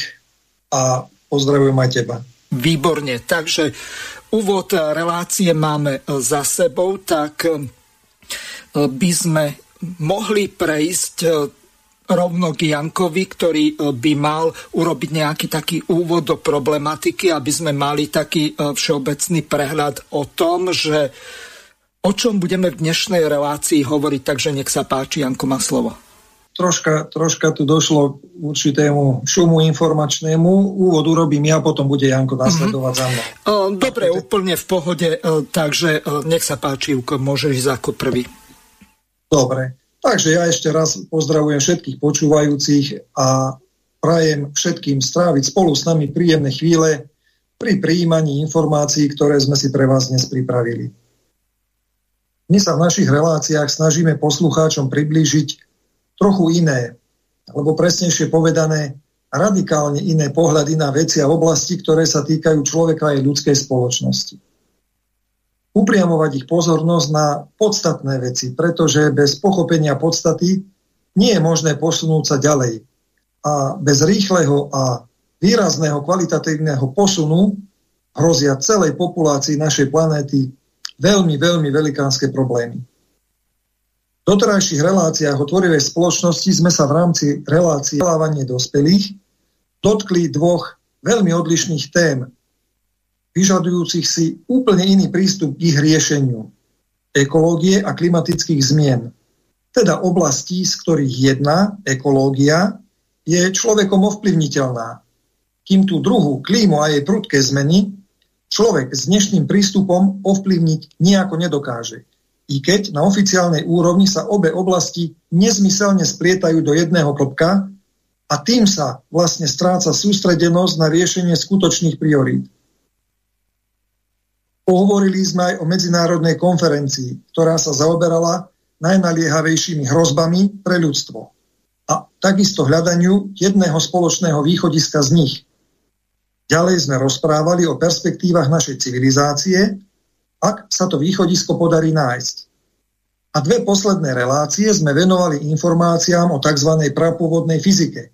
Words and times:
a 0.69 1.01
pozdravujem 1.33 1.73
aj 1.73 1.89
teba. 1.89 2.21
Výborne, 2.53 3.25
takže 3.25 3.73
úvod 4.37 4.77
relácie 4.77 5.49
máme 5.57 6.05
za 6.21 6.45
sebou, 6.45 7.01
tak 7.01 7.49
e, 7.49 7.65
by 8.85 9.09
sme 9.09 9.43
mohli 10.05 10.45
prejsť 10.45 11.15
e, 11.25 11.29
rovno 12.05 12.53
k 12.53 12.69
Jankovi, 12.69 13.23
ktorý 13.33 13.65
e, 13.73 13.75
by 13.97 14.13
mal 14.13 14.53
urobiť 14.53 15.09
nejaký 15.09 15.45
taký 15.49 15.81
úvod 15.89 16.29
do 16.29 16.37
problematiky, 16.37 17.33
aby 17.33 17.49
sme 17.49 17.73
mali 17.73 18.13
taký 18.13 18.53
všeobecný 18.53 19.41
prehľad 19.49 20.13
o 20.13 20.29
tom, 20.29 20.69
že 20.69 21.09
O 22.05 22.13
čom 22.13 22.37
budeme 22.37 22.69
v 22.69 22.85
dnešnej 22.85 23.25
relácii 23.25 23.81
hovoriť, 23.81 24.21
takže 24.21 24.53
nech 24.53 24.69
sa 24.69 24.85
páči, 24.85 25.25
Janko 25.25 25.49
má 25.49 25.57
slovo. 25.57 25.97
Troška, 26.53 27.09
troška 27.09 27.49
tu 27.51 27.65
došlo 27.65 28.21
k 28.21 28.45
určitému 28.45 29.25
šumu 29.25 29.65
informačnému. 29.73 30.77
Úvod 30.85 31.03
urobím 31.09 31.49
ja, 31.49 31.65
potom 31.65 31.89
bude 31.89 32.05
Janko 32.05 32.37
nasledovať 32.37 32.93
mm-hmm. 32.93 33.01
za 33.01 33.05
mnou. 33.09 33.81
Dobre, 33.81 34.13
úplne 34.13 34.53
v 34.53 34.65
pohode, 34.69 35.09
takže 35.49 36.05
nech 36.29 36.45
sa 36.45 36.61
páči, 36.61 36.93
Juko, 36.93 37.17
môžeš 37.17 37.51
ísť 37.65 37.69
ako 37.73 37.89
prvý. 37.97 38.29
Dobre, 39.25 39.73
takže 39.97 40.37
ja 40.37 40.45
ešte 40.45 40.69
raz 40.69 41.01
pozdravujem 41.09 41.57
všetkých 41.57 41.97
počúvajúcich 41.97 43.17
a 43.17 43.57
prajem 43.97 44.53
všetkým 44.53 45.01
stráviť 45.01 45.49
spolu 45.49 45.73
s 45.73 45.89
nami 45.89 46.13
príjemné 46.13 46.53
chvíle 46.53 47.09
pri 47.57 47.81
prijímaní 47.81 48.45
informácií, 48.45 49.09
ktoré 49.09 49.41
sme 49.41 49.57
si 49.57 49.73
pre 49.73 49.89
vás 49.89 50.13
dnes 50.13 50.29
pripravili. 50.29 50.93
My 52.45 52.61
sa 52.61 52.77
v 52.77 52.85
našich 52.85 53.09
reláciách 53.09 53.69
snažíme 53.69 54.21
poslucháčom 54.21 54.85
priblížiť 54.93 55.47
trochu 56.21 56.61
iné, 56.61 56.93
alebo 57.49 57.73
presnejšie 57.73 58.29
povedané, 58.29 59.01
radikálne 59.33 59.99
iné 59.99 60.31
pohľady 60.31 60.79
na 60.79 60.93
veci 60.93 61.19
a 61.19 61.27
oblasti, 61.27 61.81
ktoré 61.81 62.05
sa 62.07 62.23
týkajú 62.23 62.61
človeka 62.61 63.11
aj 63.11 63.25
ľudskej 63.25 63.55
spoločnosti. 63.57 64.35
Upriamovať 65.75 66.31
ich 66.39 66.45
pozornosť 66.47 67.07
na 67.11 67.43
podstatné 67.59 68.15
veci, 68.23 68.55
pretože 68.55 69.11
bez 69.11 69.35
pochopenia 69.43 69.99
podstaty 69.99 70.63
nie 71.19 71.31
je 71.35 71.41
možné 71.43 71.75
posunúť 71.75 72.23
sa 72.23 72.37
ďalej. 72.39 72.79
A 73.43 73.75
bez 73.75 73.99
rýchleho 74.05 74.71
a 74.71 75.03
výrazného 75.43 75.99
kvalitatívneho 75.99 76.95
posunu 76.95 77.59
hrozia 78.15 78.55
celej 78.63 78.95
populácii 78.95 79.59
našej 79.59 79.91
planéty 79.91 80.47
veľmi, 80.99 81.35
veľmi 81.35 81.69
velikánske 81.71 82.31
problémy. 82.31 82.79
V 82.79 84.23
doterajších 84.25 84.81
reláciách 84.81 85.37
o 85.37 85.45
tvorivej 85.45 85.81
spoločnosti 85.93 86.49
sme 86.49 86.73
sa 86.73 86.89
v 86.89 86.95
rámci 86.97 87.25
relácií 87.45 88.01
vzdelávanie 88.01 88.43
dospelých 88.49 89.13
dotkli 89.85 90.33
dvoch 90.33 90.81
veľmi 91.05 91.29
odlišných 91.29 91.85
tém, 91.93 92.25
vyžadujúcich 93.37 94.05
si 94.09 94.41
úplne 94.49 94.81
iný 94.81 95.13
prístup 95.13 95.53
k 95.61 95.69
ich 95.69 95.77
riešeniu. 95.77 96.49
Ekológie 97.13 97.85
a 97.85 97.93
klimatických 97.93 98.61
zmien. 98.65 99.13
Teda 99.69 100.01
oblastí, 100.01 100.65
z 100.65 100.73
ktorých 100.81 101.15
jedna, 101.35 101.77
ekológia, 101.85 102.81
je 103.27 103.45
človekom 103.45 104.01
ovplyvniteľná. 104.01 105.05
Kým 105.65 105.85
tú 105.85 106.01
druhú, 106.01 106.41
klímu 106.41 106.81
a 106.81 106.89
jej 106.89 107.05
prudké 107.05 107.37
zmeny, 107.45 107.93
človek 108.49 108.93
s 108.93 109.09
dnešným 109.09 109.49
prístupom 109.49 110.21
ovplyvniť 110.21 111.01
nejako 111.01 111.35
nedokáže. 111.41 112.05
I 112.45 112.61
keď 112.61 112.93
na 112.93 113.01
oficiálnej 113.01 113.65
úrovni 113.65 114.05
sa 114.05 114.29
obe 114.29 114.53
oblasti 114.53 115.17
nezmyselne 115.33 116.05
splietajú 116.05 116.61
do 116.61 116.77
jedného 116.77 117.09
klopka 117.17 117.65
a 118.29 118.35
tým 118.41 118.69
sa 118.69 119.01
vlastne 119.09 119.49
stráca 119.49 119.89
sústredenosť 119.89 120.73
na 120.77 120.87
riešenie 120.89 121.33
skutočných 121.33 121.97
priorít. 121.97 122.45
Pohovorili 124.65 125.21
sme 125.21 125.53
aj 125.53 125.55
o 125.61 125.65
medzinárodnej 125.65 126.37
konferencii, 126.37 127.33
ktorá 127.33 127.57
sa 127.57 127.73
zaoberala 127.73 128.49
najnaliehavejšími 128.81 129.85
hrozbami 129.89 130.61
pre 130.61 130.81
ľudstvo 130.81 131.21
a 131.85 132.09
takisto 132.17 132.65
hľadaniu 132.65 133.33
jedného 133.37 133.77
spoločného 133.77 134.41
východiska 134.41 135.01
z 135.01 135.09
nich– 135.17 135.33
Ďalej 136.45 136.85
sme 136.85 137.01
rozprávali 137.01 137.65
o 137.65 137.79
perspektívach 137.79 138.47
našej 138.49 138.77
civilizácie 138.77 139.81
ak 140.45 140.69
sa 140.69 140.85
to 140.85 141.01
východisko 141.01 141.57
podarí 141.57 141.89
nájsť. 141.89 142.35
A 143.35 143.43
dve 143.43 143.65
posledné 143.67 144.15
relácie 144.15 144.69
sme 144.71 144.95
venovali 144.95 145.43
informáciám 145.51 146.31
o 146.31 146.39
tzv. 146.39 146.71
prapôvodnej 146.95 147.59
fyzike, 147.59 148.13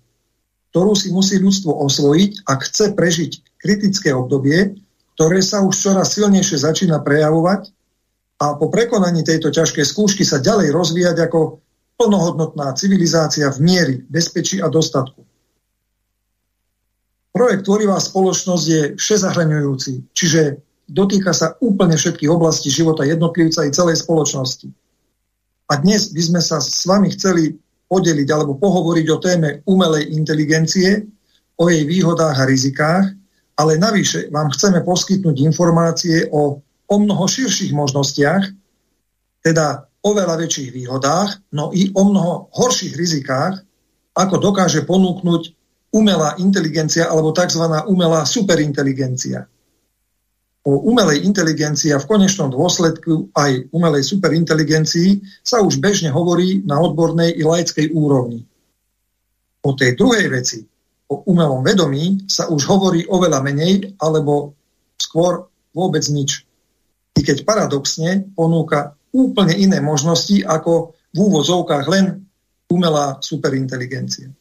ktorú 0.74 0.98
si 0.98 1.14
musí 1.14 1.38
ľudstvo 1.38 1.70
osvojiť, 1.70 2.48
ak 2.48 2.60
chce 2.66 2.84
prežiť 2.96 3.32
kritické 3.62 4.10
obdobie, 4.10 4.74
ktoré 5.14 5.38
sa 5.44 5.62
už 5.62 5.78
čoraz 5.78 6.18
silnejšie 6.18 6.58
začína 6.58 6.98
prejavovať 7.06 7.70
a 8.42 8.58
po 8.58 8.66
prekonaní 8.66 9.22
tejto 9.22 9.54
ťažkej 9.54 9.86
skúšky 9.86 10.26
sa 10.26 10.42
ďalej 10.42 10.74
rozvíjať 10.74 11.30
ako 11.30 11.62
plnohodnotná 12.00 12.74
civilizácia 12.74 13.46
v 13.54 13.58
miery, 13.62 13.94
bezpečí 14.10 14.58
a 14.58 14.66
dostatku. 14.66 15.22
Projekt 17.32 17.64
Tvorivá 17.64 17.96
spoločnosť 17.96 18.64
je 18.68 18.82
všezahraňujúci, 19.00 20.12
čiže 20.12 20.60
dotýka 20.88 21.32
sa 21.32 21.56
úplne 21.64 21.96
všetkých 21.96 22.28
oblastí 22.28 22.68
života 22.68 23.08
jednotlivca 23.08 23.64
i 23.64 23.72
celej 23.72 24.04
spoločnosti. 24.04 24.68
A 25.72 25.80
dnes 25.80 26.12
by 26.12 26.22
sme 26.22 26.40
sa 26.44 26.60
s 26.60 26.84
vami 26.84 27.08
chceli 27.16 27.56
podeliť 27.88 28.28
alebo 28.28 28.60
pohovoriť 28.60 29.06
o 29.08 29.18
téme 29.20 29.48
umelej 29.64 30.12
inteligencie, 30.12 31.08
o 31.56 31.68
jej 31.72 31.88
výhodách 31.88 32.36
a 32.36 32.48
rizikách, 32.48 33.06
ale 33.56 33.80
navyše 33.80 34.28
vám 34.28 34.52
chceme 34.52 34.84
poskytnúť 34.84 35.36
informácie 35.40 36.28
o 36.32 36.60
o 36.92 36.96
mnoho 37.00 37.24
širších 37.24 37.72
možnostiach, 37.72 38.52
teda 39.40 39.88
oveľa 40.04 40.44
väčších 40.44 40.70
výhodách, 40.76 41.40
no 41.56 41.72
i 41.72 41.88
o 41.96 42.02
mnoho 42.04 42.52
horších 42.52 42.92
rizikách, 42.92 43.64
ako 44.12 44.36
dokáže 44.36 44.84
ponúknuť 44.84 45.42
umelá 45.92 46.34
inteligencia 46.40 47.08
alebo 47.08 47.30
tzv. 47.36 47.62
umelá 47.86 48.24
superinteligencia. 48.24 49.46
O 50.62 50.78
umelej 50.88 51.26
inteligencii 51.26 51.90
a 51.90 51.98
v 51.98 52.06
konečnom 52.06 52.46
dôsledku 52.46 53.34
aj 53.34 53.74
umelej 53.74 54.06
superinteligencii 54.06 55.42
sa 55.42 55.58
už 55.58 55.82
bežne 55.82 56.14
hovorí 56.14 56.62
na 56.62 56.78
odbornej 56.78 57.34
i 57.34 57.42
laickej 57.42 57.90
úrovni. 57.90 58.46
O 59.66 59.74
tej 59.74 59.98
druhej 59.98 60.30
veci, 60.30 60.62
o 61.10 61.26
umelom 61.26 61.66
vedomí, 61.66 62.30
sa 62.30 62.46
už 62.46 62.62
hovorí 62.70 63.02
oveľa 63.10 63.42
menej 63.42 63.98
alebo 63.98 64.54
skôr 64.96 65.50
vôbec 65.74 66.06
nič 66.14 66.46
i 67.16 67.20
keď 67.20 67.44
paradoxne 67.46 68.32
ponúka 68.32 68.96
úplne 69.12 69.54
iné 69.54 69.78
možnosti 69.78 70.40
ako 70.42 70.96
v 71.12 71.18
úvodzovkách 71.22 71.86
len 71.86 72.24
umelá 72.72 73.20
superinteligencia. 73.20 74.32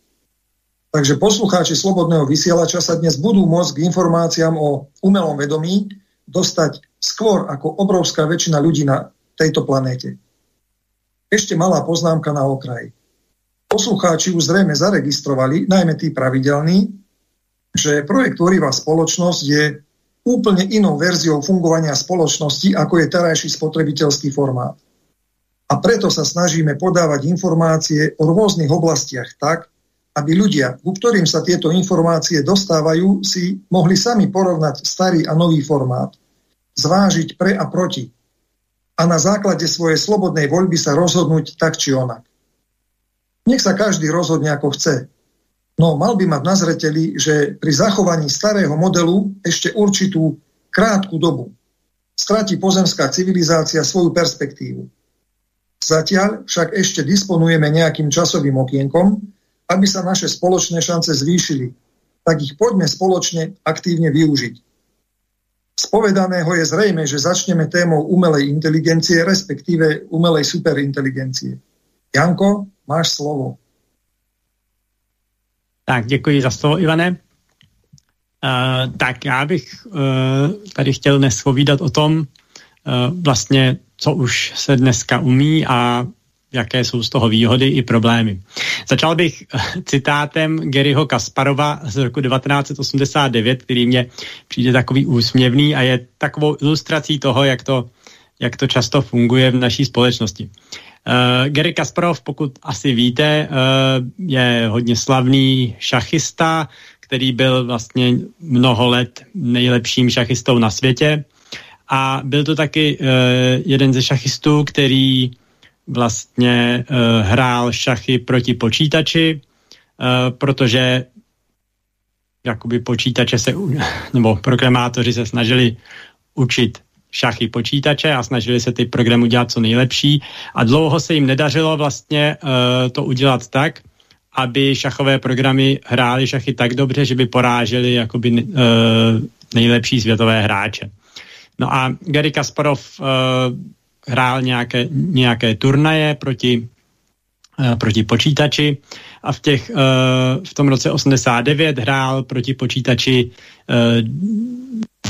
Takže 0.91 1.15
poslucháči 1.15 1.71
Slobodného 1.71 2.27
vysielača 2.27 2.83
sa 2.83 2.99
dnes 2.99 3.15
budú 3.15 3.47
môcť 3.47 3.79
k 3.79 3.83
informáciám 3.87 4.59
o 4.59 4.91
umelom 4.99 5.39
vedomí 5.39 5.87
dostať 6.27 6.83
skôr 6.99 7.47
ako 7.47 7.79
obrovská 7.79 8.27
väčšina 8.27 8.59
ľudí 8.59 8.83
na 8.83 9.07
tejto 9.39 9.63
planéte. 9.63 10.19
Ešte 11.31 11.55
malá 11.55 11.87
poznámka 11.87 12.35
na 12.35 12.43
okraj. 12.43 12.91
Poslucháči 13.71 14.35
už 14.35 14.51
zrejme 14.51 14.75
zaregistrovali, 14.75 15.63
najmä 15.63 15.95
tí 15.95 16.11
pravidelní, 16.11 16.91
že 17.71 18.03
projekt 18.03 18.43
Tvorivá 18.43 18.75
spoločnosť 18.75 19.41
je 19.47 19.63
úplne 20.27 20.67
inou 20.75 20.99
verziou 20.99 21.39
fungovania 21.39 21.95
spoločnosti, 21.95 22.75
ako 22.75 22.99
je 22.99 23.07
terajší 23.07 23.47
spotrebiteľský 23.47 24.27
formát. 24.35 24.75
A 25.71 25.79
preto 25.79 26.11
sa 26.11 26.27
snažíme 26.27 26.75
podávať 26.75 27.31
informácie 27.31 28.11
o 28.19 28.27
rôznych 28.27 28.67
oblastiach 28.67 29.39
tak, 29.39 29.70
aby 30.11 30.31
ľudia, 30.35 30.75
ku 30.83 30.91
ktorým 30.91 31.23
sa 31.23 31.39
tieto 31.39 31.71
informácie 31.71 32.43
dostávajú, 32.43 33.23
si 33.23 33.63
mohli 33.71 33.95
sami 33.95 34.27
porovnať 34.27 34.83
starý 34.83 35.23
a 35.23 35.31
nový 35.31 35.63
formát, 35.63 36.11
zvážiť 36.75 37.39
pre 37.39 37.55
a 37.55 37.67
proti 37.67 38.11
a 38.99 39.07
na 39.07 39.17
základe 39.17 39.65
svojej 39.65 39.97
slobodnej 39.97 40.51
voľby 40.51 40.75
sa 40.75 40.93
rozhodnúť 40.93 41.55
tak 41.55 41.79
či 41.79 41.95
onak. 41.95 42.21
Nech 43.47 43.63
sa 43.63 43.73
každý 43.73 44.11
rozhodne 44.13 44.53
ako 44.53 44.77
chce, 44.77 45.09
no 45.79 45.97
mal 45.97 46.13
by 46.19 46.27
mať 46.27 46.41
na 46.45 46.55
zreteli, 46.59 47.17
že 47.17 47.57
pri 47.57 47.71
zachovaní 47.73 48.29
starého 48.29 48.75
modelu 48.77 49.31
ešte 49.41 49.73
určitú 49.73 50.37
krátku 50.69 51.17
dobu 51.17 51.49
stratí 52.13 52.61
pozemská 52.61 53.09
civilizácia 53.09 53.81
svoju 53.81 54.13
perspektívu. 54.13 54.85
Zatiaľ 55.81 56.45
však 56.45 56.77
ešte 56.77 57.01
disponujeme 57.01 57.73
nejakým 57.73 58.13
časovým 58.13 58.53
okienkom, 58.61 59.17
aby 59.71 59.87
sa 59.87 60.03
naše 60.03 60.27
spoločné 60.27 60.83
šance 60.83 61.15
zvýšili, 61.15 61.71
tak 62.27 62.43
ich 62.43 62.53
poďme 62.59 62.85
spoločne 62.85 63.55
aktívne 63.65 64.11
využiť. 64.11 64.55
Z 65.81 65.85
povedaného 65.89 66.51
je 66.53 66.65
zrejme, 66.65 67.07
že 67.09 67.17
začneme 67.17 67.65
témou 67.65 68.05
umelej 68.05 68.53
inteligencie, 68.53 69.25
respektíve 69.25 70.05
umelej 70.13 70.45
superinteligencie. 70.45 71.57
Janko, 72.13 72.69
máš 72.85 73.17
slovo. 73.17 73.57
Tak, 75.85 76.05
děkuji 76.05 76.41
za 76.41 76.51
slovo, 76.51 76.79
Ivane. 76.79 77.17
Uh, 78.43 78.93
tak 78.97 79.25
já 79.25 79.45
bych 79.45 79.85
uh, 79.85 79.93
tady 80.73 80.93
chtěl 80.93 81.17
dnes 81.17 81.41
povídat 81.41 81.81
o 81.81 81.89
tom, 81.89 82.17
uh, 82.19 82.25
vlastně, 83.21 83.77
co 83.97 84.13
už 84.13 84.53
se 84.55 84.77
dneska 84.77 85.19
umí 85.19 85.65
a 85.65 86.07
jaké 86.53 86.83
jsou 86.83 87.03
z 87.03 87.09
toho 87.09 87.29
výhody 87.29 87.67
i 87.67 87.81
problémy. 87.81 88.39
Začal 88.89 89.15
bych 89.15 89.43
citátem 89.85 90.71
Garyho 90.71 91.05
Kasparova 91.05 91.79
z 91.83 91.97
roku 91.97 92.21
1989, 92.21 93.63
který 93.63 93.87
mě 93.87 94.05
přijde 94.47 94.71
takový 94.71 95.05
úsměvný 95.05 95.75
a 95.75 95.81
je 95.81 95.99
takovou 96.17 96.57
ilustrací 96.61 97.19
toho, 97.19 97.43
jak 97.43 97.63
to, 97.63 97.89
jak 98.39 98.55
to 98.55 98.67
často 98.67 99.01
funguje 99.01 99.51
v 99.51 99.55
naší 99.55 99.85
společnosti. 99.85 100.49
Uh, 101.07 101.49
Gary 101.49 101.73
Kasparov, 101.73 102.21
pokud 102.21 102.59
asi 102.63 102.93
víte, 102.93 103.47
uh, 103.49 104.27
je 104.29 104.67
hodně 104.69 104.95
slavný 104.95 105.75
šachista, 105.79 106.69
který 106.99 107.31
byl 107.31 107.65
vlastně 107.65 108.13
mnoho 108.39 108.87
let 108.87 109.23
nejlepším 109.33 110.09
šachistou 110.09 110.57
na 110.57 110.69
světě. 110.69 111.25
A 111.89 112.21
byl 112.23 112.43
to 112.43 112.55
taky 112.55 112.97
uh, 112.97 113.05
jeden 113.65 113.93
ze 113.93 114.01
šachistů, 114.01 114.63
který 114.63 115.31
vlastně 115.91 116.85
uh, 116.89 116.95
hrál 117.27 117.71
šachy 117.71 118.19
proti 118.19 118.53
počítači, 118.53 119.41
uh, 119.41 120.37
protože 120.37 121.05
jakoby 122.45 122.79
počítače 122.79 123.39
se, 123.39 123.53
nebo 124.13 124.35
programátoři 124.35 125.13
se 125.13 125.25
snažili 125.25 125.77
učit 126.35 126.79
šachy 127.11 127.47
počítače 127.47 128.13
a 128.13 128.23
snažili 128.23 128.59
se 128.59 128.71
ty 128.71 128.85
programy 128.85 129.27
dělat 129.27 129.51
co 129.51 129.59
nejlepší 129.59 130.21
a 130.55 130.63
dlouho 130.63 130.99
se 130.99 131.13
jim 131.13 131.25
nedařilo 131.25 131.77
vlastně 131.77 132.37
uh, 132.43 132.49
to 132.91 133.03
udělat 133.03 133.47
tak, 133.47 133.79
aby 134.35 134.75
šachové 134.75 135.19
programy 135.19 135.79
hrály 135.85 136.27
šachy 136.27 136.53
tak 136.53 136.73
dobře, 136.73 137.05
že 137.05 137.15
by 137.15 137.25
poráželi 137.25 137.93
jakoby 137.93 138.31
uh, 138.31 138.59
nejlepší 139.53 140.01
světové 140.01 140.41
hráče. 140.41 140.89
No 141.59 141.73
a 141.73 141.95
Gary 141.99 142.31
Kasparov 142.31 142.99
uh, 142.99 143.05
hrál 144.11 144.41
nějaké, 144.41 144.87
nějaké 144.91 145.55
turnaje 145.55 146.15
proti, 146.15 146.67
uh, 147.59 147.75
proti 147.75 148.03
počítači 148.03 148.77
a 149.23 149.31
v, 149.31 149.39
těch, 149.39 149.71
uh, 149.73 150.43
v 150.43 150.53
tom 150.53 150.67
roce 150.67 150.91
89 150.91 151.79
hrál 151.79 152.23
proti 152.23 152.53
počítači 152.53 153.31
uh, 153.31 154.07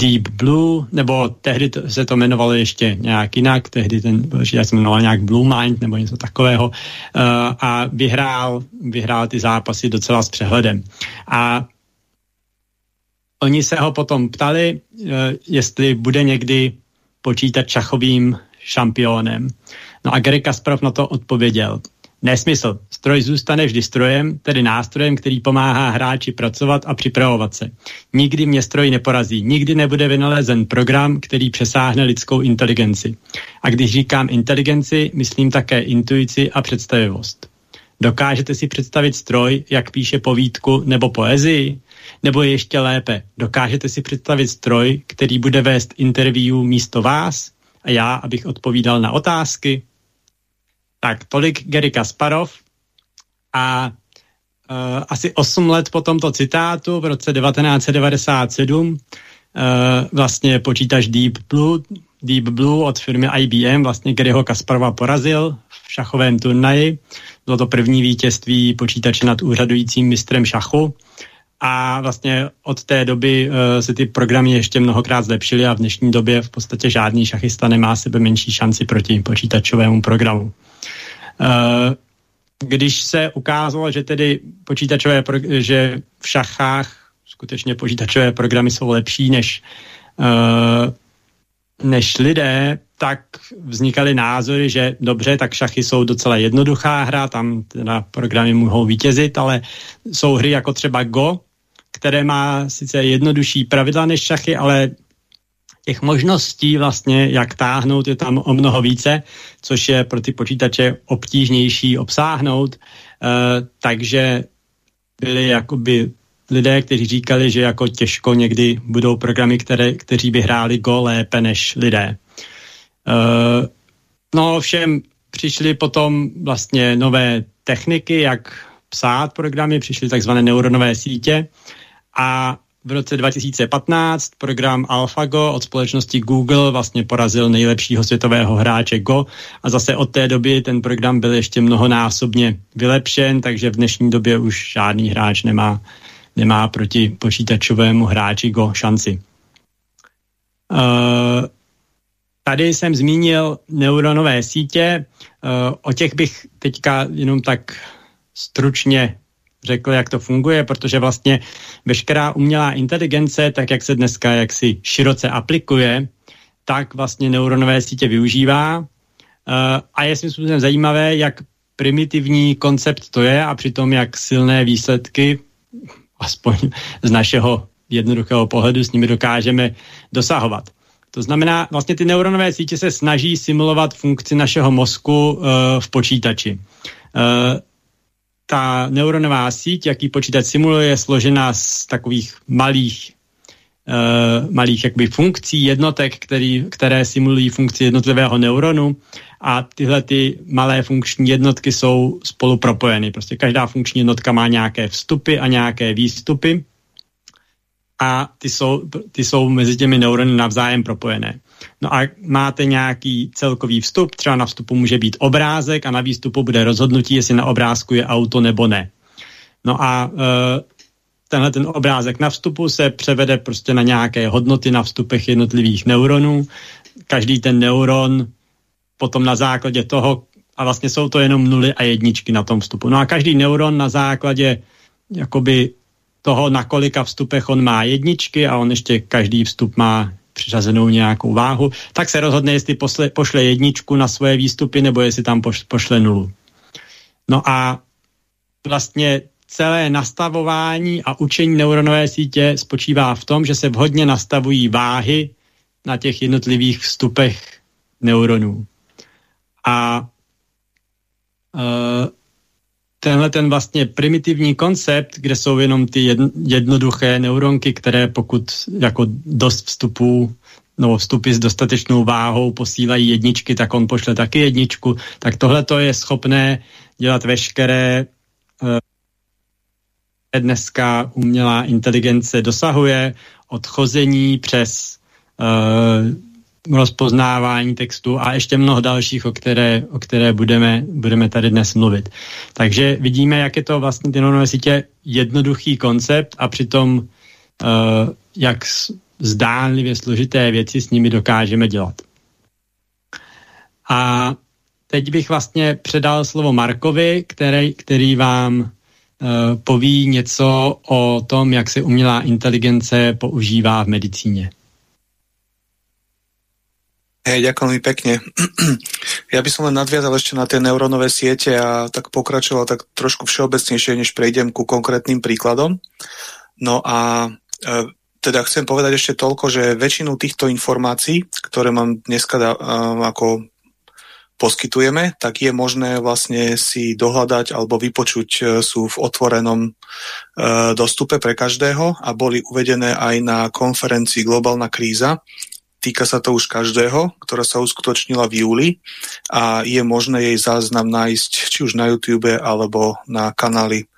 Deep 0.02 0.28
Blue, 0.28 0.86
nebo 0.92 1.30
tehdy 1.30 1.72
se 1.88 2.06
to 2.06 2.14
jmenovalo 2.14 2.54
ještě 2.54 2.98
nějak 3.00 3.36
jinak, 3.36 3.70
tehdy 3.70 4.02
ten 4.02 4.30
počítač 4.30 4.68
se 4.68 4.76
jmenoval 4.76 5.02
nějak 5.02 5.22
Blue 5.22 5.50
Mind 5.58 5.82
nebo 5.82 5.98
něco 5.98 6.18
takového 6.18 6.72
a 7.60 7.86
vyhrál, 7.94 8.64
vyhrál 8.82 9.28
ty 9.28 9.40
zápasy 9.40 9.90
docela 9.90 10.24
s 10.24 10.30
přehledem. 10.30 10.84
A 11.28 11.66
oni 13.44 13.64
se 13.64 13.76
ho 13.76 13.92
potom 13.92 14.30
ptali, 14.30 14.82
jestli 15.48 15.96
bude 15.96 16.24
někdy 16.24 16.74
počítat 17.22 17.68
šachovým 17.68 18.38
šampionem. 18.64 19.48
No 20.06 20.14
a 20.14 20.20
Gary 20.20 20.42
Kasparov 20.42 20.82
na 20.82 20.92
to 20.92 21.08
odpověděl. 21.08 21.82
Nesmysl. 22.22 22.80
Stroj 22.90 23.22
zůstane 23.22 23.66
vždy 23.66 23.82
strojem, 23.82 24.40
tedy 24.40 24.64
nástrojem, 24.64 25.16
který 25.16 25.40
pomáhá 25.40 25.90
hráči 25.90 26.32
pracovat 26.32 26.84
a 26.86 26.94
připravovat 26.94 27.54
se. 27.54 27.72
Nikdy 28.14 28.46
mě 28.46 28.62
stroj 28.62 28.92
neporazí, 28.92 29.42
nikdy 29.42 29.76
nebude 29.76 30.08
vynalezen 30.08 30.66
program, 30.66 31.20
který 31.20 31.50
přesáhne 31.50 32.04
lidskou 32.04 32.42
inteligenci. 32.42 33.18
A 33.62 33.70
když 33.70 33.92
říkám 33.92 34.28
inteligenci, 34.32 35.12
myslím 35.14 35.52
také 35.52 35.82
intuici 35.82 36.52
a 36.52 36.62
představivost. 36.62 37.50
Dokážete 38.02 38.56
si 38.56 38.68
představit 38.68 39.16
stroj, 39.16 39.64
jak 39.70 39.92
píše 39.92 40.20
povídku 40.20 40.84
nebo 40.86 41.10
poezii? 41.10 41.80
Nebo 42.24 42.44
ještě 42.44 42.80
lépe, 42.80 43.24
dokážete 43.38 43.90
si 43.90 44.02
představit 44.02 44.48
stroj, 44.48 45.02
který 45.08 45.40
bude 45.40 45.62
vést 45.62 45.94
interview 45.98 46.56
místo 46.56 47.02
vás? 47.02 47.52
A 47.84 47.90
já, 47.90 48.16
abych 48.16 48.46
odpovídal 48.46 49.02
na 49.02 49.12
otázky? 49.12 49.84
Tak, 51.00 51.26
tolik 51.26 51.70
Gary 51.70 51.92
Kasparov. 51.92 52.54
A 53.54 53.92
uh, 54.72 55.04
asi 55.10 55.34
8 55.34 55.70
let 55.70 55.90
po 55.90 56.02
tomto 56.02 56.32
citátu, 56.32 57.00
v 57.00 57.06
roce 57.06 57.34
1997, 57.34 58.88
uh, 58.88 58.98
vlastně 60.14 60.60
počítač 60.60 61.08
Deep 61.08 61.38
Blue, 61.50 61.80
Deep 62.24 62.50
Blue 62.50 62.86
od 62.86 63.00
firmy 63.00 63.28
IBM, 63.38 63.84
vlastně 63.84 64.14
Garyho 64.14 64.44
Kasparova 64.44 64.92
porazil 64.92 65.58
v 65.70 65.94
šachovém 65.94 66.40
turnaji. 66.40 67.00
Bylo 67.46 67.58
to 67.58 67.68
první 67.68 68.02
vítězství 68.02 68.74
počítače 68.74 69.26
nad 69.26 69.42
úřadujícím 69.42 70.08
mistrem 70.08 70.46
šachu. 70.46 70.94
A 71.62 72.02
vlastně 72.02 72.50
od 72.64 72.84
té 72.84 73.06
doby 73.06 73.50
uh, 73.50 73.56
se 73.80 73.94
ty 73.94 74.06
programy 74.06 74.52
ještě 74.52 74.80
mnohokrát 74.80 75.22
zlepšily 75.22 75.66
a 75.66 75.74
v 75.74 75.78
dnešní 75.78 76.12
době 76.12 76.42
v 76.42 76.50
podstatě 76.50 76.90
žádný 76.90 77.26
šachista 77.26 77.68
nemá 77.68 77.96
sebe 77.96 78.20
menší 78.20 78.52
šanci 78.52 78.86
proti 78.86 79.20
počítačovému 79.20 80.02
programu. 80.02 80.44
Uh, 80.44 81.48
když 82.60 83.02
se 83.02 83.32
ukázalo, 83.34 83.92
že 83.92 84.04
tedy 84.04 84.40
počítačové, 84.64 85.24
že 85.50 86.02
v 86.20 86.28
šachách 86.28 86.98
skutečně 87.26 87.76
počítačové 87.76 88.32
programy 88.32 88.72
jsou 88.72 88.90
lepší 88.90 89.30
než, 89.30 89.64
uh, 90.18 90.94
než 91.90 92.18
lidé, 92.18 92.80
tak 92.98 93.20
vznikaly 93.66 94.14
názory, 94.14 94.70
že 94.70 94.98
dobře, 95.00 95.38
tak 95.38 95.54
šachy 95.54 95.84
jsou 95.84 96.04
docela 96.04 96.38
jednoduchá 96.38 97.04
hra, 97.04 97.28
tam 97.28 97.64
teda 97.64 98.06
programy 98.12 98.54
mohou 98.54 98.86
vítězit, 98.86 99.38
ale 99.38 99.62
jsou 100.12 100.36
hry 100.36 100.50
jako 100.50 100.74
třeba 100.74 101.04
Go, 101.04 101.40
které 101.92 102.24
má 102.24 102.70
sice 102.70 103.04
jednodušší 103.04 103.64
pravidla 103.64 104.06
než 104.06 104.22
šachy, 104.22 104.56
ale 104.56 104.92
těch 105.86 106.02
možností 106.02 106.78
vlastně, 106.78 107.30
jak 107.32 107.56
táhnout, 107.56 108.08
je 108.08 108.16
tam 108.16 108.42
o 108.46 108.54
mnoho 108.54 108.82
více, 108.82 109.24
což 109.62 109.90
je 109.90 110.04
pro 110.04 110.22
ty 110.22 110.32
počítače 110.32 110.98
obtížnější 111.06 111.98
obsáhnout. 111.98 112.76
E, 112.76 112.80
takže 113.82 114.44
byli 115.22 115.48
jakoby 115.48 116.12
lidé, 116.52 116.82
kteří 116.82 117.06
říkali, 117.06 117.52
že 117.52 117.62
jako 117.62 117.88
těžko 117.88 118.34
někdy 118.34 118.82
budou 118.84 119.18
programy, 119.18 119.58
které, 119.58 119.94
kteří 119.94 120.32
by 120.32 120.42
hráli 120.42 120.78
Go 120.78 121.02
lépe 121.02 121.42
než 121.42 121.76
lidé. 121.76 122.04
E, 122.04 122.18
no 124.36 124.60
všem 124.60 125.02
přišly 125.32 125.74
potom 125.74 126.30
vlastně 126.44 126.96
nové 126.96 127.44
techniky, 127.64 128.22
jak 128.22 128.66
psát 128.90 129.34
programy, 129.34 129.80
přišly 129.80 130.10
takzvané 130.10 130.42
neuronové 130.42 130.96
sítě 130.96 131.48
a 132.18 132.58
v 132.86 132.92
roce 132.92 133.18
2015 133.18 134.32
program 134.38 134.86
AlphaGo 134.90 135.54
od 135.54 135.64
společnosti 135.64 136.20
Google 136.20 136.72
vlastně 136.72 137.04
porazil 137.04 137.50
nejlepšího 137.50 138.04
světového 138.04 138.56
hráče 138.56 139.00
Go 139.00 139.26
a 139.64 139.70
zase 139.70 139.96
od 139.96 140.06
té 140.06 140.28
doby 140.28 140.62
ten 140.62 140.82
program 140.82 141.20
byl 141.20 141.34
ještě 141.34 141.62
mnohonásobně 141.62 142.60
vylepšen, 142.76 143.42
takže 143.42 143.70
v 143.70 143.76
dnešní 143.76 144.10
době 144.10 144.38
už 144.38 144.72
žádný 144.74 145.10
hráč 145.10 145.44
nemá, 145.44 145.82
nemá 146.36 146.68
proti 146.68 147.10
počítačovému 147.20 148.06
hráči 148.06 148.50
Go 148.50 148.74
šanci. 148.74 149.22
Uh, 150.72 150.78
tady 152.44 152.74
jsem 152.74 152.96
zmínil 152.96 153.60
neuronové 153.70 154.44
sítě, 154.44 155.06
uh, 155.44 155.76
o 155.82 155.94
těch 155.94 156.16
bych 156.16 156.46
teďka 156.60 157.08
jenom 157.12 157.42
tak 157.42 157.76
stručně 158.34 159.18
řekl, 159.64 159.92
jak 159.92 160.10
to 160.10 160.20
funguje, 160.20 160.64
protože 160.64 161.00
vlastně 161.00 161.40
veškerá 161.86 162.32
umělá 162.32 162.72
inteligence, 162.72 163.52
tak 163.52 163.70
jak 163.70 163.84
se 163.84 163.96
dneska 163.96 164.32
jaksi 164.32 164.78
široce 164.84 165.30
aplikuje, 165.30 166.08
tak 166.66 166.94
vlastně 166.94 167.30
neuronové 167.30 167.82
sítě 167.82 168.08
využívá. 168.08 168.80
Uh, 168.80 168.86
a 169.94 170.04
je 170.04 170.16
svým 170.16 170.32
způsobem 170.32 170.60
zajímavé, 170.60 171.16
jak 171.16 171.42
primitivní 171.76 172.56
koncept 172.56 173.10
to 173.10 173.22
je 173.22 173.46
a 173.46 173.56
přitom 173.56 173.94
jak 173.94 174.18
silné 174.18 174.66
výsledky, 174.66 175.40
aspoň 176.20 176.58
z 177.04 177.12
našeho 177.12 177.68
jednoduchého 177.90 178.48
pohledu, 178.48 178.84
s 178.84 178.92
nimi 178.92 179.08
dokážeme 179.08 179.76
dosahovat. 180.14 180.70
To 181.12 181.24
znamená, 181.24 181.68
vlastně 181.72 181.96
ty 181.96 182.06
neuronové 182.06 182.54
sítě 182.54 182.78
se 182.78 182.92
snaží 182.92 183.38
simulovat 183.38 183.94
funkci 183.94 184.36
našeho 184.36 184.72
mozku 184.72 185.32
uh, 185.32 185.46
v 185.80 185.90
počítači. 185.90 186.60
Uh, 187.16 187.60
ta 188.52 188.92
neuronová 188.92 189.48
síť, 189.48 189.96
jaký 189.96 190.10
počítač 190.12 190.46
simuluje, 190.46 190.92
je 190.92 190.98
složena 190.98 191.56
z 191.56 191.88
takových 191.88 192.36
malých 192.52 193.16
uh, 193.88 194.52
malých 194.52 194.84
jakby 194.84 195.08
funkcí, 195.08 195.64
jednotek, 195.64 196.20
který, 196.20 196.68
které 196.70 197.06
simulují 197.06 197.50
funkci 197.50 197.84
jednotlivého 197.84 198.38
neuronu 198.38 198.96
a 199.42 199.64
tyhle 199.76 200.02
ty 200.02 200.40
malé 200.52 200.84
funkční 200.84 201.30
jednotky 201.30 201.72
jsou 201.72 202.20
spolu 202.24 202.58
propojeny. 202.58 203.12
Prostě 203.12 203.40
každá 203.40 203.68
funkční 203.68 204.00
jednotka 204.00 204.32
má 204.32 204.48
nějaké 204.48 204.88
vstupy 204.88 205.40
a 205.40 205.48
nějaké 205.48 205.94
výstupy 205.94 206.66
a 208.02 208.30
ty 208.38 208.50
jsou, 208.50 208.84
ty 209.12 209.24
jsou 209.24 209.50
mezi 209.50 209.78
těmi 209.78 209.98
neurony 209.98 210.36
navzájem 210.36 210.84
propojené. 210.84 211.40
No 211.82 211.94
a 211.96 212.08
máte 212.26 212.66
nějaký 212.66 213.32
celkový 213.36 213.82
vstup, 213.82 214.16
třeba 214.16 214.36
na 214.36 214.46
vstupu 214.46 214.76
může 214.76 214.98
být 214.98 215.16
obrázek 215.20 215.86
a 215.86 215.92
na 215.92 216.02
výstupu 216.02 216.44
bude 216.44 216.64
rozhodnutí, 216.64 217.16
jestli 217.16 217.36
na 217.36 217.46
obrázku 217.46 217.94
je 217.94 218.06
auto 218.06 218.42
nebo 218.42 218.68
ne. 218.68 218.92
No 219.66 219.82
a 219.84 220.12
e, 220.14 220.62
tenhle 221.28 221.52
ten 221.52 221.68
obrázek 221.68 222.20
na 222.20 222.30
vstupu 222.30 222.70
se 222.70 222.90
převede 222.90 223.38
prostě 223.38 223.74
na 223.74 223.82
nějaké 223.82 224.28
hodnoty 224.28 224.72
na 224.72 224.84
vstupech 224.84 225.28
jednotlivých 225.28 225.86
neuronů. 225.86 226.48
Každý 227.08 227.40
ten 227.40 227.60
neuron 227.60 228.28
potom 228.98 229.26
na 229.26 229.36
základě 229.36 229.84
toho, 229.84 230.24
a 230.58 230.64
vlastně 230.64 230.90
jsou 230.90 231.10
to 231.10 231.20
jenom 231.20 231.50
nuly 231.50 231.74
a 231.74 231.84
jedničky 231.84 232.32
na 232.32 232.44
tom 232.44 232.60
vstupu. 232.60 232.90
No 232.90 232.98
a 232.98 233.06
každý 233.06 233.36
neuron 233.36 233.78
na 233.78 233.90
základě 233.90 234.62
jakoby 235.10 235.74
toho, 236.22 236.50
na 236.50 236.64
kolika 236.64 237.04
vstupech 237.04 237.50
on 237.50 237.64
má 237.64 237.84
jedničky 237.84 238.48
a 238.48 238.58
on 238.58 238.70
ještě 238.70 239.00
každý 239.00 239.44
vstup 239.44 239.78
má 239.78 240.14
přiřazenou 240.42 240.90
nějakou 240.90 241.34
váhu, 241.34 241.72
tak 241.94 242.10
se 242.10 242.20
rozhodne, 242.20 242.52
jestli 242.54 242.76
posle, 242.76 243.10
pošle 243.10 243.44
jedničku 243.44 243.96
na 243.96 244.08
svoje 244.08 244.38
výstupy 244.38 244.82
nebo 244.82 245.02
jestli 245.02 245.24
tam 245.24 245.42
poš, 245.42 245.64
pošle 245.64 246.00
nulu. 246.00 246.32
No 247.30 247.42
a 247.46 247.80
vlastně 248.68 249.22
celé 249.48 249.90
nastavování 249.90 251.04
a 251.04 251.20
učení 251.20 251.56
neuronové 251.56 252.08
sítě 252.08 252.58
spočívá 252.58 253.16
v 253.16 253.26
tom, 253.26 253.46
že 253.46 253.56
se 253.56 253.70
vhodně 253.70 254.06
nastavují 254.06 254.68
váhy 254.68 255.30
na 255.86 255.98
těch 255.98 256.22
jednotlivých 256.22 256.80
vstupech 256.80 257.62
neuronů. 258.02 258.66
A 259.66 260.08
uh, 261.54 262.10
tenhle 263.04 263.30
ten 263.30 263.50
vlastně 263.50 263.86
primitivní 263.86 264.56
koncept, 264.56 265.18
kde 265.18 265.36
jsou 265.36 265.60
jenom 265.60 265.88
ty 265.88 266.16
jednoduché 266.46 267.20
neuronky, 267.20 267.74
které 267.74 268.08
pokud 268.08 268.52
jako 268.80 269.06
dost 269.26 269.66
vstupů 269.66 270.36
nebo 270.78 270.98
vstupy 270.98 271.34
s 271.34 271.40
dostatečnou 271.40 272.04
váhou 272.04 272.52
posílají 272.52 273.08
jedničky, 273.08 273.56
tak 273.56 273.74
on 273.74 273.88
pošle 273.88 274.16
taky 274.16 274.40
jedničku, 274.40 274.96
tak 275.20 275.38
tohle 275.38 275.64
to 275.64 275.80
je 275.80 275.94
schopné 275.94 276.64
dělat 276.98 277.26
veškeré 277.26 278.06
eh, 280.36 280.40
dneska 280.40 281.12
umělá 281.14 281.64
inteligence 281.64 282.42
dosahuje 282.42 283.16
od 283.48 283.68
chození 283.68 284.38
přes 284.38 284.98
eh, 285.42 286.31
rozpoznávání 286.70 287.76
textu 287.76 288.20
a 288.20 288.34
ještě 288.34 288.58
mnoho 288.58 288.82
dalších, 288.82 289.26
o 289.26 289.32
které, 289.32 289.84
o 289.90 290.00
které 290.00 290.34
budeme, 290.34 290.84
budeme 290.88 291.30
tady 291.30 291.50
dnes 291.50 291.74
mluvit. 291.74 292.10
Takže 292.54 292.98
vidíme, 293.00 293.40
jak 293.40 293.56
je 293.56 293.64
to 293.64 293.80
vlastně 293.80 294.12
ty 294.12 294.22
neuronové 294.22 294.48
sítě 294.48 294.84
jednoduchý 295.06 295.78
koncept 295.78 296.36
a 296.38 296.48
přitom 296.48 296.98
uh, 296.98 297.06
jak 298.38 298.66
zdánlivě 299.20 299.96
složité 299.96 300.52
věci 300.52 300.82
s 300.82 300.90
nimi 300.90 301.10
dokážeme 301.10 301.68
dělat. 301.68 302.02
A 303.90 304.34
teď 304.88 305.12
bych 305.12 305.30
vlastně 305.30 305.80
předal 305.82 306.26
slovo 306.26 306.54
Markovi, 306.54 307.26
který, 307.28 307.74
který 307.74 308.16
vám 308.16 308.60
uh, 308.60 308.68
poví 309.64 310.08
něco 310.08 310.80
o 310.88 311.26
tom, 311.28 311.54
jak 311.54 311.70
se 311.70 311.82
umělá 311.82 312.22
inteligence 312.22 313.14
používá 313.14 313.84
v 313.84 313.88
medicíně. 313.88 314.50
Hej, 317.22 317.54
ďakujem 317.54 317.70
mi 317.78 317.82
pekne. 317.82 318.14
Ja 319.32 319.40
by 319.40 319.48
som 319.48 319.64
len 319.70 319.80
nadviazal 319.80 320.12
ešte 320.12 320.36
na 320.36 320.44
tie 320.44 320.60
neurónové 320.60 321.08
siete 321.08 321.56
a 321.56 321.88
tak 321.88 322.12
pokračoval 322.12 322.68
tak 322.68 322.84
trošku 323.00 323.24
všeobecnejšie, 323.24 323.96
než 323.96 324.12
prejdem 324.12 324.52
ku 324.52 324.68
konkrétnym 324.68 325.24
príkladom. 325.24 325.80
No 326.60 326.84
a 326.84 327.32
e, 327.64 327.88
teda 328.20 328.44
chcem 328.44 328.68
povedať 328.68 329.00
ešte 329.00 329.14
toľko, 329.16 329.48
že 329.48 329.80
väčšinu 329.80 330.20
týchto 330.20 330.52
informácií, 330.52 331.32
ktoré 331.32 331.72
mám 331.72 332.04
dneska 332.04 332.36
da, 332.36 332.52
e, 332.52 332.60
ako 333.08 333.48
poskytujeme, 334.42 335.14
tak 335.22 335.46
je 335.46 335.54
možné 335.54 336.02
vlastne 336.02 336.58
si 336.58 336.98
dohľadať 336.98 337.54
alebo 337.54 337.78
vypočuť 337.78 338.30
e, 338.42 338.44
sú 338.66 338.90
v 338.90 338.98
otvorenom 338.98 339.70
e, 339.70 339.72
dostupe 340.74 341.22
pre 341.22 341.38
každého 341.38 342.02
a 342.02 342.10
boli 342.18 342.42
uvedené 342.42 342.98
aj 342.98 343.16
na 343.22 343.40
konferencii 343.54 344.26
Globálna 344.26 344.74
kríza, 344.74 345.22
Týka 345.82 346.06
sa 346.06 346.22
to 346.22 346.38
už 346.38 346.46
každého, 346.46 347.18
ktorá 347.18 347.42
sa 347.42 347.58
uskutočnila 347.58 348.30
v 348.30 348.46
júli 348.46 348.68
a 349.34 349.66
je 349.66 349.82
možné 349.82 350.22
jej 350.30 350.38
záznam 350.38 350.86
nájsť 350.86 351.32
či 351.50 351.66
už 351.66 351.74
na 351.74 351.90
YouTube 351.90 352.30
alebo 352.38 353.02
na 353.10 353.34
kanáli 353.34 353.90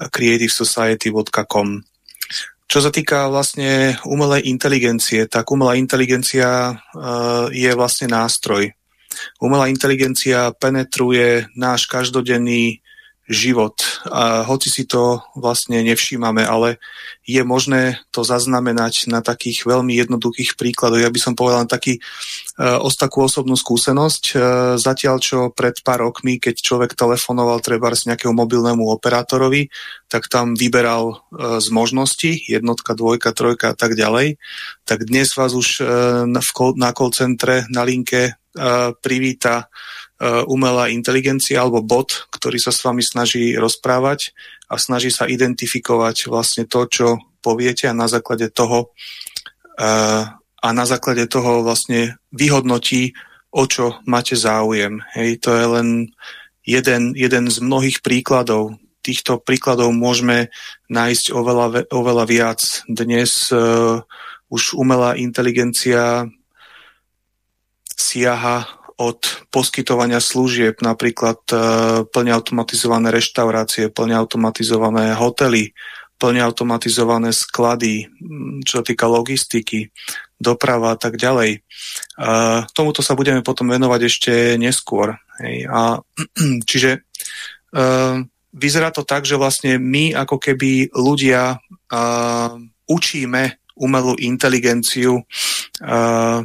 creativesociety.com. 0.00 1.84
čo 2.64 2.78
sa 2.80 2.88
týka 2.88 3.28
vlastne 3.28 4.00
umelej 4.08 4.48
inteligencie, 4.48 5.28
tak 5.28 5.52
umelá 5.52 5.76
inteligencia 5.76 6.72
uh, 6.72 7.52
je 7.52 7.68
vlastne 7.76 8.08
nástroj. 8.08 8.72
Umelá 9.40 9.68
inteligencia 9.68 10.52
penetruje 10.56 11.48
náš 11.56 11.88
každodenný 11.88 12.80
život. 13.26 14.02
A 14.06 14.46
hoci 14.46 14.70
si 14.70 14.86
to 14.86 15.22
vlastne 15.34 15.82
nevšímame, 15.82 16.46
ale 16.46 16.78
je 17.26 17.42
možné 17.42 17.98
to 18.14 18.22
zaznamenať 18.22 19.10
na 19.10 19.18
takých 19.18 19.66
veľmi 19.66 19.98
jednoduchých 19.98 20.54
príkladoch. 20.54 21.02
Ja 21.02 21.10
by 21.10 21.20
som 21.20 21.34
povedal 21.34 21.66
na 21.66 21.70
taký 21.70 21.98
uh, 21.98 22.78
os 22.78 22.94
takú 22.94 23.26
osobnú 23.26 23.58
skúsenosť. 23.58 24.22
Uh, 24.30 24.40
zatiaľ, 24.78 25.18
čo 25.18 25.50
pred 25.50 25.74
pár 25.82 26.06
rokmi, 26.06 26.38
keď 26.38 26.62
človek 26.62 26.94
telefonoval 26.94 27.58
treba 27.58 27.90
z 27.94 28.14
nejakého 28.14 28.30
mobilnému 28.30 28.86
operátorovi, 28.94 29.74
tak 30.06 30.30
tam 30.30 30.54
vyberal 30.54 31.18
uh, 31.18 31.58
z 31.58 31.66
možností, 31.74 32.46
jednotka, 32.46 32.94
dvojka, 32.94 33.34
trojka 33.34 33.74
a 33.74 33.76
tak 33.76 33.98
ďalej, 33.98 34.38
tak 34.86 35.02
dnes 35.02 35.34
vás 35.34 35.50
už 35.50 35.82
na, 36.30 36.90
call 36.94 37.10
centre, 37.10 37.66
na 37.74 37.82
linke 37.82 38.38
privíta 39.02 39.68
umelá 40.46 40.88
inteligencia 40.88 41.60
alebo 41.60 41.84
bot, 41.84 42.30
ktorý 42.46 42.62
sa 42.62 42.70
s 42.70 42.86
vami 42.86 43.02
snaží 43.02 43.58
rozprávať 43.58 44.30
a 44.70 44.78
snaží 44.78 45.10
sa 45.10 45.26
identifikovať 45.26 46.30
vlastne 46.30 46.62
to, 46.62 46.86
čo 46.86 47.18
poviete 47.42 47.90
a 47.90 47.98
na 47.98 48.06
základe 48.06 48.54
toho 48.54 48.94
eh, 49.82 50.22
a 50.62 50.68
na 50.70 50.86
základe 50.86 51.26
toho 51.26 51.66
vlastne 51.66 52.22
vyhodnotí, 52.30 53.18
o 53.50 53.66
čo 53.66 53.98
máte 54.06 54.38
záujem. 54.38 55.02
Hej, 55.18 55.42
to 55.42 55.58
je 55.58 55.66
len 55.66 55.88
jeden, 56.62 57.18
jeden 57.18 57.50
z 57.50 57.58
mnohých 57.58 57.98
príkladov. 57.98 58.78
Týchto 59.02 59.42
príkladov 59.42 59.90
môžeme 59.90 60.54
nájsť 60.86 61.34
oveľa, 61.34 61.90
oveľa 61.90 62.24
viac. 62.30 62.62
Dnes 62.86 63.50
uh, 63.50 64.06
už 64.54 64.78
umelá 64.78 65.18
inteligencia 65.18 66.30
siaha 67.90 68.75
od 68.96 69.20
poskytovania 69.52 70.24
služieb, 70.24 70.80
napríklad 70.80 71.40
e, 71.52 71.56
plne 72.08 72.32
automatizované 72.32 73.12
reštaurácie, 73.12 73.92
plne 73.92 74.16
automatizované 74.16 75.12
hotely, 75.12 75.76
plne 76.16 76.40
automatizované 76.40 77.36
sklady, 77.36 78.08
čo 78.64 78.80
sa 78.80 78.84
týka 78.84 79.04
logistiky, 79.04 79.92
doprava 80.40 80.96
a 80.96 80.98
tak 80.98 81.20
ďalej. 81.20 81.60
E, 81.60 82.28
tomuto 82.72 83.04
sa 83.04 83.12
budeme 83.12 83.44
potom 83.44 83.68
venovať 83.68 84.00
ešte 84.08 84.32
neskôr. 84.56 85.20
A, 85.68 86.00
čiže 86.68 86.90
e, 86.96 87.00
vyzerá 88.56 88.88
to 88.96 89.04
tak, 89.04 89.28
že 89.28 89.36
vlastne 89.36 89.76
my 89.76 90.16
ako 90.16 90.40
keby 90.40 90.96
ľudia 90.96 91.60
učíme 92.88 93.42
umelú 93.76 94.16
inteligenciu 94.16 95.22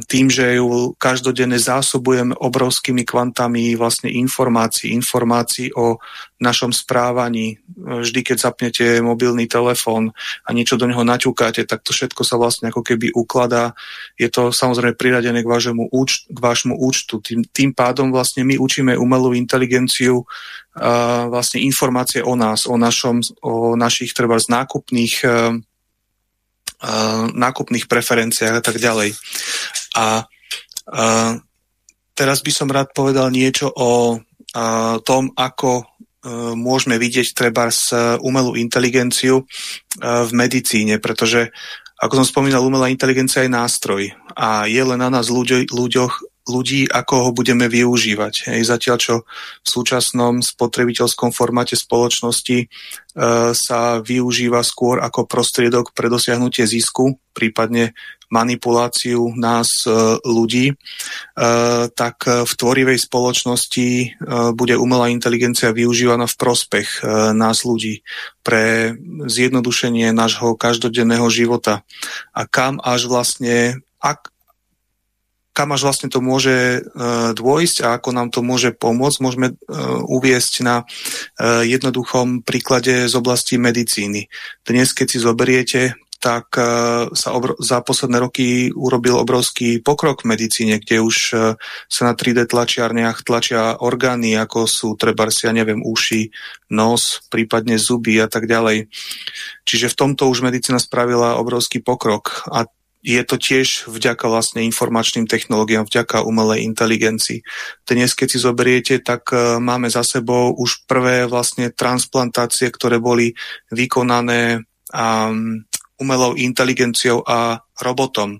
tým, 0.04 0.26
že 0.28 0.60
ju 0.60 0.92
každodenne 1.00 1.56
zásobujeme 1.56 2.36
obrovskými 2.36 3.08
kvantami 3.08 3.72
vlastne 3.80 4.12
informácií, 4.12 4.92
informácií 4.92 5.72
o 5.72 5.96
našom 6.36 6.68
správaní. 6.68 7.56
Vždy, 7.80 8.20
keď 8.20 8.36
zapnete 8.36 8.84
mobilný 9.00 9.48
telefón 9.48 10.12
a 10.44 10.52
niečo 10.52 10.76
do 10.76 10.84
neho 10.84 11.00
naťukáte, 11.00 11.64
tak 11.64 11.80
to 11.80 11.96
všetko 11.96 12.20
sa 12.28 12.36
vlastne 12.36 12.68
ako 12.68 12.84
keby 12.84 13.08
ukladá. 13.16 13.72
Je 14.20 14.28
to 14.28 14.52
samozrejme 14.52 15.00
priradené 15.00 15.40
k 15.40 15.48
vášmu, 15.48 15.88
úč- 15.88 16.28
k 16.28 16.36
vášmu 16.36 16.76
účtu. 16.76 17.24
Tým, 17.24 17.40
tým 17.48 17.72
pádom 17.72 18.12
vlastne 18.12 18.44
my 18.44 18.60
učíme 18.60 19.00
umelú 19.00 19.32
inteligenciu 19.32 20.28
vlastne 21.32 21.64
informácie 21.64 22.20
o 22.20 22.36
nás, 22.36 22.68
o, 22.68 22.76
našom, 22.76 23.24
o 23.40 23.76
našich 23.80 24.12
treba 24.12 24.36
nákupných 24.36 25.24
nákupných 27.32 27.86
preferenciách 27.86 28.58
a 28.58 28.64
tak 28.64 28.76
ďalej. 28.82 29.14
A, 29.96 30.26
teraz 32.12 32.38
by 32.42 32.52
som 32.52 32.68
rád 32.68 32.90
povedal 32.90 33.30
niečo 33.30 33.70
o 33.70 34.18
tom, 35.06 35.32
ako 35.32 35.70
a, 35.80 35.84
môžeme 36.52 37.00
vidieť 37.00 37.32
treba 37.32 37.70
z 37.72 38.18
umelú 38.20 38.58
inteligenciu 38.58 39.42
a, 39.42 40.26
v 40.26 40.30
medicíne, 40.34 40.98
pretože 40.98 41.48
ako 42.02 42.18
som 42.18 42.26
spomínal, 42.26 42.66
umelá 42.66 42.90
inteligencia 42.90 43.46
je 43.46 43.54
nástroj 43.54 44.10
a 44.34 44.66
je 44.66 44.82
len 44.82 44.98
na 44.98 45.06
nás 45.06 45.30
ľuďo, 45.30 45.70
ľuďoch, 45.70 46.31
ľudí, 46.48 46.90
ako 46.90 47.14
ho 47.28 47.30
budeme 47.30 47.70
využívať. 47.70 48.50
Hej, 48.50 48.66
zatiaľ, 48.66 48.96
čo 48.98 49.14
v 49.62 49.68
súčasnom 49.68 50.42
spotrebiteľskom 50.42 51.30
formáte 51.30 51.78
spoločnosti 51.78 52.58
e, 52.58 52.66
sa 53.54 53.80
využíva 54.02 54.66
skôr 54.66 54.98
ako 54.98 55.30
prostriedok 55.30 55.94
pre 55.94 56.10
dosiahnutie 56.10 56.66
zisku, 56.66 57.14
prípadne 57.30 57.94
manipuláciu 58.32 59.30
nás 59.38 59.86
e, 59.86 60.18
ľudí, 60.26 60.72
e, 60.72 60.74
tak 61.94 62.26
v 62.26 62.52
tvorivej 62.58 62.98
spoločnosti 62.98 63.88
e, 64.02 64.06
bude 64.56 64.74
umelá 64.74 65.12
inteligencia 65.14 65.70
využívaná 65.70 66.26
v 66.26 66.38
prospech 66.40 66.88
e, 67.06 67.30
nás 67.38 67.62
ľudí 67.62 68.02
pre 68.42 68.96
zjednodušenie 69.30 70.10
nášho 70.10 70.58
každodenného 70.58 71.28
života. 71.30 71.86
A 72.34 72.48
kam 72.50 72.82
až 72.82 73.06
vlastne, 73.06 73.84
ak, 74.02 74.31
kam 75.52 75.76
až 75.76 75.84
vlastne 75.84 76.08
to 76.08 76.24
môže 76.24 76.80
uh, 76.80 77.36
dôjsť 77.36 77.84
a 77.84 78.00
ako 78.00 78.08
nám 78.16 78.28
to 78.32 78.40
môže 78.40 78.72
pomôcť, 78.76 79.18
môžeme 79.20 79.48
uh, 79.52 80.00
uviesť 80.08 80.64
na 80.64 80.76
uh, 80.82 81.60
jednoduchom 81.64 82.40
príklade 82.40 83.06
z 83.08 83.14
oblasti 83.14 83.60
medicíny. 83.60 84.32
Dnes, 84.64 84.96
keď 84.96 85.06
si 85.12 85.18
zoberiete, 85.20 85.96
tak 86.22 86.54
sa 87.18 87.28
za 87.58 87.82
posledné 87.82 88.22
roky 88.22 88.70
urobil 88.70 89.18
obrovský 89.18 89.82
pokrok 89.82 90.22
v 90.22 90.38
medicíne, 90.38 90.78
kde 90.78 91.02
už 91.02 91.16
sa 91.90 92.02
na 92.06 92.14
3D 92.14 92.46
tlačiarniach 92.46 93.26
tlačia 93.26 93.74
orgány, 93.82 94.38
ako 94.38 94.70
sú 94.70 94.88
treba 94.94 95.26
si, 95.34 95.50
ja 95.50 95.52
neviem, 95.52 95.82
uši, 95.82 96.30
nos, 96.70 97.26
prípadne 97.26 97.74
zuby 97.74 98.22
a 98.22 98.30
tak 98.30 98.46
ďalej. 98.46 98.86
Čiže 99.66 99.90
v 99.90 99.98
tomto 99.98 100.30
už 100.30 100.46
medicína 100.46 100.78
spravila 100.78 101.42
obrovský 101.42 101.82
pokrok 101.82 102.46
a 102.46 102.70
je 103.02 103.18
to 103.26 103.34
tiež 103.34 103.90
vďaka 103.90 104.30
vlastne 104.30 104.62
informačným 104.62 105.26
technológiám, 105.26 105.90
vďaka 105.90 106.22
umelej 106.22 106.62
inteligencii. 106.70 107.42
Dnes, 107.82 108.14
keď 108.14 108.28
si 108.30 108.38
zoberiete, 108.38 108.94
tak 109.02 109.26
uh, 109.34 109.58
máme 109.58 109.90
za 109.90 110.06
sebou 110.06 110.54
už 110.54 110.86
prvé 110.86 111.26
vlastne 111.26 111.74
transplantácie, 111.74 112.70
ktoré 112.70 113.02
boli 113.02 113.34
vykonané 113.74 114.62
um, 114.94 115.66
umelou 115.98 116.38
inteligenciou 116.38 117.26
a 117.26 117.58
robotom. 117.82 118.38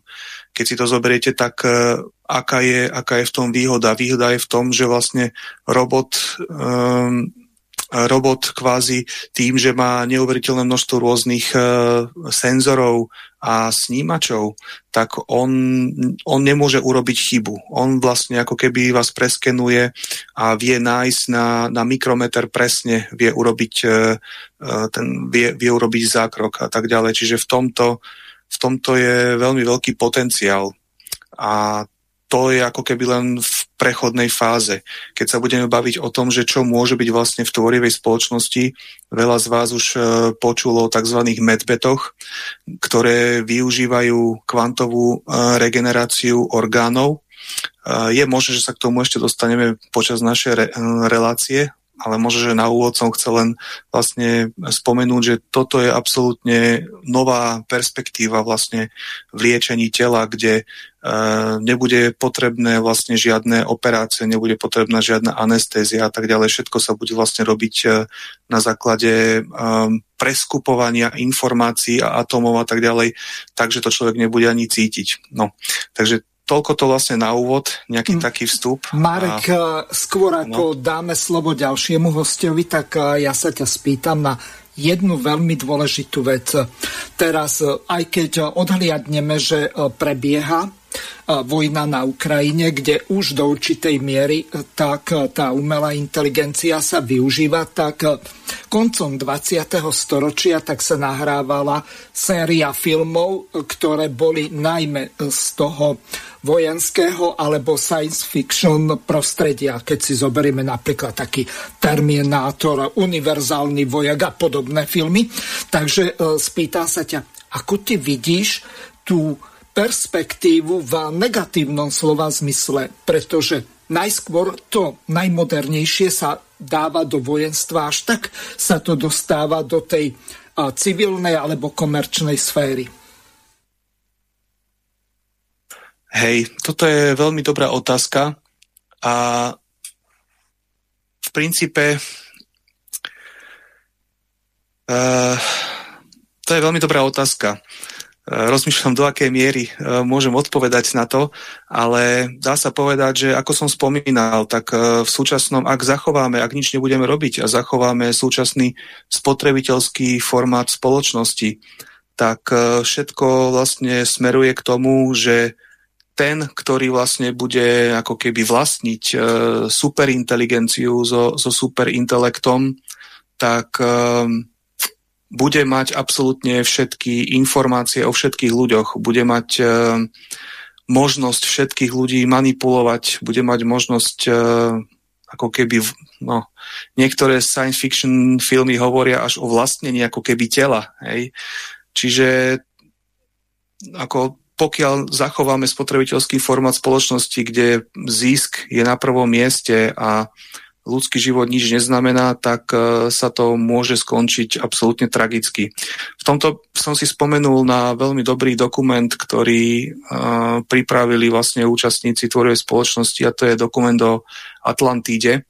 Keď 0.55 0.65
si 0.65 0.79
to 0.79 0.87
zoberiete, 0.87 1.35
tak 1.35 1.59
uh, 1.67 1.99
aká, 2.23 2.63
je, 2.63 2.87
aká 2.87 3.19
je 3.19 3.27
v 3.27 3.35
tom 3.35 3.49
výhoda? 3.51 3.99
Výhoda 3.99 4.31
je 4.31 4.41
v 4.41 4.51
tom, 4.51 4.71
že 4.71 4.87
vlastne 4.87 5.35
robot 5.67 6.39
um, 6.47 7.35
robot 7.93 8.57
kvázi 8.57 9.05
tým, 9.37 9.61
že 9.61 9.77
má 9.77 10.01
neuveriteľné 10.09 10.65
množstvo 10.65 10.97
rôznych 10.97 11.53
uh, 11.53 12.09
senzorov 12.33 13.13
a 13.43 13.69
snímačov, 13.75 14.55
tak 14.95 15.19
on, 15.27 15.51
on 16.25 16.41
nemôže 16.41 16.79
urobiť 16.79 17.19
chybu. 17.19 17.75
On 17.75 17.99
vlastne 17.99 18.39
ako 18.39 18.55
keby 18.55 18.95
vás 18.95 19.11
preskenuje 19.11 19.91
a 20.39 20.45
vie 20.55 20.79
nájsť 20.79 21.23
na, 21.29 21.67
na 21.69 21.83
mikrometer 21.83 22.47
presne, 22.49 23.11
vie 23.13 23.35
urobiť, 23.35 23.75
uh, 23.85 24.17
ten, 24.89 25.07
vie, 25.29 25.53
vie 25.53 25.71
urobiť 25.71 26.03
zákrok 26.07 26.65
a 26.65 26.69
tak 26.73 26.89
ďalej. 26.89 27.13
Čiže 27.19 27.43
v 27.43 27.47
tomto, 27.51 27.87
v 28.49 28.57
tomto 28.57 28.97
je 28.97 29.37
veľmi 29.37 29.63
veľký 29.67 29.99
potenciál. 30.01 30.73
A 31.37 31.85
to 32.33 32.49
je 32.49 32.65
ako 32.65 32.81
keby 32.81 33.05
len 33.05 33.25
v 33.37 33.59
prechodnej 33.83 34.31
fáze. 34.31 34.87
Keď 35.19 35.27
sa 35.27 35.43
budeme 35.43 35.67
baviť 35.67 35.99
o 35.99 36.07
tom, 36.15 36.31
že 36.31 36.47
čo 36.47 36.63
môže 36.63 36.95
byť 36.95 37.09
vlastne 37.11 37.43
v 37.43 37.51
tvorivej 37.51 37.91
spoločnosti, 37.99 38.79
veľa 39.11 39.37
z 39.43 39.47
vás 39.51 39.75
už 39.75 39.87
e, 39.93 39.99
počulo 40.39 40.87
o 40.87 40.93
tzv. 40.93 41.19
medbetoch, 41.43 42.15
ktoré 42.79 43.43
využívajú 43.43 44.47
kvantovú 44.47 45.19
e, 45.19 45.19
regeneráciu 45.59 46.47
orgánov. 46.47 47.27
E, 47.83 48.15
je 48.15 48.23
možné, 48.31 48.63
že 48.63 48.71
sa 48.71 48.71
k 48.71 48.87
tomu 48.87 49.03
ešte 49.03 49.19
dostaneme 49.19 49.75
počas 49.91 50.23
našej 50.23 50.53
re- 50.55 50.71
relácie, 51.11 51.75
ale 52.03 52.19
možno, 52.19 52.51
že 52.51 52.59
na 52.59 52.67
úvod 52.67 52.99
som 52.99 53.15
chcel 53.15 53.33
len 53.39 53.51
vlastne 53.95 54.51
spomenúť, 54.59 55.23
že 55.23 55.37
toto 55.55 55.79
je 55.79 55.89
absolútne 55.89 56.91
nová 57.07 57.63
perspektíva 57.71 58.43
vlastne 58.43 58.91
v 59.31 59.55
liečení 59.55 59.95
tela, 59.95 60.27
kde 60.27 60.67
uh, 60.67 61.63
nebude 61.63 62.11
potrebné 62.19 62.83
vlastne 62.83 63.15
žiadne 63.15 63.63
operácie, 63.63 64.27
nebude 64.27 64.59
potrebná 64.59 64.99
žiadna 64.99 65.39
anestézia 65.39 66.07
a 66.07 66.11
tak 66.11 66.27
ďalej. 66.27 66.51
Všetko 66.51 66.79
sa 66.83 66.99
bude 66.99 67.15
vlastne 67.15 67.47
robiť 67.47 67.77
uh, 67.87 68.11
na 68.51 68.59
základe 68.59 69.47
um, 69.47 70.03
preskupovania 70.19 71.15
informácií 71.19 72.03
a 72.03 72.23
atómov 72.23 72.59
a 72.59 72.67
tak 72.67 72.79
ďalej, 72.83 73.15
takže 73.55 73.83
to 73.83 73.91
človek 73.91 74.19
nebude 74.19 74.47
ani 74.47 74.71
cítiť. 74.71 75.35
No, 75.35 75.55
takže 75.95 76.27
toľko 76.53 76.73
to 76.77 76.85
vlastne 76.85 77.17
na 77.25 77.33
úvod, 77.33 77.73
nejaký 77.89 78.21
mm. 78.21 78.23
taký 78.23 78.45
vstup. 78.45 78.93
Marek, 78.93 79.49
a... 79.57 79.89
skôr 79.89 80.37
ako 80.37 80.77
no. 80.77 80.79
dáme 80.79 81.17
slovo 81.17 81.57
ďalšiemu 81.57 82.13
hostovi, 82.13 82.69
tak 82.69 83.01
ja 83.17 83.33
sa 83.33 83.49
ťa 83.49 83.65
spýtam 83.65 84.21
na 84.21 84.37
jednu 84.77 85.17
veľmi 85.17 85.57
dôležitú 85.57 86.21
vec. 86.25 86.53
Teraz, 87.17 87.65
aj 87.65 88.03
keď 88.13 88.53
odhliadneme, 88.53 89.37
že 89.41 89.73
prebieha 89.97 90.69
vojna 91.27 91.87
na 91.87 92.03
Ukrajine, 92.03 92.75
kde 92.75 93.07
už 93.09 93.39
do 93.39 93.49
určitej 93.49 94.03
miery 94.03 94.45
tak 94.77 95.15
tá 95.33 95.55
umelá 95.55 95.95
inteligencia 95.95 96.83
sa 96.83 97.01
využíva, 97.01 97.65
tak 97.71 98.05
koncom 98.67 99.21
20. 99.21 99.63
storočia 99.93 100.65
tak 100.65 100.81
sa 100.81 100.97
nahrávala 100.97 101.85
séria 102.11 102.73
filmov, 102.73 103.53
ktoré 103.53 104.09
boli 104.09 104.49
najmä 104.49 105.17
z 105.17 105.43
toho 105.57 106.01
vojenského 106.43 107.39
alebo 107.39 107.79
science 107.79 108.27
fiction 108.27 108.99
prostredia, 108.99 109.79
keď 109.79 109.99
si 110.03 110.19
zoberieme 110.19 110.67
napríklad 110.67 111.15
taký 111.15 111.47
Terminátor, 111.79 112.99
Univerzálny 112.99 113.87
vojak 113.87 114.21
a 114.27 114.33
podobné 114.35 114.89
filmy. 114.91 115.31
Takže 115.71 116.03
e, 116.19 116.41
spýtam 116.41 116.87
sa 116.91 117.07
ťa, 117.07 117.23
ako 117.55 117.87
ty 117.87 117.95
vidíš 118.01 118.67
tú 119.07 119.39
perspektívu 119.73 120.85
v 120.85 120.93
negatívnom 121.17 121.89
slova 121.89 122.29
zmysle, 122.29 122.93
pretože 123.09 123.65
najskôr 123.89 124.57
to 124.69 125.01
najmodernejšie 125.09 126.09
sa 126.13 126.41
dáva 126.61 127.03
do 127.09 127.19
vojenstva, 127.19 127.89
až 127.89 128.05
tak 128.07 128.29
sa 128.57 128.79
to 128.79 128.95
dostáva 128.95 129.65
do 129.65 129.81
tej 129.81 130.15
civilnej 130.77 131.35
alebo 131.35 131.73
komerčnej 131.73 132.37
sféry. 132.37 132.85
Hej, 136.13 136.53
toto 136.61 136.85
je 136.85 137.17
veľmi 137.17 137.41
dobrá 137.41 137.73
otázka 137.73 138.37
a 139.01 139.15
v 141.25 141.29
princípe 141.33 141.97
uh, 144.93 145.37
to 146.45 146.51
je 146.53 146.61
veľmi 146.61 146.85
dobrá 146.85 147.01
otázka. 147.01 147.65
Eh, 148.23 148.55
rozmýšľam, 148.55 148.95
do 148.95 149.03
akej 149.03 149.35
miery 149.35 149.67
eh, 149.67 150.07
môžem 150.07 150.31
odpovedať 150.31 150.95
na 150.95 151.11
to, 151.11 151.35
ale 151.67 152.31
dá 152.39 152.55
sa 152.55 152.71
povedať, 152.71 153.13
že 153.27 153.29
ako 153.35 153.51
som 153.51 153.67
spomínal, 153.67 154.47
tak 154.47 154.71
eh, 154.71 155.03
v 155.03 155.11
súčasnom, 155.11 155.67
ak 155.67 155.83
zachováme, 155.83 156.39
ak 156.39 156.55
nič 156.55 156.71
nebudeme 156.71 157.03
robiť 157.03 157.43
a 157.43 157.51
zachováme 157.51 158.15
súčasný 158.15 158.79
spotrebiteľský 159.11 160.23
formát 160.23 160.71
spoločnosti, 160.71 161.59
tak 162.15 162.45
všetko 162.85 163.57
vlastne 163.57 164.07
smeruje 164.07 164.53
k 164.55 164.63
tomu, 164.63 165.11
že 165.17 165.59
ten, 166.15 166.47
ktorý 166.47 166.93
vlastne 166.93 167.33
bude 167.33 167.91
ako 167.97 168.21
keby 168.21 168.45
vlastniť 168.45 169.17
superinteligenciu 169.73 170.93
so, 171.09 171.41
so 171.41 171.49
superintelektom, 171.51 172.77
tak 173.41 173.81
bude 175.33 175.65
mať 175.65 175.97
absolútne 175.97 176.61
všetky 176.61 177.33
informácie 177.41 178.05
o 178.05 178.13
všetkých 178.13 178.53
ľuďoch, 178.53 179.01
bude 179.01 179.25
mať 179.25 179.49
e, 179.59 179.65
možnosť 180.93 181.43
všetkých 181.49 181.93
ľudí 181.97 182.21
manipulovať, 182.29 183.25
bude 183.25 183.41
mať 183.41 183.61
možnosť 183.65 184.19
e, 184.29 184.33
ako 185.33 185.49
keby, 185.49 185.81
no, 186.21 186.53
niektoré 187.01 187.41
science 187.41 187.81
fiction 187.81 188.37
filmy 188.37 188.77
hovoria 188.77 189.25
až 189.25 189.41
o 189.41 189.49
vlastnení 189.49 190.05
ako 190.05 190.21
keby 190.21 190.53
tela, 190.53 190.93
hej. 191.01 191.33
Čiže 191.97 192.61
ako 193.97 194.37
pokiaľ 194.61 195.11
zachováme 195.11 195.65
spotrebiteľský 195.65 196.39
formát 196.39 196.77
spoločnosti, 196.77 197.41
kde 197.41 197.89
zisk 198.07 198.69
je 198.69 198.85
na 198.85 198.95
prvom 199.01 199.27
mieste 199.27 199.91
a 199.97 200.29
ľudský 200.83 201.23
život 201.23 201.47
nič 201.47 201.71
neznamená, 201.71 202.35
tak 202.35 202.75
e, 202.75 203.09
sa 203.15 203.31
to 203.31 203.55
môže 203.55 204.03
skončiť 204.03 204.59
absolútne 204.59 205.07
tragicky. 205.07 205.71
V 206.19 206.25
tomto 206.27 206.67
som 206.75 206.99
si 206.99 207.07
spomenul 207.07 207.63
na 207.63 207.95
veľmi 207.95 208.27
dobrý 208.27 208.59
dokument, 208.59 209.07
ktorý 209.07 209.67
e, 209.67 209.89
pripravili 210.67 211.31
vlastne 211.31 211.63
účastníci 211.63 212.27
tvorovej 212.27 212.67
spoločnosti 212.67 213.23
a 213.23 213.35
to 213.35 213.43
je 213.47 213.55
dokument 213.55 213.99
o 214.03 214.27
Atlantíde, 214.67 215.33
e, 215.39 215.43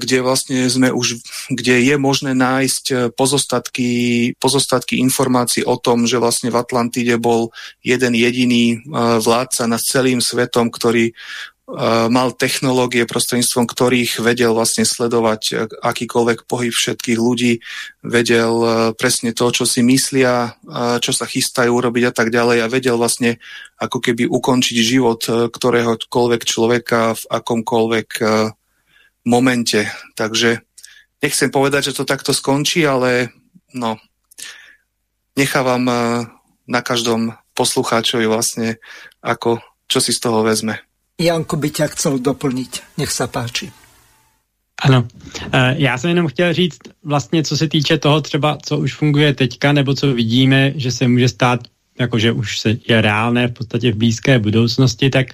kde 0.00 0.24
vlastne 0.24 0.64
sme 0.64 0.88
už, 0.88 1.20
kde 1.52 1.92
je 1.92 1.94
možné 2.00 2.32
nájsť 2.32 3.12
pozostatky, 3.12 4.32
pozostatky 4.40 4.96
informácií 4.96 5.60
o 5.68 5.76
tom, 5.76 6.08
že 6.08 6.16
vlastne 6.16 6.48
v 6.48 6.56
Atlantíde 6.56 7.20
bol 7.20 7.52
jeden 7.84 8.16
jediný 8.16 8.80
vládca 9.20 9.68
nad 9.68 9.80
celým 9.84 10.24
svetom, 10.24 10.72
ktorý 10.72 11.12
mal 12.12 12.36
technológie, 12.36 13.08
prostredníctvom 13.08 13.64
ktorých 13.64 14.20
vedel 14.20 14.52
vlastne 14.52 14.84
sledovať 14.84 15.42
e, 15.48 15.54
akýkoľvek 15.80 16.44
pohyb 16.44 16.68
všetkých 16.68 17.16
ľudí, 17.16 17.64
vedel 18.04 18.52
e, 18.60 18.68
presne 18.92 19.32
to, 19.32 19.48
čo 19.48 19.64
si 19.64 19.80
myslia, 19.80 20.60
čo 21.00 21.12
sa 21.16 21.24
chystajú 21.24 21.72
urobiť 21.72 22.04
a 22.08 22.12
tak 22.12 22.28
ďalej 22.28 22.58
a 22.60 22.72
vedel 22.72 23.00
vlastne 23.00 23.40
ako 23.80 24.04
keby 24.04 24.28
ukončiť 24.28 24.76
život 24.84 25.24
ktoréhokoľvek 25.48 26.42
človeka 26.44 27.16
v 27.16 27.22
akomkoľvek 27.40 28.08
momente. 29.24 29.88
Takže 30.14 30.60
nechcem 31.24 31.48
povedať, 31.48 31.90
že 31.90 31.96
to 31.96 32.04
takto 32.04 32.36
skončí, 32.36 32.84
ale 32.84 33.32
no, 33.74 33.96
nechávam 35.34 35.82
na 36.66 36.80
každom 36.84 37.34
poslucháčovi 37.56 38.26
vlastne, 38.28 38.78
ako, 39.20 39.60
čo 39.88 39.98
si 40.00 40.12
z 40.14 40.20
toho 40.22 40.44
vezme. 40.46 40.91
Janko 41.22 41.56
by 41.56 41.70
ťa 41.70 41.86
chcel 41.94 42.18
doplniť. 42.18 42.98
Nech 42.98 43.14
sa 43.14 43.30
páči. 43.30 43.70
Ano, 44.82 45.06
e, 45.52 45.74
já 45.78 45.98
jsem 45.98 46.10
jenom 46.10 46.26
chtěl 46.26 46.52
říct 46.52 46.78
vlastně, 47.04 47.42
co 47.42 47.56
se 47.56 47.68
týče 47.68 47.98
toho 47.98 48.20
třeba, 48.20 48.58
co 48.62 48.78
už 48.78 48.94
funguje 48.94 49.34
teďka, 49.34 49.72
nebo 49.72 49.94
co 49.94 50.12
vidíme, 50.12 50.72
že 50.76 50.92
se 50.92 51.08
může 51.08 51.28
stát, 51.28 51.60
jakože 51.98 52.32
už 52.32 52.58
se 52.58 52.76
je 52.88 53.00
reálné 53.00 53.48
v 53.48 53.52
podstatě 53.52 53.92
v 53.92 53.96
blízké 53.96 54.38
budoucnosti, 54.38 55.10
tak 55.10 55.26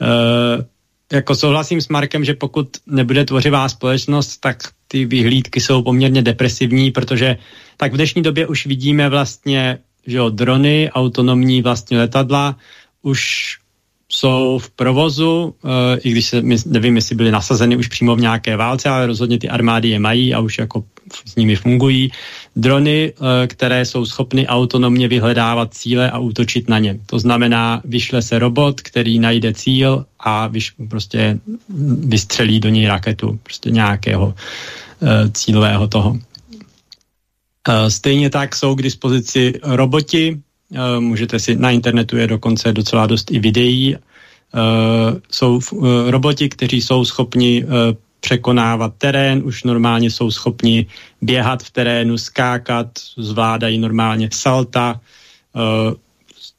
uh, 0.00 0.64
jako 1.12 1.34
souhlasím 1.34 1.80
s 1.80 1.88
Markem, 1.88 2.24
že 2.24 2.34
pokud 2.34 2.68
nebude 2.86 3.24
tvořivá 3.24 3.68
společnost, 3.68 4.36
tak 4.36 4.62
ty 4.88 5.04
vyhlídky 5.04 5.60
jsou 5.60 5.82
poměrně 5.82 6.22
depresivní, 6.22 6.90
protože 6.90 7.36
tak 7.76 7.92
v 7.92 7.96
dnešní 7.96 8.22
době 8.22 8.46
už 8.46 8.66
vidíme 8.66 9.08
vlastně, 9.08 9.78
že 10.06 10.16
jo, 10.16 10.30
drony, 10.30 10.90
autonomní 10.94 11.62
vlastně 11.62 11.98
letadla, 11.98 12.56
už 13.02 13.59
jsou 14.12 14.58
v 14.58 14.70
provozu, 14.70 15.54
uh, 15.62 15.70
i 16.02 16.10
když 16.10 16.26
se, 16.26 16.42
nevím, 16.66 16.96
jestli 16.96 17.14
byly 17.14 17.30
nasazeny 17.30 17.76
už 17.76 17.88
přímo 17.88 18.16
v 18.16 18.20
nějaké 18.20 18.56
válce, 18.56 18.88
ale 18.88 19.06
rozhodně 19.06 19.38
ty 19.38 19.48
armády 19.48 19.88
je 19.88 19.98
mají 19.98 20.34
a 20.34 20.40
už 20.40 20.58
jako 20.58 20.84
s 21.26 21.36
nimi 21.36 21.56
fungují. 21.56 22.12
Drony, 22.56 23.12
uh, 23.12 23.26
které 23.46 23.84
jsou 23.84 24.06
schopny 24.06 24.46
autonomně 24.46 25.08
vyhledávat 25.08 25.74
cíle 25.74 26.10
a 26.10 26.18
útočit 26.18 26.68
na 26.68 26.78
ně. 26.78 26.98
To 27.06 27.18
znamená, 27.18 27.82
vyšle 27.84 28.22
se 28.22 28.38
robot, 28.38 28.80
který 28.80 29.18
najde 29.18 29.54
cíl 29.54 30.06
a 30.20 30.46
vyš, 30.46 30.72
prostě 30.88 31.38
vystřelí 31.98 32.60
do 32.60 32.68
něj 32.68 32.86
raketu, 32.86 33.38
prostě 33.42 33.70
nějakého 33.70 34.26
uh, 34.26 35.08
cílového 35.32 35.88
toho. 35.88 36.18
Stejně 37.88 38.30
tak 38.30 38.56
jsou 38.56 38.74
k 38.74 38.82
dispozici 38.82 39.52
roboti, 39.62 40.40
Eh, 40.40 40.49
můžete 40.98 41.38
si, 41.38 41.56
na 41.56 41.70
internetu 41.70 42.16
je 42.16 42.26
dokonce 42.26 42.72
docela 42.72 43.06
dost 43.06 43.30
i 43.30 43.38
videí. 43.38 43.96
Eh, 43.96 44.00
jsou 45.30 45.60
eh, 45.60 46.10
roboti, 46.10 46.48
kteří 46.48 46.82
jsou 46.82 47.04
schopni 47.04 47.64
překonávat 48.20 48.92
terén, 48.98 49.42
už 49.44 49.64
normálně 49.64 50.10
jsou 50.10 50.30
schopni 50.30 50.86
běhat 51.22 51.62
v 51.62 51.70
terénu, 51.70 52.18
skákat, 52.18 52.88
zvládají 53.16 53.78
normálně 53.78 54.28
salta, 54.32 55.00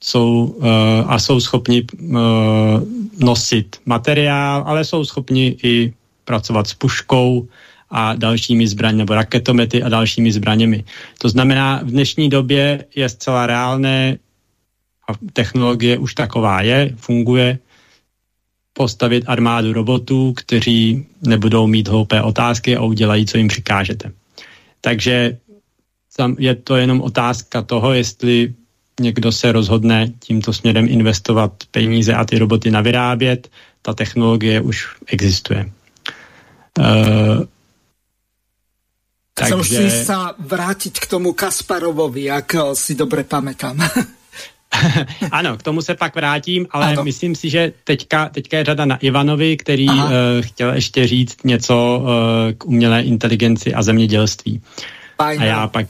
jsou, 0.02 0.58
a 1.08 1.20
jsou 1.20 1.40
schopni 1.40 1.86
nosit 3.20 3.78
materiál, 3.86 4.64
ale 4.66 4.86
jsou 4.86 5.06
schopni 5.06 5.58
i 5.64 5.94
pracovat 6.26 6.68
s 6.68 6.74
puškou, 6.74 7.48
a 7.92 8.16
dalšími 8.16 8.68
zbraněmi, 8.68 9.10
raketomety 9.10 9.84
a 9.84 9.90
dalšími 9.90 10.32
zbraněmi. 10.32 10.84
To 11.18 11.30
znamená, 11.30 11.82
v 11.84 11.92
dnešní 11.92 12.30
době 12.30 12.86
je 12.96 13.10
zcela 13.10 13.46
reálné, 13.46 14.18
a 15.10 15.14
technologie 15.34 15.98
už 15.98 16.14
taková 16.14 16.62
je, 16.62 16.94
funguje, 16.96 17.60
postavit 18.74 19.24
armádu 19.28 19.74
robotů, 19.74 20.34
kteří 20.34 21.06
nebudou 21.28 21.68
mít 21.68 21.88
hloupé 21.88 22.22
otázky 22.22 22.76
a 22.76 22.82
udělají, 22.82 23.26
co 23.26 23.38
jim 23.38 23.48
přikážete. 23.48 24.12
Takže 24.82 25.38
je 26.38 26.56
to 26.56 26.76
jenom 26.76 27.02
otázka 27.02 27.62
toho, 27.62 27.94
jestli 27.94 28.54
někdo 29.00 29.32
se 29.32 29.52
rozhodne 29.52 30.08
tímto 30.20 30.54
směrem 30.54 30.88
investovat 30.88 31.52
peníze 31.72 32.14
a 32.14 32.26
ty 32.26 32.38
roboty 32.40 32.72
navyrábět, 32.72 33.50
ta 33.82 33.94
technologie 33.94 34.62
už 34.62 34.88
existuje. 35.08 35.72
Uh, 36.80 37.44
Takže... 39.42 39.50
Chcel 39.50 39.62
si 39.66 39.86
sa 40.06 40.38
vrátiť 40.38 41.02
k 41.02 41.06
tomu 41.10 41.34
Kasparovovi, 41.34 42.30
ak 42.30 42.50
eh, 42.54 42.78
si 42.78 42.94
dobre 42.94 43.26
pamätám. 43.26 43.82
ano, 45.32 45.58
k 45.58 45.64
tomu 45.64 45.82
se 45.82 45.96
pak 45.96 46.16
vrátím, 46.16 46.68
ale 46.72 46.94
ano. 46.94 47.04
myslím 47.04 47.36
si, 47.36 47.50
že 47.50 47.74
teďka, 47.84 48.30
teďka 48.30 48.58
je 48.58 48.64
řada 48.64 48.86
na 48.86 48.96
Ivanovi, 48.96 49.58
který 49.58 49.90
uh, 49.90 50.06
chtěl 50.40 50.74
ještě 50.74 51.08
říct 51.08 51.44
něco 51.44 52.02
uh, 52.02 52.08
k 52.58 52.66
umělé 52.66 53.02
inteligenci 53.02 53.74
a 53.74 53.84
zemědělství. 53.84 54.62
A 55.20 55.32
já, 55.32 55.68
pak, 55.68 55.88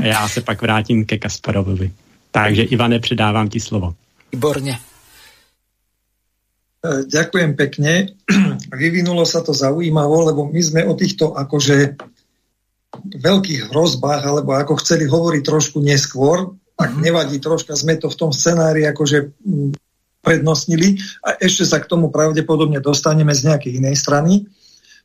a 0.00 0.04
já 0.04 0.28
se 0.28 0.40
pak 0.40 0.62
vrátím 0.62 1.04
ke 1.04 1.18
Kasparovovi. 1.18 1.90
Takže 2.30 2.62
Ivane, 2.62 2.98
předávám 2.98 3.48
ti 3.48 3.60
slovo. 3.60 3.94
Výborne. 4.32 4.72
E, 4.72 4.78
ďakujem 7.06 7.54
pekne. 7.54 8.06
Vyvinulo 8.82 9.26
sa 9.28 9.44
to 9.44 9.54
zaujímavo, 9.54 10.24
lebo 10.32 10.48
my 10.48 10.62
sme 10.62 10.84
o 10.88 10.94
týchto 10.96 11.36
akože 11.36 11.96
veľkých 13.06 13.70
hrozbách, 13.70 14.22
alebo 14.22 14.54
ako 14.54 14.78
chceli 14.82 15.10
hovoriť 15.10 15.42
trošku 15.42 15.78
neskôr, 15.82 16.54
tak 16.78 16.96
mhm. 16.96 17.00
nevadí, 17.02 17.36
troška 17.38 17.76
sme 17.76 17.98
to 18.00 18.10
v 18.10 18.18
tom 18.18 18.30
scenári 18.30 18.86
akože 18.88 19.34
prednostnili 20.22 21.02
a 21.26 21.34
ešte 21.42 21.66
sa 21.66 21.82
k 21.82 21.90
tomu 21.90 22.08
pravdepodobne 22.08 22.78
dostaneme 22.78 23.34
z 23.34 23.50
nejakej 23.50 23.82
inej 23.82 23.96
strany. 23.98 24.46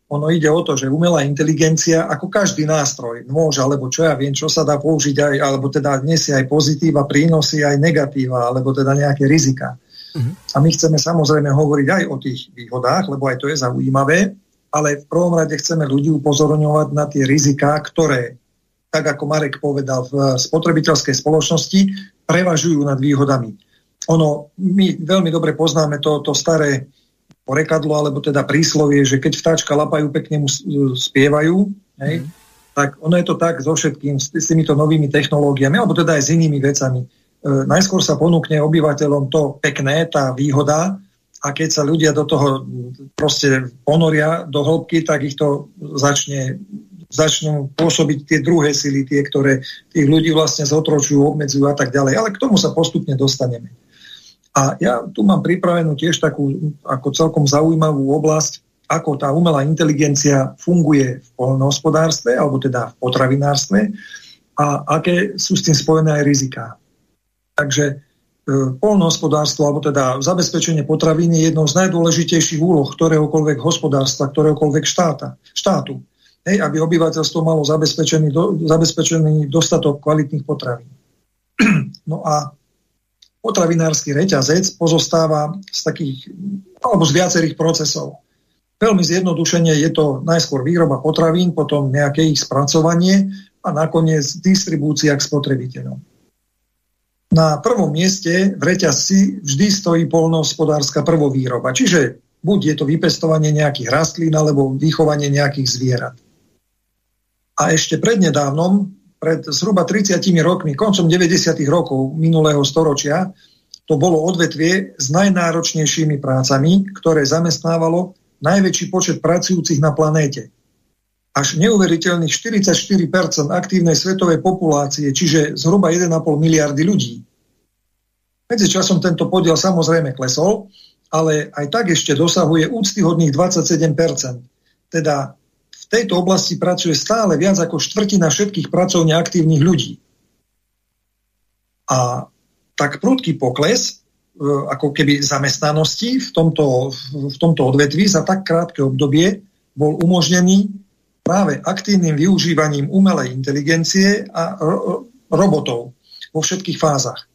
Ono 0.07 0.31
ide 0.31 0.47
o 0.47 0.63
to, 0.63 0.79
že 0.79 0.87
umelá 0.87 1.27
inteligencia, 1.27 2.07
ako 2.07 2.31
každý 2.31 2.63
nástroj, 2.63 3.27
môže, 3.27 3.59
alebo 3.59 3.91
čo 3.91 4.07
ja 4.07 4.15
viem, 4.15 4.31
čo 4.31 4.47
sa 4.47 4.63
dá 4.63 4.79
použiť 4.79 5.19
aj, 5.19 5.35
alebo 5.43 5.67
teda 5.67 5.99
nesie 5.99 6.31
aj 6.31 6.47
pozitíva, 6.47 7.03
prínosy, 7.03 7.67
aj 7.67 7.75
negatíva, 7.75 8.47
alebo 8.47 8.71
teda 8.71 8.95
nejaké 8.95 9.27
rizika. 9.27 9.75
Uh-huh. 10.15 10.31
A 10.55 10.63
my 10.63 10.69
chceme 10.71 10.95
samozrejme 10.95 11.51
hovoriť 11.51 11.87
aj 11.91 12.03
o 12.07 12.15
tých 12.23 12.55
výhodách, 12.55 13.11
lebo 13.11 13.27
aj 13.27 13.35
to 13.35 13.51
je 13.51 13.59
zaujímavé, 13.59 14.31
ale 14.71 15.03
v 15.03 15.05
prvom 15.07 15.33
rade 15.35 15.55
chceme 15.55 15.87
ľudí 15.87 16.11
upozorňovať 16.11 16.87
na 16.91 17.05
tie 17.07 17.23
riziká, 17.23 17.79
ktoré, 17.79 18.35
tak 18.91 19.07
ako 19.15 19.23
Marek 19.27 19.59
povedal, 19.59 20.07
v 20.07 20.35
spotrebiteľskej 20.35 21.15
spoločnosti 21.15 21.79
prevažujú 22.27 22.83
nad 22.83 22.99
výhodami. 22.99 23.55
Ono, 24.07 24.55
my 24.59 25.03
veľmi 25.03 25.29
dobre 25.31 25.51
poznáme 25.55 25.99
to, 25.99 26.23
to 26.23 26.31
staré 26.31 26.87
porekadlo, 27.47 27.95
alebo 27.95 28.19
teda 28.19 28.43
príslovie, 28.43 29.07
že 29.07 29.23
keď 29.23 29.33
vtáčka 29.39 29.71
lapajú, 29.75 30.11
pekne 30.11 30.43
mu 30.43 30.49
spievajú, 30.95 31.71
hej? 32.03 32.23
Mm. 32.23 32.27
tak 32.75 32.99
ono 32.99 33.15
je 33.15 33.25
to 33.25 33.35
tak 33.39 33.63
so 33.63 33.71
všetkým, 33.71 34.19
s, 34.19 34.35
s 34.35 34.51
týmito 34.51 34.75
novými 34.75 35.07
technológiami, 35.07 35.79
alebo 35.79 35.95
teda 35.95 36.19
aj 36.19 36.23
s 36.27 36.33
inými 36.35 36.59
vecami. 36.59 37.01
E, 37.03 37.07
najskôr 37.63 38.03
sa 38.03 38.19
ponúkne 38.19 38.59
obyvateľom 38.59 39.31
to 39.31 39.55
pekné, 39.63 40.11
tá 40.11 40.35
výhoda, 40.35 40.99
a 41.45 41.53
keď 41.53 41.69
sa 41.69 41.83
ľudia 41.85 42.17
do 42.17 42.25
toho 42.25 42.65
proste 43.13 43.69
ponoria 43.85 44.45
do 44.49 44.65
hĺbky, 44.65 45.05
tak 45.05 45.21
ich 45.21 45.37
to 45.37 45.69
začne, 46.01 46.57
začnú 47.13 47.69
pôsobiť 47.77 48.19
tie 48.25 48.39
druhé 48.41 48.73
sily, 48.73 49.05
tie, 49.05 49.21
ktoré 49.21 49.61
tých 49.93 50.07
ľudí 50.09 50.33
vlastne 50.33 50.65
zotročujú, 50.65 51.21
obmedzujú 51.21 51.69
a 51.69 51.77
tak 51.77 51.93
ďalej. 51.93 52.13
Ale 52.17 52.29
k 52.33 52.41
tomu 52.41 52.57
sa 52.57 52.73
postupne 52.73 53.13
dostaneme. 53.13 53.69
A 54.57 54.73
ja 54.81 55.05
tu 55.05 55.21
mám 55.21 55.45
pripravenú 55.45 55.93
tiež 55.93 56.17
takú 56.17 56.73
ako 56.81 57.07
celkom 57.13 57.45
zaujímavú 57.45 58.09
oblasť, 58.17 58.65
ako 58.89 59.19
tá 59.21 59.29
umelá 59.29 59.61
inteligencia 59.61 60.57
funguje 60.57 61.21
v 61.21 61.29
poľnohospodárstve, 61.37 62.33
alebo 62.33 62.57
teda 62.57 62.89
v 62.89 62.95
potravinárstve 62.97 63.79
a 64.57 64.81
aké 64.97 65.37
sú 65.37 65.53
s 65.53 65.69
tým 65.69 65.77
spojené 65.77 66.17
aj 66.17 66.23
riziká. 66.25 66.65
Takže 67.53 68.06
e, 68.47 68.73
poľnohospodárstvo, 68.79 69.67
alebo 69.67 69.83
teda 69.83 70.23
zabezpečenie 70.23 70.87
potravín 70.87 71.35
je 71.35 71.51
jednou 71.51 71.67
z 71.67 71.75
najdôležitejších 71.83 72.63
úloh 72.63 72.87
ktoréhokoľvek 72.87 73.59
hospodárstva, 73.59 74.31
ktoréhokoľvek 74.31 74.85
štáta, 74.87 75.35
štátu. 75.51 75.99
Hej, 76.47 76.63
aby 76.63 76.79
obyvateľstvo 76.79 77.43
malo 77.43 77.67
zabezpečený, 77.67 78.31
do, 78.31 78.55
zabezpečený 78.63 79.51
dostatok 79.51 79.99
kvalitných 79.99 80.47
potravín. 80.47 80.89
No 82.07 82.23
a 82.23 82.55
potravinársky 83.43 84.15
reťazec 84.15 84.79
pozostáva 84.79 85.51
z 85.67 85.79
takých, 85.83 86.31
alebo 86.79 87.03
z 87.03 87.11
viacerých 87.19 87.59
procesov. 87.59 88.23
Veľmi 88.79 89.01
zjednodušene 89.01 89.75
je 89.75 89.89
to 89.91 90.21
najskôr 90.21 90.61
výroba 90.61 91.01
potravín, 91.03 91.51
potom 91.51 91.91
nejaké 91.91 92.23
ich 92.31 92.39
spracovanie 92.39 93.27
a 93.65 93.73
nakoniec 93.73 94.23
distribúcia 94.39 95.11
k 95.17 95.25
spotrebiteľom. 95.25 95.97
Na 97.27 97.59
prvom 97.59 97.91
mieste 97.91 98.55
v 98.55 98.63
reťazci 98.63 99.43
vždy 99.43 99.67
stojí 99.67 100.03
polnohospodárska 100.07 101.03
prvovýroba, 101.03 101.75
čiže 101.75 102.23
buď 102.39 102.59
je 102.63 102.75
to 102.79 102.85
vypestovanie 102.87 103.51
nejakých 103.51 103.91
rastlín 103.91 104.31
alebo 104.31 104.71
vychovanie 104.73 105.27
nejakých 105.27 105.67
zvierat. 105.67 106.15
A 107.57 107.73
ešte 107.73 107.99
prednedávnom 107.99 108.95
pred 109.17 109.43
zhruba 109.49 109.83
30 109.83 110.21
rokmi, 110.45 110.77
koncom 110.77 111.09
90. 111.09 111.57
rokov 111.67 112.13
minulého 112.15 112.61
storočia, 112.61 113.33
to 113.87 113.95
bolo 113.97 114.23
odvetvie 114.27 114.99
s 114.99 115.07
najnáročnejšími 115.09 116.19
prácami, 116.21 116.85
ktoré 116.95 117.25
zamestnávalo 117.25 118.13
najväčší 118.43 118.85
počet 118.93 119.17
pracujúcich 119.23 119.81
na 119.81 119.95
planéte. 119.95 120.53
Až 121.37 121.61
neuveriteľných 121.61 122.33
44% 122.33 123.13
aktívnej 123.53 123.93
svetovej 123.93 124.41
populácie, 124.41 125.13
čiže 125.13 125.53
zhruba 125.53 125.93
1,5 125.93 126.09
miliardy 126.33 126.81
ľudí. 126.81 127.21
Medzi 128.49 128.65
časom 128.65 128.97
tento 128.97 129.29
podiel 129.29 129.53
samozrejme 129.53 130.17
klesol, 130.17 130.73
ale 131.13 131.53
aj 131.53 131.65
tak 131.69 131.93
ešte 131.93 132.17
dosahuje 132.17 132.73
úctyhodných 132.73 133.29
27%. 133.29 134.89
Teda 134.89 135.37
v 135.69 135.85
tejto 135.93 136.25
oblasti 136.25 136.57
pracuje 136.57 136.97
stále 136.97 137.37
viac 137.37 137.61
ako 137.61 137.77
štvrtina 137.77 138.33
všetkých 138.33 138.73
pracovne 138.73 139.13
aktívnych 139.13 139.61
ľudí. 139.61 140.01
A 141.93 142.25
tak 142.73 142.97
prudký 142.97 143.37
pokles 143.37 144.01
e, 144.41 144.41
ako 144.73 144.89
keby 144.89 145.21
zamestnanosti 145.21 146.17
v 146.17 146.29
tomto, 146.33 146.91
v 147.13 147.37
tomto 147.37 147.61
odvetví 147.61 148.09
za 148.09 148.25
tak 148.25 148.41
krátke 148.41 148.81
obdobie 148.81 149.45
bol 149.77 150.01
umožnený 150.01 150.86
práve 151.27 151.59
aktívnym 151.59 152.15
využívaním 152.15 152.87
umelej 152.87 153.35
inteligencie 153.35 154.23
a 154.31 154.55
robotov 155.27 155.91
vo 156.31 156.39
všetkých 156.39 156.79
fázach. 156.79 157.27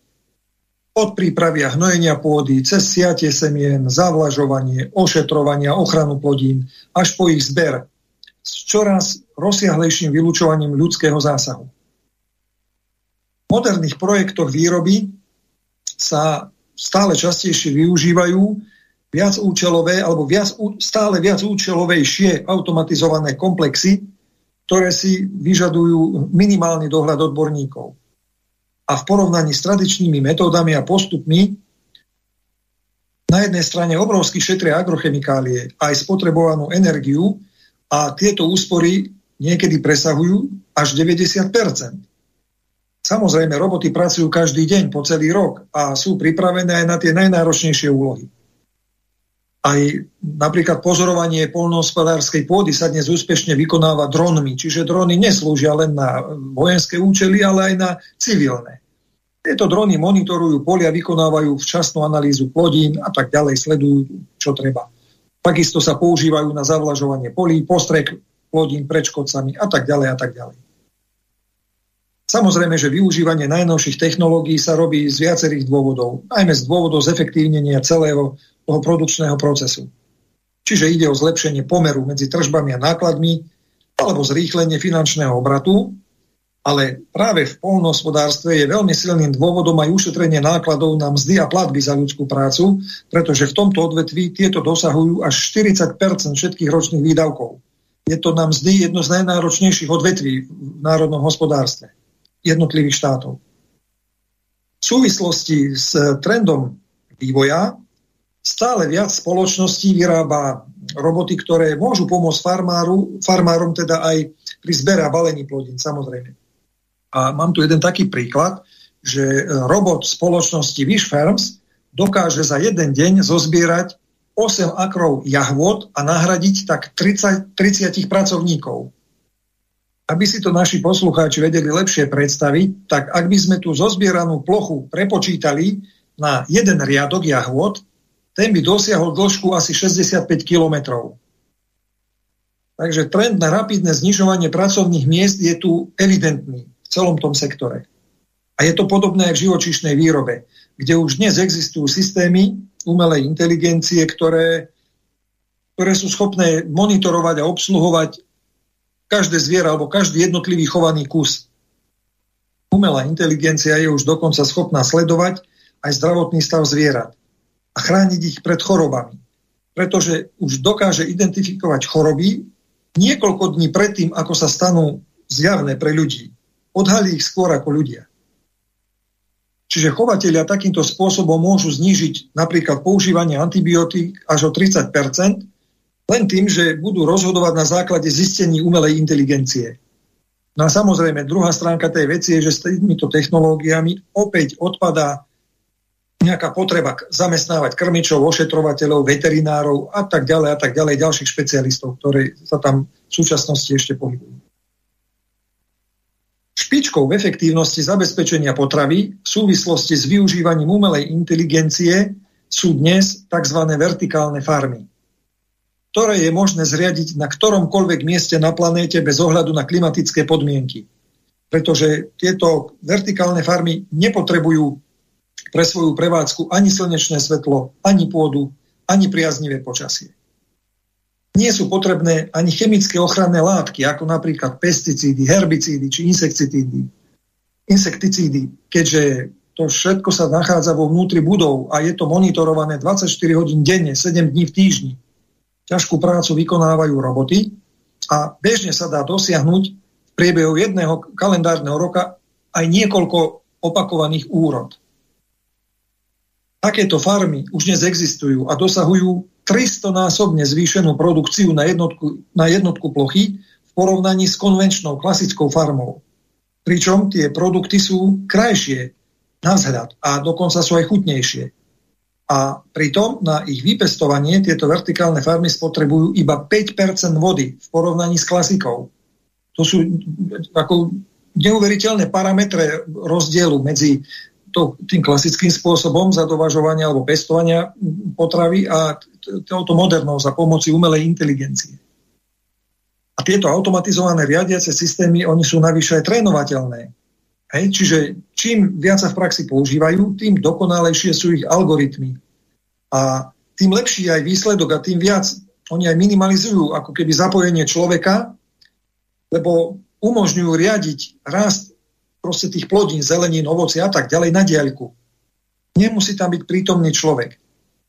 Od 0.96 1.12
prípravy 1.12 1.64
a 1.64 1.72
hnojenia 1.76 2.16
pôdy, 2.16 2.64
cez 2.64 2.88
siatie 2.88 3.28
semien, 3.28 3.88
zavlažovanie, 3.92 4.92
ošetrovania, 4.96 5.76
ochranu 5.76 6.16
plodín, 6.16 6.68
až 6.96 7.16
po 7.20 7.28
ich 7.28 7.44
zber, 7.44 7.85
s 8.40 8.64
čoraz 8.64 9.20
rozsiahlejším 9.37 10.12
vylúčovaním 10.12 10.72
ľudského 10.72 11.16
zásahu. 11.20 11.68
V 13.44 13.46
moderných 13.52 14.00
projektoch 14.00 14.48
výroby 14.48 15.12
sa 15.85 16.48
stále 16.72 17.12
častejšie 17.12 17.76
využívajú 17.76 18.40
viac 19.12 19.37
účelové 19.37 20.01
alebo 20.01 20.25
viac, 20.25 20.57
stále 20.81 21.20
viac 21.20 21.44
účelovejšie 21.44 22.48
automatizované 22.48 23.37
komplexy, 23.37 24.01
ktoré 24.64 24.88
si 24.88 25.29
vyžadujú 25.29 26.33
minimálny 26.33 26.88
dohľad 26.88 27.33
odborníkov. 27.33 27.92
A 28.88 28.92
v 28.96 29.03
porovnaní 29.05 29.53
s 29.53 29.61
tradičnými 29.62 30.25
metódami 30.25 30.72
a 30.72 30.83
postupmi 30.83 31.53
na 33.29 33.38
jednej 33.44 33.64
strane 33.64 33.94
obrovsky 34.01 34.40
šetria 34.40 34.81
agrochemikálie 34.81 35.77
aj 35.77 35.92
spotrebovanú 36.05 36.72
energiu, 36.72 37.40
a 37.92 38.16
tieto 38.16 38.48
úspory 38.48 39.12
niekedy 39.37 39.85
presahujú 39.85 40.48
až 40.72 40.96
90% 40.96 42.09
Samozrejme, 43.03 43.59
roboty 43.59 43.90
pracujú 43.90 44.31
každý 44.31 44.62
deň 44.62 44.94
po 44.94 45.03
celý 45.03 45.35
rok 45.35 45.66
a 45.75 45.98
sú 45.98 46.14
pripravené 46.14 46.81
aj 46.81 46.87
na 46.87 46.96
tie 47.03 47.11
najnáročnejšie 47.11 47.90
úlohy. 47.90 48.31
Aj 49.62 49.79
napríklad 50.18 50.83
pozorovanie 50.83 51.46
polnohospodárskej 51.46 52.51
pôdy 52.51 52.75
sa 52.75 52.90
dnes 52.90 53.07
úspešne 53.07 53.55
vykonáva 53.55 54.11
dronmi, 54.11 54.59
čiže 54.59 54.83
drony 54.83 55.14
neslúžia 55.14 55.70
len 55.79 55.94
na 55.94 56.18
vojenské 56.35 56.98
účely, 56.98 57.46
ale 57.46 57.70
aj 57.70 57.75
na 57.79 57.90
civilné. 58.18 58.83
Tieto 59.38 59.70
drony 59.70 59.98
monitorujú 60.03 60.66
polia, 60.66 60.90
vykonávajú 60.90 61.55
včasnú 61.62 62.03
analýzu 62.03 62.51
plodín 62.51 62.98
a 62.98 63.14
tak 63.14 63.31
ďalej, 63.31 63.55
sledujú, 63.55 63.98
čo 64.35 64.51
treba. 64.51 64.90
Takisto 65.42 65.79
sa 65.79 65.94
používajú 65.98 66.51
na 66.55 66.66
zavlažovanie 66.66 67.31
polí, 67.31 67.62
postrek 67.62 68.18
plodín 68.51 68.87
pred 68.87 69.07
škodcami 69.07 69.59
a 69.59 69.66
tak 69.70 69.87
ďalej 69.87 70.09
a 70.11 70.16
tak 70.18 70.31
ďalej. 70.35 70.59
Samozrejme, 72.33 72.81
že 72.81 72.88
využívanie 72.88 73.45
najnovších 73.45 74.01
technológií 74.01 74.57
sa 74.57 74.73
robí 74.73 75.05
z 75.05 75.29
viacerých 75.29 75.68
dôvodov, 75.68 76.25
najmä 76.33 76.57
z 76.57 76.64
dôvodov 76.64 77.05
zefektívnenia 77.05 77.85
celého 77.85 78.40
toho 78.64 78.79
produkčného 78.81 79.37
procesu. 79.37 79.92
Čiže 80.64 80.88
ide 80.88 81.12
o 81.12 81.18
zlepšenie 81.18 81.68
pomeru 81.68 82.09
medzi 82.09 82.33
tržbami 82.33 82.73
a 82.73 82.81
nákladmi 82.81 83.45
alebo 84.01 84.25
zrýchlenie 84.25 84.81
finančného 84.81 85.29
obratu 85.29 85.92
ale 86.62 87.11
práve 87.11 87.42
v 87.42 87.59
polnohospodárstve 87.59 88.55
je 88.55 88.71
veľmi 88.71 88.95
silným 88.95 89.35
dôvodom 89.35 89.75
aj 89.83 89.99
ušetrenie 89.99 90.38
nákladov 90.38 90.95
na 90.95 91.11
mzdy 91.11 91.42
a 91.42 91.51
platby 91.51 91.83
za 91.83 91.99
ľudskú 91.99 92.31
prácu, 92.31 92.79
pretože 93.11 93.51
v 93.51 93.57
tomto 93.59 93.83
odvetví 93.90 94.31
tieto 94.31 94.62
dosahujú 94.62 95.27
až 95.27 95.35
40% 95.59 95.99
všetkých 96.38 96.71
ročných 96.71 97.03
výdavkov. 97.03 97.59
Je 98.07 98.14
to 98.14 98.31
na 98.38 98.47
mzdy 98.47 98.87
jedno 98.87 99.03
z 99.03 99.11
najnáročnejších 99.11 99.90
odvetví 99.90 100.47
v 100.47 100.81
národnom 100.87 101.27
hospodárstve 101.27 101.90
jednotlivých 102.42 102.98
štátov. 102.98 103.38
V 104.83 104.85
súvislosti 104.85 105.78
s 105.78 105.94
trendom 106.18 106.74
vývoja 107.16 107.78
stále 108.42 108.90
viac 108.90 109.14
spoločností 109.14 109.94
vyrába 109.94 110.66
roboty, 110.98 111.38
ktoré 111.38 111.78
môžu 111.78 112.11
pomôcť 112.11 112.42
farmáru, 112.42 113.22
farmárom 113.22 113.70
teda 113.70 114.02
aj 114.02 114.35
pri 114.59 114.72
zbere 114.74 115.02
a 115.07 115.14
balení 115.14 115.46
plodín, 115.46 115.78
samozrejme. 115.78 116.35
A 117.14 117.31
mám 117.31 117.55
tu 117.55 117.62
jeden 117.62 117.78
taký 117.78 118.11
príklad, 118.11 118.66
že 119.02 119.46
robot 119.46 120.02
spoločnosti 120.02 120.83
Wish 120.83 121.07
Farms 121.07 121.62
dokáže 121.94 122.42
za 122.42 122.59
jeden 122.59 122.90
deň 122.90 123.22
zozbierať 123.22 123.94
8 124.35 124.74
akrov 124.74 125.28
jahvod 125.28 125.92
a 125.92 126.00
nahradiť 126.02 126.64
tak 126.64 126.96
30, 126.96 127.52
30 127.55 128.09
pracovníkov. 128.09 128.90
Aby 130.11 130.25
si 130.27 130.43
to 130.43 130.51
naši 130.51 130.83
poslucháči 130.83 131.38
vedeli 131.38 131.71
lepšie 131.71 132.11
predstaviť, 132.11 132.91
tak 132.91 133.15
ak 133.15 133.25
by 133.31 133.38
sme 133.38 133.57
tú 133.62 133.71
zozbieranú 133.71 134.43
plochu 134.43 134.91
prepočítali 134.91 135.79
na 136.19 136.43
jeden 136.51 136.83
riadok 136.83 137.23
jahvod, 137.23 137.81
ten 138.33 138.51
by 138.51 138.61
dosiahol 138.65 139.12
dĺžku 139.15 139.53
asi 139.55 139.77
65 139.77 140.27
kilometrov. 140.43 141.21
Takže 142.81 143.12
trend 143.12 143.38
na 143.38 143.53
rapidné 143.53 143.93
znižovanie 143.93 144.49
pracovných 144.49 145.07
miest 145.07 145.38
je 145.38 145.55
tu 145.55 145.93
evidentný 146.01 146.67
v 146.67 146.88
celom 146.88 147.21
tom 147.21 147.37
sektore. 147.37 147.87
A 148.59 148.67
je 148.67 148.73
to 148.75 148.88
podobné 148.88 149.31
aj 149.31 149.38
v 149.38 149.43
živočišnej 149.49 149.95
výrobe, 149.95 150.49
kde 150.81 150.99
už 150.99 151.21
dnes 151.21 151.37
existujú 151.38 151.87
systémy, 151.87 152.59
umelej 152.88 153.29
inteligencie, 153.29 154.03
ktoré, 154.03 154.73
ktoré 155.77 155.93
sú 155.95 156.11
schopné 156.11 156.67
monitorovať 156.67 157.37
a 157.38 157.49
obsluhovať 157.49 158.11
každé 159.12 159.37
zviera 159.37 159.77
alebo 159.77 159.92
každý 159.92 160.25
jednotlivý 160.25 160.64
chovaný 160.64 161.05
kus. 161.05 161.53
Umelá 162.72 163.05
inteligencia 163.05 163.77
je 163.77 163.92
už 163.92 164.09
dokonca 164.09 164.40
schopná 164.48 164.81
sledovať 164.81 165.44
aj 165.85 165.92
zdravotný 166.01 166.40
stav 166.40 166.64
zvierat 166.64 167.12
a 167.77 167.79
chrániť 167.85 168.20
ich 168.25 168.38
pred 168.40 168.57
chorobami. 168.57 169.20
Pretože 169.77 170.33
už 170.40 170.64
dokáže 170.64 171.05
identifikovať 171.05 171.85
choroby 171.85 172.48
niekoľko 172.96 173.61
dní 173.61 173.68
predtým, 173.68 174.16
ako 174.16 174.33
sa 174.33 174.48
stanú 174.48 175.05
zjavné 175.29 175.77
pre 175.77 175.92
ľudí. 175.92 176.33
Odhalí 176.72 177.20
ich 177.20 177.25
skôr 177.25 177.53
ako 177.53 177.68
ľudia. 177.68 178.09
Čiže 179.68 179.96
chovateľia 179.96 180.44
takýmto 180.44 180.85
spôsobom 180.85 181.40
môžu 181.40 181.72
znížiť 181.72 182.37
napríklad 182.37 182.85
používanie 182.85 183.40
antibiotík 183.40 184.20
až 184.29 184.48
o 184.48 184.51
30 184.53 184.92
len 186.11 186.23
tým, 186.27 186.51
že 186.51 186.79
budú 186.79 187.07
rozhodovať 187.07 187.53
na 187.55 187.67
základe 187.67 188.09
zistení 188.11 188.59
umelej 188.65 188.99
inteligencie. 188.99 189.79
No 190.53 190.69
a 190.69 190.71
samozrejme, 190.71 191.25
druhá 191.25 191.49
stránka 191.49 191.88
tej 191.88 192.07
veci 192.11 192.37
je, 192.37 192.51
že 192.51 192.53
s 192.53 192.62
týmito 192.65 193.09
technológiami 193.09 194.12
opäť 194.12 194.61
odpadá 194.61 195.25
nejaká 196.23 196.55
potreba 196.55 196.95
zamestnávať 197.11 197.75
krmičov, 197.75 198.23
ošetrovateľov, 198.23 199.03
veterinárov 199.03 199.91
a 199.91 200.07
tak 200.07 200.29
ďalej 200.29 200.49
a 200.55 200.57
tak 200.61 200.73
ďalej, 200.77 201.03
ďalších 201.03 201.29
špecialistov, 201.29 201.99
ktorí 201.99 202.38
sa 202.47 202.62
tam 202.62 202.87
v 202.87 203.12
súčasnosti 203.12 203.73
ešte 203.75 203.99
pohybujú. 203.99 204.38
Špičkou 206.53 207.09
v 207.09 207.17
efektívnosti 207.17 207.81
zabezpečenia 207.83 208.53
potravy 208.55 209.19
v 209.19 209.29
súvislosti 209.29 209.97
s 209.97 210.05
využívaním 210.07 210.69
umelej 210.69 211.11
inteligencie 211.11 212.12
sú 212.47 212.77
dnes 212.77 213.25
tzv. 213.27 213.61
vertikálne 213.81 214.45
farmy, 214.45 214.85
ktoré 215.92 216.24
je 216.24 216.33
možné 216.33 216.64
zriadiť 216.64 217.20
na 217.20 217.28
ktoromkoľvek 217.28 218.00
mieste 218.02 218.40
na 218.40 218.57
planéte 218.57 218.98
bez 219.05 219.20
ohľadu 219.20 219.52
na 219.52 219.68
klimatické 219.68 220.24
podmienky. 220.24 220.88
Pretože 221.52 222.16
tieto 222.16 222.81
vertikálne 222.81 223.44
farmy 223.44 223.85
nepotrebujú 223.92 224.81
pre 225.52 225.64
svoju 225.68 225.92
prevádzku 225.92 226.48
ani 226.48 226.72
slnečné 226.72 227.20
svetlo, 227.20 227.76
ani 227.85 228.09
pôdu, 228.09 228.48
ani 228.88 229.12
priaznivé 229.12 229.61
počasie 229.61 230.16
nie 231.33 231.48
sú 231.48 231.72
potrebné 231.72 232.28
ani 232.37 232.52
chemické 232.52 233.00
ochranné 233.00 233.40
látky, 233.40 233.88
ako 233.88 234.05
napríklad 234.05 234.61
pesticídy, 234.61 235.24
herbicídy 235.24 235.88
či 235.88 236.05
insekticídy. 236.09 236.85
insekticídy, 237.62 238.68
keďže 238.68 239.33
to 239.57 239.64
všetko 239.68 240.11
sa 240.12 240.28
nachádza 240.28 240.76
vo 240.76 240.92
vnútri 240.92 241.24
budov 241.24 241.72
a 241.72 241.81
je 241.81 241.96
to 241.96 242.05
monitorované 242.05 242.76
24 242.76 243.09
hodín 243.33 243.64
denne, 243.64 243.96
7 243.96 244.28
dní 244.28 244.44
v 244.48 244.52
týždni. 244.52 244.92
Ťažkú 245.66 245.98
prácu 246.03 246.35
vykonávajú 246.38 246.94
roboty 246.98 247.55
a 248.11 248.35
bežne 248.42 248.75
sa 248.75 248.90
dá 248.90 249.07
dosiahnuť 249.07 249.62
v 249.72 250.12
priebehu 250.18 250.59
jedného 250.59 251.14
kalendárneho 251.14 251.79
roka 251.79 252.18
aj 252.53 252.64
niekoľko 252.68 253.18
opakovaných 253.62 254.29
úrod. 254.29 254.75
Takéto 256.62 256.98
farmy 257.03 257.46
už 257.51 257.70
dnes 257.70 257.83
existujú 257.83 258.46
a 258.46 258.55
dosahujú 258.55 259.27
300-násobne 259.42 260.46
zvýšenú 260.46 260.94
produkciu 260.94 261.51
na 261.51 261.66
jednotku, 261.66 262.22
na 262.35 262.46
jednotku 262.46 262.94
plochy 262.94 263.42
v 263.42 263.70
porovnaní 263.75 264.31
s 264.31 264.38
konvenčnou 264.38 264.98
klasickou 265.03 265.51
farmou. 265.51 266.03
Pričom 266.62 267.11
tie 267.11 267.35
produkty 267.35 267.83
sú 267.83 268.22
krajšie 268.31 268.94
na 269.42 269.59
vzhľad 269.59 269.98
a 269.98 270.22
dokonca 270.22 270.62
sú 270.62 270.79
aj 270.79 270.87
chutnejšie. 270.87 271.51
A 272.33 272.64
pritom 272.73 273.21
na 273.21 273.45
ich 273.45 273.61
vypestovanie 273.61 274.40
tieto 274.40 274.64
vertikálne 274.64 275.21
farmy 275.21 275.53
spotrebujú 275.53 276.16
iba 276.16 276.40
5% 276.40 277.12
vody 277.21 277.61
v 277.61 277.66
porovnaní 277.68 278.16
s 278.16 278.25
klasikou. 278.25 278.88
To 279.53 279.62
sú 279.68 279.85
ako 280.57 280.97
neuveriteľné 281.37 282.09
parametre 282.09 282.88
rozdielu 282.88 283.61
medzi 283.61 284.01
to, 284.53 284.81
tým 284.85 285.05
klasickým 285.05 285.53
spôsobom 285.53 286.12
zadovažovania 286.12 286.88
alebo 286.88 287.05
pestovania 287.05 287.73
potravy 288.16 288.64
a 288.68 288.97
touto 289.45 289.73
modernou 289.77 290.16
za 290.16 290.33
pomoci 290.33 290.73
umelej 290.73 291.05
inteligencie. 291.05 291.77
A 293.16 293.21
tieto 293.21 293.49
automatizované 293.49 294.25
riadiace 294.25 294.73
systémy, 294.73 295.29
oni 295.29 295.45
sú 295.45 295.61
navyše 295.61 296.01
aj 296.01 296.09
trénovateľné. 296.09 296.81
Hej? 297.53 297.65
Čiže 297.71 297.97
čím 298.33 298.81
viac 298.81 299.05
sa 299.05 299.12
v 299.12 299.19
praxi 299.23 299.45
používajú, 299.45 300.17
tým 300.17 300.41
dokonalejšie 300.41 301.12
sú 301.12 301.37
ich 301.37 301.45
algoritmy. 301.45 302.17
A 302.93 303.31
tým 303.57 303.71
lepší 303.73 304.09
aj 304.09 304.25
výsledok 304.25 304.71
a 304.75 304.83
tým 304.83 304.99
viac 304.99 305.29
oni 305.73 305.88
aj 305.88 305.97
minimalizujú 305.97 306.77
ako 306.77 306.91
keby 306.93 307.12
zapojenie 307.12 307.65
človeka, 307.65 308.35
lebo 309.33 309.81
umožňujú 310.03 310.51
riadiť 310.53 311.25
rast 311.25 311.73
proste 312.21 312.53
tých 312.53 312.69
plodín, 312.69 313.01
zelenín, 313.01 313.49
ovoci 313.49 313.81
a 313.81 313.88
tak 313.88 314.12
ďalej 314.12 314.31
na 314.35 314.43
diaľku. 314.45 314.93
Nemusí 315.79 316.12
tam 316.19 316.35
byť 316.35 316.43
prítomný 316.45 316.93
človek. 316.93 317.41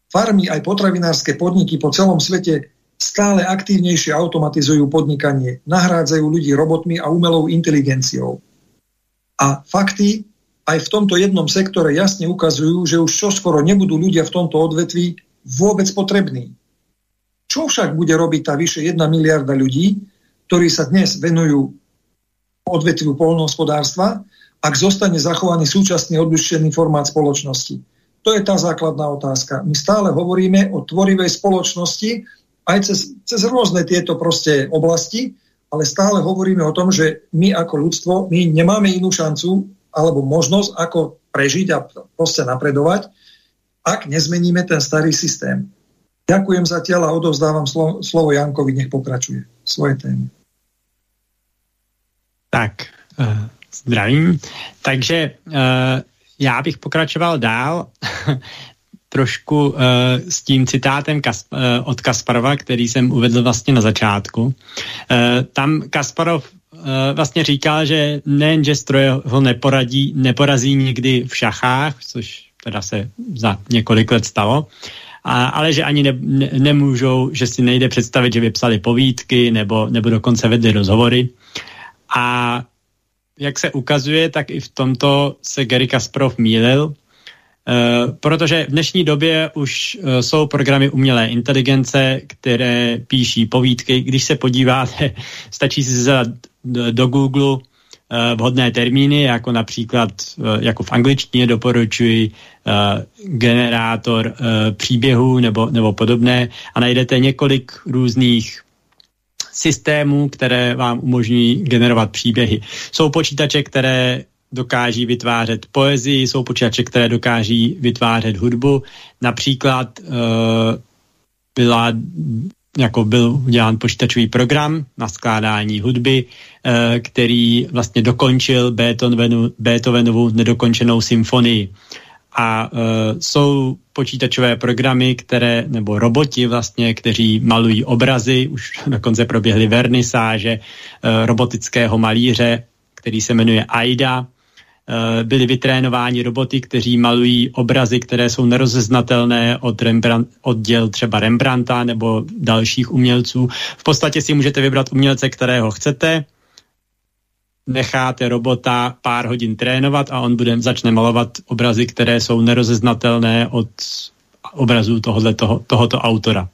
Farmy 0.07 0.47
aj 0.47 0.63
potravinárske 0.63 1.35
podniky 1.35 1.81
po 1.81 1.91
celom 1.91 2.21
svete 2.21 2.71
stále 2.95 3.43
aktívnejšie 3.43 4.15
automatizujú 4.15 4.87
podnikanie, 4.87 5.59
nahrádzajú 5.67 6.23
ľudí 6.23 6.55
robotmi 6.55 7.01
a 7.01 7.11
umelou 7.11 7.51
inteligenciou. 7.51 8.39
A 9.43 9.59
fakty 9.67 10.23
aj 10.63 10.87
v 10.87 10.91
tomto 10.91 11.19
jednom 11.19 11.51
sektore 11.51 11.91
jasne 11.91 12.31
ukazujú, 12.31 12.87
že 12.87 13.03
už 13.03 13.11
čoskoro 13.11 13.59
nebudú 13.59 13.99
ľudia 13.99 14.23
v 14.23 14.31
tomto 14.31 14.55
odvetví 14.55 15.19
vôbec 15.43 15.91
potrební. 15.91 16.55
Čo 17.51 17.67
však 17.67 17.99
bude 17.99 18.15
robiť 18.15 18.41
tá 18.47 18.55
vyše 18.55 18.79
1 18.79 18.95
miliarda 18.95 19.51
ľudí, 19.51 19.99
ktorí 20.47 20.71
sa 20.71 20.87
dnes 20.87 21.19
venujú 21.19 21.75
odvetviu 22.63 23.19
polnohospodárstva, 23.19 24.23
ak 24.63 24.73
zostane 24.79 25.19
zachovaný 25.19 25.67
súčasný 25.67 26.15
odlišený 26.23 26.71
formát 26.71 27.03
spoločnosti? 27.03 27.83
To 28.23 28.31
je 28.31 28.39
tá 28.39 28.55
základná 28.55 29.03
otázka. 29.11 29.67
My 29.67 29.75
stále 29.75 30.15
hovoríme 30.15 30.71
o 30.71 30.87
tvorivej 30.87 31.27
spoločnosti 31.27 32.23
aj 32.63 32.87
cez, 32.87 33.11
cez 33.27 33.43
rôzne 33.43 33.83
tieto 33.83 34.15
proste 34.15 34.71
oblasti, 34.71 35.35
ale 35.73 35.89
stále 35.89 36.21
hovoríme 36.21 36.61
o 36.61 36.75
tom, 36.75 36.93
že 36.93 37.25
my 37.33 37.57
ako 37.57 37.75
ľudstvo, 37.81 38.13
my 38.29 38.53
nemáme 38.53 38.93
inú 38.93 39.09
šancu 39.09 39.65
alebo 39.89 40.21
možnosť, 40.21 40.77
ako 40.77 41.17
prežiť 41.33 41.67
a 41.73 41.81
proste 42.13 42.45
napredovať, 42.45 43.09
ak 43.81 44.05
nezmeníme 44.05 44.61
ten 44.69 44.77
starý 44.77 45.09
systém. 45.09 45.73
Ďakujem 46.29 46.65
zatiaľ 46.69 47.01
a 47.09 47.15
odovzdávam 47.17 47.65
slovo, 47.65 48.05
slovo 48.05 48.31
Jankovi, 48.31 48.71
nech 48.77 48.93
pokračuje 48.93 49.43
svoje 49.65 49.97
témy. 49.97 50.29
Tak, 52.53 52.85
uh, 53.17 53.49
zdravím. 53.73 54.39
Takže 54.81 55.31
uh, 55.49 55.53
já 56.39 56.61
bych 56.61 56.77
pokračoval 56.77 57.37
dál 57.37 57.87
trošku 59.13 59.69
uh, 59.69 59.77
s 60.25 60.41
tím 60.41 60.65
citátem 60.65 61.21
Kas- 61.21 61.45
uh, 61.53 61.59
od 61.85 62.01
Kasparova, 62.01 62.57
který 62.57 62.87
jsem 62.87 63.11
uvedl 63.11 63.43
vlastně 63.43 63.73
na 63.73 63.81
začátku. 63.81 64.41
Uh, 64.43 64.53
tam 65.53 65.85
Kasparov 65.89 66.49
vlastně 67.13 67.43
říkal, 67.43 67.85
že 67.85 68.21
nejen, 68.25 68.63
že 68.63 68.75
stroje 68.75 69.11
ho 69.25 69.41
neporadí, 69.41 70.13
neporazí 70.15 70.75
nikdy 70.75 71.23
v 71.27 71.37
šachách, 71.37 71.95
což 72.03 72.49
teda 72.63 72.81
se 72.81 73.09
za 73.35 73.57
několik 73.69 74.11
let 74.11 74.25
stalo, 74.25 74.67
a, 75.23 75.45
ale 75.45 75.73
že 75.73 75.83
ani 75.83 76.03
ne, 76.03 76.13
ne, 76.19 76.49
nemůžou, 76.57 77.29
že 77.33 77.47
si 77.47 77.61
nejde 77.61 77.89
představit, 77.89 78.33
že 78.33 78.41
by 78.41 78.51
psali 78.51 78.79
povídky 78.79 79.51
nebo, 79.51 79.87
nebo 79.89 80.09
dokonce 80.09 80.47
vedli 80.47 80.71
rozhovory. 80.71 81.29
A 82.15 82.25
jak 83.39 83.59
se 83.59 83.71
ukazuje, 83.71 84.29
tak 84.29 84.51
i 84.51 84.59
v 84.59 84.69
tomto 84.69 85.35
se 85.41 85.65
Gary 85.65 85.87
Kasparov 85.87 86.37
mýlil. 86.37 86.93
Protože 88.19 88.65
v 88.65 88.71
dnešní 88.71 89.03
době 89.03 89.51
už 89.53 89.97
uh, 90.01 90.19
jsou 90.19 90.47
programy 90.47 90.89
umělé 90.89 91.27
inteligence, 91.27 92.21
které 92.27 92.99
píší 93.07 93.45
povídky. 93.45 94.01
Když 94.01 94.23
se 94.23 94.35
podíváte, 94.35 95.11
stačí 95.51 95.83
si 95.83 96.03
zadat 96.03 96.27
do, 96.91 97.07
Google 97.07 97.43
uh, 97.43 97.59
vhodné 98.35 98.71
termíny, 98.71 99.23
jako 99.23 99.51
například, 99.51 100.11
jako 100.59 100.83
v 100.83 100.91
angličtině 100.91 101.47
doporučuji 101.47 102.31
generátor 103.23 104.33
příběhů 104.71 105.39
nebo, 105.39 105.69
nebo 105.69 105.93
podobné 105.93 106.49
a 106.75 106.79
najdete 106.79 107.19
několik 107.19 107.71
různých 107.85 108.63
systémů, 109.53 110.29
které 110.29 110.75
vám 110.75 110.99
umožňují 110.99 111.63
generovat 111.63 112.11
příběhy. 112.11 112.61
Jsou 112.91 113.09
počítače, 113.09 113.63
které 113.63 114.23
dokáží 114.53 115.05
vytvářet 115.05 115.65
poezii, 115.71 116.27
jsou 116.27 116.43
počítače, 116.43 116.83
které 116.83 117.09
dokáží 117.09 117.77
vytvářet 117.79 118.37
hudbu. 118.37 118.83
Například 119.21 119.99
uh, 119.99 120.05
byla, 121.55 121.93
jako 122.77 123.05
byl 123.05 123.41
udělán 123.45 123.77
počítačový 123.79 124.27
program 124.27 124.85
na 124.97 125.07
skládání 125.07 125.79
hudby, 125.79 126.25
uh, 126.25 126.71
který 126.99 127.67
vlastně 127.71 128.01
dokončil 128.01 128.71
Beethovenu, 128.71 129.51
Beethovenovu 129.59 130.29
nedokončenou 130.29 131.01
symfonii. 131.01 131.73
A 132.35 132.71
uh, 132.73 132.79
jsou 133.19 133.77
počítačové 133.93 134.55
programy, 134.55 135.15
které, 135.15 135.65
nebo 135.67 135.99
roboti 135.99 136.47
vlastně, 136.47 136.93
kteří 136.93 137.39
malují 137.39 137.85
obrazy, 137.85 138.47
už 138.47 138.71
dokonce 138.87 139.25
proběhly 139.25 139.67
vernisáže 139.67 140.59
uh, 140.59 141.25
robotického 141.25 141.97
malíře, 141.97 142.63
který 142.95 143.21
se 143.21 143.33
jmenuje 143.33 143.65
AIDA, 143.65 144.27
byli 145.23 145.45
vytrénováni 145.45 146.23
roboty, 146.23 146.61
kteří 146.61 146.97
malují 146.97 147.49
obrazy, 147.49 147.99
které 147.99 148.29
jsou 148.29 148.45
nerozeznatelné 148.45 149.57
od, 149.57 149.81
Rembrandt, 149.81 150.29
od 150.41 150.57
děl 150.57 150.89
třeba 150.89 151.19
Rembrandta 151.19 151.83
nebo 151.83 152.25
dalších 152.39 152.91
umělců. 152.91 153.47
V 153.77 153.83
podstatě 153.83 154.21
si 154.21 154.33
můžete 154.33 154.61
vybrat 154.61 154.91
umělce, 154.91 155.29
kterého 155.29 155.71
chcete, 155.71 156.25
necháte 157.67 158.29
robota 158.29 158.97
pár 159.01 159.27
hodin 159.27 159.55
trénovat 159.55 160.11
a 160.11 160.19
on 160.19 160.35
bude, 160.35 160.61
začne 160.61 160.91
malovat 160.91 161.37
obrazy, 161.45 161.85
které 161.85 162.19
jsou 162.19 162.41
nerozeznatelné 162.41 163.47
od 163.47 163.69
obrazů 164.53 164.99
tohoto, 164.99 165.33
toho, 165.33 165.59
tohoto 165.67 165.97
autora. 165.99 166.49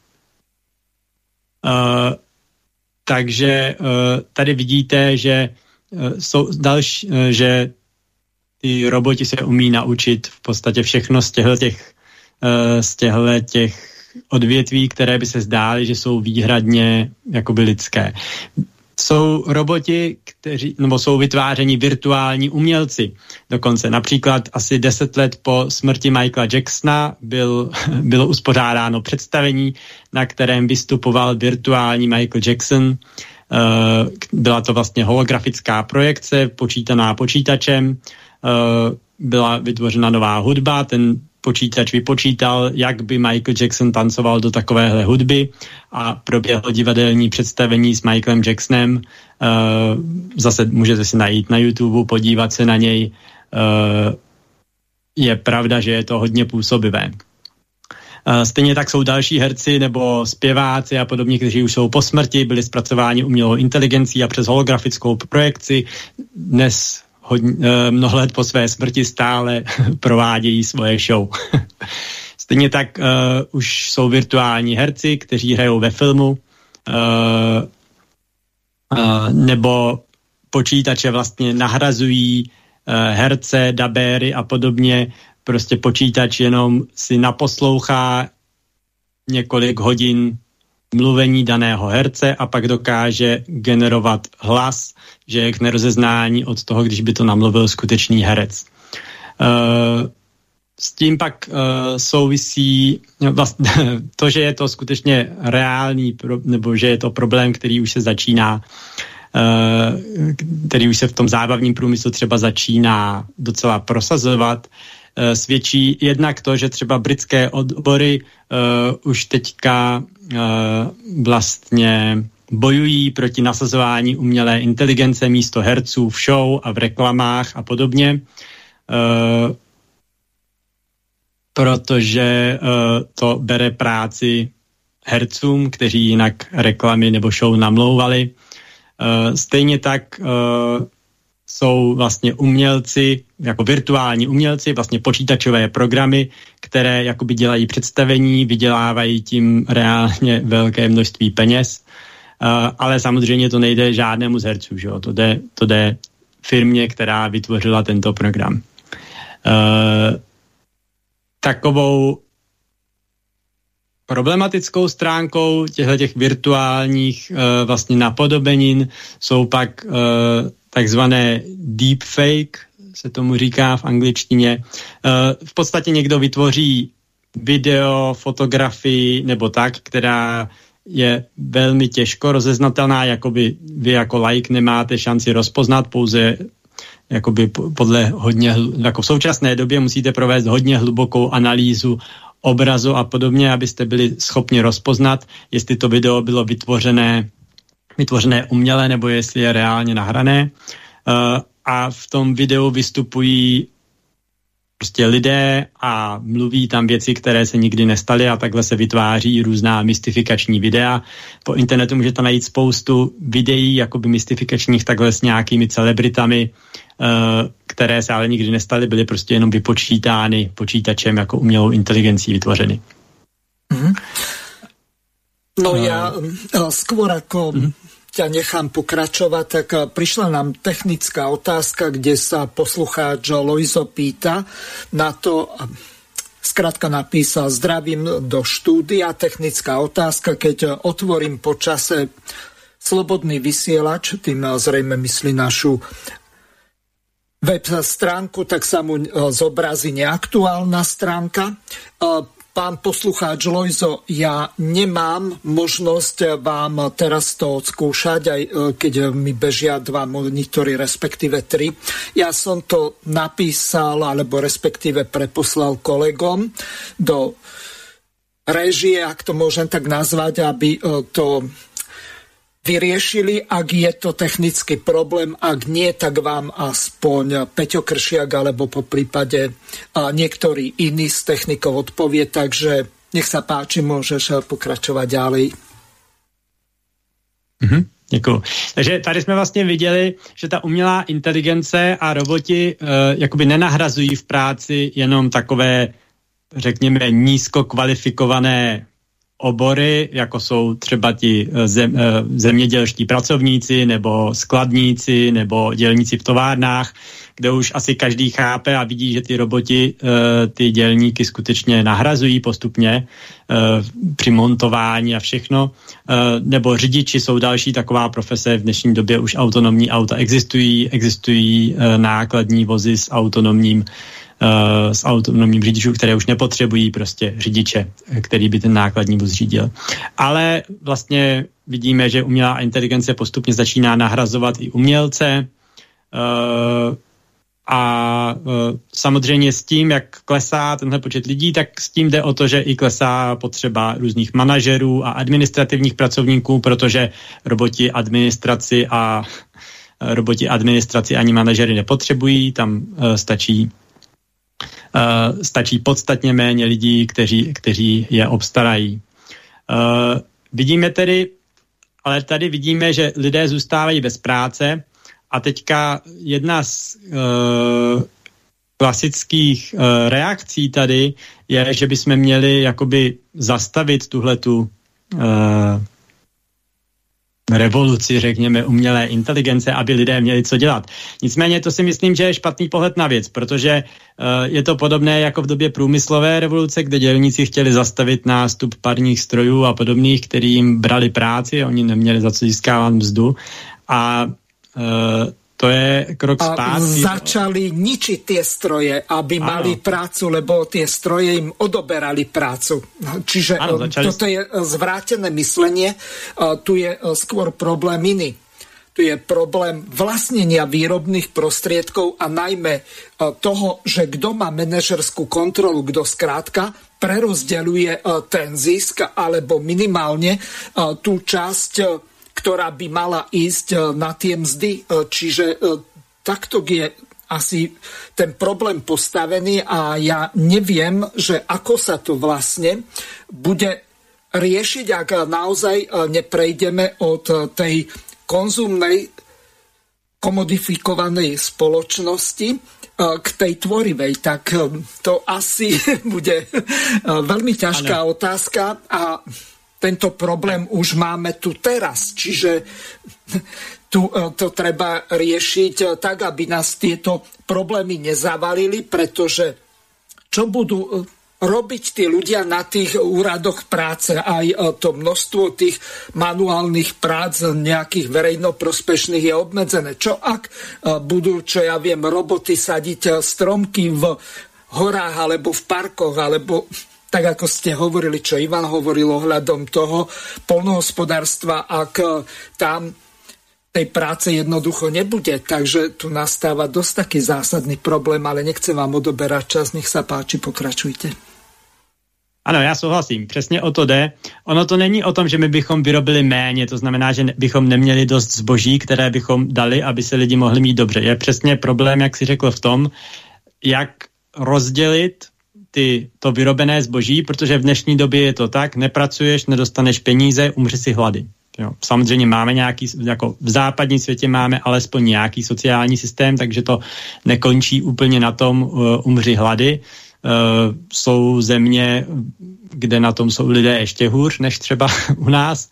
Uh, 1.66 2.14
takže 3.04 3.76
uh, 3.80 3.86
tady 4.34 4.54
vidíte, 4.54 5.18
že 5.18 5.50
uh, 5.92 6.14
jsou 6.20 6.50
další, 6.62 7.10
že 7.30 7.74
ty 8.62 8.90
roboti 8.90 9.26
se 9.26 9.36
umí 9.36 9.70
naučit 9.70 10.28
v 10.28 10.42
podstatě 10.42 10.84
všechno 10.84 11.22
z 11.22 11.32
těchto 11.32 11.56
těch, 11.56 11.94
uh, 12.44 12.82
z 12.82 12.96
těchto 12.96 13.40
těch 13.40 13.90
odvětví, 14.30 14.90
které 14.90 15.18
by 15.18 15.26
se 15.26 15.42
zdály, 15.42 15.86
že 15.86 15.96
jsou 15.96 16.20
výhradně 16.20 17.12
jakoby 17.32 17.62
lidské. 17.62 18.14
Jsou 19.00 19.44
roboti, 19.48 20.18
kteří, 20.24 20.76
nebo 20.80 21.00
jsou 21.00 21.18
vytvářeni 21.18 21.78
virtuální 21.78 22.50
umělci. 22.50 23.12
Dokonce 23.50 23.90
například 23.90 24.50
asi 24.54 24.80
deset 24.80 25.18
let 25.18 25.40
po 25.42 25.66
smrti 25.70 26.12
Michaela 26.12 26.48
Jacksona 26.54 27.16
byl, 27.22 27.72
bylo 28.02 28.28
uspořádáno 28.28 29.02
představení, 29.02 29.74
na 30.14 30.26
kterém 30.26 30.68
vystupoval 30.68 31.36
virtuální 31.36 32.08
Michael 32.08 32.42
Jackson. 32.46 32.98
Byla 34.34 34.62
to 34.62 34.74
vlastně 34.74 35.04
holografická 35.04 35.84
projekce, 35.84 36.48
počítaná 36.48 37.14
počítačem, 37.14 37.98
Eh, 37.98 38.29
byla 39.20 39.58
vytvořena 39.58 40.10
nová 40.10 40.38
hudba, 40.38 40.84
ten 40.84 41.16
počítač 41.42 41.94
vypočítal, 41.94 42.72
jak 42.74 43.02
by 43.02 43.18
Michael 43.18 43.56
Jackson 43.62 43.92
tancoval 43.92 44.40
do 44.40 44.52
takovéhle 44.52 45.04
hudby 45.04 45.50
a 45.92 46.14
proběhlo 46.14 46.72
divadelní 46.72 47.30
představení 47.30 47.96
s 47.96 48.04
Michaelem 48.04 48.42
Jacksonem. 48.46 48.96
Uh, 48.96 49.02
zase 50.36 50.66
můžete 50.66 51.06
si 51.06 51.18
najít 51.18 51.50
na 51.50 51.58
YouTube, 51.58 52.06
podívat 52.06 52.54
se 52.54 52.66
na 52.66 52.78
něj. 52.78 53.12
Uh, 53.54 54.14
je 55.16 55.36
pravda, 55.36 55.80
že 55.80 55.92
je 55.92 56.04
to 56.04 56.20
hodně 56.20 56.46
působivé. 56.46 57.12
Stejně 58.44 58.76
tak 58.76 58.90
jsou 58.90 59.04
další 59.04 59.40
herci 59.40 59.80
nebo 59.80 60.26
zpěváci 60.26 61.00
a 61.00 61.06
podobně, 61.06 61.38
kteří 61.38 61.64
už 61.64 61.74
jsou 61.74 61.90
po 61.90 62.02
smrti, 62.02 62.46
byli 62.46 62.64
zpracováni 62.64 63.24
umělou 63.24 63.56
inteligencí 63.56 64.24
a 64.24 64.28
přes 64.28 64.48
holografickou 64.48 65.16
projekci. 65.16 65.86
Dnes 66.36 67.04
hodně, 67.30 67.54
eh, 67.62 67.92
mnoho 67.92 68.18
let 68.18 68.34
po 68.34 68.44
své 68.44 68.68
smrti 68.68 69.06
stále 69.06 69.64
provádějí 70.00 70.64
svoje 70.64 71.00
show. 71.00 71.30
Stejně 72.38 72.70
tak 72.70 72.98
uh, 72.98 73.06
už 73.52 73.92
jsou 73.92 74.10
virtuální 74.10 74.76
herci, 74.76 75.18
kteří 75.18 75.54
hrajou 75.54 75.80
ve 75.80 75.92
filmu, 75.92 76.30
uh, 76.30 76.36
uh, 78.98 79.34
nebo 79.34 80.04
počítače 80.50 81.12
vlastně 81.12 81.54
nahrazují 81.54 82.44
uh, 82.50 82.94
herce, 82.94 83.70
dabéry 83.72 84.34
a 84.34 84.44
podobně. 84.44 85.14
Prostě 85.44 85.78
počítač 85.78 86.40
jenom 86.40 86.84
si 86.96 87.18
naposlouchá 87.18 88.30
několik 89.30 89.80
hodin 89.80 90.38
mluvení 90.96 91.44
daného 91.44 91.88
herce 91.88 92.36
a 92.36 92.46
pak 92.46 92.68
dokáže 92.68 93.44
generovat 93.48 94.28
hlas, 94.40 94.94
že 95.28 95.40
je 95.40 95.52
k 95.52 95.62
nerozeznání 95.62 96.46
od 96.46 96.64
toho, 96.64 96.84
když 96.84 97.02
by 97.02 97.14
to 97.14 97.24
namluvil 97.24 97.68
skutečný 97.68 98.24
herec. 98.24 98.66
Uh, 99.42 100.10
s 100.80 100.94
tím 100.94 101.18
pak 101.18 101.50
uh, 101.50 101.56
souvisí 101.98 103.02
no, 103.22 103.34
to, 104.16 104.30
že 104.30 104.42
je 104.42 104.54
to 104.54 104.68
skutečně 104.68 105.32
reálný, 105.40 106.18
nebo 106.44 106.76
že 106.76 106.88
je 106.88 106.98
to 106.98 107.10
problém, 107.10 107.54
který 107.54 107.82
už 107.82 107.92
se 107.92 108.02
začíná 108.02 108.62
uh, 109.36 110.32
který 110.68 110.88
už 110.88 110.98
se 110.98 111.08
v 111.08 111.14
tom 111.14 111.30
zábavním 111.30 111.74
průmyslu 111.74 112.12
třeba 112.12 112.38
začíná 112.38 113.28
docela 113.38 113.80
prosazovat, 113.80 114.68
svědčí 115.34 115.98
jednak 116.02 116.42
to, 116.42 116.58
že 116.58 116.70
třeba 116.70 117.00
britské 117.00 117.50
odbory 117.50 118.22
uh, 118.22 119.12
už 119.12 119.26
teďka 119.26 120.04
uh, 120.34 120.38
vlastně 121.24 122.24
bojují 122.52 123.12
proti 123.12 123.42
nasazování 123.42 124.18
umělé 124.18 124.60
inteligence 124.60 125.30
místo 125.30 125.62
herců 125.62 126.10
v 126.10 126.18
show 126.26 126.60
a 126.64 126.72
v 126.72 126.78
reklamách 126.78 127.56
a 127.56 127.64
podobně, 127.64 128.22
uh, 128.22 129.56
protože 131.54 132.60
uh, 132.62 132.68
to 133.20 133.40
bere 133.42 133.72
práci 133.72 134.50
hercům, 135.06 135.70
kteří 135.70 136.06
jinak 136.06 136.46
reklamy 136.52 137.12
nebo 137.12 137.32
show 137.32 137.56
namlouvali. 137.56 138.30
Uh, 138.30 139.36
stejně 139.36 139.80
tak 139.80 140.20
uh, 140.20 140.26
jsou 141.50 141.96
vlastně 141.96 142.34
umělci, 142.34 143.24
jako 143.40 143.64
virtuální 143.64 144.28
umělci, 144.28 144.74
vlastně 144.74 145.00
počítačové 145.00 145.68
programy, 145.68 146.30
které 146.62 147.04
jakoby 147.04 147.34
dělají 147.34 147.68
představení, 147.68 148.46
vydělávají 148.46 149.22
tím 149.22 149.66
reálně 149.70 150.42
velké 150.46 150.90
množství 150.90 151.30
peněz 151.30 151.84
Uh, 152.42 152.72
ale 152.80 153.00
samozřejmě 153.00 153.50
to 153.50 153.60
nejde 153.60 153.94
žádnému 153.94 154.40
z 154.40 154.44
herců, 154.44 154.78
že 154.78 154.88
jo? 154.88 155.00
To, 155.00 155.14
jde, 155.14 155.40
to 155.54 155.66
jde 155.66 155.98
firmě, 156.42 156.88
která 156.88 157.28
vytvořila 157.28 157.84
tento 157.84 158.14
program. 158.14 158.54
Uh, 158.54 158.62
takovou 161.40 162.20
problematickou 164.06 164.88
stránkou 164.88 165.68
těchto 165.68 165.98
těch 165.98 166.16
virtuálních 166.16 167.32
uh, 167.32 167.68
vlastně 167.68 167.96
napodobenin 167.96 168.88
jsou 169.20 169.46
pak 169.46 169.86
uh, 169.86 169.92
takzvané 170.70 171.42
deepfake, 171.56 172.58
se 172.94 173.10
tomu 173.10 173.38
říká 173.38 173.78
v 173.78 173.86
angličtině. 173.86 174.64
Uh, 175.06 175.12
v 175.48 175.54
podstatě 175.54 175.92
někdo 175.92 176.20
vytvoří 176.20 176.92
video, 177.36 178.14
fotografii 178.14 179.24
nebo 179.24 179.50
tak, 179.50 179.78
která 179.84 180.50
je 180.86 181.26
velmi 181.38 181.88
těžko 181.88 182.32
rozeznatelná, 182.32 183.06
jakoby 183.06 183.56
vy 183.78 183.92
jako 183.92 184.26
like 184.26 184.54
nemáte 184.54 184.98
šanci 184.98 185.32
rozpoznat, 185.32 185.88
pouze 185.88 186.38
jakoby 187.10 187.48
podle 187.76 188.10
hodně, 188.16 188.56
jako 188.78 189.02
v 189.02 189.06
současné 189.06 189.56
době 189.56 189.80
musíte 189.80 190.12
provést 190.12 190.46
hodně 190.46 190.78
hlubokou 190.78 191.30
analýzu 191.30 192.00
obrazu 192.42 192.96
a 192.96 193.04
podobně, 193.04 193.52
abyste 193.52 193.86
byli 193.86 194.16
schopni 194.20 194.62
rozpoznat, 194.62 195.26
jestli 195.52 195.76
to 195.76 195.90
video 195.90 196.22
bylo 196.22 196.46
vytvořené, 196.46 197.30
vytvořené 198.00 198.48
uměle 198.50 198.88
nebo 198.88 199.12
jestli 199.12 199.42
je 199.42 199.54
reálně 199.54 199.94
nahrané. 199.96 200.50
Uh, 201.04 201.44
a 201.66 201.90
v 201.92 202.08
tom 202.08 202.34
videu 202.34 202.72
vystupují 202.72 203.68
prostě 204.80 205.06
lidé 205.06 205.68
a 205.82 206.20
mluví 206.24 206.68
tam 206.68 206.88
věci, 206.88 207.14
které 207.14 207.46
se 207.46 207.58
nikdy 207.58 207.86
nestaly 207.86 208.30
a 208.30 208.38
takhle 208.40 208.64
se 208.64 208.76
vytváří 208.76 209.44
různá 209.44 209.84
mystifikační 209.84 210.60
videa. 210.60 211.04
Po 211.44 211.54
internetu 211.54 211.96
můžete 211.96 212.22
najít 212.22 212.44
spoustu 212.44 213.12
videí 213.20 213.76
jakoby 213.76 214.10
mystifikačních 214.10 214.86
takhle 214.88 215.12
s 215.12 215.22
nějakými 215.22 215.68
celebritami, 215.68 216.50
uh, 216.50 217.06
které 217.68 218.02
se 218.02 218.14
ale 218.14 218.28
nikdy 218.28 218.52
nestaly, 218.52 218.88
byly 218.88 219.06
prostě 219.06 219.34
jenom 219.34 219.50
vypočítány 219.52 220.52
počítačem 220.56 221.18
jako 221.18 221.38
umělou 221.38 221.70
inteligencí 221.70 222.34
vytvořeny. 222.34 222.80
Mm-hmm. 223.74 223.94
No 225.60 225.76
ja 225.76 226.16
skôr 226.72 227.12
ako 227.12 227.52
mm-hmm. 227.52 227.89
Ťa 228.10 228.26
nechám 228.30 228.74
pokračovať, 228.74 229.46
tak 229.46 229.68
prišla 229.94 230.28
nám 230.34 230.58
technická 230.58 231.30
otázka, 231.30 231.94
kde 231.94 232.18
sa 232.18 232.50
poslucháč 232.50 233.30
Loizo 233.32 233.86
pýta 233.86 234.44
na 234.94 235.14
to, 235.14 235.50
Skrátka 236.40 236.90
napísal, 236.90 237.52
zdravím 237.54 238.26
do 238.26 238.42
štúdia, 238.42 239.14
technická 239.14 239.78
otázka, 239.80 240.34
keď 240.34 240.82
otvorím 240.82 241.38
po 241.38 241.54
čase 241.54 242.10
slobodný 242.80 243.38
vysielač, 243.38 244.18
tým 244.18 244.48
zrejme 244.58 244.98
myslí 244.98 245.36
našu 245.36 245.78
web 247.44 247.64
stránku, 247.64 248.50
tak 248.50 248.66
sa 248.66 248.82
mu 248.82 248.98
zobrazí 249.30 249.94
neaktuálna 249.94 250.82
stránka 250.82 251.60
pán 252.60 252.84
poslucháč 252.84 253.48
Lojzo, 253.48 254.04
ja 254.12 254.52
nemám 254.60 255.32
možnosť 255.48 256.44
vám 256.44 256.92
teraz 256.92 257.40
to 257.40 257.56
odskúšať, 257.56 258.22
aj 258.28 258.42
e, 258.44 258.50
keď 258.76 259.16
mi 259.16 259.32
bežia 259.32 259.80
dva 259.80 260.04
monitory, 260.04 260.76
respektíve 260.76 261.48
tri. 261.48 261.72
Ja 262.20 262.36
som 262.36 262.68
to 262.68 263.00
napísal, 263.08 264.04
alebo 264.04 264.44
respektíve 264.44 265.08
preposlal 265.08 265.80
kolegom 265.80 266.52
do 267.00 267.40
režie, 268.44 269.08
ak 269.08 269.24
to 269.24 269.32
môžem 269.32 269.72
tak 269.72 269.88
nazvať, 269.88 270.44
aby 270.44 270.76
e, 270.76 270.80
to 271.16 271.48
vyriešili. 272.70 273.50
Ak 273.50 273.74
je 273.74 273.90
to 273.98 274.14
technický 274.14 274.78
problém, 274.78 275.34
ak 275.42 275.66
nie, 275.66 275.90
tak 275.98 276.22
vám 276.22 276.54
aspoň 276.54 277.50
Peťo 277.50 277.82
Kršiak 277.82 278.30
alebo 278.30 278.70
po 278.70 278.86
prípade 278.86 279.58
niektorý 279.98 280.78
iný 280.86 281.10
z 281.10 281.20
technikov 281.26 281.90
odpovie. 281.90 282.30
Takže 282.30 282.86
nech 283.18 283.26
sa 283.26 283.42
páči, 283.42 283.82
môžeš 283.82 284.46
pokračovať 284.46 285.08
ďalej. 285.10 285.46
Mhm. 287.60 287.82
Děkuji. 288.10 288.42
Takže 288.76 289.00
tady 289.00 289.22
jsme 289.22 289.36
vlastně 289.36 289.66
viděli, 289.66 290.14
že 290.36 290.48
ta 290.48 290.64
umělá 290.64 291.02
inteligence 291.02 291.98
a 292.00 292.14
roboti 292.14 292.74
e, 292.74 292.86
jakoby 293.18 293.46
nenahrazují 293.46 294.16
v 294.16 294.24
práci 294.24 294.92
jenom 294.96 295.30
takové, 295.30 295.94
řekněme, 296.56 297.12
nízko 297.12 297.64
kvalifikované 297.64 298.86
obory, 299.42 300.10
jako 300.12 300.40
jsou 300.40 300.74
třeba 300.74 301.12
ti 301.12 301.48
eh, 301.52 301.68
zem, 301.68 301.96
eh, 301.98 302.02
zemědělští 302.36 303.06
pracovníci 303.06 303.86
nebo 303.86 304.36
skladníci 304.36 305.32
nebo 305.32 305.74
dělníci 305.74 306.18
v 306.18 306.24
továrnách, 306.24 306.94
kde 307.36 307.52
už 307.52 307.72
asi 307.76 307.96
každý 307.96 308.30
chápe 308.30 308.76
a 308.76 308.84
vidí, 308.84 309.14
že 309.14 309.22
ty 309.22 309.38
roboti 309.38 309.94
eh, 309.96 310.48
ty 310.48 310.72
dělníky 310.72 311.26
skutečně 311.26 311.84
nahrazují 311.84 312.40
postupně 312.40 313.08
při 314.16 314.32
montování 314.32 315.16
a 315.16 315.20
všechno. 315.20 315.72
Nebo 316.40 316.78
řidiči 316.78 317.20
jsou 317.20 317.40
další 317.40 317.74
taková 317.74 318.10
profese. 318.10 318.58
V 318.58 318.62
dnešní 318.62 318.94
době 318.94 319.20
už 319.20 319.36
autonomní 319.36 319.90
auta 319.90 320.16
existují, 320.16 320.90
existují 320.90 321.76
nákladní 321.98 322.66
vozy 322.66 322.98
s 322.98 323.12
autonomním 323.12 323.86
uh, 324.42 324.92
s 324.92 325.06
autonomním 325.06 325.64
řidičů, 325.64 325.94
které 325.94 326.16
už 326.16 326.26
nepotřebují 326.26 326.92
prostě 326.92 327.34
řidiče, 327.38 327.92
který 328.22 328.50
by 328.50 328.60
ten 328.60 328.74
nákladní 328.74 329.18
vůz 329.18 329.32
řídil. 329.32 329.72
Ale 330.18 330.64
vlastně 330.82 331.46
vidíme, 331.68 332.10
že 332.10 332.24
umělá 332.24 332.60
inteligence 332.60 333.14
postupně 333.14 333.54
začíná 333.54 333.96
nahrazovat 333.96 334.56
i 334.60 334.72
umělce 334.72 335.48
uh, 336.14 336.96
a 337.72 338.36
samozřejmě 338.94 339.52
s 339.52 339.64
tím, 339.64 339.92
jak 339.92 340.04
klesá 340.26 340.76
tenhle 340.76 341.00
počet 341.00 341.26
lidí, 341.26 341.54
tak 341.54 341.82
s 341.82 341.90
tím 341.90 342.10
jde 342.10 342.24
o 342.24 342.34
to, 342.34 342.48
že 342.48 342.62
i 342.62 342.76
klesá 342.76 343.36
potřeba 343.36 343.96
různých 343.98 344.34
manažerů 344.34 345.06
a 345.06 345.12
administrativních 345.12 345.94
pracovníků, 345.94 346.60
protože 346.60 347.10
roboti 347.46 347.92
administraci 347.92 348.88
a 348.88 349.24
roboti 350.02 350.50
administraci 350.50 351.16
ani 351.16 351.34
manažery 351.34 351.74
nepotřebují, 351.74 352.52
tam 352.52 352.86
stačí 353.16 353.72
uh, 354.96 355.42
stačí 355.42 355.80
podstatně 355.80 356.34
méně 356.34 356.66
lidí, 356.66 357.08
kteří, 357.08 357.54
kteří 357.54 358.08
je 358.10 358.28
obstarají. 358.28 359.02
Uh, 359.70 360.22
vidíme 360.54 360.90
tedy, 360.90 361.30
ale 362.04 362.24
tady 362.24 362.50
vidíme, 362.50 362.94
že 362.94 363.14
lidé 363.16 363.48
zůstávají 363.48 364.02
bez 364.02 364.18
práce 364.18 364.84
a 365.32 365.40
teďka 365.40 366.02
jedna 366.20 366.64
z 366.64 366.96
uh, 366.96 368.04
klasických 368.78 369.76
uh, 369.78 369.82
reakcí 370.10 370.70
tady 370.70 371.14
je, 371.48 371.74
že 371.74 371.88
bychom 371.88 372.16
měli 372.16 372.62
jakoby 372.62 373.18
zastavit 373.34 374.08
tuhletu 374.08 374.70
uh, 375.14 375.20
revoluci, 377.52 378.20
řekněme, 378.20 378.66
umělé 378.66 379.06
inteligence, 379.06 379.74
aby 379.74 379.94
lidé 379.94 380.22
měli 380.22 380.44
co 380.44 380.58
dělat. 380.58 380.88
Nicméně 381.22 381.60
to 381.60 381.72
si 381.72 381.84
myslím, 381.84 382.16
že 382.16 382.24
je 382.24 382.34
špatný 382.34 382.70
pohled 382.70 382.98
na 382.98 383.08
věc, 383.08 383.30
protože 383.30 383.84
uh, 383.84 384.54
je 384.54 384.64
to 384.64 384.76
podobné 384.76 385.20
jako 385.20 385.42
v 385.42 385.48
době 385.48 385.70
průmyslové 385.70 386.40
revoluce, 386.40 386.84
kde 386.84 387.00
dělníci 387.00 387.46
chtěli 387.46 387.74
zastavit 387.74 388.26
nástup 388.26 388.76
parních 388.82 389.20
strojů 389.20 389.64
a 389.64 389.74
podobných, 389.74 390.22
kterým 390.22 390.82
brali 390.82 391.10
práci, 391.10 391.64
oni 391.64 391.84
neměli 391.84 392.22
za 392.22 392.32
co 392.32 392.46
získávat 392.46 392.90
mzdu. 392.90 393.36
A 393.88 394.26
uh, 394.26 394.84
to 395.60 395.68
je 395.68 396.16
krok 396.16 396.40
a 396.40 396.80
začali 396.80 397.76
ničiť 397.76 398.20
tie 398.24 398.40
stroje, 398.40 398.96
aby 398.96 399.44
ano. 399.44 399.48
mali 399.60 399.76
prácu, 399.76 400.32
lebo 400.32 400.64
tie 400.72 400.88
stroje 400.88 401.36
im 401.36 401.52
odoberali 401.52 402.24
prácu. 402.32 402.80
Čiže 403.28 403.60
ano, 403.60 403.76
začali... 403.84 404.06
toto 404.08 404.24
je 404.24 404.40
zvrátené 404.64 405.28
myslenie. 405.36 406.00
Tu 406.64 406.88
je 406.88 406.96
skôr 407.12 407.52
problém 407.52 408.00
iný. 408.08 408.32
Tu 408.96 409.12
je 409.12 409.20
problém 409.20 409.84
vlastnenia 409.84 410.64
výrobných 410.64 411.36
prostriedkov 411.36 412.16
a 412.24 412.32
najmä 412.32 412.80
toho, 413.44 413.84
že 413.84 414.08
kto 414.08 414.32
má 414.32 414.56
manažerskú 414.56 415.28
kontrolu, 415.28 415.84
kto 415.84 416.08
skrátka 416.08 416.72
prerozdeľuje 417.04 418.00
ten 418.32 418.56
zisk 418.56 419.04
alebo 419.12 419.60
minimálne 419.60 420.40
tú 421.04 421.20
časť 421.20 421.72
ktorá 422.40 422.72
by 422.72 422.88
mala 422.88 423.22
ísť 423.28 423.68
e, 423.76 423.78
na 424.00 424.16
tie 424.16 424.40
mzdy. 424.40 424.72
E, 424.72 424.82
čiže 425.12 425.46
e, 425.54 425.58
takto 426.24 426.64
je 426.64 426.88
asi 427.30 427.70
ten 428.16 428.34
problém 428.34 428.82
postavený 428.82 429.62
a 429.62 430.00
ja 430.02 430.34
neviem, 430.40 431.04
že 431.14 431.46
ako 431.46 431.76
sa 431.78 432.02
to 432.02 432.18
vlastne 432.18 432.90
bude 433.30 433.86
riešiť, 434.34 434.88
ak 434.90 435.30
naozaj 435.30 436.10
neprejdeme 436.10 436.98
od 437.06 437.54
tej 437.54 437.86
konzumnej 438.26 439.14
komodifikovanej 440.18 441.38
spoločnosti 441.38 442.50
k 442.98 443.28
tej 443.30 443.54
tvorivej, 443.62 444.14
tak 444.26 444.58
to 445.06 445.22
asi 445.30 445.78
bude 446.18 446.50
veľmi 447.06 447.54
ťažká 447.54 448.02
ano. 448.02 448.18
otázka 448.18 448.90
a 448.90 449.22
tento 449.80 450.12
problém 450.12 450.68
už 450.68 451.00
máme 451.00 451.40
tu 451.40 451.56
teraz. 451.56 452.12
Čiže 452.12 452.52
tu 453.90 454.06
e, 454.06 454.36
to 454.38 454.54
treba 454.54 455.10
riešiť 455.10 455.76
e, 455.82 455.86
tak, 455.98 456.28
aby 456.28 456.46
nás 456.46 456.78
tieto 456.78 457.26
problémy 457.48 457.98
nezavalili, 457.98 458.86
pretože 458.86 459.58
čo 460.30 460.46
budú 460.46 460.80
e, 460.84 460.90
robiť 461.40 461.84
tí 461.96 462.04
ľudia 462.12 462.44
na 462.44 462.68
tých 462.68 463.00
úradoch 463.00 463.72
práce, 463.72 464.12
aj 464.12 464.76
to 464.76 464.92
množstvo 464.92 465.56
tých 465.56 465.80
manuálnych 466.20 467.00
prác 467.00 467.48
nejakých 467.56 468.12
verejnoprospešných 468.12 469.24
je 469.24 469.36
obmedzené. 469.40 469.96
Čo 469.96 470.20
ak 470.20 470.52
budú, 471.00 471.40
čo 471.48 471.64
ja 471.64 471.80
viem, 471.80 472.04
roboty 472.04 472.60
sadiť 472.60 473.24
stromky 473.24 473.88
v 473.88 474.20
horách 474.76 475.16
alebo 475.16 475.56
v 475.56 475.64
parkoch, 475.64 476.20
alebo 476.20 476.68
tak 477.10 477.38
ako 477.38 477.46
ste 477.50 477.74
hovorili, 477.74 478.22
čo 478.22 478.38
Ivan 478.38 478.70
hovoril 478.70 479.10
ohľadom 479.10 479.66
toho 479.70 480.06
polnohospodárstva, 480.46 481.66
ak 481.66 481.94
tam 482.56 482.94
tej 483.70 483.86
práce 483.94 484.34
jednoducho 484.34 484.90
nebude. 484.90 485.38
Takže 485.42 485.94
tu 485.94 486.10
nastáva 486.10 486.66
dosť 486.66 487.06
taký 487.06 487.20
zásadný 487.22 487.78
problém, 487.78 488.22
ale 488.26 488.42
nechcem 488.42 488.74
vám 488.74 488.98
odoberať 488.98 489.46
čas, 489.46 489.74
nech 489.78 489.86
sa 489.86 490.02
páči, 490.02 490.42
pokračujte. 490.42 491.14
Ano, 492.46 492.62
já 492.62 492.76
souhlasím, 492.76 493.28
přesně 493.28 493.62
o 493.62 493.72
to 493.72 493.86
jde. 493.86 494.12
Ono 494.46 494.66
to 494.66 494.78
není 494.78 495.04
o 495.04 495.14
tom, 495.14 495.28
že 495.28 495.38
my 495.38 495.48
bychom 495.48 495.84
vyrobili 495.84 496.24
méně, 496.24 496.68
to 496.68 496.78
znamená, 496.78 497.12
že 497.12 497.26
bychom 497.38 497.70
neměli 497.70 498.06
dost 498.06 498.38
zboží, 498.38 498.80
které 498.80 499.10
bychom 499.10 499.54
dali, 499.54 499.84
aby 499.84 500.04
se 500.04 500.16
lidi 500.16 500.36
mohli 500.36 500.60
mít 500.60 500.74
dobře. 500.74 501.00
Je 501.00 501.16
přesně 501.16 501.56
problém, 501.56 502.02
jak 502.02 502.18
si 502.18 502.26
řekl 502.26 502.52
v 502.52 502.60
tom, 502.60 502.92
jak 503.64 503.90
rozdělit 504.38 505.26
ty, 505.72 506.10
to 506.20 506.32
vyrobené 506.32 506.82
zboží, 506.82 507.22
protože 507.22 507.58
v 507.58 507.62
dnešní 507.62 507.98
době 507.98 508.22
je 508.22 508.34
to 508.34 508.48
tak, 508.48 508.76
nepracuješ, 508.76 509.46
nedostaneš 509.46 510.00
peníze, 510.00 510.52
umři 510.52 510.78
si 510.78 510.94
hlady. 510.94 511.26
Jo. 511.60 511.72
Samozřejmě 511.86 512.26
máme 512.26 512.54
nějaký, 512.54 512.88
jako 513.04 513.36
v 513.42 513.50
západním 513.50 514.00
světě 514.00 514.28
máme 514.28 514.60
alespoň 514.60 515.06
nějaký 515.06 515.44
sociální 515.44 515.98
systém, 515.98 516.38
takže 516.38 516.62
to 516.62 516.80
nekončí 517.26 517.82
úplně 517.82 518.20
na 518.20 518.32
tom 518.32 518.64
uh, 518.64 518.80
umři 519.04 519.36
hlady. 519.36 519.80
Uh, 519.80 520.76
jsou 520.94 521.42
země, 521.42 522.06
kde 522.70 523.00
na 523.00 523.12
tom 523.12 523.32
jsou 523.32 523.48
lidé 523.48 523.80
ještě 523.80 524.10
hůř 524.10 524.40
než 524.40 524.60
třeba 524.60 524.88
u 525.18 525.30
nás, 525.30 525.70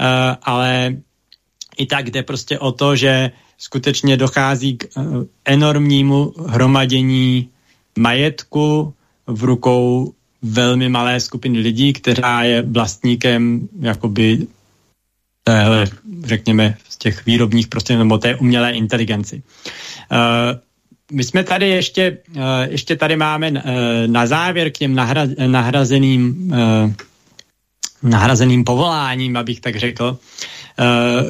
uh, 0.00 0.06
ale 0.42 0.96
i 1.76 1.86
tak 1.86 2.10
jde 2.10 2.22
prostě 2.22 2.58
o 2.58 2.72
to, 2.72 2.96
že 2.96 3.30
skutečně 3.58 4.16
dochází 4.16 4.76
k 4.76 4.86
uh, 4.96 5.24
enormnímu 5.44 6.34
hromadění 6.46 7.48
majetku 7.98 8.94
v 9.28 9.44
rukou 9.44 10.14
velmi 10.42 10.88
malé 10.88 11.20
skupiny 11.20 11.58
lidí, 11.58 11.92
která 11.92 12.42
je 12.42 12.62
vlastníkem 12.62 13.68
jakoby 13.80 14.46
téhle, 15.44 15.86
řekněme, 16.24 16.76
z 16.88 16.96
těch 16.96 17.26
výrobních 17.26 17.66
prostředků 17.68 17.98
nebo 17.98 18.18
té 18.18 18.36
umělé 18.36 18.72
inteligenci. 18.72 19.42
Uh, 20.12 20.58
my 21.12 21.24
jsme 21.24 21.44
tady 21.44 21.68
ještě, 21.68 22.18
uh, 22.36 22.42
ještě 22.68 22.96
tady 22.96 23.16
máme 23.16 23.50
uh, 23.50 23.58
na 24.06 24.26
závěr 24.26 24.70
k 24.70 24.78
těm 24.78 24.94
nahra, 24.94 25.26
nahrazeným, 25.46 26.52
nahrazeným 28.02 28.64
povoláním, 28.64 29.36
abych 29.36 29.60
tak 29.60 29.76
řekl, 29.76 30.18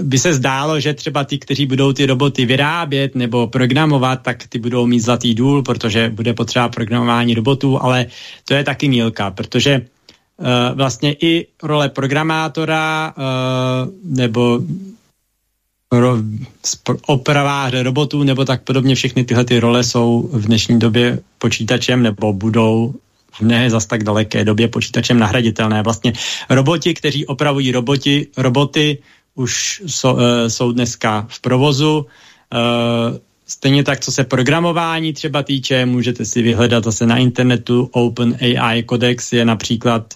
by 0.02 0.18
se 0.18 0.34
zdálo, 0.34 0.80
že 0.80 0.94
třeba 0.94 1.24
ty, 1.24 1.38
kteří 1.38 1.66
budou 1.66 1.92
ty 1.92 2.06
roboty 2.06 2.46
vyrábět 2.46 3.14
nebo 3.14 3.46
programovat, 3.46 4.22
tak 4.22 4.46
ty 4.46 4.58
budou 4.58 4.86
mít 4.86 5.00
zlatý 5.00 5.34
důl, 5.34 5.62
protože 5.62 6.10
bude 6.10 6.34
potřeba 6.34 6.68
programování 6.68 7.34
robotů, 7.34 7.82
ale 7.82 8.06
to 8.44 8.54
je 8.54 8.64
taky 8.64 8.88
mílka, 8.88 9.30
protože 9.30 9.80
uh, 9.80 10.46
vlastně 10.74 11.16
i 11.20 11.46
role 11.62 11.88
programátora 11.88 13.14
uh, 13.16 13.24
nebo 14.16 14.60
ro, 15.92 16.16
opraváře 17.06 17.82
robotů 17.82 18.22
nebo 18.22 18.44
tak 18.44 18.62
podobně 18.62 18.94
všechny 18.94 19.24
tyhle 19.24 19.44
ty 19.44 19.60
role 19.60 19.84
jsou 19.84 20.28
v 20.32 20.46
dnešní 20.46 20.78
době 20.78 21.18
počítačem 21.38 22.02
nebo 22.02 22.32
budou 22.32 22.94
v 23.32 23.40
ne 23.40 23.70
zas 23.70 23.86
tak 23.86 24.04
daleké 24.04 24.44
době 24.44 24.68
počítačem 24.68 25.18
nahraditelné. 25.18 25.82
Vlastně 25.82 26.12
roboti, 26.50 26.94
kteří 26.94 27.26
opravují 27.26 27.72
roboti, 27.72 28.26
roboty, 28.36 28.98
už 29.38 29.82
so, 29.86 30.22
uh, 30.22 30.48
jsou 30.48 30.72
dneska 30.72 31.26
v 31.28 31.40
provozu. 31.40 31.98
Uh, 31.98 33.16
stejně 33.46 33.84
tak, 33.84 34.00
co 34.00 34.12
se 34.12 34.24
programování 34.24 35.12
třeba 35.12 35.42
týče, 35.42 35.86
můžete 35.86 36.24
si 36.24 36.42
vyhledat 36.42 36.84
zase 36.84 37.06
na 37.06 37.16
internetu. 37.16 37.88
Open 37.92 38.36
AI 38.40 38.84
Codex 38.90 39.32
je 39.32 39.44
například 39.44 40.14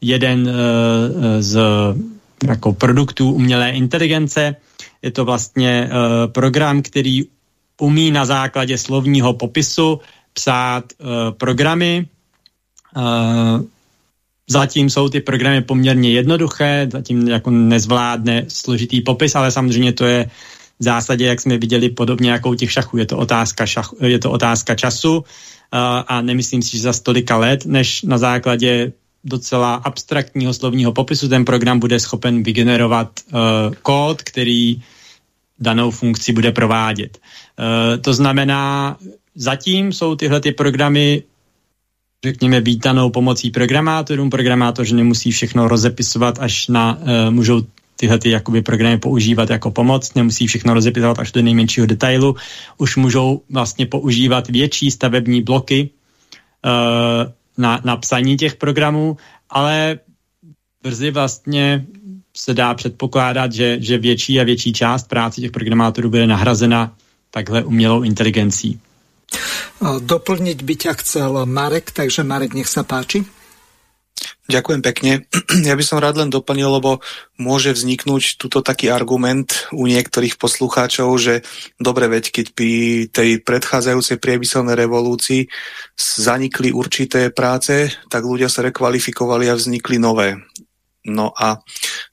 jeden 0.00 0.48
uh, 0.48 0.54
z 1.40 1.60
jako 2.46 2.72
produktů 2.72 3.32
umělé 3.32 3.70
inteligence. 3.70 4.56
Je 5.02 5.10
to 5.10 5.24
vlastně 5.24 5.90
program, 6.26 6.82
který 6.82 7.22
umí 7.80 8.10
na 8.10 8.24
základě 8.24 8.78
slovního 8.78 9.32
popisu 9.34 10.00
psát 10.34 10.84
programy. 11.38 12.06
Zatím 14.52 14.90
jsou 14.90 15.08
ty 15.08 15.20
programy 15.20 15.62
poměrně 15.62 16.10
jednoduché, 16.10 16.88
zatím 16.92 17.28
jako 17.28 17.50
nezvládne 17.50 18.44
složitý 18.48 19.00
popis, 19.00 19.34
ale 19.34 19.50
samozřejmě 19.50 19.92
to 19.92 20.04
je 20.04 20.30
v 20.78 20.84
zásadě, 20.84 21.24
jak 21.26 21.40
jsme 21.40 21.58
viděli, 21.58 21.88
podobně 21.88 22.30
jako 22.30 22.50
u 22.50 22.54
těch 22.54 22.72
šachů. 22.72 22.98
Je 22.98 23.06
to 23.06 23.16
otázka, 23.16 23.66
šach, 23.66 23.90
je 24.00 24.18
to 24.18 24.30
otázka 24.30 24.74
času 24.74 25.16
uh, 25.16 25.24
a 26.06 26.20
nemyslím 26.20 26.62
si, 26.62 26.76
že 26.76 26.82
za 26.82 26.92
stolika 26.92 27.36
let, 27.36 27.64
než 27.64 28.02
na 28.02 28.18
základě 28.18 28.92
docela 29.24 29.74
abstraktního 29.74 30.52
slovního 30.52 30.92
popisu 30.92 31.28
ten 31.28 31.44
program 31.44 31.80
bude 31.80 32.00
schopen 32.00 32.42
vygenerovat 32.42 33.08
uh, 33.32 33.40
kód, 33.82 34.22
který 34.22 34.82
danou 35.58 35.90
funkci 35.90 36.32
bude 36.32 36.52
provádět. 36.52 37.16
Uh, 37.16 37.96
to 38.02 38.12
znamená, 38.12 38.96
zatím 39.34 39.92
jsou 39.92 40.14
tyhle 40.14 40.40
ty 40.40 40.52
programy 40.52 41.22
řekněme, 42.24 42.60
vítanou 42.60 43.10
pomocí 43.10 43.50
programátorům. 43.50 44.30
Programátoři 44.30 44.94
nemusí 44.94 45.30
všechno 45.30 45.68
rozepisovat, 45.68 46.38
až 46.38 46.68
na, 46.68 46.98
uh, 46.98 47.30
můžou 47.30 47.62
tyhle 47.96 48.18
ty 48.18 48.30
jakoby 48.30 48.62
programy 48.62 48.98
používat 48.98 49.50
jako 49.50 49.70
pomoc, 49.70 50.14
nemusí 50.14 50.46
všechno 50.46 50.74
rozepisovat 50.74 51.18
až 51.18 51.32
do 51.32 51.42
nejmenšího 51.42 51.86
detailu. 51.86 52.36
Už 52.78 52.96
můžou 52.96 53.42
vlastně 53.50 53.86
používat 53.86 54.48
větší 54.48 54.90
stavební 54.90 55.42
bloky 55.42 55.90
uh, 56.64 57.32
na, 57.58 57.80
na 57.84 57.96
psaní 57.96 58.36
těch 58.36 58.56
programů, 58.56 59.16
ale 59.50 59.98
brzy 60.82 61.10
vlastně 61.10 61.86
se 62.36 62.54
dá 62.54 62.74
předpokládat, 62.74 63.52
že, 63.52 63.76
že 63.80 63.98
větší 63.98 64.40
a 64.40 64.44
větší 64.44 64.72
část 64.72 65.08
práce 65.08 65.40
těch 65.40 65.50
programátorů 65.50 66.10
bude 66.10 66.26
nahrazena 66.26 66.94
takhle 67.30 67.64
umělou 67.64 68.02
inteligencí. 68.02 68.80
Doplniť 69.82 70.58
by 70.62 70.74
ťa 70.78 70.92
chcel 71.02 71.32
Marek, 71.48 71.90
takže 71.90 72.22
Marek, 72.22 72.54
nech 72.54 72.70
sa 72.70 72.86
páči. 72.86 73.26
Ďakujem 74.50 74.82
pekne. 74.82 75.12
Ja 75.68 75.78
by 75.78 75.84
som 75.84 76.02
rád 76.02 76.18
len 76.18 76.32
doplnil, 76.32 76.80
lebo 76.80 77.04
môže 77.38 77.76
vzniknúť 77.76 78.40
tuto 78.40 78.64
taký 78.64 78.88
argument 78.88 79.68
u 79.70 79.84
niektorých 79.84 80.40
poslucháčov, 80.40 81.08
že 81.20 81.34
dobre, 81.76 82.08
veď 82.08 82.24
keď 82.32 82.46
pri 82.56 82.72
tej 83.12 83.30
predchádzajúcej 83.44 84.16
priemyselnej 84.18 84.74
revolúcii 84.74 85.46
zanikli 85.96 86.72
určité 86.72 87.30
práce, 87.30 87.92
tak 88.08 88.24
ľudia 88.24 88.48
sa 88.48 88.64
rekvalifikovali 88.64 89.52
a 89.52 89.58
vznikli 89.58 90.00
nové. 90.00 90.40
No 91.02 91.34
a 91.34 91.58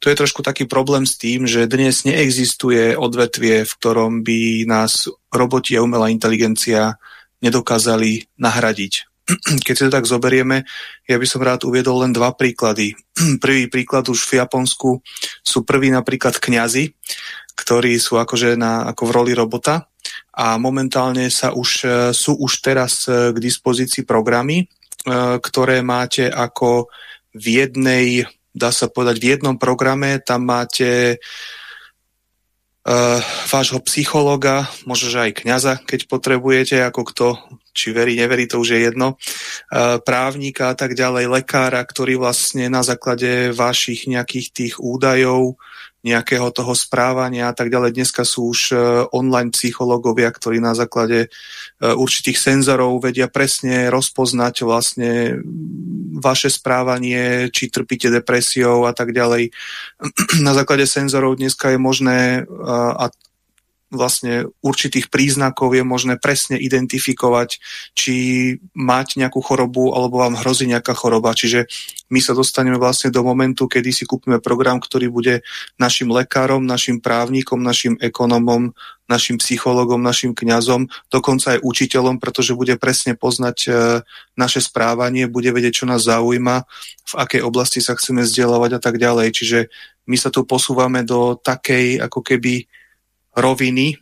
to 0.02 0.10
je 0.10 0.18
trošku 0.18 0.42
taký 0.42 0.66
problém 0.66 1.06
s 1.06 1.14
tým, 1.14 1.46
že 1.46 1.70
dnes 1.70 2.10
neexistuje 2.10 2.98
odvetvie, 2.98 3.62
v 3.62 3.74
ktorom 3.78 4.26
by 4.26 4.66
nás 4.66 5.06
roboti 5.30 5.78
a 5.78 5.86
umelá 5.86 6.10
inteligencia 6.10 6.98
nedokázali 7.40 8.28
nahradiť. 8.36 8.94
Keď 9.66 9.76
si 9.76 9.86
to 9.88 9.94
tak 9.94 10.10
zoberieme, 10.10 10.66
ja 11.06 11.16
by 11.18 11.28
som 11.30 11.46
rád 11.46 11.64
uviedol 11.66 12.04
len 12.04 12.12
dva 12.12 12.34
príklady. 12.34 12.98
Prvý 13.44 13.70
príklad 13.70 14.10
už 14.10 14.26
v 14.26 14.42
Japonsku 14.42 15.00
sú 15.46 15.60
prví 15.64 15.94
napríklad 15.94 16.38
kňazi, 16.42 16.92
ktorí 17.54 18.00
sú 18.00 18.18
akože 18.18 18.56
na, 18.56 18.88
ako 18.90 19.04
v 19.10 19.16
roli 19.16 19.34
robota 19.36 19.92
a 20.34 20.56
momentálne 20.56 21.28
sa 21.28 21.52
už, 21.52 21.70
e, 21.84 21.88
sú 22.16 22.40
už 22.40 22.64
teraz 22.64 23.06
e, 23.06 23.36
k 23.36 23.38
dispozícii 23.38 24.08
programy, 24.08 24.64
e, 24.64 24.66
ktoré 25.44 25.84
máte 25.84 26.32
ako 26.32 26.88
v 27.36 27.46
jednej, 27.62 28.24
dá 28.56 28.72
sa 28.72 28.88
povedať, 28.88 29.20
v 29.20 29.28
jednom 29.36 29.56
programe, 29.60 30.18
tam 30.24 30.50
máte 30.50 31.20
uh, 31.20 31.59
vášho 33.46 33.80
psychologa, 33.86 34.66
možno 34.90 35.22
aj 35.22 35.46
kňaza, 35.46 35.74
keď 35.86 36.10
potrebujete, 36.10 36.82
ako 36.82 37.02
kto, 37.14 37.28
či 37.70 37.94
verí, 37.94 38.18
neverí, 38.18 38.50
to 38.50 38.58
už 38.58 38.74
je 38.74 38.80
jedno, 38.90 39.14
uh, 39.14 40.02
právnika 40.02 40.74
a 40.74 40.76
tak 40.76 40.98
ďalej, 40.98 41.30
lekára, 41.30 41.86
ktorý 41.86 42.18
vlastne 42.18 42.66
na 42.66 42.82
základe 42.82 43.54
vašich 43.54 44.10
nejakých 44.10 44.48
tých 44.50 44.74
údajov 44.82 45.62
nejakého 46.00 46.48
toho 46.56 46.72
správania 46.72 47.52
a 47.52 47.56
tak 47.56 47.68
ďalej. 47.68 47.92
Dneska 47.92 48.24
sú 48.24 48.56
už 48.56 48.60
e, 48.72 48.76
online 49.12 49.52
psychológovia, 49.52 50.32
ktorí 50.32 50.64
na 50.64 50.72
základe 50.72 51.28
e, 51.28 51.30
určitých 51.84 52.40
senzorov 52.40 53.04
vedia 53.04 53.28
presne 53.28 53.92
rozpoznať 53.92 54.64
vlastne 54.64 55.44
vaše 56.20 56.48
správanie, 56.48 57.52
či 57.52 57.68
trpíte 57.68 58.08
depresiou 58.08 58.88
a 58.88 58.96
tak 58.96 59.12
ďalej. 59.12 59.52
Na 60.48 60.56
základe 60.56 60.88
senzorov 60.88 61.36
dneska 61.36 61.76
je 61.76 61.80
možné 61.80 62.20
a 62.96 63.12
vlastne 63.90 64.46
určitých 64.62 65.10
príznakov 65.10 65.74
je 65.74 65.82
možné 65.82 66.22
presne 66.22 66.62
identifikovať, 66.62 67.58
či 67.98 68.14
máte 68.78 69.18
nejakú 69.18 69.42
chorobu 69.42 69.98
alebo 69.98 70.22
vám 70.22 70.38
hrozí 70.38 70.70
nejaká 70.70 70.94
choroba. 70.94 71.34
Čiže 71.34 71.66
my 72.14 72.22
sa 72.22 72.38
dostaneme 72.38 72.78
vlastne 72.78 73.10
do 73.10 73.26
momentu, 73.26 73.66
kedy 73.66 73.90
si 73.90 74.06
kúpime 74.06 74.38
program, 74.38 74.78
ktorý 74.78 75.10
bude 75.10 75.42
našim 75.82 76.14
lekárom, 76.14 76.66
našim 76.66 77.02
právnikom, 77.02 77.62
našim 77.62 77.98
ekonomom, 77.98 78.78
našim 79.10 79.42
psychologom, 79.42 80.06
našim 80.06 80.38
kňazom, 80.38 80.86
dokonca 81.10 81.58
aj 81.58 81.66
učiteľom, 81.66 82.22
pretože 82.22 82.54
bude 82.54 82.78
presne 82.78 83.18
poznať 83.18 83.58
e, 83.66 83.70
naše 84.38 84.62
správanie, 84.62 85.26
bude 85.26 85.50
vedieť, 85.50 85.82
čo 85.82 85.86
nás 85.90 86.06
zaujíma, 86.06 86.62
v 87.10 87.14
akej 87.18 87.42
oblasti 87.42 87.82
sa 87.82 87.98
chceme 87.98 88.22
vzdelávať 88.22 88.78
a 88.78 88.80
tak 88.80 89.02
ďalej. 89.02 89.34
Čiže 89.34 89.60
my 90.06 90.18
sa 90.18 90.30
tu 90.30 90.46
posúvame 90.46 91.02
do 91.02 91.34
takej 91.42 92.06
ako 92.06 92.22
keby 92.22 92.70
roviny 93.40 93.96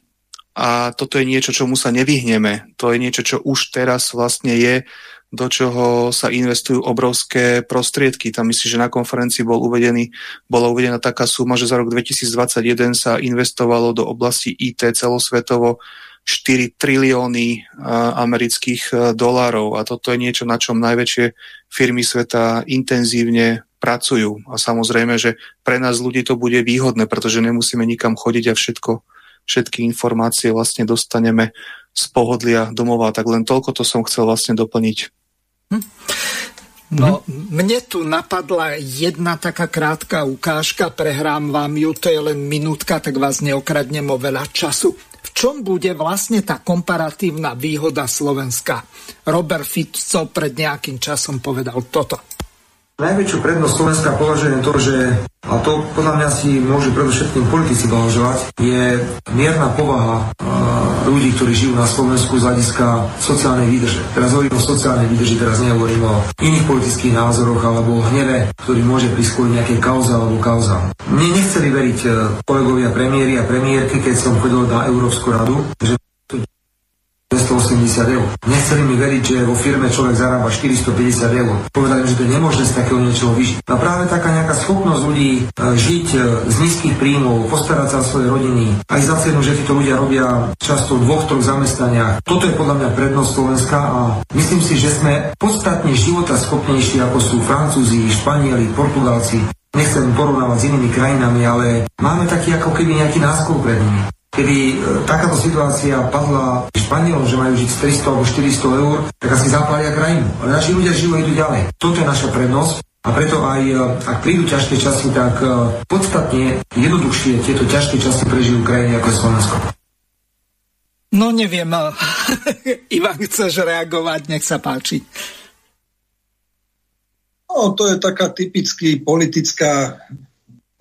a 0.58 0.90
toto 0.98 1.22
je 1.22 1.26
niečo, 1.30 1.54
čomu 1.54 1.78
sa 1.78 1.94
nevyhneme. 1.94 2.74
To 2.82 2.90
je 2.90 2.98
niečo, 2.98 3.22
čo 3.22 3.38
už 3.46 3.70
teraz 3.70 4.10
vlastne 4.18 4.58
je, 4.58 4.84
do 5.28 5.52
čoho 5.52 6.10
sa 6.16 6.32
investujú 6.32 6.82
obrovské 6.82 7.60
prostriedky. 7.62 8.32
Tam 8.32 8.48
myslím, 8.48 8.70
že 8.74 8.80
na 8.82 8.90
konferencii 8.90 9.44
bol 9.44 9.60
uvedený, 9.60 10.10
bola 10.48 10.72
uvedená 10.72 11.04
taká 11.04 11.28
suma, 11.28 11.60
že 11.60 11.68
za 11.68 11.78
rok 11.78 11.92
2021 11.92 12.96
sa 12.96 13.20
investovalo 13.20 13.92
do 13.92 14.08
oblasti 14.08 14.56
IT 14.56 14.88
celosvetovo 14.96 15.84
4 16.28 16.76
trilióny 16.76 17.64
amerických 18.20 19.16
dolárov 19.16 19.80
a 19.80 19.88
toto 19.88 20.12
je 20.12 20.20
niečo, 20.20 20.44
na 20.44 20.60
čom 20.60 20.80
najväčšie 20.80 21.32
firmy 21.72 22.04
sveta 22.04 22.68
intenzívne 22.68 23.64
pracujú. 23.80 24.44
A 24.52 24.60
samozrejme, 24.60 25.16
že 25.16 25.40
pre 25.64 25.80
nás 25.80 26.04
ľudí 26.04 26.28
to 26.28 26.36
bude 26.36 26.60
výhodné, 26.64 27.08
pretože 27.08 27.40
nemusíme 27.40 27.84
nikam 27.88 28.20
chodiť 28.20 28.52
a 28.52 28.58
všetko, 28.58 28.92
všetky 29.48 29.82
informácie 29.88 30.52
vlastne 30.52 30.84
dostaneme 30.84 31.56
z 31.96 32.04
pohodlia 32.14 32.70
domova. 32.76 33.16
Tak 33.16 33.26
len 33.26 33.48
toľko 33.48 33.72
to 33.72 33.84
som 33.88 34.04
chcel 34.06 34.28
vlastne 34.28 34.54
doplniť. 34.54 34.98
Hm. 35.74 35.84
No, 36.88 37.20
mm-hmm. 37.20 37.52
mne 37.52 37.80
tu 37.84 38.00
napadla 38.08 38.80
jedna 38.80 39.36
taká 39.36 39.68
krátka 39.68 40.24
ukážka, 40.24 40.88
prehrám 40.88 41.52
vám 41.52 41.76
ju, 41.76 41.92
to 41.92 42.08
je 42.08 42.16
len 42.16 42.48
minútka, 42.48 43.04
tak 43.04 43.20
vás 43.20 43.44
neokradnem 43.44 44.08
o 44.08 44.16
veľa 44.16 44.48
času. 44.56 44.96
V 44.96 45.30
čom 45.36 45.60
bude 45.68 45.92
vlastne 45.92 46.40
tá 46.48 46.64
komparatívna 46.64 47.60
výhoda 47.60 48.08
Slovenska? 48.08 48.88
Robert 49.28 49.68
Fico 49.68 50.32
pred 50.32 50.56
nejakým 50.56 50.96
časom 50.96 51.44
povedal 51.44 51.84
toto. 51.92 52.24
Najväčšiu 52.98 53.46
prednosť 53.46 53.76
Slovenska 53.78 54.10
považujem 54.18 54.66
to, 54.66 54.74
že, 54.82 54.98
a 55.46 55.62
to 55.62 55.86
podľa 55.94 56.18
mňa 56.18 56.30
si 56.34 56.58
môžu 56.58 56.90
predovšetkým 56.98 57.46
politici 57.46 57.86
blahoželať, 57.86 58.58
je 58.58 58.98
mierna 59.38 59.70
povaha 59.78 60.34
ľudí, 61.06 61.30
ktorí 61.38 61.54
žijú 61.54 61.78
na 61.78 61.86
Slovensku 61.86 62.42
z 62.42 62.50
hľadiska 62.50 63.06
sociálnej 63.22 63.70
výdrže. 63.70 64.02
Teraz 64.18 64.34
hovorím 64.34 64.58
o 64.58 64.66
sociálnej 64.66 65.14
výdrži, 65.14 65.38
teraz 65.38 65.62
nehovorím 65.62 66.10
o 66.10 66.26
iných 66.42 66.66
politických 66.66 67.14
názoroch 67.14 67.62
alebo 67.62 68.02
o 68.02 68.06
hneve, 68.10 68.50
ktorý 68.66 68.82
môže 68.82 69.14
prísť 69.14 69.32
kvôli 69.38 69.62
nejakej 69.62 69.78
kauze 69.78 70.18
alebo 70.18 70.42
kauza. 70.42 70.90
Mne 71.06 71.38
nechceli 71.38 71.70
veriť 71.70 72.00
e, 72.02 72.10
kolegovia 72.50 72.90
premiéry 72.90 73.38
a 73.38 73.46
premiérky, 73.46 74.02
keď 74.02 74.16
som 74.18 74.42
chodil 74.42 74.66
na 74.66 74.90
Európsku 74.90 75.30
radu, 75.30 75.62
že 75.86 76.02
280 77.28 78.08
eur. 78.08 78.24
Nechceli 78.48 78.88
mi 78.88 78.96
veriť, 78.96 79.24
že 79.24 79.38
vo 79.44 79.52
firme 79.52 79.92
človek 79.92 80.16
zarába 80.16 80.48
450 80.48 81.28
eur. 81.44 81.60
Povedali, 81.76 82.08
že 82.08 82.16
to 82.16 82.24
je 82.24 82.32
nemožné 82.32 82.64
z 82.64 82.72
takého 82.80 83.04
niečoho 83.04 83.36
vyžiť. 83.36 83.68
A 83.68 83.76
práve 83.76 84.08
taká 84.08 84.32
nejaká 84.32 84.56
schopnosť 84.56 85.02
ľudí 85.04 85.32
e, 85.36 85.42
žiť 85.76 86.08
e, 86.16 86.20
z 86.48 86.56
nízkych 86.56 86.96
príjmov, 86.96 87.52
postarať 87.52 87.88
sa 87.92 87.98
o 88.00 88.08
svoje 88.08 88.32
rodiny, 88.32 88.80
aj 88.88 89.02
za 89.04 89.16
cenu, 89.20 89.44
že 89.44 89.60
títo 89.60 89.76
ľudia 89.76 90.00
robia 90.00 90.56
často 90.56 90.96
v 90.96 91.04
dvoch, 91.04 91.28
troch 91.28 91.44
zamestnaniach. 91.44 92.24
Toto 92.24 92.48
je 92.48 92.56
podľa 92.56 92.80
mňa 92.80 92.90
prednosť 92.96 93.30
Slovenska 93.36 93.76
a 93.76 94.02
myslím 94.32 94.64
si, 94.64 94.80
že 94.80 94.96
sme 94.96 95.36
podstatne 95.36 95.92
života 96.00 96.40
schopnejší 96.40 97.04
ako 97.04 97.20
sú 97.20 97.36
Francúzi, 97.44 98.08
Španieli, 98.08 98.72
Portugálci. 98.72 99.44
Nechcem 99.76 100.16
porovnávať 100.16 100.58
s 100.64 100.68
inými 100.72 100.90
krajinami, 100.96 101.42
ale 101.44 101.68
máme 102.00 102.24
taký 102.24 102.56
ako 102.56 102.72
keby 102.72 103.04
nejaký 103.04 103.20
náskok 103.20 103.60
pred 103.68 103.84
nimi 103.84 104.16
kedy 104.38 104.58
e, 104.70 104.76
takáto 105.10 105.34
situácia 105.34 105.98
padla 106.14 106.70
Španielom, 106.78 107.26
že 107.26 107.42
majú 107.42 107.58
žiť 107.58 107.70
300 108.06 108.10
alebo 108.14 108.24
400 108.24 108.82
eur, 108.86 108.98
tak 109.18 109.30
asi 109.34 109.48
zapália 109.50 109.92
krajinu. 109.98 110.30
Ale 110.46 110.50
naši 110.62 110.72
ľudia 110.78 110.94
žijú 110.94 111.12
a 111.18 111.22
idú 111.26 111.34
ďalej. 111.34 111.62
Toto 111.82 111.98
je 111.98 112.06
naša 112.06 112.30
prednosť. 112.30 112.76
A 113.08 113.10
preto 113.16 113.42
aj, 113.42 113.62
e, 113.66 113.76
ak 114.06 114.18
prídu 114.22 114.46
ťažké 114.46 114.78
časy, 114.78 115.10
tak 115.10 115.42
e, 115.42 115.50
podstatne 115.90 116.62
jednoduchšie 116.78 117.42
tieto 117.42 117.66
ťažké 117.66 117.98
časy 117.98 118.24
prežijú 118.30 118.62
krajiny 118.62 119.02
ako 119.02 119.08
je 119.10 119.18
Slovensko. 119.18 119.56
No 121.18 121.32
neviem, 121.34 121.72
Ivan, 122.98 123.18
chceš 123.18 123.64
reagovať, 123.64 124.22
nech 124.30 124.44
sa 124.46 124.62
páči. 124.62 125.02
No, 127.48 127.74
to 127.74 127.90
je 127.90 127.96
taká 127.98 128.30
typicky 128.36 129.00
politická 129.02 130.04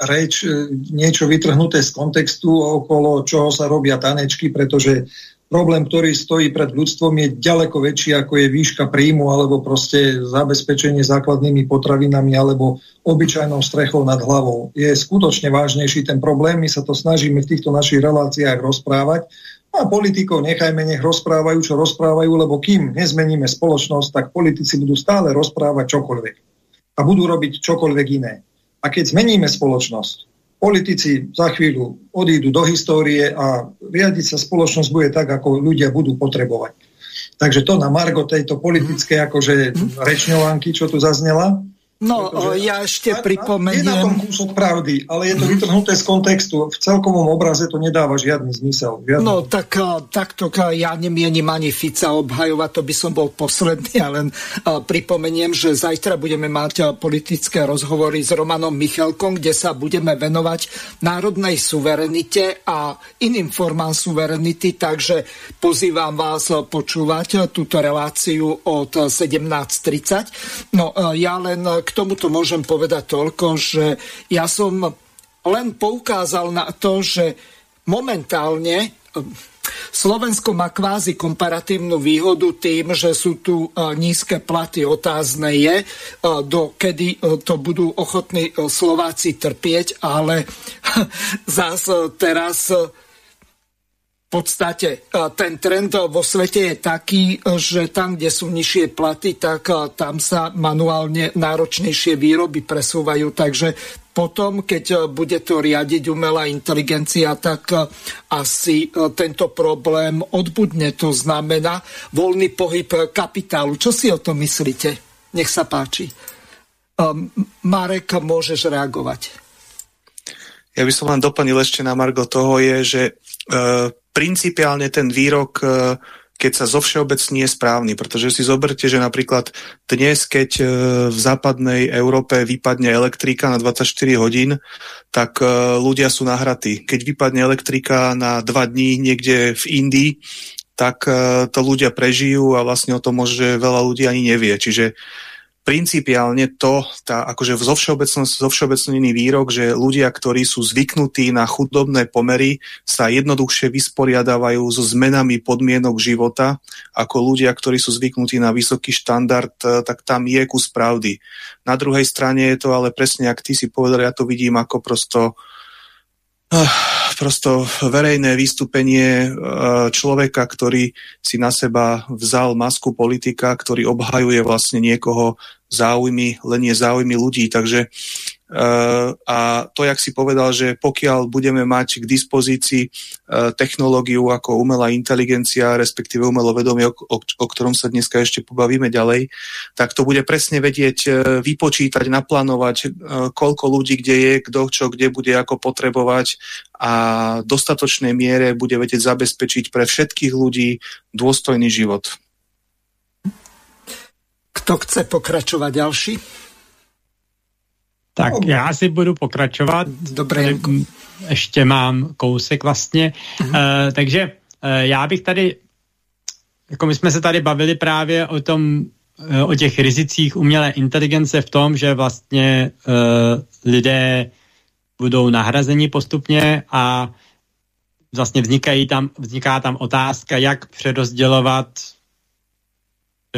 reč, 0.05 0.44
e, 0.44 0.68
niečo 0.92 1.24
vytrhnuté 1.24 1.80
z 1.80 1.90
kontextu, 1.92 2.51
okolo 2.51 3.24
čoho 3.24 3.49
sa 3.49 3.64
robia 3.70 3.97
tanečky, 3.97 4.53
pretože 4.53 5.09
problém, 5.49 5.86
ktorý 5.86 6.12
stojí 6.12 6.53
pred 6.53 6.74
ľudstvom, 6.74 7.16
je 7.16 7.28
ďaleko 7.38 7.78
väčší, 7.80 8.12
ako 8.18 8.34
je 8.36 8.47
výška 8.53 8.90
príjmu, 8.92 9.30
alebo 9.30 9.64
proste 9.64 10.20
zabezpečenie 10.20 11.01
základnými 11.01 11.64
potravinami, 11.70 12.34
alebo 12.36 12.82
obyčajnou 13.07 13.62
strechou 13.62 14.03
nad 14.05 14.20
hlavou. 14.20 14.74
Je 14.74 14.90
skutočne 14.92 15.49
vážnejší 15.49 16.05
ten 16.05 16.18
problém, 16.18 16.61
my 16.61 16.68
sa 16.68 16.82
to 16.82 16.92
snažíme 16.92 17.40
v 17.40 17.51
týchto 17.57 17.72
našich 17.72 18.03
reláciách 18.03 18.59
rozprávať, 18.59 19.30
a 19.76 19.84
politikov 19.84 20.40
nechajme, 20.40 20.88
nech 20.88 21.05
rozprávajú, 21.05 21.61
čo 21.61 21.76
rozprávajú, 21.76 22.32
lebo 22.32 22.57
kým 22.57 22.97
nezmeníme 22.97 23.44
spoločnosť, 23.44 24.09
tak 24.09 24.24
politici 24.32 24.80
budú 24.80 24.97
stále 24.97 25.36
rozprávať 25.36 26.01
čokoľvek. 26.01 26.36
A 26.97 27.01
budú 27.05 27.28
robiť 27.28 27.61
čokoľvek 27.61 28.07
iné. 28.09 28.40
A 28.87 28.95
keď 28.95 29.11
zmeníme 29.11 29.51
spoločnosť, 29.51 30.30
politici 30.62 31.26
za 31.34 31.51
chvíľu 31.51 31.99
odídu 32.14 32.55
do 32.55 32.62
histórie 32.62 33.34
a 33.34 33.66
riadiť 33.82 34.24
sa 34.30 34.39
spoločnosť 34.39 34.89
bude 34.95 35.11
tak, 35.11 35.26
ako 35.26 35.59
ľudia 35.59 35.91
budú 35.91 36.14
potrebovať. 36.14 36.78
Takže 37.37 37.66
to 37.66 37.82
na 37.82 37.91
Margo 37.91 38.22
tejto 38.24 38.62
politické 38.62 39.18
akože 39.26 39.74
rečňovanky, 39.99 40.70
čo 40.70 40.87
tu 40.87 41.03
zaznela, 41.03 41.66
No, 41.97 42.28
Pretože, 42.28 42.61
ja 42.61 42.84
ešte 42.84 43.11
pripomeniem... 43.24 43.80
Je 43.80 43.88
na 43.88 44.05
tom 44.05 44.20
kúsok 44.20 44.53
pravdy, 44.53 45.09
ale 45.09 45.32
je 45.32 45.34
to 45.40 45.44
mhm. 45.49 45.53
vytrhnuté 45.57 45.92
z 45.97 46.05
kontextu. 46.05 46.68
V 46.68 46.76
celkovom 46.76 47.32
obraze 47.32 47.64
to 47.72 47.80
nedáva 47.80 48.20
žiadny 48.20 48.53
zmysel. 48.53 49.01
Žiadny. 49.01 49.24
No, 49.24 49.40
tak 49.49 49.80
takto 50.12 50.53
ja 50.76 50.92
nemienim 50.92 51.49
ani 51.49 51.72
Fica 51.72 52.12
obhajovať, 52.12 52.70
to 52.76 52.82
by 52.84 52.94
som 52.94 53.16
bol 53.16 53.32
posledný, 53.32 53.97
ale 54.05 54.14
len 54.16 54.28
pripomeniem, 54.64 55.57
že 55.57 55.72
zajtra 55.76 56.20
budeme 56.20 56.53
mať 56.53 56.97
politické 57.01 57.64
rozhovory 57.64 58.20
s 58.20 58.32
Romanom 58.32 58.76
Michalkom, 58.76 59.40
kde 59.40 59.57
sa 59.57 59.72
budeme 59.72 60.16
venovať 60.20 60.68
národnej 61.01 61.57
suverenite 61.57 62.64
a 62.68 62.92
iným 63.24 63.49
formám 63.49 63.97
suverenity, 63.97 64.76
takže 64.76 65.24
pozývam 65.61 66.12
vás 66.12 66.49
počúvať 66.49 67.49
túto 67.53 67.80
reláciu 67.80 68.53
od 68.53 68.92
17.30. 69.09 70.76
No, 70.76 70.92
ja 71.16 71.40
len 71.40 71.64
k 71.87 71.95
tomuto 71.95 72.26
môžem 72.26 72.66
povedať 72.66 73.14
toľko, 73.14 73.47
že 73.55 73.95
ja 74.26 74.51
som 74.51 74.91
len 75.47 75.78
poukázal 75.78 76.51
na 76.51 76.74
to, 76.74 77.01
že 77.01 77.39
momentálne 77.87 78.76
eh, 78.82 79.55
Slovensko 79.91 80.55
má 80.55 80.70
kvázi 80.70 81.18
komparatívnu 81.18 81.99
výhodu 81.99 82.55
tým, 82.55 82.95
že 82.95 83.14
sú 83.14 83.39
tu 83.39 83.70
eh, 83.70 83.95
nízke 83.95 84.43
platy. 84.43 84.82
Otázne 84.82 85.55
je, 85.55 85.76
eh, 85.82 85.87
do 86.43 86.74
kedy 86.74 87.22
to 87.47 87.55
budú 87.62 87.95
ochotní 87.95 88.51
Slováci 88.55 89.39
trpieť, 89.39 90.03
ale 90.03 90.51
zás 91.47 91.87
teraz 92.18 92.74
podstate 94.37 95.09
e, 95.09 95.32
ten 95.32 95.57
trend 95.57 95.97
vo 96.12 96.20
svete 96.20 96.61
je 96.68 96.76
taký, 96.76 97.41
že 97.57 97.89
tam, 97.89 98.20
kde 98.20 98.28
sú 98.28 98.53
nižšie 98.53 98.93
platy, 98.93 99.41
tak 99.41 99.64
e, 99.72 99.97
tam 99.97 100.20
sa 100.20 100.53
manuálne 100.53 101.32
náročnejšie 101.32 102.20
výroby 102.20 102.61
presúvajú. 102.61 103.32
Takže 103.32 103.72
potom, 104.12 104.68
keď 104.68 104.84
e, 104.93 104.97
bude 105.09 105.41
to 105.41 105.64
riadiť 105.64 106.12
umelá 106.12 106.45
inteligencia, 106.45 107.32
tak 107.41 107.72
asi 108.28 108.93
tento 109.16 109.49
problém 109.57 110.20
odbudne. 110.20 110.93
To 111.01 111.16
znamená 111.16 111.80
voľný 112.12 112.53
pohyb 112.53 113.09
kapitálu. 113.16 113.80
Čo 113.80 113.89
si 113.89 114.12
o 114.12 114.20
tom 114.20 114.37
myslíte? 114.45 115.01
Nech 115.32 115.49
sa 115.49 115.64
páči. 115.64 116.12
Marek, 117.64 118.09
môžeš 118.16 118.72
reagovať. 118.72 119.20
Ja 120.72 120.84
by 120.84 120.93
som 120.93 121.12
len 121.12 121.20
doplnil 121.20 121.61
ešte 121.61 121.84
na 121.84 121.93
Margo 121.93 122.24
toho, 122.24 122.57
je, 122.57 122.76
že 122.84 123.03
principiálne 124.17 124.89
ten 124.89 125.12
výrok, 125.12 125.61
e, 125.61 126.01
keď 126.41 126.53
sa 126.53 126.64
zo 126.64 126.81
všeobecní 126.81 127.45
je 127.45 127.53
správny, 127.53 127.93
pretože 127.93 128.33
si 128.33 128.41
zoberte, 128.41 128.89
že 128.89 128.97
napríklad 128.97 129.53
dnes, 129.85 130.25
keď 130.25 130.51
e, 130.57 130.64
v 131.12 131.19
západnej 131.21 131.93
Európe 131.93 132.41
vypadne 132.49 132.89
elektrika 132.89 133.53
na 133.53 133.61
24 133.61 133.85
hodín, 134.17 134.57
tak 135.12 135.45
e, 135.45 135.45
ľudia 135.77 136.09
sú 136.09 136.25
nahratí. 136.25 136.89
Keď 136.89 137.01
vypadne 137.12 137.45
elektrika 137.45 138.17
na 138.17 138.41
dva 138.41 138.64
dní 138.64 138.97
niekde 138.97 139.53
v 139.53 139.64
Indii, 139.85 140.11
tak 140.77 141.09
to 141.57 141.61
ľudia 141.64 141.89
prežijú 141.89 142.53
a 142.53 142.61
vlastne 142.61 142.93
o 142.93 143.01
tom 143.01 143.17
môže 143.17 143.57
veľa 143.57 143.81
ľudí 143.81 144.05
ani 144.05 144.29
nevie. 144.29 144.61
Čiže 144.61 144.93
principiálne 145.67 146.47
to, 146.55 146.87
tá, 147.03 147.27
akože 147.27 147.59
zo 147.59 147.75
všeobecnený 148.47 149.11
výrok, 149.11 149.51
že 149.51 149.75
ľudia, 149.75 150.07
ktorí 150.14 150.47
sú 150.47 150.62
zvyknutí 150.62 151.35
na 151.35 151.43
chudobné 151.43 152.07
pomery, 152.07 152.62
sa 152.87 153.11
jednoduchšie 153.11 153.75
vysporiadávajú 153.75 154.62
so 154.71 154.87
zmenami 154.87 155.43
podmienok 155.43 155.99
života, 155.99 156.62
ako 156.95 157.35
ľudia, 157.35 157.51
ktorí 157.51 157.83
sú 157.83 157.91
zvyknutí 157.99 158.39
na 158.39 158.55
vysoký 158.55 158.95
štandard, 158.95 159.59
e, 159.67 159.83
tak 159.83 160.07
tam 160.07 160.31
je 160.31 160.47
kus 160.47 160.71
pravdy. 160.71 161.19
Na 161.67 161.75
druhej 161.75 162.07
strane 162.07 162.47
je 162.55 162.62
to 162.62 162.71
ale 162.71 162.95
presne, 162.95 163.27
ak 163.27 163.43
ty 163.43 163.59
si 163.59 163.67
povedal, 163.67 164.07
ja 164.07 164.14
to 164.14 164.23
vidím 164.23 164.55
ako 164.62 164.79
prosto 164.79 165.35
uh, 165.35 165.56
prosto 167.18 167.66
verejné 167.82 168.36
vystúpenie 168.36 169.32
uh, 169.32 169.88
človeka, 169.90 170.44
ktorý 170.47 170.92
si 171.18 171.36
na 171.40 171.51
seba 171.51 172.05
vzal 172.12 172.55
masku 172.55 172.92
politika, 172.92 173.57
ktorý 173.57 173.88
obhajuje 173.90 174.44
vlastne 174.44 174.78
niekoho 174.78 175.40
záujmy, 175.72 176.38
len 176.47 176.62
je 176.62 176.74
záujmy 176.76 177.18
ľudí. 177.18 177.51
Takže 177.51 177.90
a 179.26 179.66
to, 179.74 179.82
jak 179.82 179.99
si 179.99 180.14
povedal, 180.14 180.55
že 180.55 180.78
pokiaľ 180.78 181.26
budeme 181.26 181.66
mať 181.66 182.03
k 182.03 182.05
dispozícii 182.07 182.94
technológiu 183.59 184.30
ako 184.30 184.62
umelá 184.62 184.94
inteligencia, 184.94 185.74
respektíve 185.74 186.22
umelovedomie, 186.22 186.86
o, 186.86 186.94
o, 186.94 187.18
o 187.18 187.47
ktorom 187.51 187.74
sa 187.74 187.90
dneska 187.90 188.22
ešte 188.22 188.47
pobavíme 188.47 188.86
ďalej, 188.86 189.34
tak 189.74 189.99
to 189.99 190.07
bude 190.07 190.22
presne 190.22 190.62
vedieť 190.62 191.11
vypočítať, 191.42 192.07
naplánovať, 192.07 192.94
koľko 193.34 193.64
ľudí 193.66 193.99
kde 193.99 194.14
je, 194.14 194.34
kto 194.47 194.61
čo 194.70 194.84
kde 194.94 195.11
bude 195.11 195.34
ako 195.34 195.59
potrebovať 195.59 196.38
a 196.78 196.92
v 197.42 197.51
dostatočnej 197.51 198.14
miere 198.14 198.55
bude 198.55 198.78
vedieť 198.78 199.03
zabezpečiť 199.03 199.74
pre 199.74 199.90
všetkých 199.90 200.30
ľudí 200.30 200.78
dôstojný 201.11 201.66
život. 201.66 202.14
Kto 204.55 204.72
chce 204.86 205.03
pokračovať 205.11 205.70
ďalší? 205.74 206.14
Tak 208.17 208.33
no. 208.33 208.41
já 208.47 208.73
si 208.73 208.89
budu 208.89 209.14
pokračovat. 209.14 209.89
Dobré. 209.89 210.55
Ještě 211.29 211.64
mám 211.64 212.14
kousek 212.17 212.64
vlastně. 212.64 213.12
Mhm. 213.41 213.49
Uh, 213.49 213.57
takže 213.93 214.33
uh, 214.64 214.71
já 214.71 215.07
bych 215.07 215.21
tady, 215.21 215.57
jako 216.71 216.87
my 216.87 216.95
jsme 216.95 217.11
se 217.11 217.21
tady 217.21 217.41
bavili 217.41 217.75
právě 217.75 218.27
o 218.27 218.41
tom, 218.41 218.85
uh, 219.19 219.51
o 219.51 219.55
těch 219.55 219.79
rizicích 219.79 220.37
umělé 220.37 220.71
inteligence 220.71 221.43
v 221.43 221.51
tom, 221.51 221.77
že 221.77 221.95
vlastně 221.95 222.71
uh, 222.89 223.73
lidé 223.73 224.31
budou 224.99 225.31
nahrazeni 225.31 225.89
postupně 225.89 226.62
a 226.71 227.11
vlastně 228.14 228.43
vznikají 228.43 228.87
tam, 228.87 229.11
vzniká 229.19 229.61
tam 229.61 229.77
otázka, 229.81 230.37
jak 230.37 230.67
přerozdělovat 230.67 231.69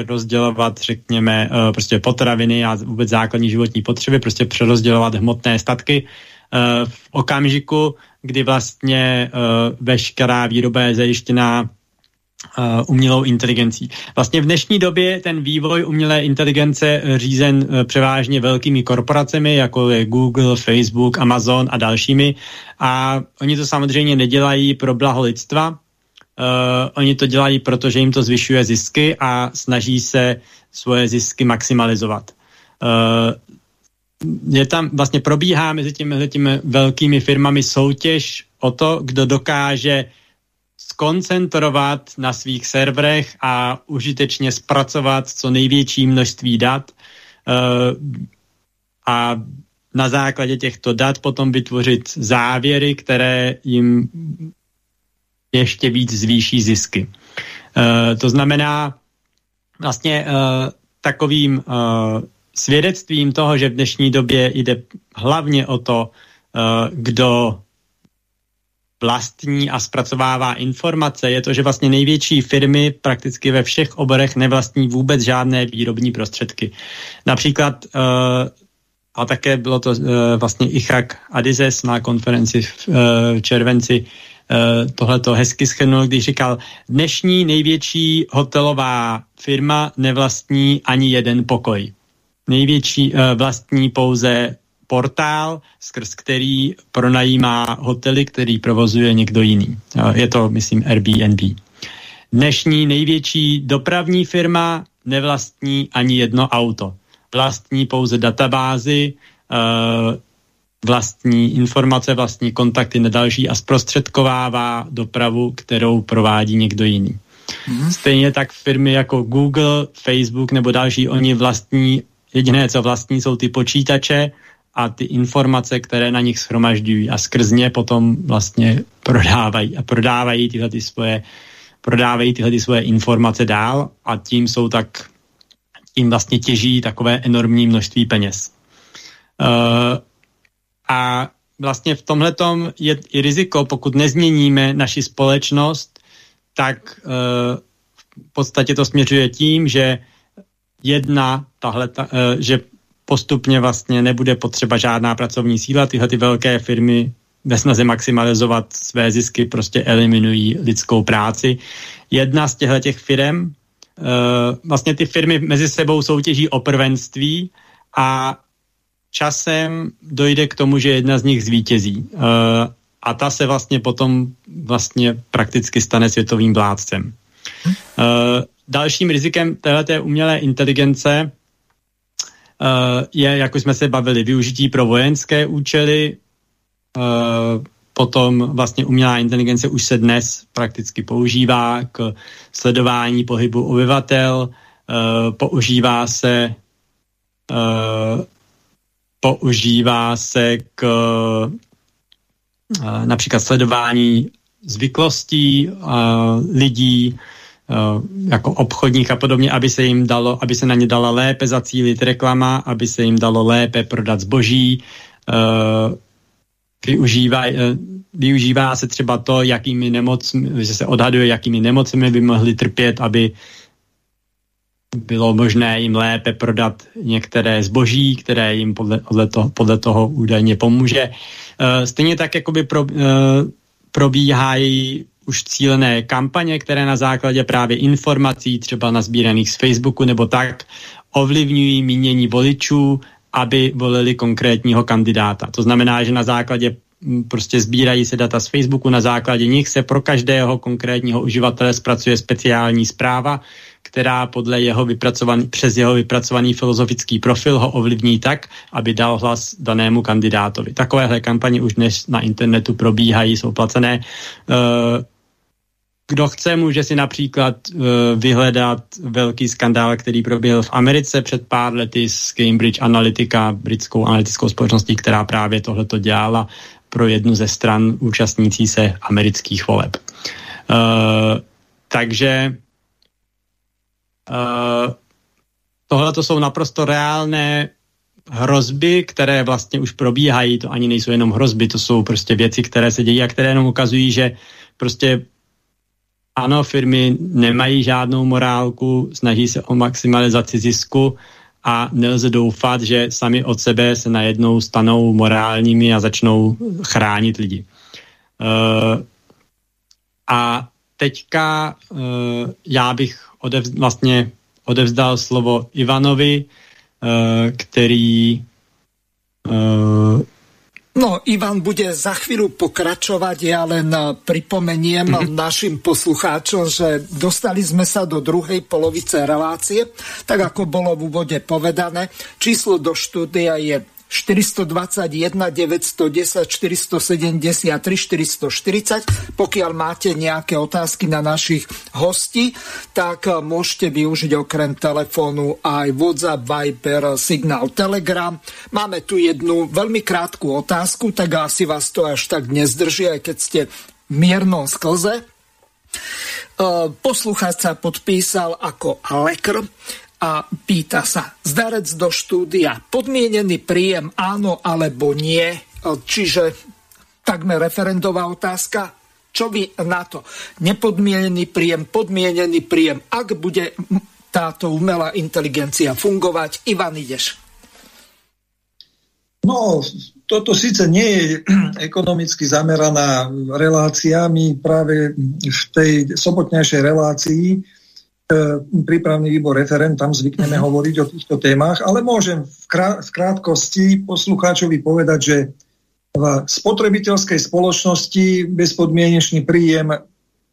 přerozdělovat, 0.05 0.81
řekněme, 0.81 1.51
eh, 1.51 1.73
prostě 1.73 1.99
potraviny 1.99 2.65
a 2.65 2.75
vůbec 2.75 3.09
základní 3.09 3.51
životní 3.51 3.83
potřeby, 3.83 4.19
prostě 4.19 4.45
přerozdělovat 4.45 5.15
hmotné 5.15 5.59
statky 5.59 6.07
eh, 6.07 6.87
v 6.87 7.09
okamžiku, 7.11 7.95
kdy 8.23 8.43
vlastně 8.43 9.31
eh, 9.31 9.31
veškerá 9.81 10.47
výroba 10.47 10.81
je 10.81 10.95
zajištěná 10.95 11.71
umělou 12.87 13.23
inteligencí. 13.23 13.91
Vlastně 14.17 14.41
v 14.41 14.45
dnešní 14.45 14.79
době 14.79 15.21
ten 15.21 15.43
vývoj 15.43 15.85
umělé 15.85 16.23
inteligence 16.23 17.03
řízen 17.17 17.67
převážně 17.85 18.41
velkými 18.41 18.83
korporacemi, 18.83 19.55
jako 19.55 19.91
je 19.91 20.07
Google, 20.07 20.57
Facebook, 20.57 21.19
Amazon 21.19 21.67
a 21.71 21.77
dalšími. 21.77 22.35
A 22.79 23.23
oni 23.43 23.57
to 23.57 23.67
samozřejmě 23.67 24.17
nedělají 24.17 24.75
pro 24.75 24.95
blaho 24.95 25.23
lidstva, 25.23 25.79
oni 26.95 27.15
to 27.15 27.27
dělají, 27.27 27.59
protože 27.59 27.99
jim 27.99 28.13
to 28.13 28.23
zvyšuje 28.23 28.65
zisky 28.65 29.17
a 29.21 29.51
snaží 29.55 30.01
se 30.01 30.41
svoje 30.73 31.09
zisky 31.09 31.45
maximalizovat. 31.45 32.31
Uh, 32.83 34.55
je 34.55 34.67
tam 34.67 34.91
vlastně 34.93 35.21
probíhá 35.21 35.73
mezi 35.73 35.93
těmi, 35.93 36.29
těmi 36.29 36.61
velkými 36.65 37.21
firmami 37.21 37.63
soutěž 37.63 38.45
o 38.61 38.71
to, 38.71 39.01
kdo 39.05 39.27
dokáže 39.27 40.05
skoncentrovat 40.77 42.11
na 42.19 42.33
svých 42.33 42.67
serverech 42.67 43.37
a 43.43 43.83
užitečně 43.87 44.53
zpracovat 44.53 45.29
co 45.29 45.51
největší 45.51 46.07
množství 46.07 46.59
dat 46.59 46.91
uh, 47.49 47.55
a 49.07 49.43
na 49.95 50.09
základě 50.09 50.57
těchto 50.57 50.93
dat 50.93 51.19
potom 51.19 51.53
vytvořit 51.53 52.09
závěry, 52.17 52.95
které 52.95 53.55
jim 53.65 54.09
ještě 55.59 55.91
víc 55.91 56.13
zvýší 56.13 56.63
zisky. 56.63 57.09
Uh, 57.77 58.19
to 58.19 58.31
znamená 58.31 58.99
vlastně 59.81 60.27
uh, 60.27 60.33
takovým 61.01 61.63
uh, 61.67 62.23
svědectvím 62.55 63.33
toho, 63.33 63.59
že 63.59 63.69
v 63.69 63.75
dnešní 63.75 64.11
době 64.11 64.53
jde 64.55 64.83
hlavně 65.17 65.67
o 65.67 65.79
to, 65.79 66.11
uh, 66.11 66.89
kdo 66.93 67.61
vlastní 69.01 69.71
a 69.71 69.81
zpracovává 69.81 70.55
informace, 70.55 71.31
je 71.31 71.43
to, 71.43 71.53
že 71.53 71.63
vlastně 71.63 71.89
největší 71.89 72.41
firmy 72.41 72.91
prakticky 72.91 73.51
ve 73.51 73.63
všech 73.63 73.99
oborech 73.99 74.37
nevlastní 74.37 74.89
vůbec 74.89 75.23
žádné 75.23 75.67
výrobní 75.67 76.11
prostředky. 76.11 76.71
Například 77.27 77.87
a 79.15 79.25
také 79.25 79.57
bylo 79.57 79.81
to 79.81 79.95
vlastně 80.37 80.71
Ichak 80.71 81.17
Adizes 81.31 81.83
na 81.83 82.01
konferenci 82.01 82.63
v 82.63 82.89
červenci 83.41 84.07
tohleto 84.95 85.35
hezky 85.35 85.67
schrnul, 85.67 86.07
když 86.07 86.25
říkal, 86.25 86.59
dnešní 86.89 87.45
největší 87.45 88.27
hotelová 88.31 89.23
firma 89.41 89.93
nevlastní 89.97 90.81
ani 90.85 91.11
jeden 91.11 91.45
pokoj. 91.47 91.93
Největší 92.49 93.13
uh, 93.13 93.21
vlastní 93.35 93.89
pouze 93.89 94.57
portál, 94.87 95.61
skrz 95.81 96.15
který 96.15 96.75
pronajímá 96.93 97.77
hotely, 97.81 98.25
který 98.25 98.59
provozuje 98.59 99.13
někdo 99.15 99.43
jiný. 99.43 99.77
Uh, 99.97 100.17
je 100.17 100.29
to, 100.29 100.49
myslím, 100.49 100.85
Airbnb. 100.87 101.41
Dnešní 102.33 102.87
největší 102.87 103.61
dopravní 103.61 104.25
firma 104.25 104.85
nevlastní 105.05 105.89
ani 105.93 106.17
jedno 106.17 106.49
auto. 106.49 106.95
Vlastní 107.35 107.87
pouze 107.87 108.19
databázy, 108.19 109.15
vlastní 110.87 111.57
informace, 111.57 112.15
vlastní 112.15 112.53
kontakty 112.53 113.01
na 113.01 113.09
další 113.09 113.49
a 113.49 113.55
zprostředkovává 113.55 114.87
dopravu, 114.91 115.53
kterou 115.57 116.03
provádí 116.03 116.57
někdo 116.57 116.85
jiný. 116.85 117.19
Hmm. 117.67 117.91
Stejně 117.91 118.33
tak 118.33 118.53
firmy 118.53 118.93
jako 118.93 119.23
Google, 119.23 119.87
Facebook 119.93 120.53
nebo 120.53 120.73
další, 120.73 121.09
oni 121.09 121.35
vlastní, 121.35 122.03
jediné, 122.35 122.69
co 122.69 122.83
vlastní, 122.83 123.21
jsou 123.21 123.37
ty 123.37 123.49
počítače 123.49 124.31
a 124.75 124.89
ty 124.89 125.05
informace, 125.05 125.81
které 125.81 126.13
na 126.13 126.21
nich 126.21 126.39
schromažďují 126.39 127.11
a 127.11 127.19
skrz 127.19 127.51
ně 127.51 127.71
potom 127.71 128.17
vlastně 128.17 128.81
prodávají 129.03 129.77
a 129.77 129.83
prodávají 129.83 130.49
tyhle 130.49 130.69
ty 130.69 130.81
svoje 130.81 131.23
prodávají 131.81 132.35
tyhle 132.35 132.51
ty 132.51 132.61
svoje 132.61 132.83
informace 132.83 133.45
dál 133.45 133.91
a 134.05 134.17
tím 134.17 134.49
jsou 134.49 134.69
tak 134.69 135.11
tím 135.95 136.11
vlastně 136.11 136.39
těží 136.39 136.81
takové 136.81 137.17
enormní 137.25 137.67
množství 137.67 138.07
peněz. 138.07 138.53
Uh, 139.41 140.08
a 140.89 141.31
vlastně 141.59 141.95
v 141.95 142.03
tomhle 142.03 142.35
je 142.81 143.01
i 143.13 143.21
riziko, 143.21 143.65
pokud 143.65 143.95
nezměníme 143.95 144.75
naši 144.75 145.03
společnost, 145.03 145.99
tak 146.55 147.01
uh, 147.05 147.13
v 148.29 148.33
podstatě 148.33 148.75
to 148.75 148.85
směřuje 148.85 149.29
tím, 149.29 149.69
že 149.69 149.99
jedna 150.83 151.47
tahle, 151.59 151.89
uh, 151.89 152.05
že 152.39 152.61
postupně 153.05 153.61
vlastně 153.61 154.03
nebude 154.03 154.35
potřeba 154.35 154.77
žádná 154.77 155.15
pracovní 155.15 155.59
síla, 155.59 155.87
tyhle 155.87 156.09
ty 156.09 156.17
velké 156.17 156.59
firmy 156.59 157.13
ve 157.45 157.59
snaze 157.59 157.85
maximalizovat 157.85 158.73
své 158.73 159.11
zisky 159.11 159.45
prostě 159.45 159.83
eliminují 159.83 160.59
lidskou 160.61 161.03
práci. 161.03 161.59
Jedna 162.11 162.49
z 162.49 162.55
těchto 162.55 162.81
těch 162.81 162.99
firm, 162.99 163.41
uh, 163.41 164.05
vlastně 164.65 164.95
ty 164.95 165.07
firmy 165.07 165.39
mezi 165.39 165.69
sebou 165.69 166.03
soutěží 166.03 166.49
o 166.49 166.61
prvenství 166.61 167.51
a 167.97 168.39
časem 169.11 169.91
dojde 170.03 170.47
k 170.47 170.55
tomu, 170.55 170.79
že 170.79 170.91
jedna 170.91 171.19
z 171.19 171.23
nich 171.23 171.45
zvítězí. 171.45 171.97
Uh, 171.97 172.21
a 173.03 173.15
ta 173.15 173.31
se 173.31 173.47
vlastně 173.47 173.81
potom 173.81 174.27
vlastně 174.65 175.23
prakticky 175.31 175.81
stane 175.81 176.11
světovým 176.11 176.55
vládcem. 176.55 177.13
Uh, 177.67 178.05
dalším 178.69 179.11
rizikem 179.11 179.57
této 179.57 180.05
umělé 180.05 180.39
inteligence 180.39 181.31
uh, 182.61 183.05
je, 183.15 183.37
jak 183.39 183.55
už 183.55 183.63
jsme 183.63 183.75
se 183.75 183.89
bavili, 183.89 184.25
využití 184.25 184.69
pro 184.69 184.87
vojenské 184.87 185.47
účely, 185.47 186.17
potom 187.93 188.51
vlastně 188.53 188.87
umělá 188.87 189.19
inteligence 189.19 189.69
už 189.69 189.85
se 189.85 189.99
dnes 189.99 190.45
prakticky 190.53 191.03
používá 191.03 191.85
k 191.93 192.15
sledování 192.53 193.25
pohybu 193.25 193.65
obyvatel, 193.65 194.51
používá 195.31 196.07
se 196.07 196.55
používá 199.21 200.17
se 200.17 200.59
k 200.75 200.85
eh, 202.83 203.07
například 203.07 203.41
sledování 203.41 204.31
zvyklostí 204.63 205.69
eh, 205.69 205.75
lidí, 206.53 207.19
eh, 207.71 207.75
jako 208.29 208.53
obchodních 208.53 209.11
a 209.11 209.17
podobně, 209.17 209.51
aby 209.51 209.71
se 209.71 209.83
jim 209.83 210.07
dalo, 210.07 210.39
aby 210.43 210.55
se 210.55 210.67
na 210.67 210.75
ně 210.75 210.87
dala 210.87 211.11
lépe 211.11 211.47
zacílit 211.47 212.03
reklama, 212.03 212.57
aby 212.57 212.87
se 212.87 213.03
jim 213.03 213.19
dalo 213.19 213.45
lépe 213.45 213.83
prodat 213.83 214.21
zboží. 214.21 214.83
Využívá, 216.87 217.45
využívá 218.15 218.77
se 218.77 218.87
třeba 218.87 219.19
to, 219.19 219.43
jakými 219.43 219.91
nemocmi, 219.91 220.65
že 220.65 220.75
se 220.75 220.87
odhaduje, 220.87 221.27
jakými 221.27 221.61
nemocemi 221.61 222.11
by 222.11 222.21
mohli 222.21 222.55
trpět, 222.55 223.01
aby 223.01 223.33
bylo 224.97 225.35
možné 225.35 225.81
jim 225.81 225.97
lépe 225.97 226.33
prodat 226.33 226.83
některé 227.03 227.63
zboží, 227.63 228.17
které 228.17 228.55
jim 228.55 228.75
podle, 228.75 228.99
podle, 228.99 229.27
toho, 229.27 229.49
podle 229.49 229.79
toho 229.79 230.09
údajně 230.09 230.57
pomůže. 230.57 231.11
Uh, 231.11 231.85
stejně 231.85 232.17
tak 232.17 232.35
jakoby 232.35 232.63
pro, 232.63 232.83
uh, 232.83 232.89
probíhají 233.93 235.05
už 235.27 235.45
cílené 235.45 236.03
kampaně, 236.03 236.59
které 236.59 236.87
na 236.87 236.97
základě 236.97 237.45
právě 237.45 237.77
informací, 237.77 238.59
třeba 238.59 238.91
nazbíraných 238.91 239.51
z 239.51 239.57
Facebooku 239.57 240.05
nebo 240.05 240.27
tak, 240.27 240.65
ovlivňují 241.13 241.83
mínění 241.83 242.27
voličů 242.27 243.01
aby 243.33 243.73
volili 243.75 244.15
konkrétního 244.15 244.85
kandidáta. 244.85 245.47
To 245.47 245.63
znamená, 245.63 246.05
že 246.05 246.13
na 246.13 246.23
základě 246.23 246.77
prostě 247.29 247.61
sbírají 247.61 248.05
se 248.05 248.17
data 248.17 248.41
z 248.41 248.49
Facebooku, 248.49 248.91
na 248.91 249.01
základě 249.01 249.47
nich 249.47 249.69
se 249.69 249.83
pro 249.83 250.03
každého 250.03 250.59
konkrétního 250.59 251.21
uživatele 251.23 251.73
zpracuje 251.73 252.17
speciální 252.17 252.87
zpráva, 252.87 253.41
která 253.99 254.27
podle 254.27 254.61
jeho 254.61 254.85
vypracovaný, 254.85 255.47
přes 255.51 255.77
jeho 255.77 255.95
vypracovaný 255.95 256.55
filozofický 256.55 257.19
profil 257.19 257.59
ho 257.59 257.71
ovlivní 257.71 258.19
tak, 258.19 258.47
aby 258.73 258.95
dal 258.95 259.19
hlas 259.19 259.59
danému 259.59 260.03
kandidátovi. 260.03 260.73
Takovéhle 260.73 261.21
kampaně 261.21 261.63
už 261.63 261.75
dnes 261.75 262.07
na 262.07 262.21
internetu 262.21 262.75
probíhají, 262.75 263.37
jsou 263.37 263.53
placené. 263.53 263.99
Uh, 263.99 265.03
kdo 266.09 266.29
chce, 266.29 266.57
může 266.57 266.85
si 266.85 266.95
například 266.95 267.57
uh, 267.75 267.83
vyhledat 268.17 268.85
velký 269.03 269.49
skandál, 269.49 269.97
který 269.97 270.23
proběhl 270.23 270.63
v 270.63 270.71
Americe 270.73 271.23
před 271.23 271.49
pár 271.49 271.75
lety 271.75 272.09
s 272.09 272.33
Cambridge 272.33 272.79
Analytica, 272.79 273.53
britskou 273.53 274.07
analytickou 274.07 274.49
společností, 274.49 274.97
která 274.97 275.25
právě 275.25 275.61
tohleto 275.61 275.99
dělala 275.99 276.47
pro 276.89 277.09
jednu 277.09 277.35
ze 277.35 277.49
stran 277.49 277.99
účastnící 277.99 278.67
se 278.67 278.95
amerických 279.03 279.69
voleb. 279.69 279.97
Uh, 280.71 281.43
takže 281.89 282.55
tohle 285.89 286.13
to 286.13 286.23
jsou 286.23 286.39
naprosto 286.39 286.85
reálné 286.85 287.69
hrozby, 288.31 289.05
které 289.05 289.43
vlastně 289.43 289.81
už 289.81 289.93
probíhají, 289.93 290.59
to 290.59 290.73
ani 290.73 290.89
nejsou 290.89 291.11
jenom 291.11 291.33
hrozby, 291.33 291.69
to 291.69 291.79
jsou 291.79 292.03
prostě 292.03 292.35
věci, 292.35 292.63
které 292.63 292.91
se 292.91 293.05
dějí 293.05 293.23
a 293.23 293.29
které 293.29 293.49
jenom 293.49 293.67
ukazují, 293.67 294.13
že 294.13 294.37
prostě 294.77 295.25
ano, 296.37 296.63
firmy 296.63 297.17
nemají 297.21 297.83
žádnou 297.83 298.25
morálku, 298.25 299.11
snaží 299.13 299.49
se 299.49 299.63
o 299.63 299.75
maximalizaci 299.75 300.59
zisku 300.59 301.17
a 301.65 301.91
nelze 301.93 302.31
doufat, 302.31 302.81
že 302.81 303.11
sami 303.11 303.45
od 303.45 303.61
sebe 303.61 303.97
se 303.97 304.11
najednou 304.11 304.61
stanou 304.61 305.13
morálními 305.13 305.95
a 305.95 306.01
začnou 306.01 306.57
chránit 306.83 307.37
lidi. 307.37 307.65
Uh, 308.41 309.03
a 310.31 310.69
teďka 310.97 311.77
uh, 311.91 311.99
já 312.67 312.95
bych 312.95 313.28
odev, 313.41 313.65
vlastně 313.79 314.31
odevzdal 314.65 315.17
slovo 315.17 315.71
Ivanovi, 315.73 316.45
uh, 316.45 317.51
který 317.57 318.45
uh, 319.49 320.23
No, 320.99 321.23
Ivan 321.31 321.63
bude 321.63 321.95
za 321.95 322.11
chvíľu 322.11 322.59
pokračovať. 322.59 323.39
Ja 323.47 323.63
len 323.63 323.87
pripomeniem 324.27 325.07
mm-hmm. 325.07 325.31
našim 325.31 325.75
poslucháčom, 325.79 326.67
že 326.67 327.07
dostali 327.07 327.63
sme 327.63 327.87
sa 327.87 328.03
do 328.03 328.19
druhej 328.19 328.67
polovice 328.67 329.23
relácie. 329.23 329.95
Tak 330.27 330.51
ako 330.51 330.67
bolo 330.67 330.99
v 330.99 331.07
úvode 331.07 331.39
povedané, 331.39 332.11
číslo 332.43 332.83
do 332.83 332.99
štúdia 332.99 333.55
je 333.63 333.79
421 334.09 335.53
910 335.53 336.49
473 336.49 337.77
440. 337.77 339.37
Pokiaľ 339.37 339.71
máte 339.77 340.17
nejaké 340.17 340.57
otázky 340.57 341.05
na 341.13 341.21
našich 341.21 341.69
hostí, 341.93 342.57
tak 342.97 343.29
eh, 343.29 343.39
môžete 343.45 343.93
využiť 343.93 344.33
okrem 344.33 344.73
telefónu 344.73 345.61
aj 345.61 345.93
WhatsApp, 345.93 346.41
Viber, 346.49 347.21
Signál, 347.21 347.69
Telegram. 347.71 348.41
Máme 348.73 349.05
tu 349.05 349.21
jednu 349.21 349.69
veľmi 349.69 350.01
krátku 350.01 350.57
otázku, 350.57 351.13
tak 351.13 351.53
asi 351.53 351.69
vás 351.69 351.93
to 351.93 352.09
až 352.09 352.33
tak 352.33 352.49
nezdrží, 352.49 353.13
aj 353.13 353.21
keď 353.21 353.37
ste 353.37 353.61
v 353.69 353.73
miernom 354.09 354.65
sklze. 354.65 355.21
Eh, 356.59 356.87
poslucháč 357.05 357.63
sa 357.63 357.79
podpísal 357.79 358.57
ako 358.59 358.99
lekr 359.29 359.63
a 360.19 360.43
pýta 360.43 361.07
sa, 361.07 361.39
zdarec 361.47 361.87
do 361.95 362.11
štúdia, 362.11 362.83
podmienený 362.91 363.63
príjem 363.63 364.11
áno 364.19 364.59
alebo 364.59 365.15
nie, 365.15 365.47
čiže 365.83 366.43
takmer 367.23 367.63
referendová 367.63 368.27
otázka, 368.27 368.99
čo 369.31 369.53
vy 369.53 369.79
na 369.87 370.03
to? 370.09 370.25
Nepodmienený 370.65 371.47
príjem, 371.53 371.87
podmienený 371.87 372.67
príjem, 372.67 372.99
ak 373.07 373.39
bude 373.39 373.77
táto 374.35 374.75
umelá 374.75 375.15
inteligencia 375.15 375.95
fungovať. 375.95 376.67
Ivan, 376.73 376.99
ideš. 376.99 377.39
No, 379.47 379.81
toto 380.27 380.53
síce 380.53 380.91
nie 380.91 381.07
je 381.07 381.25
ekonomicky 381.89 382.45
zameraná 382.45 383.31
relácia. 383.55 384.27
My 384.27 384.59
práve 384.59 385.15
v 385.39 385.63
tej 385.71 385.93
sobotnejšej 386.19 386.81
relácii 386.83 387.47
prípravný 388.85 389.33
výbor 389.33 389.57
referent, 389.57 389.97
tam 389.97 390.13
zvykneme 390.13 390.61
mm. 390.61 390.63
hovoriť 390.63 390.95
o 391.01 391.09
týchto 391.09 391.37
témach, 391.41 391.81
ale 391.81 392.05
môžem 392.05 392.45
v, 392.45 392.65
krá 392.69 393.01
v 393.01 393.09
krátkosti 393.09 394.05
poslucháčovi 394.05 394.85
povedať, 394.85 395.21
že 395.21 395.37
v 396.13 396.25
spotrebiteľskej 396.45 397.41
spoločnosti 397.41 398.53
bezpodmienečný 398.53 399.49
príjem 399.49 399.97
a, 399.97 399.99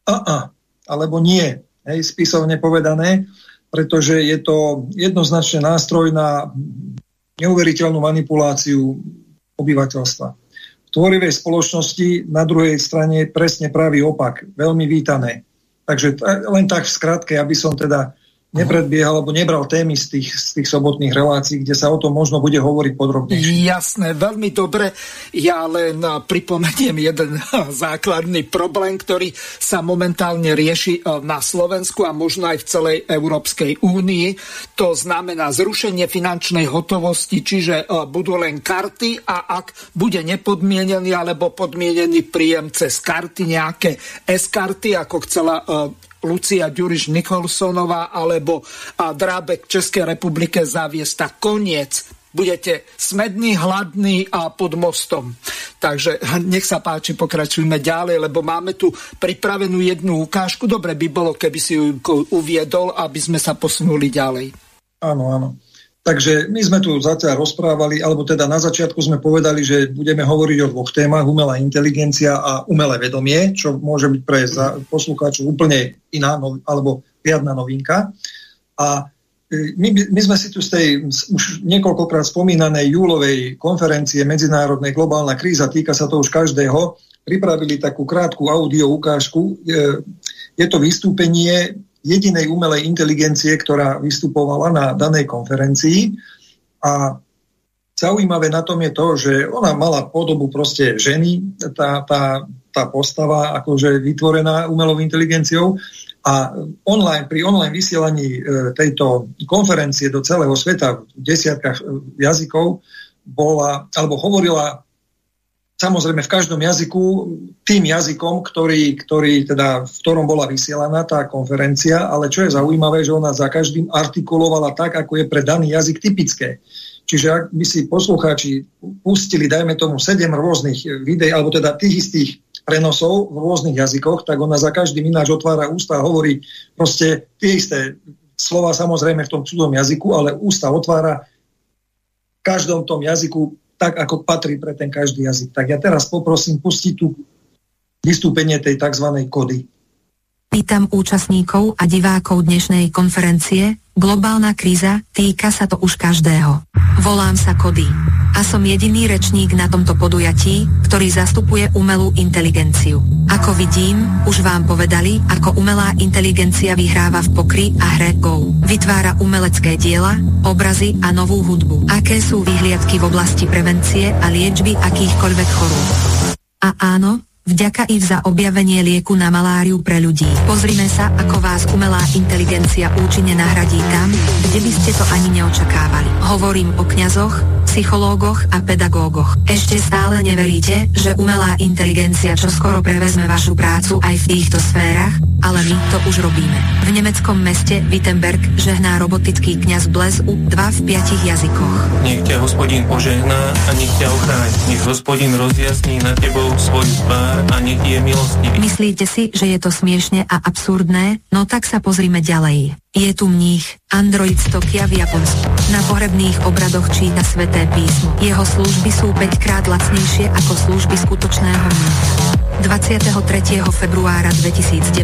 a 0.07 0.38
alebo 0.86 1.17
nie, 1.17 1.65
hej, 1.84 1.99
spisovne 2.05 2.61
povedané, 2.61 3.26
pretože 3.73 4.21
je 4.21 4.38
to 4.39 4.88
jednoznačne 4.93 5.65
nástroj 5.65 6.13
na 6.13 6.53
neuveriteľnú 7.41 7.99
manipuláciu 7.99 8.95
obyvateľstva. 9.59 10.28
V 10.86 10.89
tvorivej 10.93 11.34
spoločnosti 11.34 12.30
na 12.32 12.47
druhej 12.47 12.80
strane 12.80 13.28
presne 13.28 13.67
pravý 13.67 13.99
opak, 14.05 14.47
veľmi 14.55 14.86
vítané. 14.88 15.43
Takže 15.86 16.17
len 16.49 16.65
tak 16.65 16.89
v 16.89 16.95
skratke, 16.97 17.33
aby 17.38 17.53
som 17.53 17.77
teda 17.77 18.17
nepredbiehal, 18.55 19.19
alebo 19.19 19.35
nebral 19.35 19.67
témy 19.67 19.99
z 19.99 20.15
tých, 20.15 20.31
z 20.31 20.49
tých 20.61 20.67
sobotných 20.71 21.11
relácií, 21.11 21.59
kde 21.59 21.75
sa 21.75 21.91
o 21.91 21.99
tom 21.99 22.15
možno 22.15 22.39
bude 22.39 22.55
hovoriť 22.55 22.93
podrobne. 22.95 23.35
Jasné, 23.35 24.15
veľmi 24.15 24.55
dobre. 24.55 24.95
Ja 25.35 25.67
len 25.67 25.99
pripomeniem 25.99 26.95
jeden 27.03 27.35
základný 27.83 28.47
problém, 28.47 28.95
ktorý 28.95 29.35
sa 29.59 29.83
momentálne 29.83 30.55
rieši 30.55 31.03
e, 31.03 31.19
na 31.19 31.43
Slovensku 31.43 32.07
a 32.07 32.15
možno 32.15 32.47
aj 32.47 32.63
v 32.63 32.69
celej 32.69 32.97
Európskej 33.11 33.83
únii. 33.83 34.27
To 34.79 34.95
znamená 34.95 35.51
zrušenie 35.51 36.07
finančnej 36.07 36.71
hotovosti, 36.71 37.43
čiže 37.43 37.83
e, 37.83 37.85
budú 38.07 38.39
len 38.39 38.63
karty 38.63 39.27
a 39.27 39.51
ak 39.51 39.91
bude 39.91 40.23
nepodmienený 40.23 41.11
alebo 41.11 41.51
podmienený 41.51 42.31
príjem 42.31 42.71
cez 42.71 43.03
karty, 43.03 43.51
nejaké 43.51 43.99
S-karty, 44.23 44.95
ako 44.95 45.15
chcela 45.27 45.59
e, 45.59 45.63
Lucia 46.26 46.73
Ďuriš 46.73 47.13
Nikolsonová 47.13 48.09
alebo 48.09 48.65
Drábek 48.97 49.69
Českej 49.69 50.17
republike 50.17 50.65
zaviesť, 50.65 51.13
tak 51.15 51.32
koniec 51.38 52.09
budete 52.36 52.84
smedný, 52.99 53.55
hladný 53.55 54.28
a 54.28 54.51
pod 54.51 54.76
mostom. 54.76 55.32
Takže 55.80 56.19
nech 56.51 56.67
sa 56.67 56.84
páči, 56.84 57.15
pokračujme 57.15 57.80
ďalej, 57.80 58.28
lebo 58.28 58.43
máme 58.43 58.76
tu 58.76 58.91
pripravenú 58.91 59.80
jednu 59.80 60.19
ukážku. 60.28 60.67
Dobre 60.67 60.99
by 60.99 61.07
bolo, 61.07 61.32
keby 61.39 61.59
si 61.63 61.80
ju 61.80 61.95
uviedol, 62.36 62.91
aby 62.91 63.19
sme 63.23 63.39
sa 63.39 63.55
posunuli 63.55 64.11
ďalej. 64.11 64.51
Áno, 64.99 65.23
áno. 65.32 65.47
Takže 66.05 66.53
my 66.53 66.61
sme 66.61 66.77
tu 66.85 67.01
zatiaľ 67.01 67.41
rozprávali, 67.41 67.97
alebo 67.97 68.21
teda 68.21 68.45
na 68.45 68.61
začiatku 68.61 69.01
sme 69.01 69.17
povedali, 69.17 69.65
že 69.65 69.89
budeme 69.89 70.21
hovoriť 70.21 70.57
o 70.61 70.69
dvoch 70.69 70.93
témach, 70.93 71.25
umelá 71.25 71.57
inteligencia 71.57 72.37
a 72.37 72.61
umelé 72.69 73.01
vedomie, 73.01 73.57
čo 73.57 73.73
môže 73.81 74.13
byť 74.13 74.21
pre 74.21 74.45
poslucháčov 74.85 75.49
úplne 75.49 75.97
iná, 76.13 76.37
alebo 76.69 77.01
riadna 77.25 77.57
novinka. 77.57 78.13
A 78.77 79.09
e, 79.49 79.73
my, 79.81 80.13
my 80.13 80.21
sme 80.21 80.37
si 80.37 80.53
tu 80.53 80.61
z 80.61 80.69
tej 80.77 80.87
už 81.09 81.65
niekoľkokrát 81.65 82.29
spomínanej 82.29 82.85
júlovej 82.93 83.57
konferencie 83.57 84.21
Medzinárodnej 84.29 84.93
globálna 84.93 85.33
kríza, 85.33 85.73
týka 85.73 85.97
sa 85.97 86.05
to 86.05 86.21
už 86.21 86.29
každého, 86.29 87.01
pripravili 87.25 87.81
takú 87.81 88.05
krátku 88.05 88.45
audio 88.53 88.93
ukážku. 88.93 89.57
E, 89.65 89.75
je 90.53 90.65
to 90.69 90.77
vystúpenie 90.77 91.81
jedinej 92.05 92.45
umelej 92.45 92.85
inteligencie, 92.85 93.57
ktorá 93.57 93.97
vystupovala 93.97 94.69
na 94.69 94.85
danej 94.93 95.25
konferencii. 95.25 96.13
A 96.85 97.17
zaujímavé 97.97 98.53
na 98.53 98.61
tom 98.61 98.77
je 98.85 98.91
to, 98.93 99.07
že 99.17 99.33
ona 99.49 99.73
mala 99.73 100.05
podobu 100.13 100.53
proste 100.53 101.01
ženy, 101.01 101.57
tá, 101.73 102.05
tá, 102.05 102.45
tá 102.69 102.83
postava 102.93 103.57
akože 103.57 103.97
vytvorená 104.05 104.69
umelou 104.69 105.01
inteligenciou 105.01 105.81
a 106.25 106.53
online, 106.89 107.25
pri 107.29 107.45
online 107.45 107.73
vysielaní 107.73 108.27
e, 108.37 108.41
tejto 108.73 109.29
konferencie 109.45 110.09
do 110.09 110.25
celého 110.25 110.57
sveta 110.57 111.05
v 111.05 111.21
desiatkách 111.21 111.77
e, 111.81 111.85
jazykov 112.17 112.81
bola, 113.25 113.85
alebo 113.93 114.17
hovorila 114.17 114.85
samozrejme 115.76 116.23
v 116.23 116.32
každom 116.32 116.59
jazyku 116.63 117.03
tým 117.67 117.84
jazykom, 117.91 118.47
ktorý, 118.47 118.95
ktorý 118.95 119.43
teda, 119.47 119.84
v 119.84 119.95
ktorom 120.01 120.26
bola 120.26 120.47
vysielaná 120.47 121.03
tá 121.03 121.28
konferencia, 121.28 122.07
ale 122.07 122.32
čo 122.32 122.47
je 122.47 122.55
zaujímavé, 122.55 123.03
že 123.03 123.15
ona 123.15 123.36
za 123.36 123.51
každým 123.51 123.91
artikulovala 123.91 124.71
tak, 124.73 124.95
ako 124.95 125.19
je 125.19 125.26
pre 125.28 125.43
daný 125.43 125.76
jazyk 125.76 125.99
typické. 125.99 126.63
Čiže 127.05 127.28
ak 127.30 127.43
by 127.53 127.65
si 127.67 127.86
poslucháči 127.86 128.65
pustili, 129.05 129.45
dajme 129.45 129.78
tomu, 129.78 130.01
sedem 130.01 130.34
rôznych 130.34 131.05
videí, 131.05 131.30
alebo 131.30 131.53
teda 131.53 131.78
tých 131.78 132.01
istých 132.01 132.30
prenosov 132.65 133.30
v 133.30 133.38
rôznych 133.38 133.78
jazykoch, 133.78 134.26
tak 134.26 134.41
ona 134.41 134.57
za 134.57 134.73
každým 134.73 135.13
ináč 135.13 135.30
otvára 135.30 135.69
ústa 135.69 136.01
a 136.01 136.05
hovorí 136.05 136.41
proste 136.73 137.30
tie 137.38 137.61
isté 137.61 137.80
slova 138.34 138.73
samozrejme 138.73 139.21
v 139.21 139.32
tom 139.32 139.45
cudzom 139.45 139.69
jazyku, 139.69 140.07
ale 140.17 140.34
ústa 140.34 140.73
otvára 140.73 141.30
každom 142.41 142.89
tom 142.89 143.05
jazyku 143.05 143.53
tak, 143.76 143.99
ako 143.99 144.23
patrí 144.23 144.55
pre 144.57 144.73
ten 144.73 144.88
každý 144.91 145.28
jazyk. 145.28 145.51
Tak 145.51 145.65
ja 145.69 145.78
teraz 145.80 146.07
poprosím 146.07 146.59
pustiť 146.59 146.93
tu 146.95 147.15
vystúpenie 148.03 148.59
tej 148.59 148.80
tzv. 148.80 149.28
kody. 149.28 149.67
Vítam 150.55 150.88
účastníkov 150.88 151.76
a 151.76 151.84
divákov 151.84 152.47
dnešnej 152.47 152.88
konferencie 152.93 153.76
Globálna 153.95 154.51
kríza, 154.59 155.07
týka 155.15 155.55
sa 155.55 155.71
to 155.71 155.80
už 155.80 155.95
každého. 155.95 156.67
Volám 156.99 157.39
sa 157.39 157.55
Kody 157.55 158.14
a 158.36 158.43
som 158.43 158.61
jediný 158.61 159.07
rečník 159.07 159.55
na 159.55 159.71
tomto 159.71 159.95
podujatí, 159.97 160.67
ktorý 160.86 161.07
zastupuje 161.09 161.71
umelú 161.73 162.11
inteligenciu. 162.19 162.99
Ako 163.31 163.55
vidím, 163.57 164.05
už 164.29 164.43
vám 164.43 164.67
povedali, 164.69 165.23
ako 165.31 165.57
umelá 165.57 165.95
inteligencia 165.97 166.77
vyhráva 166.77 167.25
v 167.25 167.33
pokry 167.33 167.65
a 167.81 167.97
hre 167.97 168.13
Go. 168.21 168.53
Vytvára 168.67 169.17
umelecké 169.17 169.79
diela, 169.81 170.19
obrazy 170.45 170.93
a 171.01 171.09
novú 171.09 171.41
hudbu. 171.41 171.89
Aké 171.89 172.21
sú 172.21 172.45
vyhliadky 172.45 173.01
v 173.01 173.07
oblasti 173.09 173.49
prevencie 173.49 174.13
a 174.13 174.29
liečby 174.29 174.77
akýchkoľvek 174.77 175.49
chorôb. 175.49 175.88
A 176.61 176.69
áno, 176.77 177.24
Vďaka 177.45 177.85
i 177.93 178.01
za 178.01 178.25
objavenie 178.25 178.81
lieku 178.81 179.13
na 179.13 179.29
maláriu 179.29 179.77
pre 179.77 180.01
ľudí. 180.01 180.25
Pozrime 180.49 180.89
sa, 180.89 181.13
ako 181.13 181.37
vás 181.45 181.69
umelá 181.69 182.01
inteligencia 182.17 182.89
účinne 183.05 183.37
nahradí 183.37 183.77
tam, 183.93 184.09
kde 184.49 184.65
by 184.65 184.71
ste 184.73 184.89
to 184.97 185.05
ani 185.13 185.29
neočakávali. 185.29 186.09
Hovorím 186.25 186.73
o 186.81 186.83
kňazoch, 186.89 187.45
psychológoch 187.69 188.49
a 188.49 188.65
pedagógoch. 188.65 189.37
Ešte 189.45 189.77
stále 189.77 190.25
neveríte, 190.25 190.89
že 190.97 191.13
umelá 191.21 191.53
inteligencia 191.61 192.33
čoskoro 192.33 192.81
prevezme 192.81 193.29
vašu 193.29 193.53
prácu 193.53 194.01
aj 194.01 194.25
v 194.25 194.25
týchto 194.25 194.57
sférach? 194.57 195.13
Ale 195.45 195.61
my 195.69 195.77
to 195.93 195.97
už 196.09 196.25
robíme. 196.25 196.57
V 196.87 196.97
nemeckom 196.97 197.37
meste 197.37 197.77
Wittenberg 197.93 198.41
žehná 198.57 198.97
robotický 198.97 199.61
kňaz 199.61 199.93
Blez 199.93 200.17
U 200.25 200.33
2 200.33 200.49
v 200.49 200.79
piatich 200.89 201.21
jazykoch. 201.21 201.79
Nech 202.01 202.25
ťa 202.25 202.41
hospodín 202.41 202.89
požehná 202.89 203.53
a 203.53 203.71
nech 203.77 203.93
ťa 204.01 204.09
ochráň. 204.09 204.49
Nech 204.73 204.81
hospodín 204.81 205.37
rozjasní 205.37 206.01
na 206.01 206.17
tebou 206.17 206.49
svoju 206.57 206.89
tvár 207.05 207.34
a 207.36 207.57
nech 207.59 207.81
je 207.83 207.99
milostivý. 207.99 208.55
Myslíte 208.59 209.05
si, 209.07 209.31
že 209.33 209.45
je 209.51 209.59
to 209.59 209.71
smiešne 209.71 210.23
a 210.27 210.36
absurdné? 210.39 211.19
No 211.31 211.43
tak 211.43 211.67
sa 211.67 211.83
pozrime 211.83 212.23
ďalej. 212.23 212.75
Je 212.95 213.11
tu 213.11 213.27
mních, 213.27 213.75
android 213.91 214.39
z 214.39 214.55
Tokia 214.55 214.88
v 214.88 215.03
Japonsku. 215.03 215.43
Na 215.75 215.83
pohrebných 215.91 216.47
obradoch 216.47 216.88
číta 216.95 217.19
sveté 217.27 217.67
písmo. 217.75 218.15
Jeho 218.23 218.43
služby 218.47 218.89
sú 218.91 219.11
5 219.11 219.43
krát 219.43 219.67
lacnejšie 219.67 220.31
ako 220.31 220.53
služby 220.55 220.95
skutočného 220.95 221.67
mnícha. 221.67 222.36
23. 222.63 223.61
februára 223.67 224.31
2019 224.41 224.95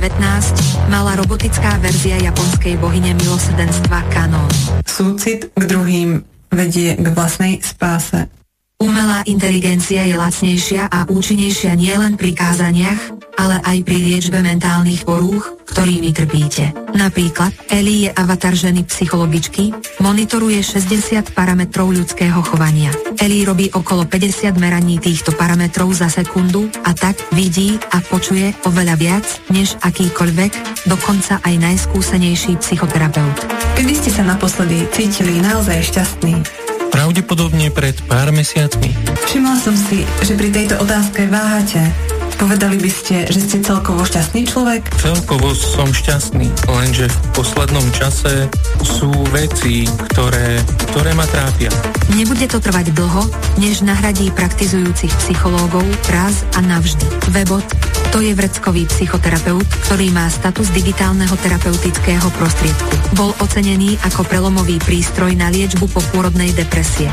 mala 0.88 1.20
robotická 1.20 1.78
verzia 1.84 2.16
japonskej 2.24 2.80
bohyne 2.80 3.12
milosedenstva 3.12 4.08
Kanon. 4.08 4.48
Súcit 4.88 5.52
k 5.52 5.64
druhým 5.68 6.24
vedie 6.48 6.96
k 6.96 7.08
vlastnej 7.12 7.60
spáse. 7.60 8.41
Umelá 8.82 9.22
inteligencia 9.30 10.02
je 10.10 10.18
lacnejšia 10.18 10.90
a 10.90 11.06
účinnejšia 11.06 11.78
nielen 11.78 12.18
pri 12.18 12.34
kázaniach, 12.34 13.14
ale 13.38 13.62
aj 13.62 13.78
pri 13.86 13.98
liečbe 14.02 14.42
mentálnych 14.42 15.06
porúch, 15.06 15.54
ktorými 15.70 16.10
trpíte. 16.10 16.74
Napríklad, 16.98 17.54
Eli 17.70 18.06
je 18.06 18.10
avatar 18.10 18.58
ženy 18.58 18.82
psychologičky, 18.90 19.70
monitoruje 20.02 20.66
60 20.66 21.30
parametrov 21.38 21.94
ľudského 21.94 22.42
chovania. 22.42 22.90
Eli 23.22 23.46
robí 23.46 23.70
okolo 23.70 24.10
50 24.10 24.58
meraní 24.58 24.98
týchto 24.98 25.30
parametrov 25.38 25.94
za 25.94 26.10
sekundu 26.10 26.66
a 26.82 26.98
tak 26.98 27.22
vidí 27.38 27.78
a 27.94 28.02
počuje 28.02 28.50
oveľa 28.66 28.96
viac, 28.98 29.26
než 29.54 29.78
akýkoľvek, 29.78 30.82
dokonca 30.90 31.38
aj 31.38 31.54
najskúsenejší 31.54 32.58
psychoterapeut. 32.58 33.46
Kedy 33.78 33.94
ste 33.94 34.10
sa 34.10 34.26
naposledy 34.26 34.90
cítili 34.90 35.38
naozaj 35.38 35.86
šťastný? 35.86 36.71
Pravdepodobne 37.02 37.74
pred 37.74 37.98
pár 38.06 38.30
mesiacmi. 38.30 38.94
Všimla 39.26 39.58
som 39.58 39.74
si, 39.74 40.06
že 40.22 40.38
pri 40.38 40.54
tejto 40.54 40.78
otázke 40.86 41.26
váhate. 41.34 42.11
Povedali 42.42 42.82
by 42.82 42.90
ste, 42.90 43.30
že 43.30 43.38
ste 43.38 43.62
celkovo 43.62 44.02
šťastný 44.02 44.50
človek? 44.50 44.82
Celkovo 44.98 45.54
som 45.54 45.86
šťastný, 45.94 46.50
lenže 46.74 47.06
v 47.06 47.18
poslednom 47.38 47.86
čase 47.94 48.50
sú 48.82 49.14
veci, 49.30 49.86
ktoré, 49.86 50.58
ktoré 50.90 51.14
ma 51.14 51.30
trápia. 51.30 51.70
Nebude 52.18 52.50
to 52.50 52.58
trvať 52.58 52.98
dlho, 52.98 53.30
než 53.62 53.86
nahradí 53.86 54.34
praktizujúcich 54.34 55.14
psychológov 55.22 55.86
raz 56.10 56.42
a 56.58 56.66
navždy. 56.66 57.06
Webot 57.30 57.64
to 58.10 58.20
je 58.20 58.36
vreckový 58.36 58.90
psychoterapeut, 58.92 59.64
ktorý 59.88 60.12
má 60.12 60.28
status 60.28 60.74
digitálneho 60.76 61.32
terapeutického 61.40 62.28
prostriedku. 62.36 62.92
Bol 63.16 63.32
ocenený 63.40 63.96
ako 64.04 64.28
prelomový 64.28 64.82
prístroj 64.84 65.38
na 65.38 65.48
liečbu 65.48 65.88
popôrodnej 65.88 66.52
depresie. 66.58 67.08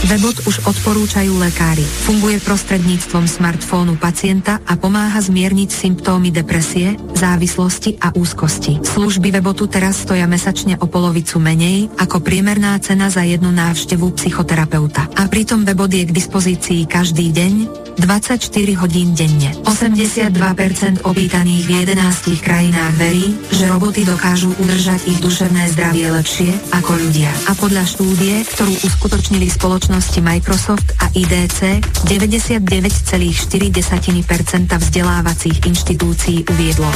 Webot 0.00 0.32
už 0.48 0.64
odporúčajú 0.64 1.36
lekári. 1.36 1.84
Funguje 1.84 2.40
prostredníctvom 2.40 3.28
smartfónu 3.28 4.00
pacienta 4.00 4.56
a 4.64 4.80
pomáha 4.80 5.20
zmierniť 5.20 5.68
symptómy 5.68 6.32
depresie, 6.32 6.96
závislosti 7.12 8.00
a 8.00 8.08
úzkosti. 8.16 8.80
Služby 8.80 9.28
Webotu 9.28 9.68
teraz 9.68 10.00
stoja 10.00 10.24
mesačne 10.24 10.80
o 10.80 10.88
polovicu 10.88 11.36
menej 11.36 11.92
ako 12.00 12.24
priemerná 12.24 12.80
cena 12.80 13.12
za 13.12 13.28
jednu 13.28 13.52
návštevu 13.52 14.08
psychoterapeuta. 14.16 15.04
A 15.20 15.28
pritom 15.28 15.68
Webot 15.68 15.92
je 15.92 16.08
k 16.08 16.16
dispozícii 16.16 16.88
každý 16.88 17.28
deň, 17.28 17.54
24 18.00 18.80
hodín 18.80 19.12
denne. 19.12 19.52
82% 19.68 21.04
opýtaných 21.04 21.62
v 21.68 21.70
11 21.84 22.40
krajinách 22.40 22.96
verí, 22.96 23.36
že 23.52 23.68
roboty 23.68 24.08
dokážu 24.08 24.56
udržať 24.56 25.04
ich 25.04 25.20
duševné 25.20 25.68
zdravie 25.76 26.08
lepšie 26.08 26.48
ako 26.72 26.96
ľudia. 26.96 27.28
A 27.46 27.52
podľa 27.52 27.84
štúdie, 27.84 28.40
ktorú 28.56 28.72
uskutočnili 28.88 29.52
spoločnosti 29.52 30.16
Microsoft 30.24 30.96
a 31.04 31.12
IDC 31.12 31.84
99,4% 32.08 33.44
vzdelávacích 34.80 35.56
inštitúcií 35.68 36.48
uviedlo, 36.48 36.88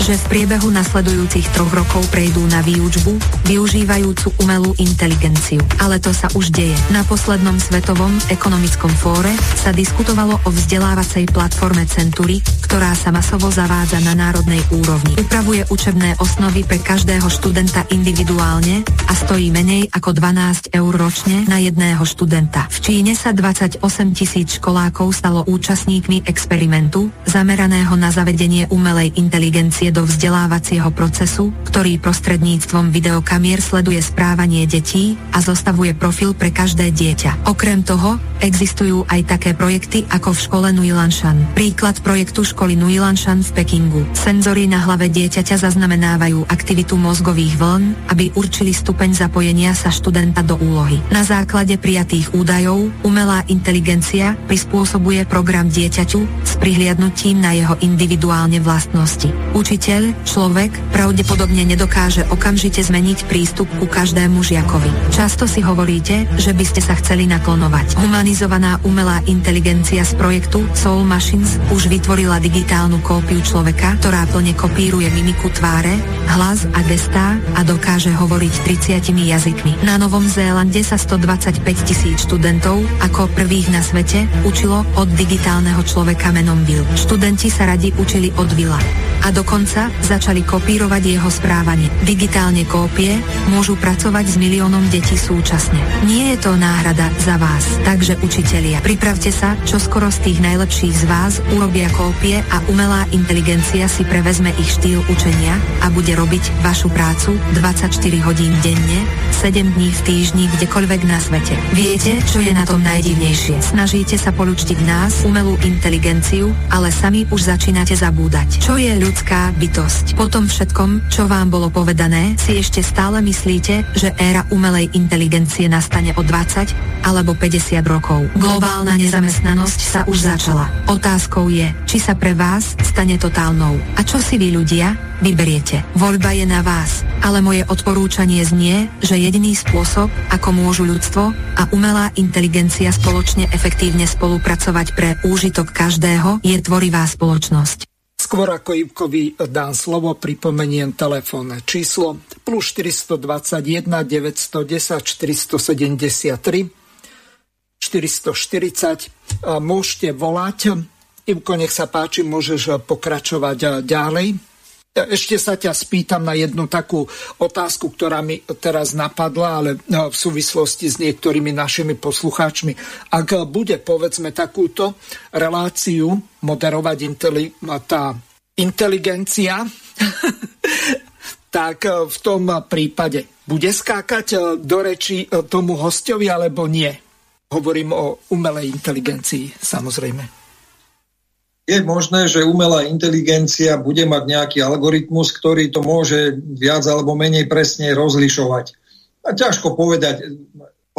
že 0.00 0.16
v 0.16 0.24
priebehu 0.32 0.72
nasledujúcich 0.72 1.52
troch 1.52 1.70
rokov 1.74 2.06
prejdú 2.08 2.40
na 2.48 2.64
výučbu, 2.64 3.18
využívajúcu 3.44 4.32
umelú 4.40 4.72
inteligenciu. 4.80 5.60
Ale 5.82 6.00
to 6.00 6.14
sa 6.14 6.32
už 6.32 6.54
deje. 6.54 6.74
Na 6.94 7.04
poslednom 7.04 7.58
svetovom 7.60 8.14
ekonomickom 8.32 8.90
fóre 8.96 9.34
sa 9.58 9.74
diskutovalo 9.74 10.37
o 10.44 10.52
vzdelávacej 10.52 11.30
platforme 11.32 11.88
Century, 11.88 12.38
ktorá 12.68 12.92
sa 12.92 13.08
masovo 13.08 13.48
zavádza 13.48 13.98
na 14.04 14.12
národnej 14.12 14.60
úrovni. 14.68 15.16
Upravuje 15.16 15.64
učebné 15.72 16.20
osnovy 16.20 16.68
pre 16.68 16.76
každého 16.78 17.24
študenta 17.26 17.88
individuálne 17.88 18.84
a 19.08 19.12
stojí 19.16 19.48
menej 19.48 19.88
ako 19.88 20.12
12 20.12 20.76
eur 20.76 20.92
ročne 20.92 21.48
na 21.48 21.56
jedného 21.62 22.04
študenta. 22.04 22.68
V 22.68 22.78
Číne 22.84 23.16
sa 23.16 23.32
28 23.32 23.80
tisíc 24.12 24.60
školákov 24.60 25.16
stalo 25.16 25.48
účastníkmi 25.48 26.28
experimentu, 26.28 27.08
zameraného 27.24 27.96
na 27.96 28.12
zavedenie 28.12 28.68
umelej 28.68 29.16
inteligencie 29.16 29.88
do 29.88 30.04
vzdelávacieho 30.04 30.92
procesu, 30.92 31.50
ktorý 31.64 31.96
prostredníctvom 31.96 32.92
videokamier 32.92 33.64
sleduje 33.64 34.04
správanie 34.04 34.68
detí 34.68 35.16
a 35.32 35.40
zostavuje 35.40 35.96
profil 35.96 36.36
pre 36.36 36.52
každé 36.52 36.92
dieťa. 36.92 37.48
Okrem 37.48 37.80
toho, 37.80 38.20
existujú 38.38 39.08
aj 39.10 39.20
také 39.38 39.50
projekty 39.54 40.06
ako 40.18 40.34
v 40.34 40.44
škole 40.50 40.68
Nuilanshan. 40.74 41.54
Príklad 41.54 42.02
projektu 42.02 42.42
školy 42.42 42.74
Nuilanshan 42.74 43.46
v 43.46 43.50
Pekingu. 43.54 44.02
Senzory 44.18 44.66
na 44.66 44.82
hlave 44.82 45.06
dieťaťa 45.06 45.62
zaznamenávajú 45.62 46.42
aktivitu 46.50 46.98
mozgových 46.98 47.54
vln, 47.54 48.10
aby 48.10 48.34
určili 48.34 48.74
stupeň 48.74 49.14
zapojenia 49.14 49.78
sa 49.78 49.94
študenta 49.94 50.42
do 50.42 50.58
úlohy. 50.58 50.98
Na 51.14 51.22
základe 51.22 51.78
prijatých 51.78 52.34
údajov 52.34 52.90
umelá 53.06 53.46
inteligencia 53.46 54.34
prispôsobuje 54.50 55.22
program 55.30 55.70
dieťaťu 55.70 56.20
s 56.42 56.52
prihliadnutím 56.58 57.38
na 57.38 57.54
jeho 57.54 57.78
individuálne 57.78 58.58
vlastnosti. 58.58 59.30
Učiteľ, 59.54 60.26
človek, 60.26 60.74
pravdepodobne 60.90 61.62
nedokáže 61.62 62.26
okamžite 62.34 62.82
zmeniť 62.82 63.30
prístup 63.30 63.70
ku 63.78 63.86
každému 63.86 64.42
žiakovi. 64.42 65.14
Často 65.14 65.46
si 65.46 65.62
hovoríte, 65.62 66.26
že 66.42 66.50
by 66.50 66.64
ste 66.66 66.82
sa 66.82 66.98
chceli 66.98 67.30
naklonovať. 67.30 67.94
Humanizovaná 68.02 68.82
umelá 68.82 69.22
inteligencia 69.30 70.07
z 70.08 70.16
projektu 70.16 70.64
Soul 70.72 71.04
Machines 71.04 71.60
už 71.68 71.92
vytvorila 71.92 72.40
digitálnu 72.40 73.04
kópiu 73.04 73.44
človeka, 73.44 74.00
ktorá 74.00 74.24
plne 74.32 74.56
kopíruje 74.56 75.12
mimiku 75.12 75.52
tváre, 75.52 75.92
hlas 76.32 76.64
a 76.72 76.80
gestá 76.88 77.36
a 77.52 77.60
dokáže 77.60 78.08
hovoriť 78.16 78.54
30 79.04 79.12
jazykmi. 79.12 79.84
Na 79.84 80.00
Novom 80.00 80.24
Zélande 80.24 80.80
sa 80.80 80.96
125 80.96 81.60
tisíc 81.84 82.24
študentov 82.24 82.80
ako 83.04 83.28
prvých 83.36 83.68
na 83.68 83.84
svete 83.84 84.24
učilo 84.48 84.86
od 84.96 85.08
digitálneho 85.12 85.84
človeka 85.84 86.32
menom 86.32 86.64
Bill. 86.64 86.86
Študenti 86.96 87.52
sa 87.52 87.68
radi 87.68 87.92
učili 88.00 88.32
od 88.40 88.48
Vila. 88.54 88.80
A 89.26 89.34
Dokonca 89.34 89.90
začali 89.98 90.46
kopírovať 90.46 91.02
jeho 91.18 91.26
správanie. 91.26 91.90
Digitálne 92.06 92.62
kópie 92.70 93.18
môžu 93.50 93.74
pracovať 93.74 94.24
s 94.30 94.36
miliónom 94.38 94.86
detí 94.94 95.18
súčasne. 95.18 95.82
Nie 96.06 96.38
je 96.38 96.46
to 96.46 96.54
náhrada 96.54 97.10
za 97.18 97.34
vás. 97.34 97.66
Takže 97.82 98.22
učitelia, 98.22 98.78
pripravte 98.78 99.34
sa, 99.34 99.58
čo 99.66 99.82
skoro 99.82 99.97
z 100.06 100.30
tých 100.30 100.38
najlepších 100.38 100.94
z 100.94 101.04
vás 101.10 101.42
urobia 101.58 101.90
kópie 101.90 102.38
a 102.54 102.62
umelá 102.70 103.02
inteligencia 103.10 103.90
si 103.90 104.06
prevezme 104.06 104.54
ich 104.54 104.78
štýl 104.78 105.02
učenia 105.10 105.58
a 105.82 105.90
bude 105.90 106.14
robiť 106.14 106.62
vašu 106.62 106.86
prácu 106.94 107.34
24 107.58 107.98
hodín 108.22 108.54
denne, 108.62 109.02
7 109.42 109.74
dní 109.74 109.90
v 109.90 110.00
týždni, 110.06 110.44
kdekoľvek 110.54 111.02
na 111.02 111.18
svete. 111.18 111.58
Viete, 111.74 112.14
čo 112.30 112.38
je 112.38 112.54
na 112.54 112.62
tom 112.62 112.78
najdivnejšie? 112.86 113.58
Snažíte 113.58 114.14
sa 114.14 114.30
polučtiť 114.30 114.78
nás, 114.86 115.26
umelú 115.26 115.58
inteligenciu, 115.66 116.54
ale 116.70 116.94
sami 116.94 117.26
už 117.34 117.50
začínate 117.50 117.98
zabúdať. 117.98 118.62
Čo 118.62 118.78
je 118.78 118.94
ľudská 119.02 119.50
bytosť? 119.58 120.14
Po 120.14 120.30
tom 120.30 120.46
všetkom, 120.46 121.10
čo 121.10 121.26
vám 121.26 121.50
bolo 121.50 121.74
povedané, 121.74 122.38
si 122.38 122.54
ešte 122.54 122.86
stále 122.86 123.18
myslíte, 123.18 123.82
že 123.98 124.14
éra 124.14 124.46
umelej 124.54 124.94
inteligencie 124.94 125.66
nastane 125.66 126.14
o 126.14 126.22
20 126.22 127.02
alebo 127.02 127.34
50 127.34 127.82
rokov. 127.82 128.30
Globálna 128.38 128.94
nezamestnanosť 128.94 129.87
sa 129.88 130.04
už 130.04 130.20
začala. 130.20 130.68
Otázkou 130.84 131.48
je, 131.48 131.72
či 131.88 131.96
sa 131.96 132.12
pre 132.12 132.36
vás 132.36 132.76
stane 132.84 133.16
totálnou. 133.16 133.80
A 133.96 134.04
čo 134.04 134.20
si 134.20 134.36
vy 134.36 134.52
ľudia 134.52 134.92
vyberiete? 135.24 135.80
Voľba 135.96 136.36
je 136.36 136.44
na 136.44 136.60
vás, 136.60 137.08
ale 137.24 137.40
moje 137.40 137.64
odporúčanie 137.64 138.44
znie, 138.44 138.92
že 139.00 139.16
jediný 139.16 139.56
spôsob, 139.56 140.12
ako 140.28 140.48
môžu 140.52 140.84
ľudstvo 140.84 141.32
a 141.32 141.62
umelá 141.72 142.12
inteligencia 142.20 142.92
spoločne 142.92 143.48
efektívne 143.48 144.04
spolupracovať 144.04 144.92
pre 144.92 145.16
úžitok 145.24 145.72
každého, 145.72 146.44
je 146.44 146.60
tvorivá 146.60 147.08
spoločnosť. 147.08 147.88
Skôr 148.18 148.52
ako 148.52 148.76
Ivkovi 148.76 149.40
dám 149.40 149.72
slovo, 149.72 150.12
pripomeniem 150.20 150.92
telefónne 150.92 151.64
číslo 151.64 152.20
plus 152.44 152.76
421 152.76 153.88
910 153.88 155.00
473 155.00 156.77
440. 157.88 159.48
Môžete 159.64 160.12
volať. 160.12 160.76
Ivko, 161.28 161.56
nech 161.56 161.72
sa 161.72 161.88
páči, 161.88 162.24
môžeš 162.24 162.84
pokračovať 162.84 163.84
ďalej. 163.84 164.48
Ešte 164.98 165.38
sa 165.38 165.54
ťa 165.54 165.70
spýtam 165.70 166.26
na 166.26 166.34
jednu 166.34 166.66
takú 166.66 167.06
otázku, 167.38 167.94
ktorá 167.94 168.18
mi 168.18 168.42
teraz 168.58 168.98
napadla, 168.98 169.62
ale 169.62 169.70
v 169.86 170.16
súvislosti 170.16 170.90
s 170.90 170.98
niektorými 170.98 171.54
našimi 171.54 171.94
poslucháčmi. 171.94 172.74
Ak 173.14 173.28
bude, 173.46 173.78
povedzme, 173.78 174.34
takúto 174.34 174.98
reláciu 175.30 176.18
moderovať 176.42 176.98
inteli- 177.06 177.54
tá 177.86 178.16
inteligencia, 178.58 179.62
tak 181.54 181.86
v 181.86 182.16
tom 182.18 182.50
prípade 182.66 183.30
bude 183.46 183.70
skákať 183.70 184.58
do 184.58 184.78
reči 184.82 185.30
tomu 185.46 185.78
hostovi 185.78 186.26
alebo 186.26 186.66
nie? 186.66 187.07
Hovorím 187.48 187.96
o 187.96 188.20
umelej 188.28 188.76
inteligencii, 188.76 189.56
samozrejme. 189.56 190.20
Je 191.68 191.80
možné, 191.84 192.28
že 192.28 192.44
umelá 192.44 192.84
inteligencia 192.84 193.76
bude 193.80 194.04
mať 194.04 194.22
nejaký 194.24 194.58
algoritmus, 194.64 195.32
ktorý 195.36 195.68
to 195.72 195.84
môže 195.84 196.36
viac 196.56 196.84
alebo 196.88 197.16
menej 197.16 197.48
presne 197.48 197.92
rozlišovať. 197.92 198.72
A 199.24 199.36
ťažko 199.36 199.76
povedať, 199.76 200.28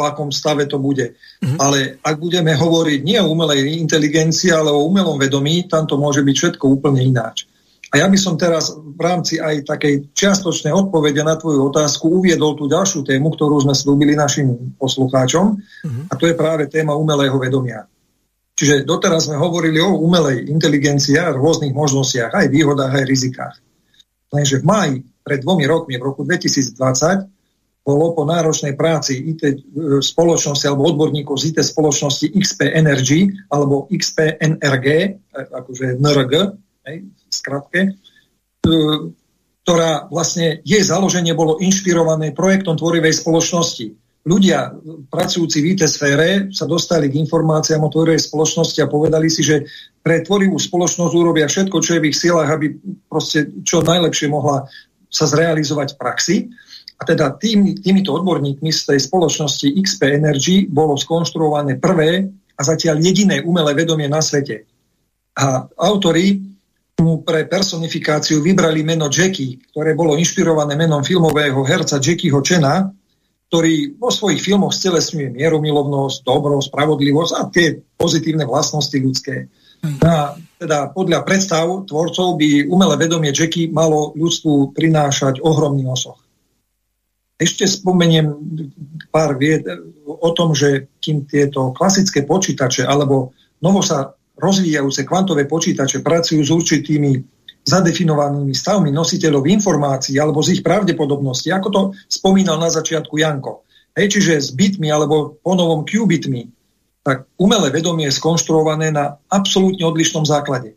akom 0.02 0.32
stave 0.32 0.64
to 0.66 0.80
bude. 0.80 1.14
Mm-hmm. 1.42 1.58
Ale 1.60 1.98
ak 2.00 2.16
budeme 2.16 2.56
hovoriť 2.56 3.00
nie 3.02 3.18
o 3.20 3.30
umelej 3.30 3.78
inteligencii, 3.82 4.50
ale 4.50 4.72
o 4.72 4.86
umelom 4.86 5.20
vedomí, 5.20 5.68
tam 5.70 5.84
to 5.84 6.00
môže 6.00 6.24
byť 6.24 6.34
všetko 6.34 6.64
úplne 6.66 7.04
ináč. 7.04 7.46
A 7.90 7.98
ja 7.98 8.06
by 8.06 8.14
som 8.14 8.38
teraz 8.38 8.70
v 8.70 9.00
rámci 9.02 9.42
aj 9.42 9.66
takej 9.66 10.14
čiastočnej 10.14 10.70
odpovede 10.70 11.26
na 11.26 11.34
tvoju 11.34 11.74
otázku 11.74 12.22
uviedol 12.22 12.54
tú 12.54 12.70
ďalšiu 12.70 13.02
tému, 13.02 13.34
ktorú 13.34 13.66
sme 13.66 13.74
slúbili 13.74 14.14
našim 14.14 14.78
poslucháčom, 14.78 15.58
uh-huh. 15.58 16.04
a 16.06 16.14
to 16.14 16.30
je 16.30 16.38
práve 16.38 16.70
téma 16.70 16.94
umelého 16.94 17.34
vedomia. 17.34 17.90
Čiže 18.54 18.86
doteraz 18.86 19.26
sme 19.26 19.40
hovorili 19.40 19.82
o 19.82 19.98
umelej 19.98 20.46
inteligencii 20.52 21.18
a 21.18 21.34
rôznych 21.34 21.74
možnostiach, 21.74 22.30
aj 22.30 22.46
výhodách, 22.52 22.92
aj 22.94 23.04
rizikách. 23.08 23.56
Lenže 24.30 24.62
v 24.62 24.64
máji 24.68 24.94
pred 25.26 25.42
dvomi 25.42 25.66
rokmi, 25.66 25.98
v 25.98 26.06
roku 26.06 26.22
2020, 26.22 26.76
bolo 27.80 28.12
po 28.12 28.22
náročnej 28.28 28.76
práci 28.76 29.16
IT 29.34 29.42
e, 29.42 29.54
spoločnosti 30.04 30.68
alebo 30.68 30.92
odborníkov 30.92 31.40
z 31.40 31.56
IT 31.56 31.58
spoločnosti 31.64 32.36
XP 32.36 32.60
Energy 32.76 33.32
alebo 33.48 33.88
XP 33.88 34.36
NRG, 34.36 34.86
e, 35.08 35.40
akože 35.48 35.96
NRG, 35.96 36.34
skratke, 37.30 37.80
e, 37.86 37.90
ktorá 39.64 40.10
vlastne 40.10 40.60
jej 40.66 40.82
založenie 40.82 41.30
bolo 41.32 41.62
inšpirované 41.62 42.34
projektom 42.34 42.74
tvorivej 42.74 43.22
spoločnosti. 43.22 43.86
Ľudia 44.20 44.76
pracujúci 45.08 45.64
v 45.64 45.68
IT 45.72 45.88
sfére 45.88 46.52
sa 46.52 46.68
dostali 46.68 47.08
k 47.08 47.16
informáciám 47.24 47.88
o 47.88 47.88
tvorivej 47.88 48.20
spoločnosti 48.20 48.76
a 48.84 48.90
povedali 48.92 49.32
si, 49.32 49.40
že 49.40 49.64
pre 50.04 50.20
tvorivú 50.20 50.60
spoločnosť 50.60 51.12
urobia 51.16 51.48
všetko, 51.48 51.76
čo 51.80 51.96
je 51.96 52.02
v 52.04 52.08
ich 52.12 52.20
silách, 52.20 52.52
aby 52.52 52.66
proste 53.08 53.48
čo 53.64 53.80
najlepšie 53.80 54.28
mohla 54.28 54.68
sa 55.08 55.24
zrealizovať 55.24 55.96
v 55.96 55.98
praxi. 55.98 56.36
A 57.00 57.08
teda 57.08 57.32
tým, 57.40 57.80
týmito 57.80 58.12
odborníkmi 58.12 58.68
z 58.68 58.92
tej 58.92 58.98
spoločnosti 59.08 59.72
XP 59.72 60.20
Energy 60.20 60.68
bolo 60.68 61.00
skonštruované 61.00 61.80
prvé 61.80 62.28
a 62.28 62.60
zatiaľ 62.60 63.00
jediné 63.00 63.40
umelé 63.40 63.72
vedomie 63.72 64.04
na 64.04 64.20
svete. 64.20 64.68
A 65.32 65.64
autori 65.80 66.44
mu 67.00 67.24
pre 67.24 67.48
personifikáciu 67.48 68.44
vybrali 68.44 68.84
meno 68.84 69.08
Jackie, 69.08 69.58
ktoré 69.72 69.96
bolo 69.96 70.14
inšpirované 70.14 70.76
menom 70.76 71.00
filmového 71.00 71.64
herca 71.64 71.98
Jackieho 71.98 72.44
Chena, 72.44 72.92
ktorý 73.50 73.98
vo 73.98 74.14
svojich 74.14 74.38
filmoch 74.38 74.70
stelesňuje 74.70 75.34
mieromilovnosť, 75.34 76.22
dobro, 76.22 76.62
spravodlivosť 76.62 77.32
a 77.34 77.40
tie 77.50 77.82
pozitívne 77.98 78.46
vlastnosti 78.46 78.94
ľudské. 78.94 79.50
A 80.04 80.38
teda 80.60 80.92
podľa 80.92 81.24
predstav 81.24 81.66
tvorcov 81.88 82.36
by 82.36 82.68
umelé 82.68 82.94
vedomie 83.00 83.32
Jackie 83.32 83.72
malo 83.72 84.12
ľudstvu 84.14 84.76
prinášať 84.76 85.40
ohromný 85.42 85.88
osoch. 85.88 86.20
Ešte 87.40 87.64
spomeniem 87.64 88.28
pár 89.08 89.40
vied 89.40 89.64
o 90.04 90.30
tom, 90.36 90.52
že 90.52 90.92
kým 91.00 91.24
tieto 91.24 91.72
klasické 91.72 92.28
počítače 92.28 92.84
alebo 92.84 93.32
novo 93.64 93.80
sa 93.80 94.12
rozvíjajúce 94.40 95.04
kvantové 95.04 95.44
počítače 95.44 96.00
pracujú 96.00 96.40
s 96.40 96.50
určitými 96.50 97.10
zadefinovanými 97.64 98.56
stavmi 98.56 98.88
nositeľov 98.88 99.44
informácií 99.44 100.16
alebo 100.16 100.40
z 100.40 100.58
ich 100.58 100.62
pravdepodobnosti, 100.64 101.48
ako 101.52 101.68
to 101.68 101.80
spomínal 102.08 102.56
na 102.56 102.72
začiatku 102.72 103.20
Janko. 103.20 103.68
Hej, 103.92 104.16
čiže 104.16 104.32
s 104.40 104.48
bitmi 104.54 104.88
alebo 104.88 105.36
ponovom 105.44 105.84
qubitmi, 105.84 106.48
tak 107.04 107.28
umelé 107.36 107.68
vedomie 107.74 108.08
je 108.08 108.16
skonštruované 108.16 108.92
na 108.94 109.18
absolútne 109.28 109.82
odlišnom 109.84 110.24
základe. 110.24 110.76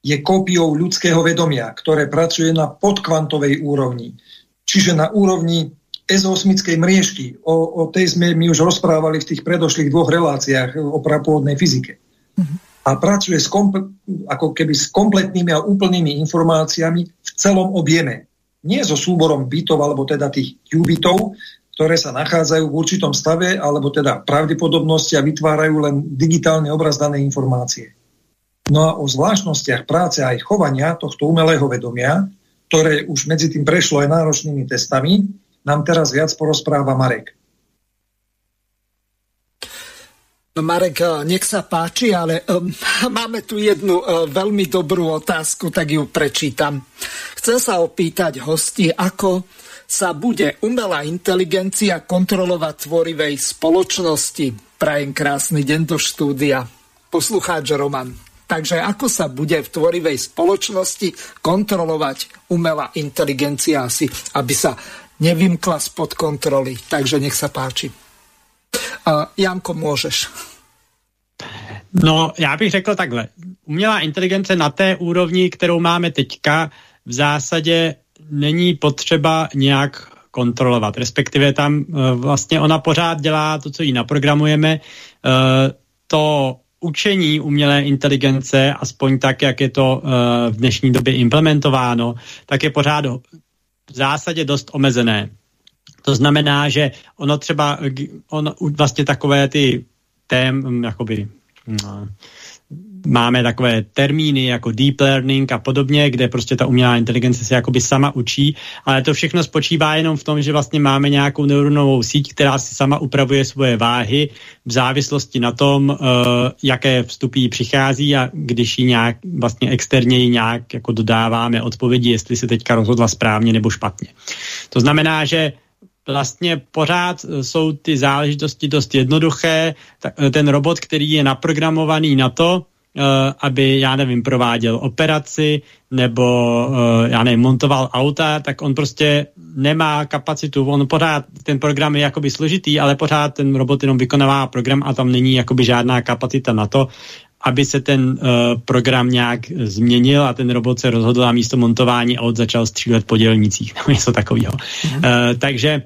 Je 0.00 0.16
kópiou 0.24 0.72
ľudského 0.72 1.20
vedomia, 1.20 1.68
ktoré 1.76 2.08
pracuje 2.08 2.48
na 2.56 2.72
podkvantovej 2.72 3.60
úrovni. 3.60 4.16
Čiže 4.64 4.96
na 4.96 5.12
úrovni 5.12 5.76
ezosmickej 6.08 6.76
mriežky. 6.80 7.26
O, 7.44 7.84
o 7.84 7.92
tej 7.92 8.16
sme 8.16 8.32
my 8.32 8.48
už 8.48 8.64
rozprávali 8.64 9.20
v 9.20 9.28
tých 9.34 9.44
predošlých 9.44 9.92
dvoch 9.92 10.08
reláciách 10.08 10.80
o 10.80 10.98
prapôvodnej 11.04 11.60
fyzike. 11.60 12.00
Mm-hmm 12.40 12.69
a 12.80 12.90
pracuje 12.96 13.36
s 13.36 13.48
ako 13.50 14.46
keby 14.56 14.72
s 14.72 14.88
kompletnými 14.88 15.52
a 15.52 15.60
úplnými 15.60 16.16
informáciami 16.24 17.02
v 17.04 17.30
celom 17.36 17.76
objeme. 17.76 18.30
Nie 18.64 18.84
so 18.84 18.96
súborom 18.96 19.48
bytov, 19.48 19.80
alebo 19.80 20.04
teda 20.04 20.28
tých 20.28 20.60
qubitov, 20.68 21.36
ktoré 21.76 21.96
sa 21.96 22.12
nachádzajú 22.12 22.64
v 22.68 22.76
určitom 22.76 23.12
stave, 23.16 23.56
alebo 23.56 23.88
teda 23.88 24.20
pravdepodobnosti 24.24 25.16
a 25.16 25.24
vytvárajú 25.24 25.76
len 25.80 25.94
digitálne 26.12 26.68
obraz 26.68 27.00
danej 27.00 27.24
informácie. 27.24 27.96
No 28.68 28.80
a 28.84 28.90
o 29.00 29.08
zvláštnostiach 29.08 29.88
práce 29.88 30.20
aj 30.20 30.44
chovania 30.44 30.92
tohto 30.94 31.26
umelého 31.26 31.64
vedomia, 31.66 32.28
ktoré 32.70 33.08
už 33.08 33.26
medzi 33.26 33.50
tým 33.50 33.64
prešlo 33.64 34.04
aj 34.04 34.12
náročnými 34.12 34.68
testami, 34.68 35.26
nám 35.66 35.82
teraz 35.82 36.14
viac 36.14 36.30
porozpráva 36.36 36.94
Marek. 36.94 37.34
No 39.66 40.48
Marek, 40.60 41.00
eh, 41.00 41.24
nech 41.24 41.44
sa 41.44 41.64
páči, 41.66 42.14
ale 42.14 42.44
um, 42.48 42.68
máme 43.18 43.42
tu 43.42 43.56
jednu 43.60 44.00
uh, 44.00 44.28
veľmi 44.28 44.68
dobrú 44.68 45.10
otázku, 45.20 45.72
tak 45.72 45.90
ju 45.90 46.06
prečítam. 46.08 46.80
Chcem 47.36 47.58
sa 47.58 47.80
opýtať 47.80 48.44
hosti, 48.44 48.92
ako 48.92 49.44
sa 49.90 50.14
bude 50.14 50.62
umelá 50.62 51.02
inteligencia 51.02 52.06
kontrolovať 52.06 52.86
tvorivej 52.86 53.34
spoločnosti. 53.34 54.78
Prajem 54.78 55.10
krásny 55.10 55.66
deň 55.66 55.80
do 55.82 55.98
štúdia. 55.98 56.62
Poslucháč 57.10 57.74
Roman. 57.74 58.14
Takže 58.46 58.82
ako 58.82 59.06
sa 59.10 59.26
bude 59.26 59.58
v 59.58 59.68
tvorivej 59.70 60.30
spoločnosti 60.30 61.38
kontrolovať 61.42 62.50
umelá 62.54 62.94
inteligencia 62.98 63.86
asi, 63.86 64.06
aby 64.38 64.54
sa 64.54 64.74
nevymkla 65.22 65.78
spod 65.78 66.14
kontroly. 66.14 66.74
Takže 66.74 67.18
nech 67.18 67.34
sa 67.34 67.50
páči. 67.50 67.90
Uh, 69.06 69.26
Janko, 69.36 69.74
můžeš. 69.74 70.49
No, 71.92 72.32
já 72.38 72.56
bych 72.56 72.70
řekl 72.70 72.94
takhle. 72.94 73.28
Umělá 73.64 74.00
inteligence 74.00 74.56
na 74.56 74.70
té 74.70 74.96
úrovni, 74.96 75.50
kterou 75.50 75.80
máme 75.80 76.10
teďka, 76.10 76.70
v 77.06 77.12
zásadě 77.12 77.94
není 78.30 78.74
potřeba 78.74 79.48
nějak 79.54 80.12
kontrolovat. 80.30 80.96
Respektive 80.96 81.52
tam 81.52 81.84
vlastně 82.14 82.60
ona 82.60 82.78
pořád 82.78 83.20
dělá 83.20 83.58
to, 83.58 83.70
co 83.70 83.82
jí 83.82 83.92
naprogramujeme. 83.92 84.80
To 86.06 86.56
učení 86.80 87.40
umělé 87.40 87.82
inteligence, 87.82 88.74
aspoň 88.80 89.18
tak, 89.18 89.42
jak 89.42 89.60
je 89.60 89.68
to 89.68 90.02
v 90.50 90.56
dnešní 90.56 90.92
době 90.92 91.14
implementováno, 91.14 92.14
tak 92.46 92.62
je 92.62 92.70
pořád 92.70 93.04
v 93.90 93.94
zásadě 93.94 94.44
dost 94.44 94.70
omezené. 94.72 95.30
To 96.02 96.14
znamená, 96.14 96.68
že 96.68 96.90
ono 97.16 97.38
třeba, 97.38 97.78
on, 98.30 98.54
vlastně 98.60 99.04
takové 99.04 99.48
ty 99.48 99.84
tém, 100.26 100.84
jakoby, 100.84 101.28
no, 101.28 101.39
máme 103.06 103.42
takové 103.42 103.82
termíny 103.82 104.44
jako 104.44 104.72
deep 104.72 105.00
learning 105.00 105.52
a 105.52 105.58
podobně, 105.58 106.10
kde 106.10 106.28
prostě 106.28 106.56
ta 106.56 106.66
umělá 106.66 106.96
inteligence 106.96 107.44
se 107.44 107.54
jakoby 107.54 107.80
sama 107.80 108.14
učí, 108.14 108.56
ale 108.84 109.02
to 109.02 109.14
všechno 109.14 109.44
spočívá 109.44 109.96
jenom 109.96 110.16
v 110.16 110.24
tom, 110.24 110.42
že 110.42 110.52
vlastně 110.52 110.80
máme 110.80 111.08
nějakou 111.08 111.44
neuronovou 111.44 112.02
síť, 112.02 112.32
která 112.32 112.58
si 112.58 112.74
sama 112.74 112.98
upravuje 112.98 113.44
svoje 113.44 113.76
váhy 113.76 114.28
v 114.66 114.72
závislosti 114.72 115.40
na 115.40 115.52
tom, 115.52 115.88
uh, 115.88 115.96
jaké 116.62 117.02
vstupy 117.02 117.48
přichází 117.48 118.16
a 118.16 118.30
když 118.32 118.78
ji 118.78 118.84
nějak 118.84 119.16
vlastně 119.38 119.70
externě 119.70 120.28
nějak 120.28 120.74
jako 120.74 120.92
dodáváme 120.92 121.62
odpovědi, 121.62 122.10
jestli 122.10 122.36
se 122.36 122.46
teďka 122.46 122.74
rozhodla 122.74 123.08
správně 123.08 123.52
nebo 123.52 123.70
špatně. 123.70 124.08
To 124.68 124.80
znamená, 124.80 125.24
že 125.24 125.52
vlastně 126.12 126.60
pořád 126.70 127.26
jsou 127.42 127.72
ty 127.72 127.96
záležitosti 127.96 128.68
dost 128.68 128.94
jednoduché. 128.94 129.74
Ten 130.30 130.48
robot, 130.48 130.80
který 130.80 131.10
je 131.10 131.24
naprogramovaný 131.24 132.16
na 132.16 132.28
to, 132.28 132.66
Uh, 132.96 133.02
aby, 133.40 133.80
já 133.80 133.96
nevím, 133.96 134.22
prováděl 134.22 134.76
operaci 134.82 135.62
nebo, 135.90 136.68
já 137.06 137.24
nevím, 137.24 137.40
montoval 137.40 137.88
auta, 137.92 138.40
tak 138.40 138.62
on 138.62 138.74
prostě 138.74 139.26
nemá 139.54 140.04
kapacitu, 140.04 140.66
on 140.66 140.88
pořád, 140.88 141.24
ten 141.42 141.58
program 141.58 141.96
je 141.96 142.02
jakoby 142.02 142.30
složitý, 142.30 142.80
ale 142.80 142.96
pořád 142.96 143.34
ten 143.34 143.54
robot 143.54 143.82
jenom 143.82 143.98
vykonává 143.98 144.46
program 144.46 144.82
a 144.86 144.94
tam 144.94 145.12
není 145.12 145.34
jakoby 145.34 145.64
žádná 145.64 146.02
kapacita 146.02 146.52
na 146.52 146.66
to, 146.66 146.88
aby 147.40 147.64
se 147.64 147.80
ten 147.80 148.18
program 148.64 149.08
nějak 149.08 149.46
změnil 149.50 150.22
a 150.22 150.34
ten 150.34 150.50
robot 150.50 150.80
se 150.80 150.90
rozhodl 150.90 151.24
a 151.24 151.32
místo 151.32 151.56
montování 151.56 152.18
aut 152.18 152.36
začal 152.36 152.66
střílet 152.66 153.04
po 153.04 153.16
dělnicích 153.16 153.74
nebo 153.74 153.90
něco 153.90 154.12
takového. 154.12 154.52
Mm. 154.84 154.96
Uh, 154.96 155.02
takže 155.38 155.82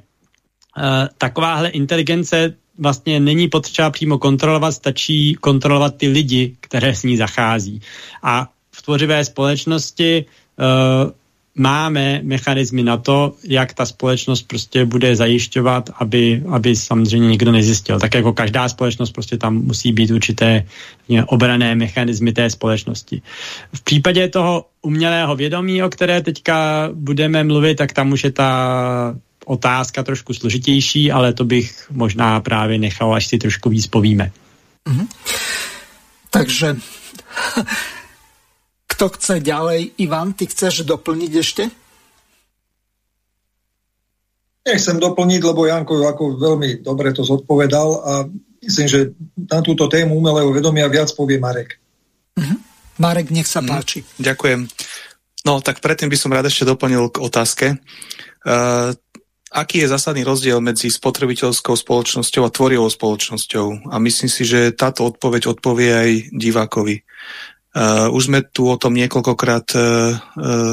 takováhle 1.18 1.68
inteligence 1.68 2.55
vlastně 2.78 3.20
není 3.20 3.48
potřeba 3.48 3.90
přímo 3.90 4.18
kontrolovat, 4.18 4.74
stačí 4.74 5.34
kontrolovat 5.34 5.96
ty 5.96 6.09
lidi, 6.09 6.56
které 6.60 6.94
s 6.94 7.02
ní 7.02 7.16
zachází. 7.16 7.80
A 8.22 8.48
v 8.70 8.82
tvořivé 8.82 9.24
společnosti 9.24 10.24
uh, 10.24 11.10
máme 11.55 12.20
mechanizmy 12.22 12.82
na 12.82 12.96
to, 12.96 13.34
jak 13.44 13.74
ta 13.74 13.86
společnost 13.86 14.42
prostě 14.42 14.84
bude 14.84 15.16
zajišťovat, 15.16 15.90
aby, 15.98 16.42
aby 16.48 16.76
samozřejmě 16.76 17.28
nikdo 17.28 17.52
nezjistil. 17.52 18.01
Tak 18.01 18.14
jako 18.14 18.32
každá 18.32 18.68
společnost 18.68 19.10
prostě 19.10 19.38
tam 19.38 19.55
musí 19.55 19.92
být 19.92 20.10
určité 20.10 20.66
obrané 21.26 21.74
mechanizmy 21.74 22.32
té 22.32 22.51
společnosti. 22.51 23.22
V 23.72 23.80
případě 23.80 24.28
toho 24.28 24.66
umělého 24.82 25.36
vědomí, 25.36 25.82
o 25.82 25.88
které 25.88 26.22
teďka 26.22 26.88
budeme 26.92 27.44
mluvit, 27.44 27.74
tak 27.74 27.92
tam 27.92 28.12
už 28.12 28.24
je 28.24 28.30
ta 28.30 29.14
otázka 29.44 30.02
trošku 30.02 30.34
složitější, 30.34 31.12
ale 31.12 31.32
to 31.32 31.44
bych 31.44 31.90
možná 31.90 32.40
právě 32.40 32.78
nechal, 32.78 33.14
až 33.14 33.26
si 33.26 33.38
trošku 33.38 33.68
víc 33.68 33.86
povíme. 33.86 34.32
Mm-hmm. 34.88 35.06
Takže 36.30 36.76
kto 38.94 39.08
chce 39.08 39.40
ďalej? 39.40 39.90
Ivan, 39.98 40.32
ty 40.32 40.46
chceš 40.46 40.86
doplniť 40.86 41.32
ešte? 41.34 41.64
Nechcem 44.64 44.96
doplniť, 44.96 45.40
lebo 45.44 45.68
Janko 45.68 46.08
ako 46.08 46.40
veľmi 46.40 46.80
dobre 46.80 47.12
to 47.12 47.20
zodpovedal 47.20 47.88
a 48.00 48.12
myslím, 48.64 48.88
že 48.88 49.00
na 49.36 49.60
túto 49.60 49.92
tému 49.92 50.16
umelého 50.16 50.48
vedomia 50.56 50.88
viac 50.88 51.12
povie 51.12 51.36
Marek. 51.36 51.76
Mm-hmm. 52.40 52.58
Marek, 52.98 53.28
nech 53.34 53.48
sa 53.50 53.60
mhm. 53.60 53.68
páči. 53.68 54.00
Mm, 54.00 54.24
ďakujem. 54.24 54.60
No, 55.44 55.60
tak 55.60 55.84
predtým 55.84 56.08
by 56.08 56.16
som 56.16 56.32
rád 56.32 56.48
ešte 56.48 56.64
doplnil 56.64 57.12
k 57.12 57.20
otázke. 57.20 57.66
Uh, 58.48 58.96
aký 59.55 59.86
je 59.86 59.93
zásadný 59.94 60.26
rozdiel 60.26 60.59
medzi 60.59 60.90
spotrebiteľskou 60.90 61.78
spoločnosťou 61.78 62.43
a 62.43 62.51
tvorivou 62.51 62.90
spoločnosťou. 62.90 63.94
A 63.94 63.97
myslím 64.02 64.26
si, 64.26 64.43
že 64.43 64.74
táto 64.74 65.06
odpoveď 65.06 65.55
odpovie 65.55 65.90
aj 65.94 66.10
divákovi. 66.35 67.06
Uh, 67.74 68.06
už 68.14 68.31
sme 68.31 68.47
tu 68.47 68.70
o 68.70 68.78
tom 68.78 68.94
niekoľkokrát 68.94 69.66
uh, 69.74 69.82
uh, 69.82 70.14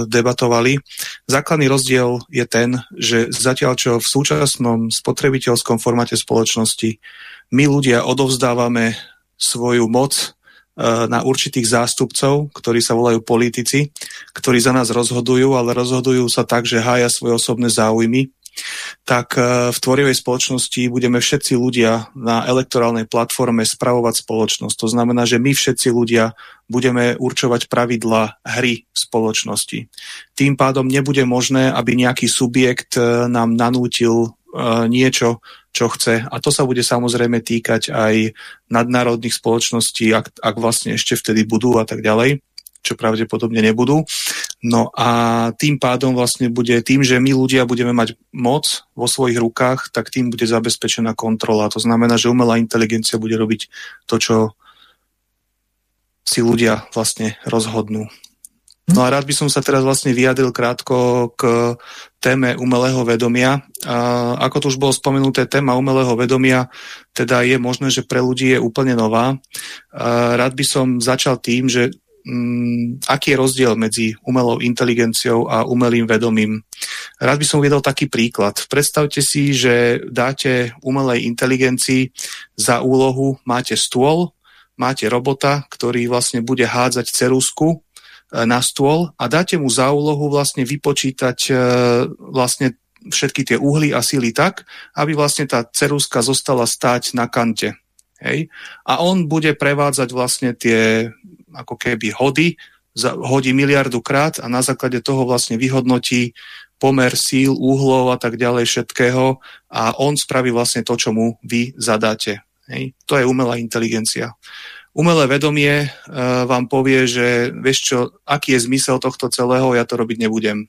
debatovali. 0.05 0.77
Základný 1.25 1.65
rozdiel 1.65 2.21
je 2.29 2.45
ten, 2.45 2.77
že 2.93 3.33
zatiaľ 3.33 3.73
čo 3.73 3.97
v 3.97 4.05
súčasnom 4.05 4.93
spotrebiteľskom 4.93 5.81
formáte 5.81 6.13
spoločnosti 6.13 7.01
my 7.51 7.65
ľudia 7.67 8.05
odovzdávame 8.05 8.95
svoju 9.35 9.89
moc 9.91 10.37
na 10.81 11.19
určitých 11.19 11.67
zástupcov, 11.67 12.55
ktorí 12.55 12.79
sa 12.79 12.95
volajú 12.95 13.19
politici, 13.19 13.91
ktorí 14.31 14.63
za 14.63 14.71
nás 14.71 14.87
rozhodujú, 14.87 15.59
ale 15.59 15.75
rozhodujú 15.75 16.31
sa 16.31 16.47
tak, 16.47 16.63
že 16.63 16.79
hája 16.79 17.11
svoje 17.11 17.35
osobné 17.35 17.67
záujmy 17.67 18.31
tak 19.03 19.35
e, 19.35 19.71
v 19.71 19.77
tvorivej 19.77 20.15
spoločnosti 20.17 20.81
budeme 20.91 21.19
všetci 21.19 21.53
ľudia 21.57 22.11
na 22.13 22.45
elektorálnej 22.47 23.07
platforme 23.09 23.65
spravovať 23.65 24.23
spoločnosť. 24.23 24.75
To 24.77 24.87
znamená, 24.87 25.25
že 25.25 25.41
my 25.41 25.51
všetci 25.51 25.87
ľudia 25.91 26.37
budeme 26.69 27.17
určovať 27.17 27.67
pravidla 27.67 28.39
hry 28.43 28.87
v 28.87 28.97
spoločnosti. 28.97 29.79
Tým 30.35 30.53
pádom 30.55 30.87
nebude 30.87 31.23
možné, 31.27 31.71
aby 31.71 31.97
nejaký 31.97 32.27
subjekt 32.29 32.95
e, 32.95 33.27
nám 33.27 33.55
nanútil 33.57 34.27
e, 34.27 34.29
niečo, 34.87 35.43
čo 35.71 35.87
chce. 35.87 36.27
A 36.27 36.35
to 36.43 36.51
sa 36.51 36.67
bude 36.67 36.83
samozrejme 36.83 37.39
týkať 37.39 37.95
aj 37.95 38.35
nadnárodných 38.67 39.39
spoločností, 39.39 40.11
ak, 40.11 40.43
ak 40.43 40.55
vlastne 40.59 40.99
ešte 40.99 41.15
vtedy 41.15 41.47
budú 41.47 41.79
a 41.79 41.87
tak 41.87 42.03
ďalej 42.03 42.43
čo 42.81 42.97
pravdepodobne 42.97 43.61
nebudú. 43.61 44.03
No 44.61 44.93
a 44.93 45.09
tým 45.57 45.81
pádom 45.81 46.13
vlastne 46.13 46.49
bude 46.53 46.77
tým, 46.85 47.01
že 47.01 47.17
my 47.17 47.33
ľudia 47.33 47.65
budeme 47.65 47.93
mať 47.93 48.17
moc 48.33 48.85
vo 48.93 49.09
svojich 49.09 49.41
rukách, 49.41 49.89
tak 49.89 50.13
tým 50.13 50.29
bude 50.29 50.45
zabezpečená 50.45 51.17
kontrola. 51.17 51.71
To 51.73 51.81
znamená, 51.81 52.17
že 52.17 52.29
umelá 52.29 52.61
inteligencia 52.61 53.21
bude 53.21 53.37
robiť 53.37 53.69
to, 54.05 54.21
čo 54.21 54.35
si 56.21 56.45
ľudia 56.45 56.85
vlastne 56.93 57.37
rozhodnú. 57.49 58.05
No 58.91 59.07
a 59.07 59.13
rád 59.13 59.23
by 59.23 59.31
som 59.31 59.47
sa 59.47 59.63
teraz 59.63 59.87
vlastne 59.87 60.11
vyjadril 60.11 60.51
krátko 60.51 61.31
k 61.39 61.73
téme 62.19 62.59
umelého 62.59 63.07
vedomia. 63.07 63.63
A 63.87 64.35
ako 64.35 64.57
to 64.57 64.69
už 64.75 64.81
bolo 64.81 64.91
spomenuté, 64.91 65.47
téma 65.47 65.79
umelého 65.79 66.11
vedomia 66.17 66.67
teda 67.15 67.45
je 67.47 67.55
možné, 67.55 67.87
že 67.87 68.03
pre 68.03 68.19
ľudí 68.19 68.57
je 68.57 68.59
úplne 68.59 68.97
nová. 68.97 69.39
A 69.95 70.35
rád 70.35 70.59
by 70.59 70.65
som 70.67 70.87
začal 70.99 71.39
tým, 71.39 71.71
že 71.71 71.95
Mm, 72.21 73.01
aký 73.09 73.33
je 73.33 73.41
rozdiel 73.41 73.73
medzi 73.73 74.13
umelou 74.21 74.61
inteligenciou 74.61 75.49
a 75.49 75.65
umelým 75.65 76.05
vedomím. 76.05 76.61
Rád 77.17 77.37
by 77.41 77.45
som 77.49 77.57
uvedol 77.57 77.81
taký 77.81 78.13
príklad. 78.13 78.61
Predstavte 78.69 79.25
si, 79.25 79.57
že 79.57 79.97
dáte 80.05 80.77
umelej 80.85 81.25
inteligencii 81.25 82.13
za 82.53 82.85
úlohu, 82.85 83.41
máte 83.41 83.73
stôl, 83.73 84.37
máte 84.77 85.09
robota, 85.09 85.65
ktorý 85.73 86.05
vlastne 86.13 86.45
bude 86.45 86.69
hádzať 86.69 87.09
cerusku 87.09 87.67
e, 87.73 87.77
na 88.45 88.61
stôl 88.61 89.17
a 89.17 89.25
dáte 89.25 89.57
mu 89.57 89.65
za 89.73 89.89
úlohu 89.89 90.29
vlastne 90.29 90.61
vypočítať 90.61 91.39
e, 91.49 91.53
vlastne 92.21 92.77
všetky 93.01 93.49
tie 93.49 93.57
uhly 93.57 93.97
a 93.97 94.05
síly 94.05 94.29
tak, 94.29 94.69
aby 94.93 95.17
vlastne 95.17 95.49
tá 95.49 95.65
ceruska 95.65 96.21
zostala 96.21 96.69
stáť 96.69 97.17
na 97.17 97.25
kante. 97.25 97.81
Hej? 98.21 98.53
A 98.85 99.01
on 99.01 99.25
bude 99.25 99.57
prevádzať 99.57 100.09
vlastne 100.13 100.53
tie 100.53 101.09
ako 101.53 101.75
keby 101.75 102.15
hody, 102.15 102.55
hodí 103.01 103.51
miliardu 103.55 104.03
krát 104.03 104.39
a 104.43 104.51
na 104.51 104.59
základe 104.59 104.99
toho 104.99 105.23
vlastne 105.23 105.55
vyhodnotí 105.55 106.35
pomer 106.81 107.13
síl, 107.13 107.53
úhlov 107.53 108.09
a 108.09 108.17
tak 108.17 108.41
ďalej 108.41 108.65
všetkého 108.65 109.37
a 109.69 109.81
on 110.01 110.17
spraví 110.17 110.49
vlastne 110.49 110.81
to, 110.81 110.97
čo 110.97 111.13
mu 111.13 111.37
vy 111.45 111.77
zadáte. 111.77 112.41
Hej. 112.65 112.97
To 113.05 113.21
je 113.21 113.27
umelá 113.29 113.61
inteligencia. 113.61 114.33
Umelé 114.91 115.23
vedomie 115.29 115.87
uh, 115.87 116.43
vám 116.49 116.67
povie, 116.67 117.07
že 117.07 117.53
vieš 117.53 117.79
čo, 117.85 117.97
aký 118.27 118.59
je 118.59 118.65
zmysel 118.67 118.99
tohto 118.99 119.31
celého, 119.31 119.71
ja 119.71 119.87
to 119.87 119.95
robiť 119.95 120.17
nebudem. 120.19 120.67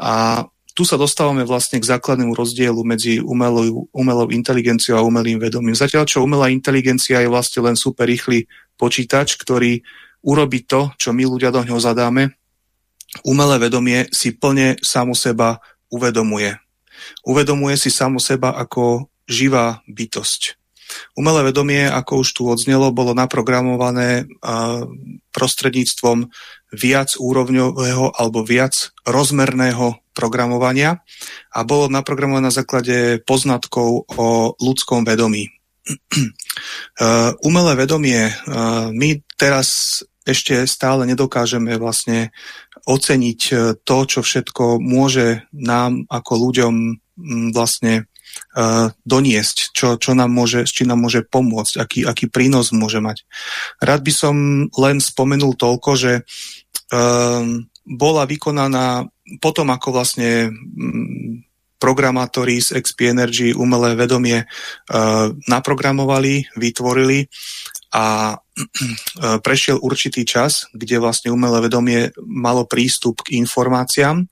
A 0.00 0.42
tu 0.76 0.84
sa 0.84 1.00
dostávame 1.00 1.46
vlastne 1.46 1.80
k 1.80 1.88
základnému 1.88 2.36
rozdielu 2.36 2.76
medzi 2.84 3.16
umelou, 3.22 3.88
umelou 3.96 4.28
inteligenciou 4.28 5.00
a 5.00 5.06
umelým 5.06 5.40
vedomím. 5.40 5.72
Zatiaľ, 5.72 6.04
čo 6.04 6.20
umelá 6.20 6.52
inteligencia 6.52 7.24
je 7.24 7.32
vlastne 7.32 7.64
len 7.64 7.76
super 7.78 8.04
rýchly 8.04 8.44
počítač, 8.76 9.36
ktorý 9.40 9.80
urobí 10.24 10.64
to, 10.64 10.92
čo 11.00 11.12
my 11.12 11.24
ľudia 11.24 11.52
do 11.52 11.64
ňoho 11.64 11.80
zadáme. 11.80 12.36
Umelé 13.24 13.56
vedomie 13.62 14.06
si 14.12 14.34
plne 14.36 14.76
samo 14.82 15.16
seba 15.16 15.62
uvedomuje. 15.88 16.58
Uvedomuje 17.24 17.76
si 17.78 17.88
samo 17.88 18.20
seba 18.20 18.52
ako 18.56 19.08
živá 19.28 19.80
bytosť. 19.86 20.58
Umelé 21.18 21.50
vedomie, 21.50 21.82
ako 21.82 22.22
už 22.22 22.28
tu 22.30 22.42
odznelo, 22.46 22.94
bolo 22.94 23.10
naprogramované 23.10 24.30
prostredníctvom 25.34 26.30
viac 26.70 27.10
úrovňového 27.18 28.14
alebo 28.14 28.46
viac 28.46 28.94
rozmerného 29.02 29.98
programovania 30.14 31.02
a 31.50 31.60
bolo 31.66 31.90
naprogramované 31.90 32.48
na 32.48 32.54
základe 32.54 33.18
poznatkov 33.26 34.06
o 34.14 34.54
ľudskom 34.62 35.02
vedomí. 35.02 35.55
Umelé 37.46 37.72
vedomie, 37.78 38.32
my 38.90 39.08
teraz 39.38 40.00
ešte 40.26 40.66
stále 40.66 41.06
nedokážeme 41.06 41.78
vlastne 41.78 42.34
oceniť 42.86 43.40
to, 43.86 43.96
čo 44.06 44.20
všetko 44.26 44.82
môže 44.82 45.46
nám 45.54 46.02
ako 46.10 46.50
ľuďom 46.50 46.74
vlastne 47.54 48.10
uh, 48.58 48.90
doniesť, 49.06 49.70
čo, 49.70 49.94
čo 49.98 50.18
nám 50.18 50.34
môže, 50.34 50.66
s 50.66 50.74
nám 50.82 50.98
môže 50.98 51.22
pomôcť, 51.22 51.74
aký, 51.78 52.00
aký 52.02 52.26
prínos 52.26 52.74
môže 52.74 52.98
mať. 52.98 53.22
Rád 53.78 54.00
by 54.02 54.12
som 54.12 54.34
len 54.74 54.98
spomenul 54.98 55.54
toľko, 55.54 55.90
že 55.94 56.12
bola 57.86 58.22
vykonaná 58.26 59.06
potom, 59.42 59.70
ako 59.74 59.88
vlastne 59.90 60.50
um, 60.50 61.42
programátori 61.76 62.60
z 62.60 62.80
XP 62.80 63.12
Energy 63.12 63.52
umelé 63.52 63.94
vedomie 63.94 64.44
uh, 64.44 65.32
naprogramovali, 65.48 66.48
vytvorili 66.56 67.28
a 67.96 68.36
prešiel 69.40 69.80
určitý 69.80 70.24
čas, 70.24 70.68
kde 70.72 71.00
vlastne 71.00 71.32
umelé 71.32 71.64
vedomie 71.64 72.12
malo 72.24 72.64
prístup 72.64 73.24
k 73.24 73.40
informáciám 73.40 74.24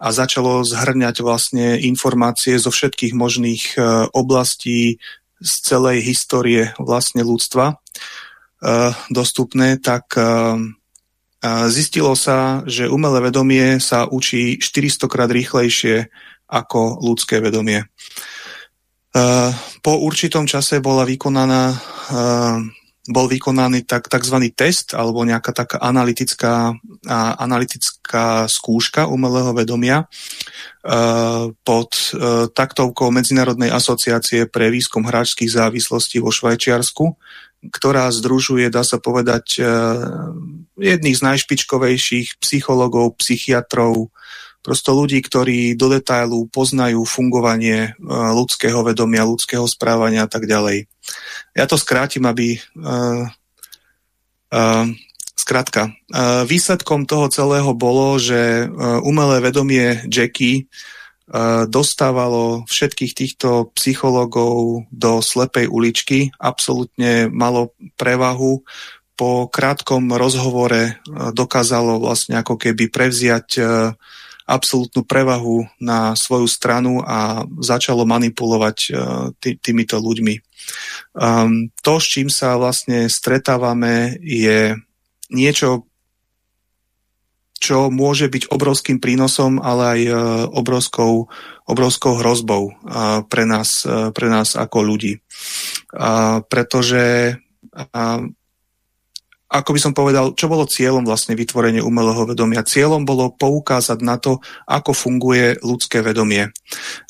a 0.00 0.06
začalo 0.10 0.64
zhrňať 0.64 1.20
vlastne 1.20 1.76
informácie 1.76 2.56
zo 2.56 2.72
všetkých 2.72 3.12
možných 3.12 3.76
e, 3.76 3.78
oblastí 4.16 4.96
z 5.40 5.52
celej 5.60 6.00
histórie 6.00 6.72
vlastne 6.80 7.20
ľudstva 7.20 7.76
e, 7.76 7.76
dostupné, 9.12 9.76
tak 9.76 10.16
e, 10.16 10.24
zistilo 11.68 12.16
sa, 12.16 12.64
že 12.64 12.88
umelé 12.88 13.28
vedomie 13.28 13.76
sa 13.76 14.08
učí 14.08 14.56
400 14.56 15.04
krát 15.04 15.28
rýchlejšie 15.28 16.08
ako 16.50 16.98
ľudské 16.98 17.38
vedomie. 17.38 17.86
Po 19.80 19.92
určitom 20.02 20.46
čase 20.46 20.82
bola 20.82 21.06
vykonaná 21.06 21.62
bol 23.10 23.26
vykonaný 23.26 23.88
tak, 23.88 24.06
tzv. 24.06 24.38
test 24.54 24.92
alebo 24.94 25.26
nejaká 25.26 25.50
taká 25.50 25.76
analytická, 25.82 26.76
analytická 27.40 28.46
skúška 28.46 29.08
umelého 29.10 29.50
vedomia 29.56 30.04
uh, 30.04 31.50
pod 31.64 31.90
taktovkou 32.54 33.10
Medzinárodnej 33.10 33.72
asociácie 33.72 34.46
pre 34.46 34.68
výskum 34.70 35.08
hráčských 35.08 35.50
závislostí 35.50 36.22
vo 36.22 36.30
Švajčiarsku, 36.30 37.16
ktorá 37.72 38.08
združuje, 38.08 38.72
dá 38.72 38.80
sa 38.80 38.96
povedať, 38.96 39.60
jedných 40.80 41.16
z 41.16 41.22
najšpičkovejších 41.28 42.40
psychologov, 42.40 43.20
psychiatrov, 43.20 44.08
prosto 44.60 44.92
ľudí, 44.92 45.20
ktorí 45.24 45.74
do 45.74 45.92
detailu 45.92 46.48
poznajú 46.48 47.04
fungovanie 47.08 47.96
ľudského 48.08 48.84
vedomia, 48.84 49.28
ľudského 49.28 49.64
správania 49.64 50.24
a 50.24 50.30
tak 50.30 50.44
ďalej. 50.44 50.88
Ja 51.56 51.64
to 51.64 51.80
skrátim, 51.80 52.28
aby... 52.28 52.60
Uh, 52.76 53.28
uh, 54.52 54.88
Skrátka, 55.40 55.90
výsledkom 56.46 57.08
toho 57.08 57.26
celého 57.32 57.72
bolo, 57.74 58.20
že 58.20 58.70
umelé 59.02 59.40
vedomie 59.42 59.98
Jackie 60.06 60.70
dostávalo 61.66 62.68
všetkých 62.70 63.12
týchto 63.16 63.72
psychológov 63.74 64.84
do 64.92 65.18
slepej 65.24 65.66
uličky, 65.66 66.30
absolútne 66.38 67.32
malo 67.32 67.72
prevahu, 67.98 68.62
po 69.16 69.50
krátkom 69.50 70.12
rozhovore 70.14 71.00
dokázalo 71.08 71.98
vlastne 71.98 72.38
ako 72.44 72.54
keby 72.60 72.92
prevziať 72.92 73.48
absolútnu 74.50 75.06
prevahu 75.06 75.62
na 75.78 76.18
svoju 76.18 76.50
stranu 76.50 76.98
a 77.06 77.46
začalo 77.62 78.02
manipulovať 78.02 78.78
tý, 79.38 79.54
týmito 79.62 80.02
ľuďmi. 80.02 80.34
Um, 81.14 81.70
to, 81.86 82.02
s 82.02 82.06
čím 82.10 82.26
sa 82.26 82.58
vlastne 82.58 83.06
stretávame, 83.06 84.18
je 84.18 84.74
niečo, 85.30 85.86
čo 87.60 87.92
môže 87.94 88.26
byť 88.26 88.50
obrovským 88.50 88.98
prínosom, 88.98 89.62
ale 89.62 89.82
aj 89.86 90.00
uh, 90.10 90.14
obrovskou, 90.50 91.30
obrovskou 91.70 92.18
hrozbou 92.18 92.74
uh, 92.74 93.22
pre, 93.30 93.46
nás, 93.46 93.86
pre 93.86 94.26
nás 94.26 94.58
ako 94.58 94.78
ľudí. 94.82 95.22
Pretože 96.50 97.38
ako 99.50 99.74
by 99.74 99.80
som 99.82 99.92
povedal, 99.98 100.30
čo 100.38 100.46
bolo 100.46 100.62
cieľom 100.62 101.02
vlastne 101.02 101.34
vytvorenie 101.34 101.82
umelého 101.82 102.22
vedomia? 102.22 102.62
Cieľom 102.62 103.02
bolo 103.02 103.34
poukázať 103.34 103.98
na 103.98 104.14
to, 104.14 104.38
ako 104.70 104.94
funguje 104.94 105.58
ľudské 105.58 106.06
vedomie. 106.06 106.54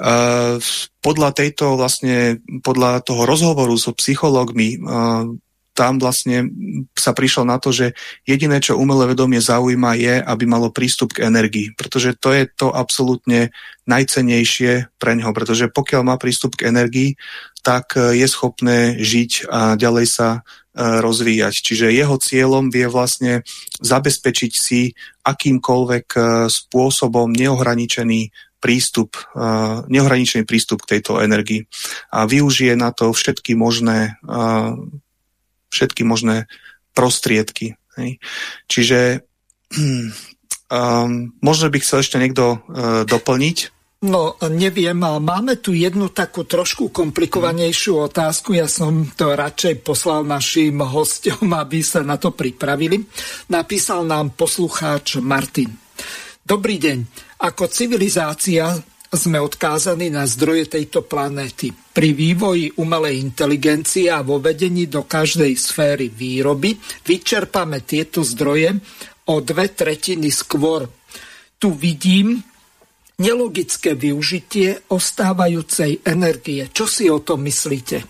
Uh, 0.00 0.56
podľa 1.04 1.36
tejto 1.36 1.76
vlastne, 1.76 2.40
podľa 2.64 3.04
toho 3.04 3.28
rozhovoru 3.28 3.76
so 3.76 3.92
psychológmi, 3.92 4.80
uh, 4.80 5.28
tam 5.76 5.96
vlastne 5.96 6.48
sa 6.92 7.16
prišlo 7.16 7.44
na 7.44 7.56
to, 7.56 7.72
že 7.72 7.96
jediné, 8.28 8.60
čo 8.60 8.76
umelé 8.76 9.12
vedomie 9.12 9.40
zaujíma, 9.40 9.96
je, 9.96 10.14
aby 10.20 10.44
malo 10.44 10.68
prístup 10.72 11.16
k 11.16 11.24
energii, 11.28 11.72
pretože 11.72 12.16
to 12.20 12.36
je 12.36 12.44
to 12.52 12.68
absolútne 12.68 13.48
najcenejšie 13.88 14.92
pre 15.00 15.16
ňoho, 15.16 15.32
pretože 15.32 15.72
pokiaľ 15.72 16.02
má 16.04 16.20
prístup 16.20 16.58
k 16.58 16.68
energii, 16.68 17.16
tak 17.64 17.96
je 17.96 18.26
schopné 18.28 19.00
žiť 19.00 19.48
a 19.48 19.80
ďalej 19.80 20.06
sa 20.10 20.28
rozvíjať. 20.81 21.55
Čiže 21.61 21.93
jeho 21.93 22.16
cieľom 22.16 22.73
je 22.73 22.89
vlastne 22.89 23.32
zabezpečiť 23.85 24.52
si 24.52 24.97
akýmkoľvek 25.28 26.07
e, 26.16 26.20
spôsobom 26.48 27.28
neohraničený 27.36 28.32
prístup, 28.65 29.20
e, 29.36 29.44
neohraničený 29.93 30.48
prístup 30.48 30.89
k 30.89 30.97
tejto 30.97 31.20
energii 31.20 31.69
a 32.09 32.24
využije 32.24 32.74
na 32.81 32.97
to 32.97 33.12
všetky 33.12 33.52
možné, 33.52 34.16
všetky 35.69 36.02
možné 36.09 36.48
prostriedky. 36.97 37.77
Čiže 38.66 39.23
možno 41.48 41.66
by 41.69 41.78
chcel 41.82 41.98
ešte 42.01 42.16
niekto 42.16 42.65
doplniť. 43.05 43.80
No, 44.01 44.40
neviem, 44.48 44.97
máme 44.97 45.60
tu 45.60 45.77
jednu 45.77 46.09
takú 46.09 46.48
trošku 46.48 46.89
komplikovanejšiu 46.89 48.09
otázku. 48.09 48.56
Ja 48.56 48.64
som 48.64 49.05
to 49.12 49.36
radšej 49.36 49.85
poslal 49.85 50.24
našim 50.24 50.81
hostom, 50.81 51.52
aby 51.52 51.85
sa 51.85 52.01
na 52.01 52.16
to 52.16 52.32
pripravili. 52.32 53.05
Napísal 53.52 54.09
nám 54.09 54.32
poslucháč 54.32 55.20
Martin. 55.20 55.77
Dobrý 56.40 56.81
deň. 56.81 56.98
Ako 57.44 57.68
civilizácia 57.68 58.72
sme 59.12 59.36
odkázaní 59.36 60.09
na 60.09 60.24
zdroje 60.24 60.81
tejto 60.81 61.05
planéty. 61.05 61.68
Pri 61.93 62.16
vývoji 62.16 62.72
umelej 62.81 63.20
inteligencie 63.20 64.09
a 64.09 64.24
vo 64.24 64.40
vedení 64.40 64.89
do 64.89 65.05
každej 65.05 65.52
sféry 65.60 66.09
výroby 66.09 66.72
vyčerpame 67.05 67.85
tieto 67.85 68.24
zdroje 68.24 68.81
o 69.28 69.44
dve 69.44 69.77
tretiny 69.77 70.32
skôr. 70.32 70.89
Tu 71.60 71.68
vidím 71.77 72.40
nelogické 73.20 73.92
využitie 73.92 74.88
ostávajúcej 74.88 76.01
energie. 76.02 76.72
Čo 76.72 76.88
si 76.88 77.06
o 77.12 77.20
tom 77.20 77.44
myslíte? 77.44 78.02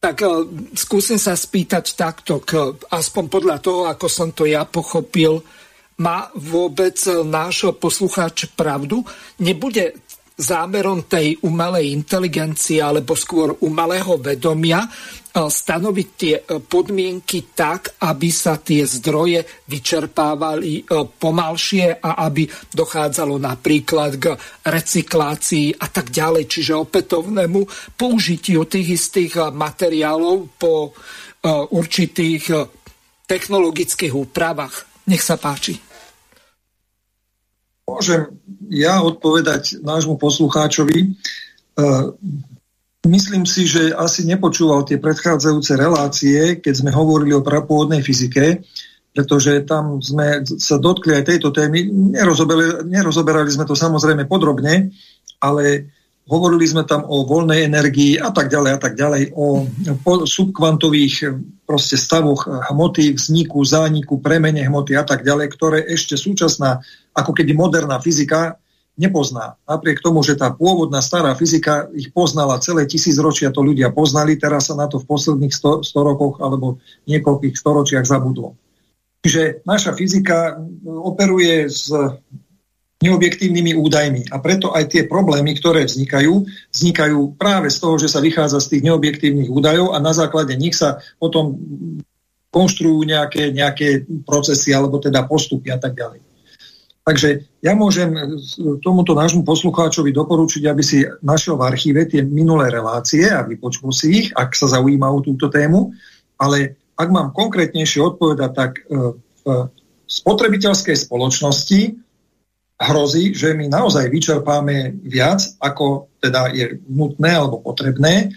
Tak 0.00 0.16
uh, 0.24 0.44
skúsim 0.76 1.16
sa 1.16 1.36
spýtať 1.36 1.96
takto, 1.96 2.40
k, 2.44 2.76
aspoň 2.92 3.24
podľa 3.28 3.56
toho, 3.60 3.80
ako 3.88 4.06
som 4.08 4.28
to 4.32 4.44
ja 4.44 4.64
pochopil, 4.68 5.40
má 6.00 6.32
vôbec 6.32 6.96
náš 7.28 7.76
poslucháč 7.76 8.48
pravdu? 8.56 9.04
Nebude 9.44 10.00
zámerom 10.40 11.04
tej 11.04 11.36
umelej 11.44 11.92
inteligencie 11.92 12.80
alebo 12.80 13.12
skôr 13.12 13.60
umelého 13.60 14.16
vedomia 14.16 14.88
E, 14.88 15.19
stanoviť 15.30 16.08
tie 16.18 16.34
e, 16.42 16.42
podmienky 16.58 17.54
tak, 17.54 18.02
aby 18.02 18.28
sa 18.34 18.58
tie 18.58 18.82
zdroje 18.82 19.46
vyčerpávali 19.70 20.82
e, 20.82 21.06
pomalšie 21.06 22.02
a 22.02 22.26
aby 22.26 22.50
dochádzalo 22.74 23.38
napríklad 23.38 24.10
k 24.18 24.34
recyklácii 24.66 25.78
a 25.78 25.86
tak 25.86 26.10
ďalej, 26.10 26.50
čiže 26.50 26.74
opätovnému 26.74 27.60
použitiu 27.94 28.66
tých 28.66 28.98
istých 28.98 29.54
materiálov 29.54 30.60
po 30.60 30.92
určitých 31.72 32.52
technologických 33.24 34.12
úpravách. 34.12 35.08
Nech 35.08 35.24
sa 35.24 35.40
páči. 35.40 35.80
Môžem 37.88 38.30
ja 38.70 39.02
odpovedať 39.02 39.82
nášmu 39.82 40.14
poslucháčovi. 40.20 41.16
Myslím 43.08 43.48
si, 43.48 43.64
že 43.64 43.96
asi 43.96 44.28
nepočúval 44.28 44.84
tie 44.84 45.00
predchádzajúce 45.00 45.72
relácie, 45.72 46.60
keď 46.60 46.84
sme 46.84 46.92
hovorili 46.92 47.32
o 47.32 47.40
prapôvodnej 47.40 48.04
fyzike, 48.04 48.60
pretože 49.16 49.64
tam 49.64 50.04
sme 50.04 50.44
sa 50.44 50.76
dotkli 50.76 51.16
aj 51.16 51.24
tejto 51.32 51.48
témy. 51.48 51.88
Nerozoberali, 51.88 52.84
nerozoberali 52.84 53.48
sme 53.48 53.64
to 53.64 53.72
samozrejme 53.72 54.28
podrobne, 54.28 54.92
ale 55.40 55.88
hovorili 56.28 56.68
sme 56.68 56.84
tam 56.84 57.08
o 57.08 57.24
voľnej 57.24 57.64
energii 57.64 58.20
a 58.20 58.28
tak 58.36 58.52
ďalej 58.52 58.70
a 58.76 58.78
tak 58.78 58.94
ďalej, 59.00 59.32
o 59.32 59.64
subkvantových 60.28 61.40
proste 61.64 61.96
stavoch 61.96 62.44
hmoty, 62.68 63.16
vzniku, 63.16 63.64
zániku, 63.64 64.20
premene 64.20 64.60
hmoty 64.60 64.92
a 64.92 65.08
tak 65.08 65.24
ďalej, 65.24 65.48
ktoré 65.56 65.78
ešte 65.88 66.20
súčasná, 66.20 66.84
ako 67.16 67.32
keby 67.32 67.56
moderná 67.56 67.96
fyzika 67.96 68.59
nepozná. 69.00 69.56
Napriek 69.64 70.04
tomu, 70.04 70.20
že 70.20 70.36
tá 70.36 70.52
pôvodná 70.52 71.00
stará 71.00 71.32
fyzika 71.32 71.88
ich 71.96 72.12
poznala 72.12 72.60
celé 72.60 72.84
tisícročia, 72.84 73.48
to 73.48 73.64
ľudia 73.64 73.88
poznali, 73.88 74.36
teraz 74.36 74.68
sa 74.68 74.76
na 74.76 74.84
to 74.84 75.00
v 75.00 75.08
posledných 75.08 75.50
100, 75.50 75.88
100 75.88 76.08
rokoch 76.12 76.36
alebo 76.44 76.76
niekoľkých 77.08 77.56
storočiach 77.56 78.04
zabudlo. 78.04 78.60
Čiže 79.24 79.64
naša 79.64 79.96
fyzika 79.96 80.60
operuje 80.84 81.68
s 81.68 81.88
neobjektívnymi 83.00 83.72
údajmi. 83.80 84.22
A 84.28 84.36
preto 84.44 84.76
aj 84.76 84.92
tie 84.92 85.02
problémy, 85.08 85.56
ktoré 85.56 85.88
vznikajú, 85.88 86.44
vznikajú 86.68 87.40
práve 87.40 87.72
z 87.72 87.80
toho, 87.80 87.96
že 87.96 88.12
sa 88.12 88.20
vychádza 88.20 88.60
z 88.60 88.76
tých 88.76 88.82
neobjektívnych 88.92 89.48
údajov 89.48 89.96
a 89.96 89.98
na 90.04 90.12
základe 90.12 90.52
nich 90.56 90.76
sa 90.76 91.00
potom 91.16 91.56
konštruujú 92.52 93.08
nejaké, 93.08 93.56
nejaké 93.56 94.04
procesy 94.28 94.76
alebo 94.76 95.00
teda 95.00 95.24
postupy 95.24 95.72
a 95.72 95.80
tak 95.80 95.96
ďalej. 95.96 96.29
Takže 97.00 97.48
ja 97.64 97.72
môžem 97.72 98.12
tomuto 98.84 99.16
nášmu 99.16 99.42
poslucháčovi 99.42 100.12
doporučiť, 100.12 100.62
aby 100.68 100.82
si 100.84 101.00
našiel 101.24 101.56
v 101.56 101.66
archíve 101.66 102.04
tie 102.04 102.20
minulé 102.20 102.68
relácie 102.68 103.24
a 103.24 103.42
vypočul 103.42 103.88
si 103.90 104.06
ich, 104.24 104.28
ak 104.36 104.52
sa 104.52 104.68
zaujíma 104.68 105.08
o 105.08 105.24
túto 105.24 105.48
tému. 105.48 105.96
Ale 106.36 106.76
ak 107.00 107.08
mám 107.08 107.32
konkrétnejšie 107.32 108.04
odpovedať, 108.04 108.50
tak 108.52 108.84
v 108.86 109.44
spotrebiteľskej 110.04 111.08
spoločnosti 111.08 111.80
hrozí, 112.80 113.32
že 113.32 113.56
my 113.56 113.68
naozaj 113.72 114.08
vyčerpáme 114.12 115.00
viac, 115.04 115.40
ako 115.60 116.12
teda 116.20 116.52
je 116.52 116.80
nutné 116.88 117.32
alebo 117.32 117.64
potrebné. 117.64 118.32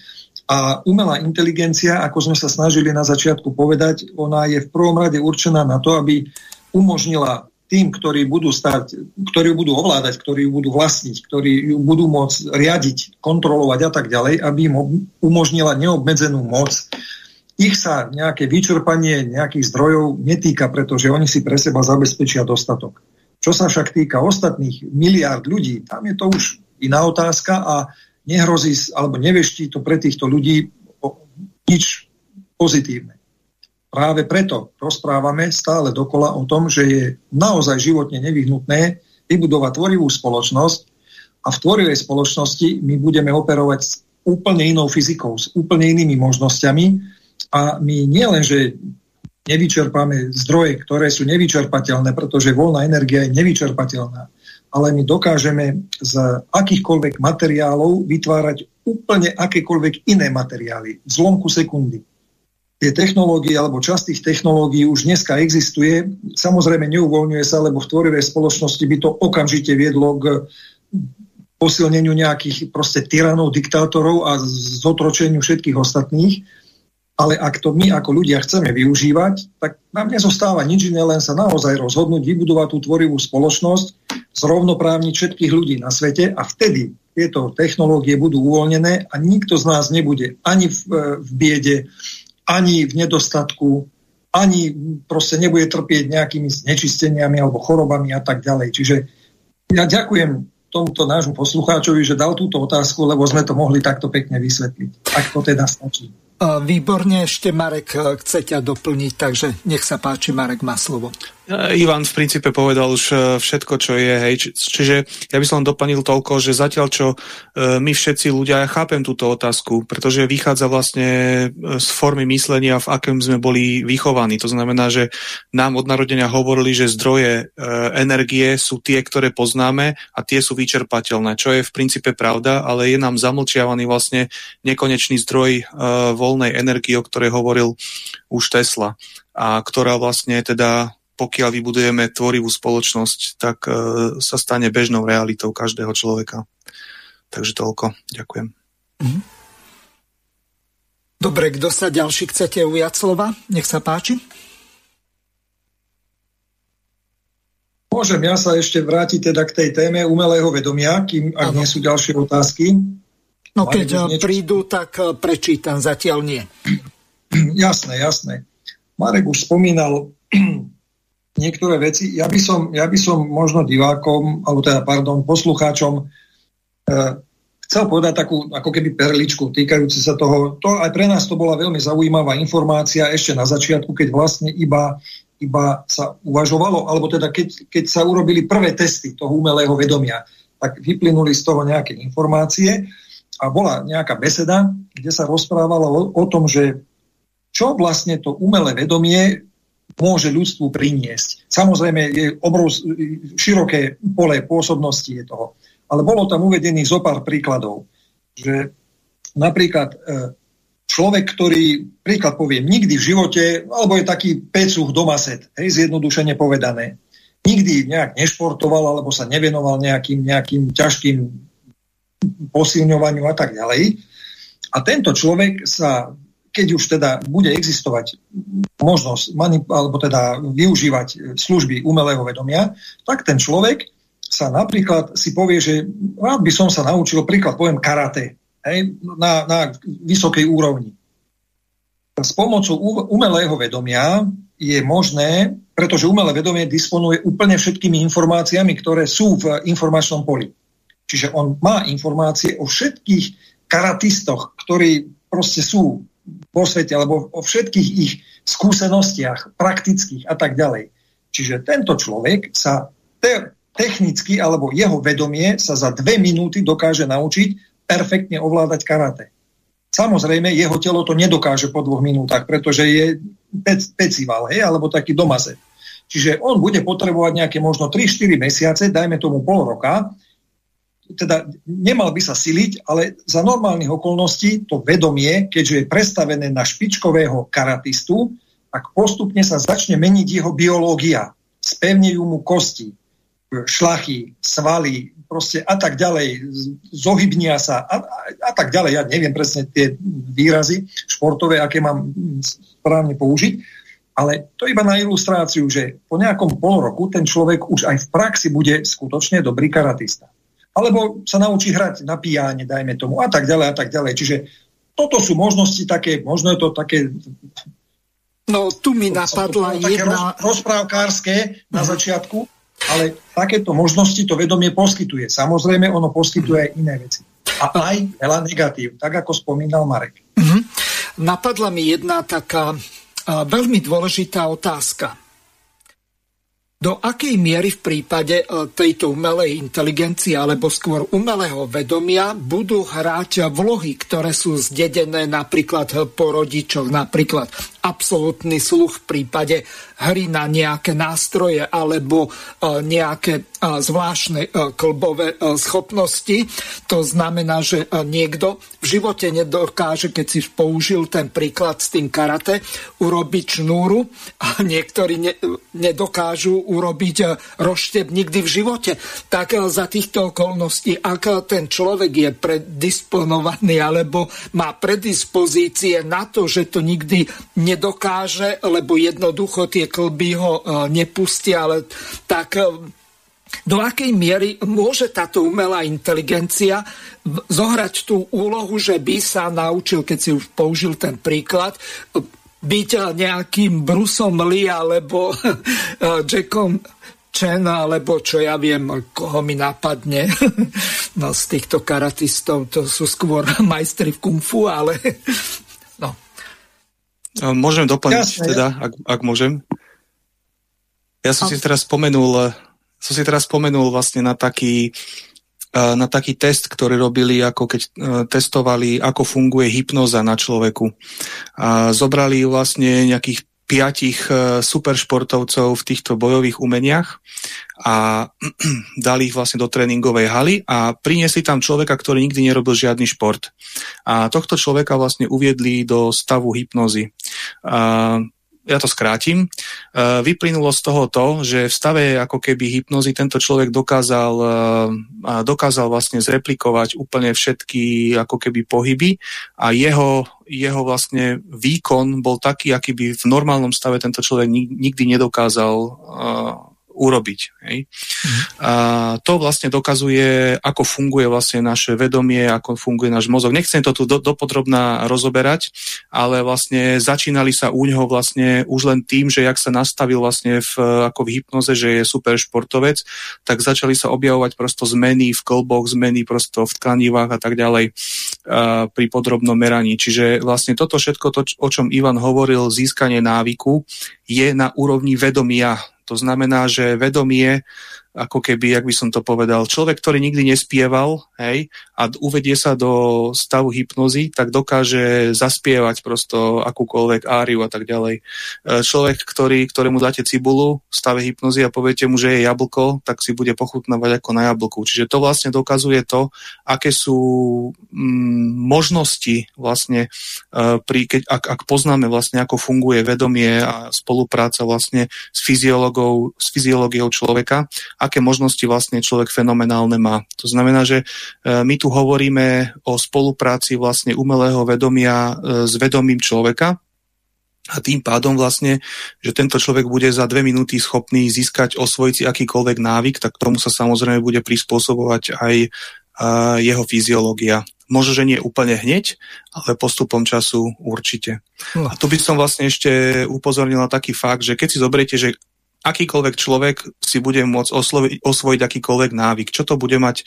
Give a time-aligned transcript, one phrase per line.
[0.48, 5.20] A umelá inteligencia, ako sme sa snažili na začiatku povedať, ona je v prvom rade
[5.20, 6.28] určená na to, aby
[6.76, 9.02] umožnila tým, ktorí budú stať,
[9.34, 13.90] ktorí ju budú ovládať, ktorí ju budú vlastniť, ktorí ju budú môcť riadiť, kontrolovať a
[13.90, 16.70] tak ďalej, aby im umožnila neobmedzenú moc.
[17.58, 23.02] Ich sa nejaké vyčerpanie nejakých zdrojov netýka, pretože oni si pre seba zabezpečia dostatok.
[23.42, 27.76] Čo sa však týka ostatných miliárd ľudí, tam je to už iná otázka a
[28.30, 30.70] nehrozí, alebo neveští to pre týchto ľudí
[31.66, 32.06] nič
[32.54, 33.18] pozitívne.
[33.94, 38.98] Práve preto rozprávame stále dokola o tom, že je naozaj životne nevyhnutné
[39.30, 40.80] vybudovať tvorivú spoločnosť
[41.46, 46.86] a v tvorivej spoločnosti my budeme operovať s úplne inou fyzikou, s úplne inými možnosťami
[47.54, 48.74] a my nielen, že
[49.46, 54.26] nevyčerpáme zdroje, ktoré sú nevyčerpateľné, pretože voľná energia je nevyčerpateľná.
[54.74, 56.14] Ale my dokážeme z
[56.50, 62.02] akýchkoľvek materiálov vytvárať úplne akékoľvek iné materiály v zlomku sekundy.
[62.84, 66.04] Tie technológie alebo časť tých technológií už dneska existuje.
[66.36, 70.44] Samozrejme neuvoľňuje sa, lebo v tvorivej spoločnosti by to okamžite viedlo k
[71.56, 74.36] posilneniu nejakých proste tyranov, diktátorov a
[74.84, 76.44] zotročeniu všetkých ostatných
[77.14, 81.38] ale ak to my ako ľudia chceme využívať, tak nám nezostáva nič iné, len sa
[81.38, 83.86] naozaj rozhodnúť vybudovať tú tvorivú spoločnosť,
[84.34, 89.94] zrovnoprávniť všetkých ľudí na svete a vtedy tieto technológie budú uvoľnené a nikto z nás
[89.94, 90.78] nebude ani v,
[91.22, 91.76] v biede,
[92.48, 93.88] ani v nedostatku,
[94.34, 94.74] ani
[95.06, 98.68] proste nebude trpieť nejakými znečisteniami alebo chorobami a tak ďalej.
[98.74, 98.96] Čiže
[99.72, 104.42] ja ďakujem tomuto nášmu poslucháčovi, že dal túto otázku, lebo sme to mohli takto pekne
[104.42, 104.90] vysvetliť.
[105.14, 106.10] Ak to teda stačí.
[106.44, 111.14] Výborne, ešte Marek chce ťa doplniť, takže nech sa páči, Marek má slovo.
[111.52, 114.16] Ivan v princípe povedal už e, všetko, čo je.
[114.16, 114.56] Hej.
[114.56, 114.96] Čiže
[115.28, 117.16] ja by som len doplnil toľko, že zatiaľ, čo e,
[117.84, 121.08] my všetci ľudia, ja chápem túto otázku, pretože vychádza vlastne
[121.52, 124.40] e, z formy myslenia, v akém sme boli vychovaní.
[124.40, 125.12] To znamená, že
[125.52, 127.52] nám od narodenia hovorili, že zdroje
[127.94, 132.88] energie sú tie, ktoré poznáme a tie sú vyčerpateľné, čo je v princípe pravda, ale
[132.88, 134.32] je nám zamlčiavaný vlastne
[134.64, 135.68] nekonečný zdroj
[136.16, 137.76] voľnej energie, o ktorej hovoril
[138.32, 138.96] už Tesla
[139.34, 143.74] a ktorá vlastne teda pokiaľ vybudujeme tvorivú spoločnosť, tak e,
[144.18, 146.50] sa stane bežnou realitou každého človeka.
[147.30, 147.94] Takže toľko.
[148.14, 148.48] Ďakujem.
[149.02, 149.20] Mhm.
[151.24, 153.32] Dobre, kto sa ďalší chcete ujať slova?
[153.48, 154.20] Nech sa páči.
[157.94, 161.62] Môžem ja sa ešte vrátiť teda k tej téme umelého vedomia, kým ak ano.
[161.62, 162.74] nie sú ďalšie otázky.
[163.54, 164.20] No keď niečo...
[164.20, 166.42] prídu, tak e, prečítam, zatiaľ nie.
[167.54, 168.46] Jasné, jasné.
[168.98, 170.14] Marek už spomínal
[171.38, 172.14] niektoré veci.
[172.14, 176.02] Ja by som, ja by som možno divákom, alebo teda, pardon, poslucháčom e,
[177.66, 180.62] chcel povedať takú ako keby perličku týkajúce sa toho.
[180.62, 185.02] To aj pre nás to bola veľmi zaujímavá informácia ešte na začiatku, keď vlastne iba,
[185.42, 190.22] iba sa uvažovalo, alebo teda keď, keď sa urobili prvé testy toho umelého vedomia,
[190.62, 192.88] tak vyplynuli z toho nejaké informácie
[193.42, 196.86] a bola nejaká beseda, kde sa rozprávalo o, o tom, že
[197.54, 199.50] čo vlastne to umelé vedomie
[199.94, 201.48] môže ľudstvu priniesť.
[201.50, 202.74] Samozrejme, je obrov,
[203.38, 205.54] široké pole pôsobnosti je toho.
[205.92, 207.86] Ale bolo tam uvedených zo pár príkladov,
[208.34, 208.74] že
[209.38, 209.98] napríklad e,
[210.90, 211.66] človek, ktorý,
[212.02, 216.98] príklad poviem, nikdy v živote, alebo je taký pecuch domaset, hej, zjednodušene povedané,
[217.46, 221.18] nikdy nejak nešportoval, alebo sa nevenoval nejakým, nejakým ťažkým
[222.50, 224.00] posilňovaniu a tak ďalej.
[224.74, 226.16] A tento človek sa
[226.54, 228.22] keď už teda bude existovať
[228.78, 229.34] možnosť
[229.74, 233.90] alebo teda využívať služby umelého vedomia, tak ten človek
[234.22, 235.86] sa napríklad si povie, že
[236.18, 240.94] rád by som sa naučil, príklad poviem karate, hej, na, na vysokej úrovni.
[242.14, 242.78] S pomocou
[243.10, 244.22] umelého vedomia
[244.58, 250.54] je možné, pretože umelé vedomie disponuje úplne všetkými informáciami, ktoré sú v informačnom poli.
[251.10, 253.26] Čiže on má informácie o všetkých
[253.66, 260.92] karatistoch, ktorí proste sú vo svete, alebo o všetkých ich skúsenostiach, praktických a tak ďalej.
[261.34, 267.82] Čiže tento človek sa te, technicky, alebo jeho vedomie sa za dve minúty dokáže naučiť
[267.90, 269.26] perfektne ovládať karate.
[269.94, 273.06] Samozrejme, jeho telo to nedokáže po dvoch minútach, pretože je
[273.62, 275.62] pec, pecival, hej, alebo taký domazet.
[276.10, 280.14] Čiže on bude potrebovať nejaké možno 3-4 mesiace, dajme tomu pol roka,
[281.16, 286.66] teda nemal by sa siliť, ale za normálnych okolností to vedomie, keďže je prestavené na
[286.66, 288.34] špičkového karatistu,
[288.74, 291.38] tak postupne sa začne meniť jeho biológia.
[291.62, 292.90] Spevnejú mu kosti,
[293.54, 296.50] šlachy, svaly, proste a tak ďalej,
[296.90, 298.18] zohybnia sa a, a,
[298.50, 298.92] a tak ďalej.
[298.98, 299.94] Ja neviem presne tie
[300.34, 302.10] výrazy športové, aké mám
[302.42, 303.62] správne použiť,
[304.18, 308.08] ale to iba na ilustráciu, že po nejakom pol roku ten človek už aj v
[308.14, 310.33] praxi bude skutočne dobrý karatista
[310.74, 314.14] alebo sa naučí hrať na pijáne, dajme tomu, a tak ďalej, a tak ďalej.
[314.18, 314.36] Čiže
[314.98, 317.14] toto sú možnosti také, možno je to také...
[318.50, 320.36] No, tu mi napadla to, jedna...
[320.36, 321.92] Roz, rozprávkárske na uh-huh.
[321.94, 322.38] začiatku,
[322.92, 325.30] ale takéto možnosti to vedomie poskytuje.
[325.30, 327.22] Samozrejme, ono poskytuje aj iné veci.
[327.62, 330.20] A aj veľa negatív, tak ako spomínal Marek.
[330.36, 330.62] Uh-huh.
[331.22, 332.74] Napadla mi jedna taká
[333.30, 335.23] veľmi dôležitá otázka
[336.84, 338.46] do akej miery v prípade e,
[338.76, 346.36] tejto umelej inteligencie alebo skôr umelého vedomia budú hrať vlohy, ktoré sú zdedené napríklad po
[346.36, 347.48] rodičoch, napríklad
[347.88, 349.64] absolútny sluch v prípade
[350.04, 352.30] hry na nejaké nástroje alebo e,
[352.84, 356.52] nejaké zvláštne klbové schopnosti.
[356.92, 362.60] To znamená, že niekto v živote nedokáže, keď si použil ten príklad s tým karate,
[363.00, 364.04] urobiť šnúru
[364.44, 365.16] a niektorí
[365.80, 367.18] nedokážu urobiť
[367.64, 368.92] roštep nikdy v živote,
[369.32, 374.28] tak za týchto okolností, ak ten človek je predisponovaný alebo
[374.60, 377.24] má predispozície na to, že to nikdy
[377.64, 380.54] nedokáže, lebo jednoducho tie klby ho
[380.92, 381.88] nepustia, ale
[382.28, 382.60] tak
[383.62, 386.82] do akej miery môže táto umelá inteligencia
[387.48, 391.78] zohrať tú úlohu, že by sa naučil, keď si už použil ten príklad,
[392.64, 395.36] byť nejakým Brusom Lee alebo
[396.30, 396.82] Jackom
[397.34, 400.30] Chen, alebo čo ja viem, koho mi napadne
[401.20, 405.02] no, z týchto karatistov, to sú skôr majstri v kung fu, ale
[405.98, 406.14] no.
[407.58, 409.66] Môžem doplniť Jasne, teda, ak, ak môžem.
[411.26, 412.54] Ja som si teraz spomenul,
[413.04, 414.96] som si teraz spomenul vlastne na taký
[415.74, 417.90] na taký test, ktorý robili, ako keď e,
[418.30, 420.86] testovali, ako funguje hypnoza na človeku.
[421.58, 427.18] A zobrali vlastne nejakých piatich e, superšportovcov v týchto bojových umeniach
[427.82, 428.28] a
[429.08, 433.50] dali ich vlastne do tréningovej haly a priniesli tam človeka, ktorý nikdy nerobil žiadny šport.
[434.06, 437.18] A tohto človeka vlastne uviedli do stavu hypnozy.
[437.66, 438.22] A
[438.64, 439.48] ja to skrátim, e,
[440.24, 444.48] vyplynulo z toho to, že v stave ako keby hypnozy tento človek dokázal, e,
[445.44, 449.20] dokázal vlastne zreplikovať úplne všetky ako keby pohyby
[449.60, 455.04] a jeho, jeho vlastne výkon bol taký, aký by v normálnom stave tento človek nikdy
[455.20, 455.92] nedokázal e,
[456.94, 457.40] urobiť.
[457.66, 457.78] Hej.
[457.90, 458.42] Mm.
[458.62, 458.72] A
[459.26, 463.52] to vlastne dokazuje, ako funguje vlastne naše vedomie, ako funguje náš mozog.
[463.52, 465.74] Nechcem to tu do, dopodrobná rozoberať,
[466.14, 470.62] ale vlastne začínali sa u neho vlastne už len tým, že jak sa nastavil vlastne
[470.62, 470.74] v,
[471.10, 473.02] ako v hypnoze, že je super športovec,
[473.44, 477.92] tak začali sa objavovať prosto zmeny v kolboch, zmeny prosto v tkanivách a tak ďalej
[478.48, 479.98] a, pri podrobnom meraní.
[479.98, 483.84] Čiže vlastne toto všetko, to, o čom Ivan hovoril, získanie návyku,
[484.24, 487.64] je na úrovni vedomia to znamená, že vedomie
[488.14, 492.78] ako keby, jak by som to povedal, človek, ktorý nikdy nespieval hej, a uvedie sa
[492.78, 498.22] do stavu hypnozy, tak dokáže zaspievať prosto akúkoľvek áriu a tak ďalej.
[498.22, 498.22] E,
[498.86, 503.18] človek, ktorý, ktorému dáte cibulu v stave hypnozy a poviete mu, že je jablko, tak
[503.22, 504.86] si bude pochutnávať ako na jablku.
[504.86, 506.30] Čiže to vlastne dokazuje to,
[506.70, 507.18] aké sú
[507.90, 510.14] mm, možnosti vlastne,
[510.54, 516.38] e, pri, keď, ak, ak poznáme vlastne, ako funguje vedomie a spolupráca vlastne s fyziológiou,
[516.38, 517.66] s fyziológiou človeka,
[518.04, 520.28] aké možnosti vlastne človek fenomenálne má.
[520.44, 521.06] To znamená, že e,
[521.64, 526.84] my tu hovoríme o spolupráci vlastne umelého vedomia e, s vedomím človeka,
[527.72, 528.84] a tým pádom vlastne,
[529.24, 533.56] že tento človek bude za dve minúty schopný získať, osvojiť si akýkoľvek návyk, tak tomu
[533.56, 537.64] sa samozrejme bude prispôsobovať aj uh, jeho fyziológia.
[537.88, 539.16] Možno, že nie úplne hneď,
[539.56, 541.40] ale postupom času určite.
[541.72, 541.88] No.
[541.88, 545.40] A tu by som vlastne ešte upozornil na taký fakt, že keď si zoberiete, že
[545.84, 550.24] akýkoľvek človek si bude môcť osloviť, osvojiť akýkoľvek návyk, čo to bude mať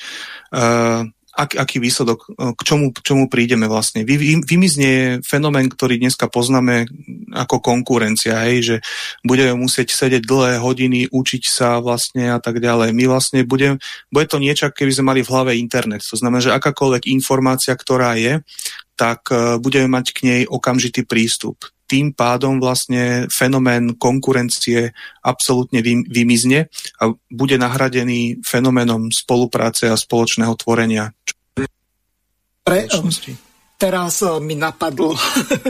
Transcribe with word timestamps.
uh, 0.52 1.08
ak, 1.36 1.52
aký 1.52 1.76
výsledok, 1.78 2.32
e, 2.32 2.56
k 2.56 2.60
čomu, 2.64 2.86
čomu 2.96 3.28
prídeme 3.28 3.68
vlastne. 3.68 4.08
Vy, 4.08 4.16
vy, 4.16 4.32
vymizne 4.40 5.20
fenomén, 5.20 5.68
ktorý 5.68 6.00
dneska 6.00 6.32
poznáme 6.32 6.88
ako 7.36 7.60
konkurencia, 7.60 8.40
hej, 8.48 8.58
že 8.64 8.76
budeme 9.20 9.52
musieť 9.52 9.92
sedieť 9.92 10.24
dlhé 10.24 10.64
hodiny, 10.64 11.12
učiť 11.12 11.42
sa 11.44 11.76
vlastne 11.84 12.32
a 12.32 12.40
tak 12.40 12.64
ďalej. 12.64 12.96
My 12.96 13.04
vlastne 13.04 13.44
budem, 13.44 13.76
bude 14.08 14.26
to 14.32 14.40
niečo, 14.40 14.72
keby 14.72 14.96
sme 14.96 15.12
mali 15.12 15.20
v 15.20 15.30
hlave 15.30 15.52
internet. 15.60 16.00
To 16.08 16.16
znamená, 16.16 16.40
že 16.40 16.56
akákoľvek 16.56 17.04
informácia, 17.12 17.76
ktorá 17.76 18.16
je, 18.16 18.40
tak 18.96 19.28
uh, 19.28 19.60
budeme 19.60 19.92
mať 19.92 20.16
k 20.16 20.18
nej 20.24 20.42
okamžitý 20.48 21.04
prístup. 21.04 21.68
Tým 21.86 22.18
pádom 22.18 22.58
vlastne 22.58 23.30
fenomén 23.30 23.94
konkurencie 23.94 24.90
absolútne 25.22 25.78
vymizne 26.10 26.66
a 26.98 27.14
bude 27.30 27.54
nahradený 27.54 28.42
fenoménom 28.42 29.06
spolupráce 29.14 29.86
a 29.86 29.94
spoločného 29.94 30.54
tvorenia. 30.58 31.14
Pre, 32.66 32.80
teraz 33.78 34.26
eh, 34.26 34.42
mi 34.42 34.58
napadlo 34.58 35.14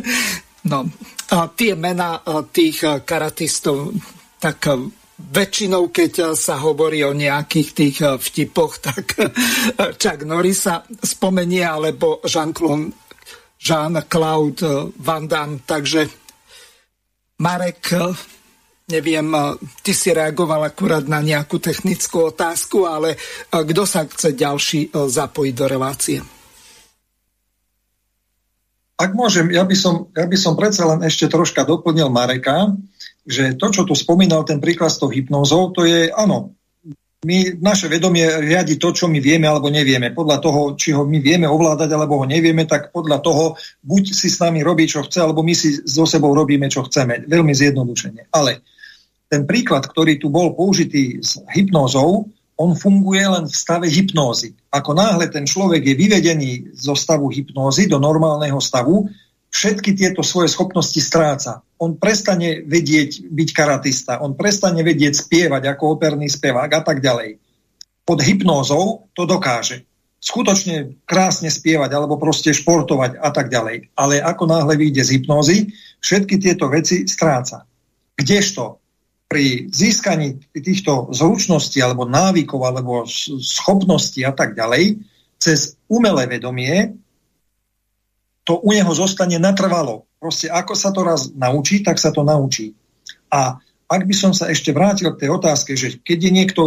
no, 0.72 0.78
tie 1.52 1.76
mená 1.76 2.24
eh, 2.24 2.40
tých 2.48 2.78
eh, 2.88 3.04
karatistov, 3.04 3.92
tak 4.40 4.72
väčšinou, 5.16 5.92
keď 5.92 6.36
sa 6.36 6.60
hovorí 6.60 7.00
o 7.04 7.16
nejakých 7.16 7.68
tých 7.72 7.96
vtipoch, 8.04 8.80
tak 8.88 9.16
Chuck 9.96 10.20
Norris 10.28 10.68
sa 10.68 10.84
spomenie, 10.84 11.64
alebo 11.64 12.20
Jean-Claude 12.24 13.05
Jean-Claude 13.56 14.92
Van 15.00 15.24
Damme. 15.26 15.60
Takže 15.66 16.08
Marek, 17.42 17.92
neviem, 18.88 19.28
ty 19.82 19.92
si 19.92 20.14
reagoval 20.14 20.64
akurát 20.64 21.04
na 21.04 21.20
nejakú 21.20 21.60
technickú 21.60 22.32
otázku, 22.32 22.86
ale 22.88 23.18
kto 23.50 23.82
sa 23.84 24.06
chce 24.06 24.32
ďalší 24.32 24.94
zapojiť 24.94 25.54
do 25.56 25.66
relácie? 25.66 26.18
Ak 28.96 29.12
môžem, 29.12 29.52
ja 29.52 29.60
by, 29.60 29.76
som, 29.76 30.08
ja 30.16 30.24
by 30.24 30.38
som 30.40 30.56
predsa 30.56 30.88
len 30.88 31.04
ešte 31.04 31.28
troška 31.28 31.68
doplnil 31.68 32.08
Mareka, 32.08 32.72
že 33.28 33.52
to, 33.52 33.68
čo 33.68 33.84
tu 33.84 33.92
spomínal 33.92 34.48
ten 34.48 34.56
príklad 34.56 34.88
s 34.88 34.96
tou 34.96 35.12
hypnózou, 35.12 35.76
to 35.76 35.84
je, 35.84 36.08
áno, 36.16 36.56
my, 37.24 37.56
naše 37.64 37.88
vedomie 37.88 38.28
riadi 38.44 38.76
to, 38.76 38.92
čo 38.92 39.08
my 39.08 39.16
vieme 39.24 39.48
alebo 39.48 39.72
nevieme. 39.72 40.12
Podľa 40.12 40.36
toho, 40.36 40.60
či 40.76 40.92
ho 40.92 41.08
my 41.08 41.16
vieme 41.16 41.48
ovládať 41.48 41.88
alebo 41.88 42.20
ho 42.20 42.26
nevieme, 42.28 42.68
tak 42.68 42.92
podľa 42.92 43.24
toho 43.24 43.56
buď 43.80 44.04
si 44.12 44.28
s 44.28 44.36
nami 44.36 44.60
robí, 44.60 44.84
čo 44.84 45.00
chce, 45.00 45.24
alebo 45.24 45.40
my 45.40 45.56
si 45.56 45.80
so 45.88 46.04
sebou 46.04 46.36
robíme, 46.36 46.68
čo 46.68 46.84
chceme. 46.84 47.24
Veľmi 47.24 47.56
zjednodušene. 47.56 48.28
Ale 48.28 48.60
ten 49.32 49.48
príklad, 49.48 49.88
ktorý 49.88 50.20
tu 50.20 50.28
bol 50.28 50.52
použitý 50.52 51.24
s 51.24 51.40
hypnózou, 51.50 52.28
on 52.56 52.72
funguje 52.72 53.20
len 53.20 53.44
v 53.48 53.54
stave 53.54 53.88
hypnózy. 53.88 54.56
Ako 54.72 54.96
náhle 54.96 55.28
ten 55.28 55.44
človek 55.44 55.84
je 55.84 55.94
vyvedený 55.96 56.72
zo 56.72 56.96
stavu 56.96 57.28
hypnózy 57.28 57.84
do 57.84 58.00
normálneho 58.00 58.56
stavu, 58.60 59.08
všetky 59.56 59.96
tieto 59.96 60.20
svoje 60.20 60.52
schopnosti 60.52 61.00
stráca. 61.00 61.64
On 61.80 61.96
prestane 61.96 62.60
vedieť 62.60 63.24
byť 63.24 63.48
karatista, 63.56 64.20
on 64.20 64.36
prestane 64.36 64.84
vedieť 64.84 65.24
spievať 65.24 65.72
ako 65.72 65.96
operný 65.96 66.28
spevák 66.28 66.70
a 66.76 66.82
tak 66.84 67.00
ďalej. 67.00 67.40
Pod 68.04 68.20
hypnózou 68.20 69.08
to 69.16 69.24
dokáže. 69.24 69.88
Skutočne 70.20 71.00
krásne 71.08 71.48
spievať 71.48 71.90
alebo 71.96 72.20
proste 72.20 72.52
športovať 72.52 73.16
a 73.16 73.32
tak 73.32 73.48
ďalej. 73.48 73.96
Ale 73.96 74.20
ako 74.20 74.44
náhle 74.44 74.76
vyjde 74.76 75.02
z 75.08 75.12
hypnózy, 75.16 75.56
všetky 76.04 76.36
tieto 76.36 76.68
veci 76.68 77.08
stráca. 77.08 77.64
Kdežto 78.16 78.84
pri 79.26 79.72
získaní 79.72 80.38
týchto 80.52 81.10
zručností 81.10 81.82
alebo 81.82 82.06
návykov 82.06 82.60
alebo 82.62 82.92
schopností 83.40 84.22
a 84.22 84.32
tak 84.36 84.54
ďalej, 84.54 85.02
cez 85.36 85.76
umelé 85.90 86.30
vedomie, 86.30 86.96
to 88.46 88.62
u 88.62 88.70
neho 88.70 88.92
zostane 88.94 89.42
natrvalo. 89.42 90.06
Proste 90.22 90.46
ako 90.46 90.72
sa 90.78 90.94
to 90.94 91.02
raz 91.02 91.34
naučí, 91.34 91.82
tak 91.82 91.98
sa 91.98 92.14
to 92.14 92.22
naučí. 92.22 92.78
A 93.34 93.58
ak 93.86 94.02
by 94.02 94.14
som 94.14 94.32
sa 94.34 94.50
ešte 94.50 94.74
vrátil 94.74 95.10
k 95.14 95.26
tej 95.26 95.30
otázke, 95.34 95.74
že 95.74 95.98
keď 96.02 96.18
je 96.18 96.30
niekto 96.30 96.62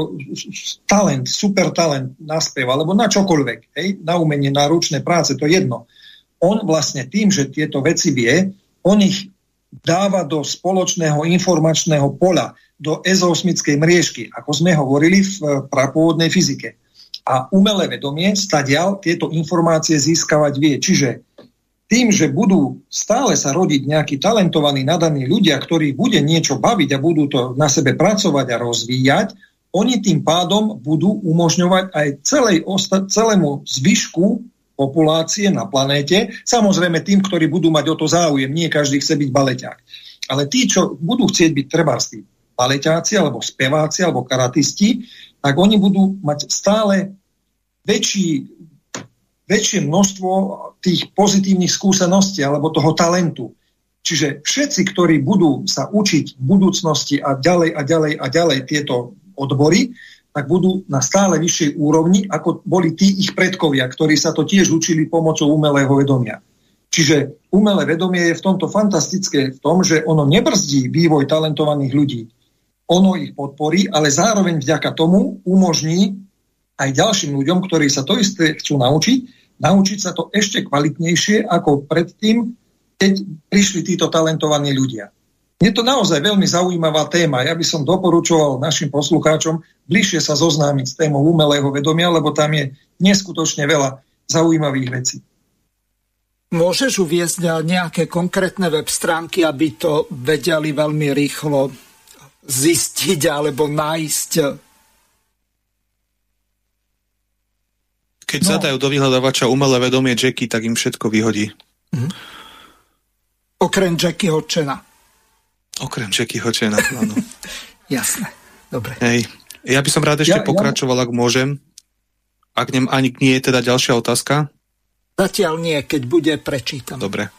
talent, 0.88 1.28
super 1.28 1.72
talent 1.72 2.16
na 2.20 2.40
spev, 2.40 2.68
alebo 2.72 2.96
na 2.96 3.12
čokoľvek, 3.12 3.60
hej, 3.76 3.88
na 4.04 4.20
umenie, 4.20 4.52
na 4.52 4.68
ručné 4.68 5.04
práce, 5.04 5.36
to 5.36 5.48
je 5.48 5.60
jedno. 5.60 5.88
On 6.40 6.64
vlastne 6.64 7.04
tým, 7.08 7.28
že 7.28 7.52
tieto 7.52 7.84
veci 7.84 8.16
vie, 8.16 8.56
on 8.88 9.04
ich 9.04 9.28
dáva 9.84 10.24
do 10.24 10.44
spoločného 10.44 11.28
informačného 11.28 12.16
pola, 12.16 12.56
do 12.80 13.04
ezosmickej 13.04 13.76
mriežky, 13.76 14.24
ako 14.32 14.56
sme 14.56 14.72
hovorili 14.72 15.20
v 15.20 15.36
eh, 15.44 15.50
prapôvodnej 15.68 16.32
fyzike. 16.32 16.80
A 17.28 17.52
umelé 17.52 17.92
vedomie 17.92 18.32
stadial 18.34 18.98
tieto 19.04 19.30
informácie 19.30 20.00
získavať 20.00 20.54
vie. 20.58 20.76
Čiže 20.80 21.29
tým, 21.90 22.14
že 22.14 22.30
budú 22.30 22.86
stále 22.86 23.34
sa 23.34 23.50
rodiť 23.50 23.82
nejakí 23.90 24.16
talentovaní, 24.22 24.86
nadaní 24.86 25.26
ľudia, 25.26 25.58
ktorí 25.58 25.98
bude 25.98 26.22
niečo 26.22 26.62
baviť 26.62 26.90
a 26.94 27.02
budú 27.02 27.26
to 27.26 27.40
na 27.58 27.66
sebe 27.66 27.98
pracovať 27.98 28.48
a 28.54 28.62
rozvíjať, 28.62 29.28
oni 29.74 30.02
tým 30.02 30.22
pádom 30.26 30.78
budú 30.82 31.10
umožňovať 31.26 31.94
aj 31.94 32.08
celej, 32.26 32.58
celému 33.10 33.66
zvyšku 33.66 34.26
populácie 34.74 35.52
na 35.52 35.70
planéte. 35.70 36.34
Samozrejme 36.42 37.06
tým, 37.06 37.22
ktorí 37.22 37.52
budú 37.52 37.70
mať 37.70 37.86
o 37.94 37.96
to 38.00 38.08
záujem. 38.10 38.50
Nie 38.50 38.72
každý 38.72 38.98
chce 39.04 39.20
byť 39.20 39.30
baleťák. 39.30 39.78
Ale 40.30 40.48
tí, 40.50 40.66
čo 40.66 40.96
budú 40.98 41.30
chcieť 41.30 41.52
byť 41.54 41.68
treba 41.68 42.00
tí 42.02 42.24
baleťáci, 42.58 43.14
alebo 43.20 43.44
speváci, 43.44 44.02
alebo 44.02 44.26
karatisti, 44.26 45.06
tak 45.38 45.54
oni 45.54 45.78
budú 45.78 46.18
mať 46.22 46.50
stále 46.50 47.14
väčší, 47.86 48.46
väčšie 49.50 49.90
množstvo 49.90 50.32
tých 50.80 51.10
pozitívnych 51.18 51.74
skúseností 51.74 52.46
alebo 52.46 52.70
toho 52.70 52.94
talentu. 52.94 53.58
Čiže 54.06 54.46
všetci, 54.46 54.82
ktorí 54.94 55.20
budú 55.26 55.66
sa 55.66 55.90
učiť 55.90 56.40
v 56.40 56.44
budúcnosti 56.46 57.20
a 57.20 57.36
ďalej 57.36 57.76
a 57.76 57.82
ďalej 57.84 58.14
a 58.16 58.26
ďalej 58.30 58.60
tieto 58.70 59.18
odbory, 59.36 59.92
tak 60.30 60.46
budú 60.46 60.86
na 60.88 61.02
stále 61.02 61.42
vyššej 61.42 61.76
úrovni, 61.76 62.30
ako 62.30 62.62
boli 62.64 62.94
tí 62.94 63.10
ich 63.18 63.34
predkovia, 63.34 63.90
ktorí 63.90 64.16
sa 64.16 64.32
to 64.32 64.46
tiež 64.46 64.70
učili 64.70 65.10
pomocou 65.10 65.50
umelého 65.50 65.90
vedomia. 65.90 66.40
Čiže 66.90 67.50
umelé 67.54 67.86
vedomie 67.86 68.30
je 68.34 68.38
v 68.38 68.46
tomto 68.46 68.70
fantastické 68.70 69.54
v 69.54 69.60
tom, 69.62 69.82
že 69.82 70.06
ono 70.06 70.26
nebrzdí 70.26 70.90
vývoj 70.90 71.26
talentovaných 71.26 71.94
ľudí. 71.94 72.22
Ono 72.90 73.14
ich 73.14 73.38
podporí, 73.38 73.86
ale 73.90 74.10
zároveň 74.10 74.58
vďaka 74.58 74.98
tomu 74.98 75.42
umožní 75.46 76.29
aj 76.80 76.90
ďalším 76.96 77.36
ľuďom, 77.36 77.60
ktorí 77.68 77.92
sa 77.92 78.08
to 78.08 78.16
isté 78.16 78.56
chcú 78.56 78.80
naučiť, 78.80 79.18
naučiť 79.60 80.00
sa 80.00 80.16
to 80.16 80.32
ešte 80.32 80.64
kvalitnejšie 80.64 81.44
ako 81.44 81.84
predtým, 81.84 82.56
keď 82.96 83.20
prišli 83.52 83.84
títo 83.84 84.08
talentovaní 84.08 84.72
ľudia. 84.72 85.12
Je 85.60 85.76
to 85.76 85.84
naozaj 85.84 86.24
veľmi 86.24 86.48
zaujímavá 86.48 87.12
téma. 87.12 87.44
Ja 87.44 87.52
by 87.52 87.66
som 87.68 87.84
doporučoval 87.84 88.64
našim 88.64 88.88
poslucháčom 88.88 89.60
bližšie 89.92 90.24
sa 90.24 90.40
zoznámiť 90.40 90.86
s 90.88 90.96
témou 90.96 91.20
umelého 91.28 91.68
vedomia, 91.68 92.08
lebo 92.08 92.32
tam 92.32 92.56
je 92.56 92.72
neskutočne 93.04 93.68
veľa 93.68 94.00
zaujímavých 94.32 94.90
vecí. 94.96 95.18
Môžeš 96.56 97.04
uviezť 97.04 97.62
nejaké 97.62 98.08
konkrétne 98.08 98.72
web 98.72 98.88
stránky, 98.88 99.44
aby 99.44 99.76
to 99.76 100.08
vedeli 100.10 100.72
veľmi 100.72 101.12
rýchlo 101.12 101.70
zistiť 102.48 103.22
alebo 103.28 103.68
nájsť? 103.68 104.32
Keď 108.30 108.42
no. 108.46 108.50
zadajú 108.54 108.76
do 108.78 108.94
vyhľadávača 108.94 109.50
umelé 109.50 109.82
vedomie 109.82 110.14
Jackie, 110.14 110.46
tak 110.46 110.62
im 110.62 110.78
všetko 110.78 111.10
vyhodí. 111.10 111.50
Mhm. 111.98 112.10
Okrem 113.60 113.98
Jackieho 113.98 114.46
Čena. 114.46 114.78
Okrem 115.80 116.12
Jackyho 116.12 116.52
Chana, 116.52 116.78
áno. 116.80 117.16
Jasné, 117.96 118.30
dobre. 118.68 119.00
Hej. 119.00 119.32
Ja 119.64 119.80
by 119.84 119.90
som 119.92 120.04
rád 120.04 120.24
ešte 120.24 120.44
ja, 120.44 120.48
pokračoval, 120.48 120.96
ja... 121.00 121.04
ak 121.08 121.12
môžem. 121.12 121.60
Ak 122.56 122.72
nem, 122.76 122.88
ani 122.92 123.16
nie 123.24 123.36
je 123.40 123.52
teda 123.52 123.64
ďalšia 123.64 123.96
otázka. 123.96 124.52
Zatiaľ 125.16 125.60
nie, 125.60 125.80
keď 125.84 126.02
bude, 126.08 126.34
prečítam. 126.40 127.00
Dobre. 127.00 127.32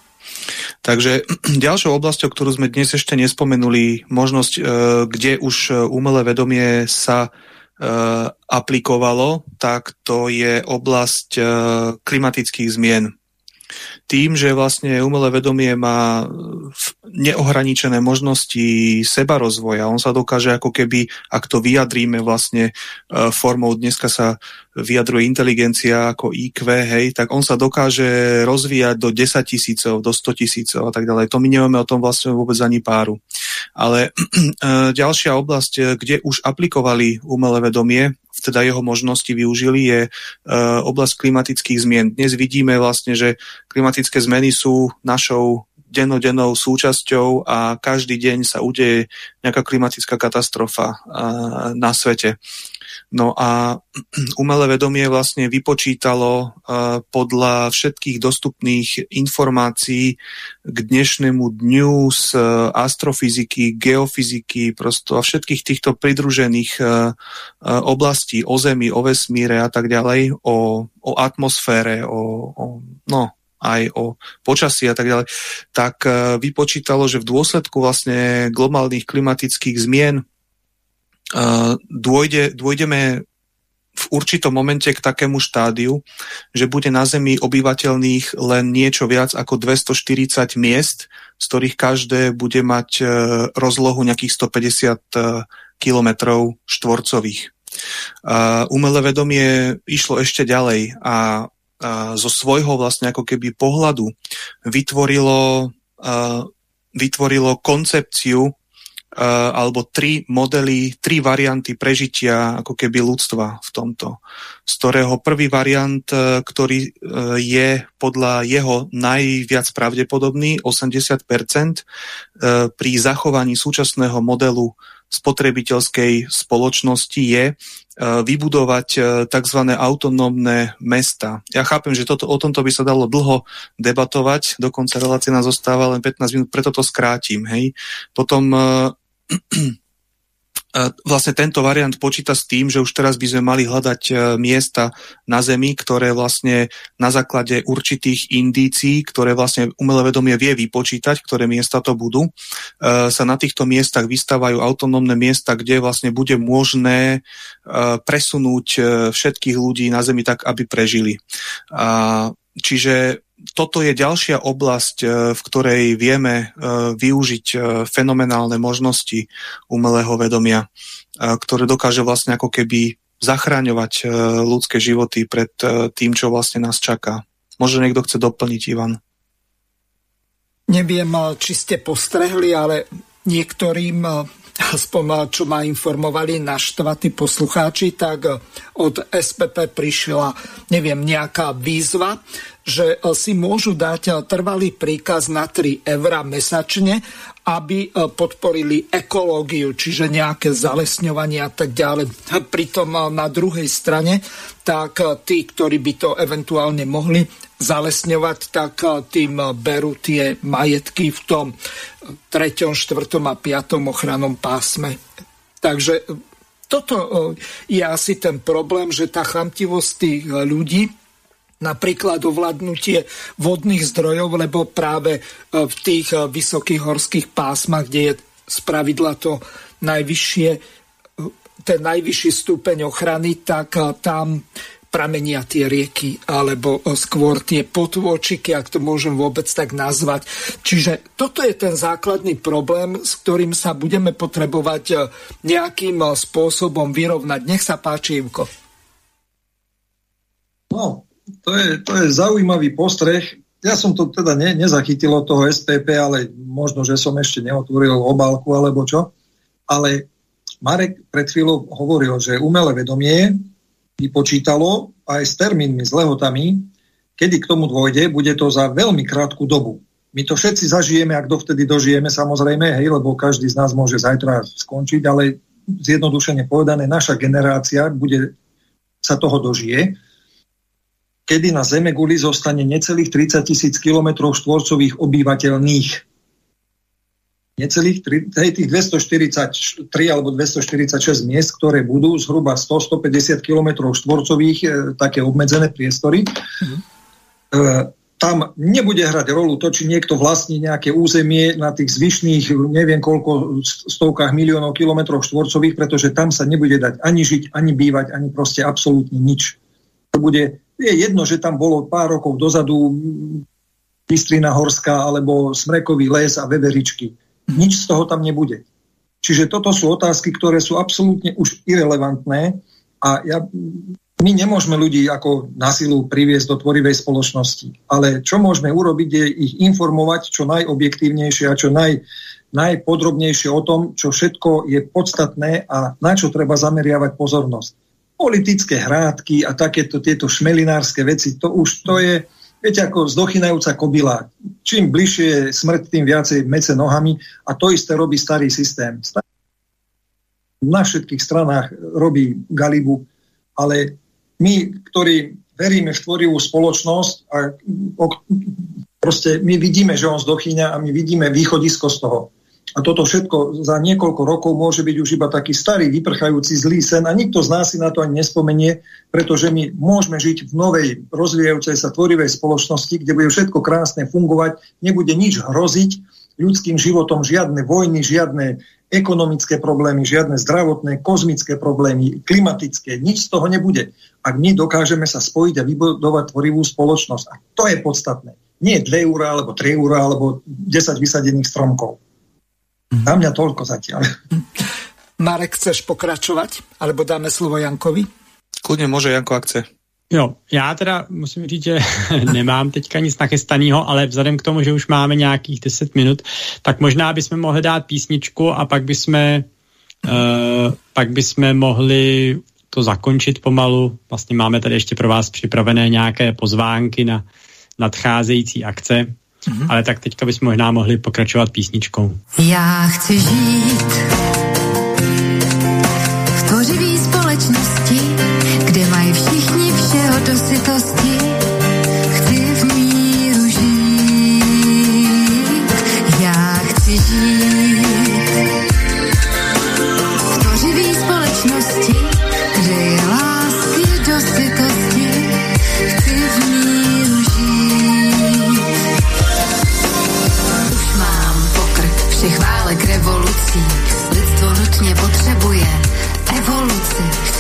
Takže 0.80 1.24
ďalšou 1.68 1.96
oblasťou, 1.96 2.28
ktorú 2.32 2.50
sme 2.56 2.72
dnes 2.72 2.96
ešte 2.96 3.16
nespomenuli, 3.16 4.08
možnosť, 4.08 4.52
e, 4.56 4.60
kde 5.08 5.32
už 5.40 5.56
e, 5.68 5.72
umelé 5.84 6.24
vedomie 6.24 6.88
sa 6.88 7.32
aplikovalo, 8.44 9.48
tak 9.56 9.96
to 10.04 10.28
je 10.28 10.60
oblasť 10.60 11.40
klimatických 12.04 12.68
zmien. 12.68 13.16
tým, 14.10 14.34
že 14.34 14.50
vlastne 14.50 14.98
umelé 15.06 15.30
vedomie 15.30 15.70
má 15.78 16.26
neohraničené 17.06 18.02
možnosti 18.02 18.66
seba 19.06 19.38
rozvoja, 19.38 19.86
on 19.86 20.02
sa 20.02 20.10
dokáže 20.10 20.50
ako 20.58 20.74
keby, 20.74 21.06
ak 21.30 21.46
to 21.46 21.62
vyjadríme 21.62 22.18
vlastne 22.18 22.70
e, 22.70 22.72
formou, 23.30 23.74
dneska 23.78 24.10
sa 24.10 24.42
vyjadruje 24.74 25.26
inteligencia 25.26 26.14
ako 26.14 26.30
IQ, 26.34 26.66
hej, 26.66 27.14
tak 27.14 27.30
on 27.34 27.42
sa 27.42 27.58
dokáže 27.58 28.42
rozvíjať 28.46 28.96
do 28.98 29.10
10 29.10 29.42
tisícov, 29.42 29.94
do 30.02 30.10
100 30.14 30.40
tisícov 30.42 30.82
a 30.86 30.92
tak 30.94 31.06
ďalej. 31.06 31.30
To 31.30 31.42
my 31.42 31.48
nemáme 31.50 31.78
o 31.78 31.88
tom 31.88 31.98
vlastne 32.02 32.34
vôbec 32.34 32.58
ani 32.62 32.78
páru. 32.82 33.18
Ale 33.74 34.10
e, 34.10 34.10
ďalšia 35.00 35.36
oblasť, 35.36 35.72
e, 35.78 35.82
kde 35.96 36.16
už 36.24 36.42
aplikovali 36.44 37.20
umelé 37.24 37.58
vedomie, 37.60 38.16
teda 38.40 38.64
jeho 38.64 38.80
možnosti 38.80 39.28
využili, 39.28 39.80
je 39.84 40.00
e, 40.06 40.10
oblasť 40.80 41.14
klimatických 41.20 41.78
zmien. 41.84 42.06
Dnes 42.16 42.32
vidíme 42.34 42.80
vlastne, 42.80 43.12
že 43.12 43.36
klimatické 43.68 44.16
zmeny 44.20 44.48
sú 44.54 44.88
našou 45.04 45.68
dennodennou 45.90 46.54
súčasťou 46.54 47.50
a 47.50 47.74
každý 47.74 48.14
deň 48.14 48.46
sa 48.46 48.62
udeje 48.62 49.10
nejaká 49.42 49.66
klimatická 49.66 50.14
katastrofa 50.14 51.02
na 51.74 51.90
svete. 51.90 52.38
No 53.10 53.34
a 53.34 53.74
umelé 54.38 54.78
vedomie 54.78 55.10
vlastne 55.10 55.50
vypočítalo 55.50 56.54
podľa 57.10 57.74
všetkých 57.74 58.22
dostupných 58.22 59.10
informácií 59.10 60.14
k 60.62 60.76
dnešnému 60.78 61.42
dňu 61.58 62.06
z 62.14 62.38
astrofyziky, 62.70 63.74
geofyziky 63.74 64.78
prosto 64.78 65.18
a 65.18 65.26
všetkých 65.26 65.62
týchto 65.66 65.98
pridružených 65.98 66.78
oblastí 67.66 68.46
o 68.46 68.54
Zemi, 68.62 68.94
o 68.94 69.02
vesmíre 69.02 69.58
a 69.58 69.66
tak 69.66 69.90
ďalej, 69.90 70.38
o, 70.46 70.86
o 70.86 71.12
atmosfére, 71.18 72.06
o, 72.06 72.54
o, 72.54 72.64
no, 73.10 73.22
aj 73.58 73.90
o 73.98 74.14
počasí 74.46 74.86
a 74.86 74.94
tak 74.94 75.10
ďalej, 75.10 75.26
tak 75.74 76.06
vypočítalo, 76.38 77.10
že 77.10 77.18
v 77.18 77.26
dôsledku 77.26 77.82
vlastne 77.82 78.54
globálnych 78.54 79.02
klimatických 79.02 79.82
zmien 79.82 80.29
dôjde, 81.86 82.54
dôjdeme 82.58 83.22
v 83.90 84.04
určitom 84.14 84.54
momente 84.54 84.88
k 84.88 85.00
takému 85.02 85.42
štádiu, 85.42 86.00
že 86.54 86.70
bude 86.70 86.88
na 86.88 87.04
Zemi 87.04 87.36
obyvateľných 87.36 88.38
len 88.38 88.64
niečo 88.72 89.04
viac 89.10 89.34
ako 89.36 89.60
240 89.60 90.56
miest, 90.56 91.10
z 91.36 91.44
ktorých 91.44 91.76
každé 91.76 92.20
bude 92.32 92.62
mať 92.64 92.90
e, 93.00 93.04
rozlohu 93.52 94.00
nejakých 94.06 94.32
150 94.40 94.96
e, 94.96 95.20
kilometrov 95.80 96.60
štvorcových. 96.68 97.50
Umelé 98.68 98.98
vedomie 99.00 99.78
išlo 99.86 100.18
ešte 100.18 100.42
ďalej 100.42 100.98
a 101.00 101.46
zo 102.18 102.28
svojho 102.28 102.76
vlastne 102.76 103.08
ako 103.14 103.24
keby 103.24 103.56
pohľadu 103.56 104.10
vytvorilo, 104.66 105.70
vytvorilo 106.92 107.50
koncepciu 107.62 108.52
alebo 109.18 109.90
tri 109.90 110.22
modely, 110.30 110.94
tri 111.02 111.18
varianty 111.18 111.74
prežitia 111.74 112.62
ako 112.62 112.78
keby 112.78 113.02
ľudstva 113.02 113.58
v 113.58 113.70
tomto. 113.74 114.22
Z 114.62 114.72
ktorého 114.78 115.18
prvý 115.18 115.50
variant, 115.50 116.06
e, 116.08 116.40
ktorý 116.46 116.78
e, 116.86 116.90
je 117.42 117.70
podľa 117.98 118.46
jeho 118.46 118.88
najviac 118.94 119.66
pravdepodobný, 119.74 120.62
80%, 120.62 121.20
e, 121.20 121.84
pri 122.70 122.90
zachovaní 122.96 123.58
súčasného 123.58 124.22
modelu 124.22 124.72
spotrebiteľskej 125.10 126.30
spoločnosti 126.30 127.18
je 127.18 127.58
vybudovať 128.00 128.88
tzv. 129.26 129.60
autonómne 129.74 130.78
mesta. 130.78 131.42
Ja 131.50 131.66
chápem, 131.66 131.98
že 131.98 132.06
toto, 132.06 132.30
o 132.30 132.38
tomto 132.38 132.62
by 132.62 132.70
sa 132.70 132.86
dalo 132.86 133.10
dlho 133.10 133.42
debatovať, 133.74 134.62
dokonca 134.62 135.02
relácia 135.02 135.34
nás 135.34 135.44
zostáva 135.44 135.90
len 135.90 135.98
15 135.98 136.30
minút, 136.38 136.48
preto 136.54 136.70
to 136.70 136.86
skrátim. 136.86 137.42
Hej. 137.50 137.74
Potom 138.14 138.54
vlastne 141.02 141.34
tento 141.34 141.66
variant 141.66 141.90
počíta 141.98 142.30
s 142.30 142.46
tým, 142.46 142.70
že 142.70 142.78
už 142.78 142.94
teraz 142.94 143.18
by 143.18 143.26
sme 143.26 143.42
mali 143.42 143.66
hľadať 143.66 144.02
e, 144.06 144.14
miesta 144.38 144.94
na 145.26 145.42
Zemi, 145.42 145.74
ktoré 145.74 146.14
vlastne 146.14 146.70
na 146.94 147.10
základe 147.10 147.66
určitých 147.66 148.30
indícií, 148.30 149.02
ktoré 149.02 149.34
vlastne 149.34 149.74
umelé 149.82 150.14
vedomie 150.14 150.38
vie 150.38 150.54
vypočítať, 150.54 151.26
ktoré 151.26 151.50
miesta 151.50 151.82
to 151.82 151.98
budú, 151.98 152.30
e, 152.30 152.30
sa 153.10 153.24
na 153.26 153.34
týchto 153.34 153.66
miestach 153.66 154.06
vystávajú 154.06 154.62
autonómne 154.62 155.18
miesta, 155.18 155.58
kde 155.58 155.82
vlastne 155.82 156.14
bude 156.14 156.38
možné 156.38 157.18
e, 157.18 157.20
presunúť 158.06 158.66
všetkých 159.10 159.56
ľudí 159.58 159.90
na 159.90 160.06
Zemi 160.06 160.22
tak, 160.22 160.46
aby 160.46 160.70
prežili. 160.70 161.18
Čiže 162.50 163.24
toto 163.54 163.80
je 163.80 163.96
ďalšia 163.96 164.40
oblasť, 164.40 164.96
e, 165.02 165.06
v 165.32 165.40
ktorej 165.40 165.82
vieme 165.96 166.34
e, 166.36 166.46
využiť 166.96 167.46
e, 167.54 167.58
fenomenálne 167.88 168.60
možnosti 168.60 169.26
umelého 169.70 170.14
vedomia, 170.20 170.68
ktoré 171.20 171.68
dokáže 171.68 172.00
vlastne 172.00 172.40
ako 172.40 172.48
keby 172.48 172.96
zachráňovať 173.20 174.08
ľudské 174.40 174.80
životy 174.80 175.28
pred 175.28 175.52
tým, 175.92 176.16
čo 176.16 176.32
vlastne 176.32 176.64
nás 176.64 176.80
čaká. 176.80 177.28
Možno 177.60 177.84
niekto 177.84 178.00
chce 178.00 178.16
doplniť, 178.16 178.62
Ivan. 178.72 179.04
Neviem, 180.72 181.12
či 181.36 181.52
ste 181.52 181.76
postrehli, 181.76 182.56
ale 182.56 182.88
niektorým 183.28 184.00
aspoň 184.58 185.32
čo 185.32 185.44
ma 185.46 185.62
informovali 185.66 186.42
naštvatí 186.42 187.14
poslucháči, 187.14 187.94
tak 187.94 188.26
od 188.78 188.94
SPP 189.10 189.70
prišla, 189.70 190.32
neviem, 190.70 191.00
nejaká 191.02 191.52
výzva, 191.56 192.20
že 192.64 192.96
e, 192.96 193.12
si 193.16 193.32
môžu 193.32 193.72
dať 193.74 194.02
e, 194.08 194.12
trvalý 194.28 194.70
príkaz 194.70 195.32
na 195.32 195.48
3 195.48 195.82
eurá 195.84 196.22
mesačne, 196.22 197.00
aby 197.50 197.90
e, 197.90 198.06
podporili 198.14 198.86
ekológiu, 198.86 199.74
čiže 199.74 200.06
nejaké 200.06 200.54
zalesňovanie 200.54 201.42
a 201.42 201.50
tak 201.50 201.74
ďalej. 201.74 202.06
Pritom 202.46 202.94
na 203.10 203.26
druhej 203.26 203.66
strane, 203.66 204.22
tak 204.62 205.02
tí, 205.26 205.42
ktorí 205.42 205.82
by 205.82 205.92
to 205.98 206.10
eventuálne 206.14 206.86
mohli 206.86 207.26
zalesňovať, 207.60 208.38
tak 208.54 208.74
tým 209.10 209.36
berú 209.58 209.98
tie 209.98 210.38
majetky 210.46 211.12
v 211.12 211.20
tom 211.26 211.46
3., 212.32 212.72
4. 212.72 212.96
a 213.20 213.34
5. 213.36 213.90
ochranom 213.90 214.38
pásme. 214.38 214.96
Takže 215.60 216.08
toto 216.70 216.96
je 217.66 217.82
asi 217.82 218.16
ten 218.16 218.38
problém, 218.38 218.94
že 218.94 219.10
tá 219.10 219.26
chamtivosť 219.26 219.90
tých 219.98 220.22
ľudí 220.30 220.99
napríklad 221.60 222.24
ovládnutie 222.24 223.04
vodných 223.36 223.84
zdrojov, 223.84 224.40
lebo 224.40 224.64
práve 224.64 225.20
e, 225.20 225.22
v 225.52 225.74
tých 225.84 226.16
e, 226.16 226.24
vysokých 226.26 226.80
horských 226.80 227.26
pásmach, 227.36 227.86
kde 227.86 228.00
je 228.00 228.12
spravidla 228.48 229.20
to 229.20 229.36
najvyššie, 229.84 230.50
e, 230.56 230.58
ten 231.60 231.80
najvyšší 231.84 232.30
stupeň 232.32 232.88
ochrany, 232.88 233.44
tak 233.44 233.76
tam 234.00 234.48
pramenia 234.90 235.46
tie 235.46 235.70
rieky, 235.70 236.18
alebo 236.26 236.82
skôr 236.98 237.44
tie 237.46 237.62
potôčiky, 237.62 238.56
ak 238.56 238.74
to 238.74 238.82
môžem 238.82 239.14
vôbec 239.14 239.46
tak 239.46 239.70
nazvať. 239.70 240.26
Čiže 240.66 241.14
toto 241.14 241.46
je 241.46 241.54
ten 241.54 241.78
základný 241.78 242.34
problém, 242.40 242.98
s 242.98 243.20
ktorým 243.22 243.54
sa 243.54 243.70
budeme 243.70 244.10
potrebovať 244.10 245.14
nejakým 245.46 246.02
spôsobom 246.02 246.90
vyrovnať. 246.90 247.40
Nech 247.46 247.62
sa 247.62 247.78
páči, 247.78 248.18
Ivko. 248.18 248.50
No, 250.74 251.09
to 251.42 251.50
je, 251.54 251.68
to 251.86 251.92
je 251.96 252.06
zaujímavý 252.10 252.74
postreh. 252.74 253.22
Ja 253.60 253.76
som 253.76 253.92
to 253.92 254.08
teda 254.08 254.32
ne, 254.34 254.56
nezachytil 254.56 255.12
od 255.12 255.28
toho 255.28 255.44
SPP, 255.44 255.92
ale 255.94 256.26
možno, 256.32 256.82
že 256.82 256.96
som 256.96 257.12
ešte 257.20 257.44
neotvoril 257.44 257.92
obálku 257.92 258.50
alebo 258.56 258.88
čo. 258.88 259.12
Ale 259.68 260.08
Marek 260.64 261.04
pred 261.08 261.28
chvíľou 261.28 261.68
hovoril, 261.68 262.16
že 262.20 262.40
umelé 262.40 262.84
vedomie 262.84 263.36
vypočítalo 264.00 264.96
aj 265.04 265.22
s 265.24 265.34
termínmi, 265.36 265.84
s 265.84 265.92
lehotami, 265.92 266.56
kedy 267.16 267.36
k 267.36 267.48
tomu 267.48 267.68
dôjde, 267.68 268.08
bude 268.08 268.32
to 268.32 268.48
za 268.48 268.72
veľmi 268.72 269.04
krátku 269.04 269.44
dobu. 269.44 269.84
My 270.10 270.24
to 270.26 270.34
všetci 270.34 270.66
zažijeme, 270.66 271.14
ak 271.14 271.30
dovtedy 271.30 271.68
dožijeme, 271.68 272.10
samozrejme, 272.10 272.80
hej, 272.80 272.88
lebo 272.90 273.14
každý 273.14 273.46
z 273.46 273.60
nás 273.60 273.76
môže 273.76 274.00
zajtra 274.00 274.42
skončiť, 274.42 275.02
ale 275.06 275.38
zjednodušene 275.68 276.50
povedané, 276.50 276.88
naša 276.90 277.14
generácia 277.14 277.92
bude, 277.92 278.34
sa 278.98 279.20
toho 279.20 279.38
dožije 279.38 279.94
kedy 281.30 281.54
na 281.54 281.62
Zeme 281.62 281.94
guli 281.94 282.18
zostane 282.18 282.66
necelých 282.66 283.14
30 283.14 283.46
tisíc 283.46 283.78
km 283.78 284.34
štvorcových 284.34 284.98
obyvateľných. 284.98 285.88
Necelých 287.62 287.98
hej, 288.34 288.50
tých 288.58 288.66
243 288.66 289.86
alebo 290.10 290.34
246 290.34 291.30
miest, 291.30 291.54
ktoré 291.54 291.86
budú 291.86 292.18
zhruba 292.18 292.58
100-150 292.58 293.46
km 293.46 293.94
štvorcových, 293.94 294.58
e, 294.64 294.68
také 294.98 295.22
obmedzené 295.22 295.70
priestory. 295.70 296.26
E, 296.26 296.28
tam 298.20 298.52
nebude 298.58 299.06
hrať 299.06 299.30
rolu 299.30 299.54
to, 299.60 299.70
či 299.70 299.86
niekto 299.86 300.18
vlastní 300.18 300.58
nejaké 300.58 300.90
územie 300.90 301.54
na 301.54 301.70
tých 301.70 301.94
zvyšných, 301.94 302.52
neviem 302.74 302.98
koľko, 302.98 303.62
stovkách 303.64 304.34
miliónov 304.34 304.74
kilometrov 304.74 305.22
štvorcových, 305.22 305.78
pretože 305.78 306.10
tam 306.10 306.34
sa 306.34 306.42
nebude 306.42 306.80
dať 306.80 307.00
ani 307.00 307.22
žiť, 307.22 307.54
ani 307.54 307.72
bývať, 307.76 308.12
ani 308.12 308.28
proste 308.34 308.66
absolútne 308.66 309.20
nič. 309.20 309.60
To 310.16 310.18
bude 310.20 310.58
je 310.80 310.92
jedno, 311.04 311.28
že 311.28 311.36
tam 311.36 311.60
bolo 311.60 311.84
pár 311.86 312.16
rokov 312.16 312.40
dozadu 312.40 312.74
Bystrina 314.08 314.50
Horská 314.50 315.06
alebo 315.06 315.52
Smrekový 315.52 316.10
les 316.10 316.40
a 316.40 316.48
Veveričky. 316.48 317.14
Nič 317.52 317.84
z 317.84 317.84
toho 317.86 318.08
tam 318.08 318.24
nebude. 318.24 318.66
Čiže 319.20 319.52
toto 319.52 319.70
sú 319.70 319.92
otázky, 319.92 320.32
ktoré 320.32 320.58
sú 320.58 320.80
absolútne 320.80 321.36
už 321.36 321.62
irrelevantné 321.68 322.56
a 323.04 323.20
ja, 323.24 323.44
my 324.20 324.30
nemôžeme 324.36 324.76
ľudí 324.76 325.08
ako 325.08 325.52
na 325.56 325.72
silu 325.72 326.04
priviesť 326.04 326.52
do 326.52 326.56
tvorivej 326.60 327.00
spoločnosti. 327.00 327.88
Ale 327.88 328.20
čo 328.20 328.36
môžeme 328.36 328.68
urobiť, 328.68 329.08
je 329.08 329.26
ich 329.28 329.52
informovať 329.64 330.28
čo 330.28 330.44
najobjektívnejšie 330.44 331.48
a 331.48 331.56
čo 331.56 331.72
naj, 331.72 332.04
najpodrobnejšie 332.52 333.48
o 333.48 333.60
tom, 333.64 333.80
čo 333.96 334.12
všetko 334.12 334.68
je 334.68 334.84
podstatné 334.84 335.64
a 335.64 335.96
na 335.96 336.12
čo 336.12 336.28
treba 336.28 336.60
zameriavať 336.60 337.16
pozornosť. 337.16 337.72
Politické 338.20 338.76
hrádky 338.76 339.48
a 339.48 339.56
takéto 339.56 340.04
tieto 340.04 340.28
šmelinárske 340.28 341.00
veci, 341.00 341.40
to 341.40 341.48
už 341.56 341.68
to 341.88 341.96
je, 341.96 342.20
Viete, 342.60 342.84
ako 342.84 343.08
zdochynajúca 343.08 343.72
kobila. 343.72 344.28
Čím 344.60 344.92
bližšie 344.92 345.28
je 345.32 345.40
smrť, 345.48 345.88
tým 345.88 346.04
viacej 346.04 346.44
mece 346.44 346.76
nohami 346.76 347.16
a 347.48 347.56
to 347.56 347.72
isté 347.72 347.96
robí 347.96 348.20
starý 348.20 348.52
systém. 348.52 349.00
Na 350.60 350.84
všetkých 350.84 351.24
stranách 351.24 351.72
robí 351.96 352.36
Galibu, 352.52 353.00
ale 353.56 353.96
my, 354.44 354.76
ktorí 354.92 355.32
veríme 355.56 355.96
v 355.96 356.02
tvorivú 356.04 356.36
spoločnosť 356.36 357.12
a 357.32 357.56
proste 359.00 359.40
my 359.40 359.56
vidíme, 359.56 359.96
že 359.96 360.12
on 360.12 360.20
zdochýňa 360.20 360.76
a 360.76 360.80
my 360.84 360.92
vidíme 360.92 361.32
východisko 361.32 361.88
z 361.88 361.96
toho. 362.04 362.28
A 362.70 362.86
toto 362.86 363.02
všetko 363.02 363.66
za 363.66 363.82
niekoľko 363.82 364.22
rokov 364.22 364.54
môže 364.54 364.86
byť 364.86 364.96
už 365.02 365.18
iba 365.18 365.26
taký 365.26 365.50
starý, 365.50 365.90
vyprchajúci 365.90 366.54
zlý 366.54 366.78
sen 366.78 367.02
a 367.02 367.10
nikto 367.10 367.42
z 367.42 367.50
nás 367.50 367.74
si 367.74 367.82
na 367.82 367.90
to 367.90 367.98
ani 367.98 368.22
nespomenie, 368.22 368.86
pretože 369.10 369.50
my 369.50 369.74
môžeme 369.74 370.22
žiť 370.22 370.46
v 370.46 370.52
novej, 370.54 370.88
rozvíjajúcej 371.10 371.74
sa 371.74 371.90
tvorivej 371.90 372.30
spoločnosti, 372.30 373.02
kde 373.02 373.12
bude 373.18 373.26
všetko 373.26 373.58
krásne 373.58 374.06
fungovať, 374.06 374.62
nebude 374.86 375.10
nič 375.18 375.42
hroziť 375.42 375.90
ľudským 376.38 376.78
životom, 376.78 377.26
žiadne 377.26 377.66
vojny, 377.66 378.06
žiadne 378.06 378.62
ekonomické 378.90 379.58
problémy, 379.58 380.02
žiadne 380.02 380.38
zdravotné, 380.38 381.02
kozmické 381.02 381.58
problémy, 381.58 382.22
klimatické, 382.22 382.98
nič 382.98 383.26
z 383.26 383.34
toho 383.34 383.46
nebude. 383.46 383.94
Ak 384.22 384.38
my 384.38 384.54
dokážeme 384.54 385.06
sa 385.06 385.22
spojiť 385.22 385.62
a 385.62 385.66
vybudovať 385.66 386.34
tvorivú 386.34 386.62
spoločnosť. 386.62 387.24
A 387.30 387.34
to 387.54 387.70
je 387.70 387.78
podstatné. 387.82 388.34
Nie 388.60 388.82
2 388.82 389.06
eurá, 389.06 389.38
alebo 389.38 389.54
3 389.54 389.78
eurá, 389.78 390.06
alebo 390.06 390.42
10 390.46 390.98
vysadených 390.98 391.48
stromkov. 391.48 392.02
Na 392.90 393.14
mňa 393.14 393.30
toľko 393.30 393.62
zatiaľ. 393.62 394.02
Marek, 395.26 395.54
chceš 395.54 395.86
pokračovať? 395.86 396.80
Alebo 396.82 397.06
dáme 397.06 397.30
slovo 397.30 397.60
Jankovi? 397.60 398.02
Kľudne 398.64 398.90
môže 398.90 399.12
Janko, 399.12 399.36
ak 399.36 399.46
chce. 399.46 399.60
Jo, 400.12 400.34
já 400.52 400.74
teda 400.74 401.06
musím 401.08 401.46
říct, 401.46 401.64
že 401.64 401.78
nemám 402.32 402.70
teďka 402.70 402.98
nic 402.98 403.18
nachystaného, 403.18 403.88
ale 403.88 404.06
vzhledem 404.06 404.36
k 404.36 404.42
tomu, 404.42 404.62
že 404.62 404.72
už 404.72 404.86
máme 404.86 405.14
nějakých 405.14 405.60
10 405.60 405.94
minut, 405.94 406.22
tak 406.62 406.80
možná 406.80 407.12
bychom 407.12 407.40
mohli 407.40 407.62
dát 407.62 407.86
písničku 407.86 408.50
a 408.50 408.66
pak 408.66 408.84
bychom, 408.84 409.14
uh, 409.14 410.74
pak 410.92 411.10
bychom 411.10 411.54
mohli 411.54 412.38
to 412.70 412.82
zakončit 412.82 413.38
pomalu. 413.38 413.98
Vlastně 414.10 414.36
máme 414.36 414.60
tady 414.60 414.74
ještě 414.74 414.94
pro 414.94 415.08
vás 415.08 415.30
připravené 415.30 415.88
nějaké 415.88 416.32
pozvánky 416.32 417.04
na 417.04 417.24
nadcházející 417.78 418.64
akce, 418.64 419.14
Mm-hmm. 419.46 419.66
Ale 419.68 419.82
tak 419.82 419.98
teďka 419.98 420.26
bychom 420.26 420.48
možná 420.48 420.70
mohli 420.70 420.98
pokračovat 420.98 421.50
písničkou. 421.50 422.18
Já 422.38 422.86
chci 422.86 423.20
žít 423.20 423.92
v 426.26 426.42
tvořivý 426.48 426.98
společnosti, 426.98 428.00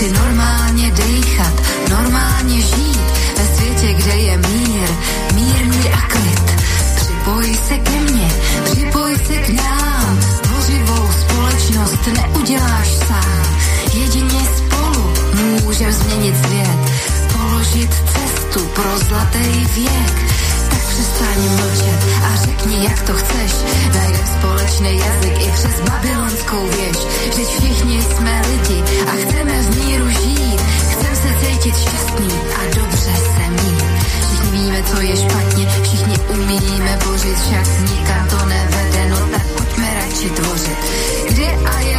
Chci 0.00 0.12
normálně 0.12 0.90
dejchat, 0.90 1.52
normálně 1.90 2.60
žít 2.60 3.00
ve 3.38 3.56
světě, 3.56 3.94
kde 3.94 4.14
je 4.14 4.36
mír, 4.36 4.88
mír, 5.34 5.64
mír 5.64 5.92
a 5.92 6.00
klid. 6.08 6.62
Připoj 6.96 7.56
se 7.68 7.78
ke 7.78 8.00
mně, 8.00 8.28
připoj 8.64 9.16
se 9.26 9.34
k 9.34 9.48
nám. 9.48 10.18
Tvořivou 10.40 11.08
společnost 11.20 12.06
neuděláš 12.06 12.88
sám. 12.88 13.56
Jedině 13.92 14.40
spolu 14.56 15.14
můžeme 15.64 15.92
změnit 15.92 16.34
svět, 16.46 16.78
položit 17.32 17.90
cestu 17.94 18.60
pro 18.60 18.98
zlatý 18.98 19.66
věk. 19.74 20.39
Přestaň 21.00 21.40
mlčet 21.56 22.00
a 22.24 22.36
řekni, 22.36 22.84
jak 22.84 23.02
to 23.02 23.12
chceš. 23.12 23.52
Najdem 23.94 24.26
společný 24.26 24.98
jazyk 24.98 25.46
i 25.46 25.50
přes 25.52 25.80
babylonskou 25.80 26.66
věž. 26.66 26.96
Vždyť 27.30 27.48
všichni 27.48 28.02
jsme 28.02 28.42
lidi 28.50 28.82
a 29.06 29.10
chceme 29.10 29.62
v 29.62 29.78
míru 29.78 30.08
žít. 30.10 30.60
Chcem 30.90 31.16
se 31.16 31.28
cítit 31.40 31.78
šťastný 31.78 32.30
a 32.56 32.60
dobře 32.74 33.12
se 33.16 33.50
mít. 33.50 33.84
Všichni 34.26 34.50
víme, 34.50 34.82
co 34.82 35.00
je 35.00 35.16
špatně, 35.16 35.66
všichni 35.82 36.16
umíme 36.28 36.98
bořit, 37.04 37.38
však 37.38 37.66
nikam 37.90 38.28
to 38.28 38.46
nevede, 38.46 39.08
no 39.10 39.16
tak 39.16 39.46
pojďme 39.46 39.94
radši 39.94 40.30
tvořit. 40.30 40.78
Kde 41.28 41.46
a 41.46 41.80
jak 41.80 41.89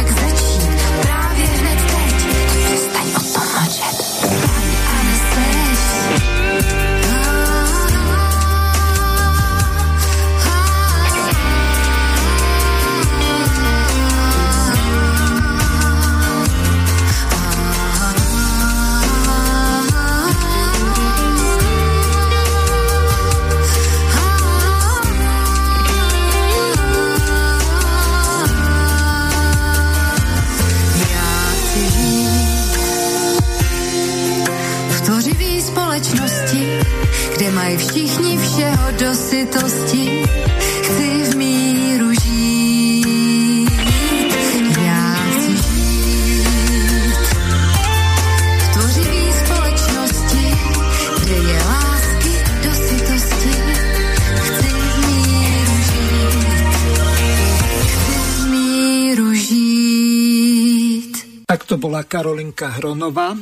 bola 61.82 62.06
Karolinka 62.06 62.78
Hronová. 62.78 63.34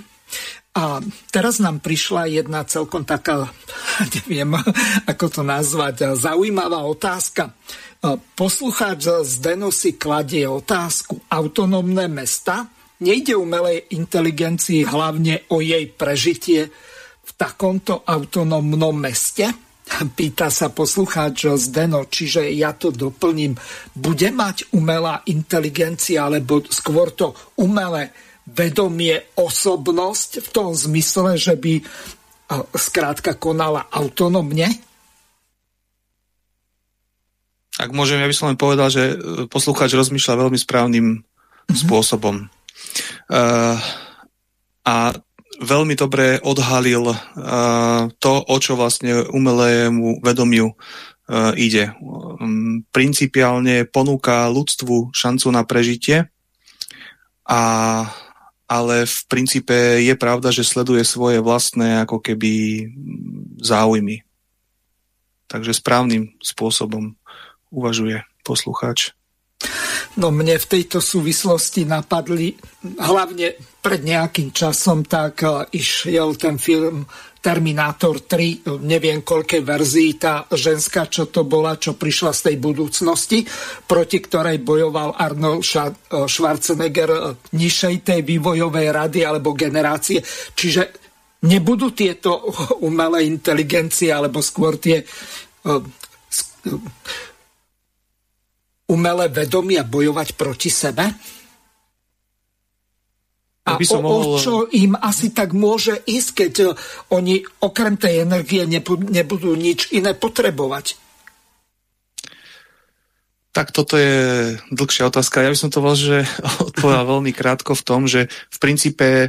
A 0.71 1.03
teraz 1.29 1.61
nám 1.61 1.85
prišla 1.85 2.31
jedna 2.31 2.65
celkom 2.65 3.05
taká, 3.05 3.53
neviem, 4.17 4.57
ako 5.05 5.27
to 5.29 5.43
nazvať, 5.45 6.17
zaujímavá 6.17 6.81
otázka. 6.89 7.53
Poslucháč 8.33 9.13
Zdeno 9.29 9.69
si 9.69 10.01
kladie 10.01 10.49
otázku. 10.49 11.21
Autonómne 11.29 12.09
mesta? 12.09 12.65
Nejde 13.05 13.37
umelej 13.37 13.93
inteligencii 13.93 14.89
hlavne 14.89 15.45
o 15.53 15.61
jej 15.61 15.85
prežitie 15.93 16.73
v 17.21 17.31
takomto 17.37 18.01
autonómnom 18.09 18.97
meste? 18.97 19.53
Pýta 19.91 20.49
sa 20.55 20.71
poslucháč 20.71 21.51
Zdeno, 21.59 22.07
čiže 22.07 22.47
ja 22.55 22.73
to 22.73 22.95
doplním. 22.95 23.59
Bude 23.93 24.31
mať 24.31 24.71
umelá 24.73 25.27
inteligencia, 25.27 26.31
alebo 26.31 26.63
skôr 26.71 27.11
to 27.11 27.35
umelé 27.59 28.15
vedomie, 28.55 29.23
osobnosť 29.39 30.43
v 30.43 30.49
tom 30.51 30.75
zmysle, 30.75 31.39
že 31.39 31.55
by 31.55 31.81
skrátka 32.75 33.39
konala 33.39 33.87
autonómne? 33.91 34.67
Ak 37.79 37.95
môžem, 37.95 38.21
ja 38.21 38.29
by 38.29 38.37
som 38.37 38.51
len 38.53 38.61
povedal, 38.61 38.93
že 38.93 39.15
e, 39.15 39.17
poslucháč 39.49 39.97
rozmýšľa 39.97 40.41
veľmi 40.47 40.59
správnym 40.59 41.07
mm-hmm. 41.23 41.79
spôsobom. 41.79 42.51
Uh, 43.31 43.79
a 44.83 45.15
veľmi 45.63 45.95
dobre 45.95 46.43
odhalil 46.43 47.15
uh, 47.15 47.17
to, 48.19 48.33
o 48.43 48.57
čo 48.59 48.75
vlastne 48.75 49.23
umelému 49.31 50.21
vedomiu 50.21 50.75
ide. 51.55 51.95
Um, 52.03 52.83
principiálne 52.91 53.87
ponúka 53.87 54.51
ľudstvu 54.51 55.15
šancu 55.15 55.47
na 55.55 55.63
prežitie, 55.63 56.27
a, 57.51 57.61
ale 58.71 59.03
v 59.03 59.19
princípe 59.27 59.75
je 59.99 60.15
pravda, 60.15 60.55
že 60.55 60.63
sleduje 60.63 61.03
svoje 61.03 61.43
vlastné 61.43 62.07
ako 62.07 62.23
keby 62.23 62.87
záujmy. 63.59 64.23
Takže 65.51 65.75
správnym 65.75 66.39
spôsobom 66.39 67.19
uvažuje 67.75 68.23
poslucháč. 68.47 69.11
No 70.19 70.31
mne 70.31 70.59
v 70.59 70.71
tejto 70.71 71.03
súvislosti 71.03 71.83
napadli, 71.87 72.55
hlavne 72.99 73.59
pred 73.83 74.01
nejakým 74.07 74.55
časom, 74.55 75.03
tak 75.07 75.43
uh, 75.43 75.67
išiel 75.71 76.39
ten 76.39 76.57
film 76.57 77.07
Terminátor 77.41 78.29
3, 78.29 78.85
neviem 78.85 79.25
koľkej 79.25 79.65
verzii, 79.65 80.21
tá 80.21 80.45
ženská, 80.53 81.09
čo 81.09 81.33
to 81.33 81.49
bola, 81.49 81.81
čo 81.81 81.97
prišla 81.97 82.37
z 82.37 82.41
tej 82.53 82.57
budúcnosti, 82.61 83.49
proti 83.89 84.21
ktorej 84.21 84.61
bojoval 84.61 85.17
Arnold 85.17 85.65
Schwarzenegger 86.29 87.09
uh, 87.09 87.33
nižšej 87.57 87.95
tej 88.05 88.21
vývojovej 88.29 88.89
rady 88.93 89.25
alebo 89.25 89.57
generácie. 89.57 90.21
Čiže 90.53 90.93
nebudú 91.49 91.97
tieto 91.97 92.45
umelé 92.89 93.25
inteligencie, 93.25 94.13
alebo 94.13 94.45
skôr 94.45 94.77
tie 94.77 95.01
uh, 95.01 95.81
umelé 98.93 99.27
vedomia 99.33 99.81
bojovať 99.81 100.29
proti 100.37 100.69
sebe? 100.69 101.09
A 103.75 103.81
by 103.81 103.87
som 103.87 104.03
o, 104.03 104.09
mohol... 104.09 104.37
o 104.37 104.43
čo 104.43 104.67
im 104.75 104.99
asi 104.99 105.31
tak 105.31 105.55
môže 105.55 105.99
ísť, 106.07 106.29
keď 106.35 106.53
e, 106.61 106.67
oni 107.15 107.43
okrem 107.63 107.95
tej 107.95 108.27
energie 108.27 108.67
nebudú 108.67 109.55
nič 109.55 109.95
iné 109.95 110.13
potrebovať? 110.15 110.99
Tak 113.51 113.75
toto 113.75 113.99
je 113.99 114.55
dlhšia 114.71 115.11
otázka. 115.11 115.43
Ja 115.43 115.51
by 115.51 115.59
som 115.59 115.71
to 115.75 115.83
bol, 115.83 115.99
že 115.99 116.23
odpovedal 116.71 117.05
veľmi 117.07 117.35
krátko 117.35 117.75
v 117.75 117.87
tom, 117.87 118.07
že 118.07 118.31
v 118.31 118.59
princípe 118.63 119.09
e, 119.27 119.29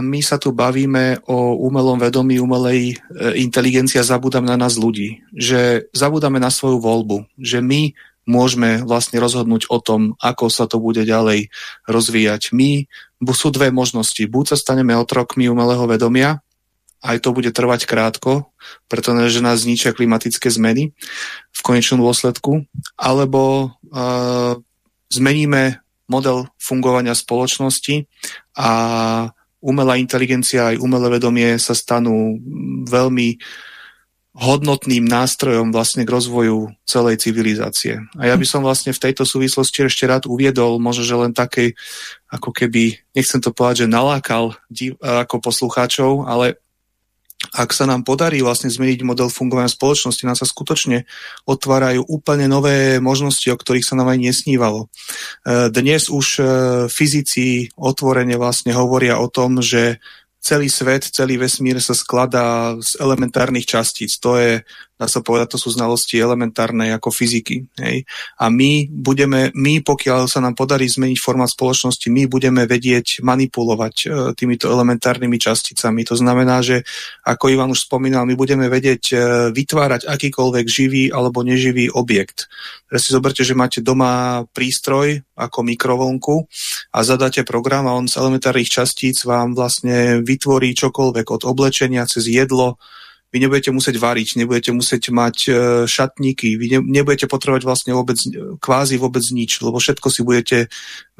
my 0.00 0.20
sa 0.24 0.40
tu 0.40 0.56
bavíme 0.56 1.24
o 1.28 1.60
umelom 1.68 2.00
vedomí, 2.00 2.40
umelej 2.40 2.96
e, 2.96 3.40
inteligencii 3.44 4.00
a 4.00 4.08
zabúdame 4.08 4.48
na 4.48 4.56
nás 4.56 4.80
ľudí. 4.80 5.20
Že 5.36 5.92
zabúdame 5.92 6.40
na 6.40 6.48
svoju 6.48 6.80
voľbu. 6.80 7.28
Že 7.36 7.60
my 7.60 7.82
môžeme 8.28 8.84
vlastne 8.84 9.16
rozhodnúť 9.20 9.72
o 9.72 9.80
tom, 9.80 10.12
ako 10.20 10.52
sa 10.52 10.68
to 10.68 10.76
bude 10.76 11.00
ďalej 11.00 11.48
rozvíjať. 11.88 12.52
My, 12.52 12.84
sú 13.34 13.50
dve 13.50 13.74
možnosti. 13.74 14.20
Buď 14.26 14.54
sa 14.54 14.56
staneme 14.56 14.94
otrokmi 14.94 15.50
umelého 15.50 15.84
vedomia, 15.90 16.42
aj 16.98 17.22
to 17.22 17.30
bude 17.30 17.50
trvať 17.54 17.86
krátko, 17.86 18.50
pretože 18.90 19.38
nás 19.38 19.62
zničia 19.62 19.94
klimatické 19.94 20.50
zmeny 20.50 20.90
v 21.54 21.60
konečnom 21.62 22.02
dôsledku, 22.02 22.66
alebo 22.98 23.74
uh, 23.94 24.58
zmeníme 25.06 25.78
model 26.10 26.50
fungovania 26.58 27.14
spoločnosti 27.14 28.08
a 28.58 28.70
umelá 29.62 29.94
inteligencia 29.98 30.74
aj 30.74 30.80
umelé 30.82 31.18
vedomie 31.18 31.50
sa 31.62 31.74
stanú 31.76 32.38
veľmi 32.88 33.38
hodnotným 34.38 35.02
nástrojom 35.02 35.74
vlastne 35.74 36.06
k 36.06 36.14
rozvoju 36.14 36.70
celej 36.86 37.26
civilizácie. 37.26 38.06
A 38.14 38.30
ja 38.30 38.38
by 38.38 38.46
som 38.46 38.62
vlastne 38.62 38.94
v 38.94 39.02
tejto 39.02 39.26
súvislosti 39.26 39.90
ešte 39.90 40.06
rád 40.06 40.30
uviedol, 40.30 40.78
možno, 40.78 41.02
že 41.02 41.18
len 41.18 41.34
takej, 41.34 41.74
ako 42.30 42.54
keby, 42.54 43.02
nechcem 43.18 43.42
to 43.42 43.50
povedať, 43.50 43.84
že 43.84 43.90
nalákal 43.90 44.54
div, 44.70 44.94
ako 45.02 45.42
poslucháčov, 45.42 46.30
ale 46.30 46.62
ak 47.54 47.70
sa 47.70 47.86
nám 47.86 48.02
podarí 48.02 48.42
vlastne 48.42 48.66
zmeniť 48.66 49.06
model 49.06 49.30
fungovania 49.30 49.70
spoločnosti, 49.70 50.26
nám 50.26 50.34
sa 50.34 50.46
skutočne 50.46 51.06
otvárajú 51.46 52.02
úplne 52.10 52.50
nové 52.50 52.98
možnosti, 52.98 53.46
o 53.46 53.58
ktorých 53.58 53.86
sa 53.86 53.94
nám 53.94 54.10
aj 54.10 54.18
nesnívalo. 54.18 54.86
E, 54.86 55.70
dnes 55.70 56.10
už 56.10 56.26
e, 56.38 56.42
fyzici 56.90 57.70
otvorene 57.78 58.34
vlastne 58.34 58.74
hovoria 58.74 59.22
o 59.22 59.30
tom, 59.30 59.62
že 59.62 60.02
celý 60.48 60.72
svet, 60.72 61.04
celý 61.12 61.36
vesmír 61.36 61.76
sa 61.84 61.92
skladá 61.92 62.72
z 62.80 62.96
elementárnych 63.04 63.68
častíc. 63.68 64.16
To 64.24 64.40
je 64.40 64.64
dá 64.98 65.06
sa 65.06 65.22
povedať, 65.22 65.54
to 65.54 65.58
sú 65.62 65.70
znalosti 65.70 66.18
elementárne 66.18 66.90
ako 66.90 67.14
fyziky. 67.14 67.70
Hej. 67.78 68.02
A 68.42 68.50
my 68.50 68.90
budeme, 68.90 69.54
my 69.54 69.78
pokiaľ 69.86 70.26
sa 70.26 70.42
nám 70.42 70.58
podarí 70.58 70.90
zmeniť 70.90 71.22
formát 71.22 71.46
spoločnosti, 71.46 72.10
my 72.10 72.26
budeme 72.26 72.66
vedieť 72.66 73.22
manipulovať 73.22 73.94
e, 73.94 74.06
týmito 74.34 74.66
elementárnymi 74.66 75.38
časticami. 75.38 76.02
To 76.10 76.18
znamená, 76.18 76.66
že 76.66 76.82
ako 77.22 77.54
Ivan 77.54 77.70
už 77.70 77.86
spomínal, 77.86 78.26
my 78.26 78.34
budeme 78.34 78.66
vedieť 78.66 79.02
e, 79.14 79.16
vytvárať 79.54 80.10
akýkoľvek 80.10 80.66
živý 80.66 81.04
alebo 81.14 81.46
neživý 81.46 81.94
objekt. 81.94 82.50
Teraz 82.90 83.06
si 83.06 83.14
zoberte, 83.14 83.46
že 83.46 83.54
máte 83.54 83.78
doma 83.78 84.42
prístroj 84.50 85.22
ako 85.38 85.58
mikrovlnku 85.62 86.34
a 86.90 86.98
zadáte 87.06 87.46
program 87.46 87.86
a 87.86 87.94
on 87.94 88.10
z 88.10 88.18
elementárnych 88.18 88.66
častíc 88.66 89.22
vám 89.22 89.54
vlastne 89.54 90.26
vytvorí 90.26 90.74
čokoľvek 90.74 91.26
od 91.30 91.42
oblečenia 91.46 92.02
cez 92.10 92.26
jedlo, 92.26 92.82
vy 93.28 93.36
nebudete 93.44 93.68
musieť 93.68 94.00
variť, 94.00 94.40
nebudete 94.40 94.72
musieť 94.72 95.12
mať 95.12 95.36
e, 95.46 95.50
šatníky, 95.84 96.56
vy 96.56 96.66
ne, 96.72 96.80
nebudete 96.80 97.28
potrebovať 97.28 97.62
vlastne 97.68 97.92
vôbec, 97.92 98.16
kvázi 98.60 98.96
vôbec 98.96 99.24
nič, 99.28 99.60
lebo 99.60 99.76
všetko 99.76 100.08
si 100.08 100.20
budete 100.24 100.58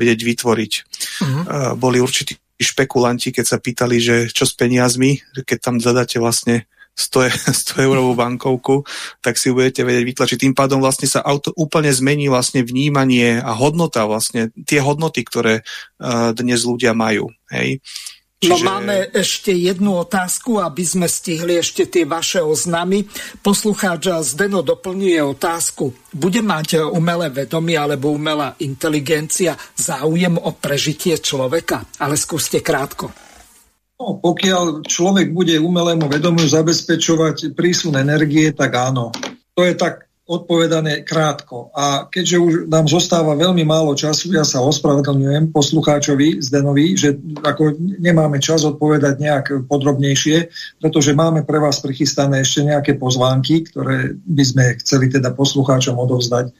vedieť 0.00 0.20
vytvoriť. 0.24 0.72
Uh-huh. 1.20 1.42
E, 1.44 1.46
boli 1.76 2.00
určití 2.00 2.40
špekulanti, 2.58 3.30
keď 3.30 3.44
sa 3.44 3.58
pýtali, 3.60 3.96
že 4.00 4.16
čo 4.32 4.48
s 4.48 4.56
peniazmi, 4.56 5.20
keď 5.46 5.58
tam 5.60 5.76
zadáte 5.78 6.18
vlastne 6.18 6.66
100, 6.98 7.78
100 7.78 7.78
eurovú 7.86 8.18
bankovku, 8.18 8.82
tak 9.22 9.38
si 9.38 9.54
budete 9.54 9.86
vedieť 9.86 10.04
vytlačiť. 10.04 10.38
Tým 10.42 10.54
pádom 10.58 10.82
vlastne 10.82 11.06
sa 11.06 11.22
auto 11.22 11.54
úplne 11.54 11.94
zmení 11.94 12.26
vlastne 12.26 12.66
vnímanie 12.66 13.38
a 13.38 13.54
hodnota 13.54 14.02
vlastne, 14.10 14.50
tie 14.66 14.82
hodnoty, 14.82 15.22
ktoré 15.22 15.62
uh, 15.62 16.34
dnes 16.34 16.66
ľudia 16.66 16.98
majú. 16.98 17.30
Hej. 17.54 17.78
No 18.38 18.54
máme 18.62 19.10
ešte 19.10 19.50
jednu 19.50 19.98
otázku, 20.06 20.62
aby 20.62 20.86
sme 20.86 21.10
stihli 21.10 21.58
ešte 21.58 21.90
tie 21.90 22.06
vaše 22.06 22.38
oznamy. 22.38 23.02
Poslucháč 23.42 24.14
Zdeno 24.22 24.62
doplňuje 24.62 25.18
otázku. 25.18 25.90
Bude 26.14 26.38
mať 26.38 26.86
umelé 26.94 27.34
vedomie 27.34 27.74
alebo 27.74 28.14
umelá 28.14 28.54
inteligencia 28.62 29.58
záujem 29.74 30.38
o 30.38 30.54
prežitie 30.54 31.18
človeka? 31.18 31.82
Ale 31.98 32.14
skúste 32.14 32.62
krátko. 32.62 33.10
No, 33.98 34.22
pokiaľ 34.22 34.86
človek 34.86 35.34
bude 35.34 35.58
umelému 35.58 36.06
vedomiu 36.06 36.46
zabezpečovať 36.46 37.58
prísun 37.58 37.98
energie, 37.98 38.54
tak 38.54 38.70
áno. 38.70 39.10
To 39.58 39.66
je 39.66 39.74
tak 39.74 40.07
odpovedané 40.28 41.08
krátko. 41.08 41.72
A 41.72 42.04
keďže 42.04 42.36
už 42.36 42.52
nám 42.68 42.84
zostáva 42.84 43.32
veľmi 43.32 43.64
málo 43.64 43.96
času, 43.96 44.36
ja 44.36 44.44
sa 44.44 44.60
ospravedlňujem 44.60 45.48
poslucháčovi 45.56 46.44
Zdenovi, 46.44 46.92
že 47.00 47.16
ako 47.40 47.80
nemáme 47.80 48.36
čas 48.36 48.68
odpovedať 48.68 49.14
nejak 49.16 49.46
podrobnejšie, 49.64 50.36
pretože 50.84 51.16
máme 51.16 51.48
pre 51.48 51.56
vás 51.56 51.80
prichystané 51.80 52.44
ešte 52.44 52.68
nejaké 52.68 53.00
pozvánky, 53.00 53.64
ktoré 53.72 54.20
by 54.20 54.44
sme 54.44 54.64
chceli 54.84 55.08
teda 55.08 55.32
poslucháčom 55.32 55.96
odovzdať. 55.96 56.52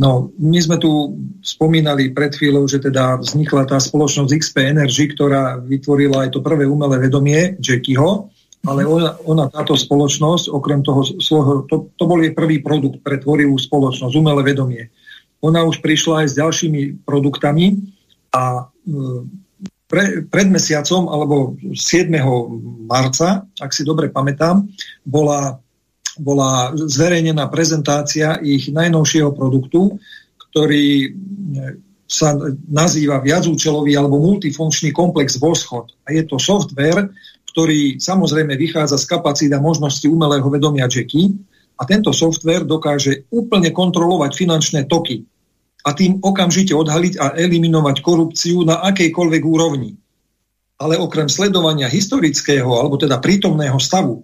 No, 0.00 0.32
my 0.36 0.60
sme 0.60 0.76
tu 0.80 1.16
spomínali 1.40 2.12
pred 2.12 2.32
chvíľou, 2.32 2.64
že 2.68 2.80
teda 2.80 3.20
vznikla 3.20 3.68
tá 3.68 3.76
spoločnosť 3.76 4.32
XP 4.32 4.56
Energy, 4.76 5.12
ktorá 5.12 5.60
vytvorila 5.60 6.24
aj 6.24 6.36
to 6.36 6.40
prvé 6.40 6.64
umelé 6.64 7.00
vedomie 7.00 7.56
Jackieho, 7.60 8.32
ale 8.60 8.84
ona, 8.84 9.16
ona 9.24 9.48
táto 9.48 9.72
spoločnosť, 9.72 10.52
okrem 10.52 10.84
toho 10.84 11.00
svojho, 11.04 11.64
to, 11.64 11.88
to 11.96 12.04
bol 12.04 12.20
jej 12.20 12.36
prvý 12.36 12.60
produkt 12.60 13.00
pre 13.00 13.16
tvorivú 13.16 13.56
spoločnosť, 13.56 14.12
umelé 14.20 14.44
vedomie. 14.44 14.92
Ona 15.40 15.64
už 15.64 15.80
prišla 15.80 16.24
aj 16.24 16.26
s 16.28 16.34
ďalšími 16.36 16.80
produktami 17.08 17.80
a 18.36 18.68
e, 18.68 18.94
pre, 19.88 20.28
pred 20.28 20.48
mesiacom, 20.52 21.08
alebo 21.08 21.56
7. 21.72 22.12
marca, 22.84 23.48
ak 23.56 23.72
si 23.72 23.82
dobre 23.82 24.12
pamätám, 24.12 24.68
bola, 25.08 25.56
bola 26.20 26.76
zverejnená 26.76 27.48
prezentácia 27.48 28.36
ich 28.44 28.68
najnovšieho 28.68 29.32
produktu, 29.32 29.96
ktorý 30.52 31.08
e, 31.08 31.08
sa 32.10 32.34
nazýva 32.68 33.22
viacúčelový 33.22 33.94
alebo 33.94 34.20
multifunkčný 34.20 34.90
komplex 34.92 35.38
Voschod. 35.38 35.94
A 36.04 36.12
je 36.12 36.26
to 36.26 36.36
software, 36.42 37.08
ktorý 37.50 37.98
samozrejme 37.98 38.54
vychádza 38.54 38.96
z 38.96 39.06
kapacít 39.10 39.50
a 39.50 39.58
možnosti 39.58 40.06
umelého 40.06 40.46
vedomia 40.46 40.86
Jackie 40.86 41.34
a 41.74 41.82
tento 41.82 42.14
software 42.14 42.62
dokáže 42.62 43.26
úplne 43.34 43.74
kontrolovať 43.74 44.30
finančné 44.38 44.80
toky 44.86 45.26
a 45.82 45.90
tým 45.96 46.22
okamžite 46.22 46.76
odhaliť 46.76 47.14
a 47.18 47.26
eliminovať 47.34 48.04
korupciu 48.04 48.62
na 48.62 48.84
akejkoľvek 48.86 49.42
úrovni. 49.42 49.98
Ale 50.80 50.96
okrem 50.96 51.28
sledovania 51.28 51.90
historického 51.90 52.70
alebo 52.78 52.96
teda 52.96 53.18
prítomného 53.18 53.76
stavu 53.82 54.22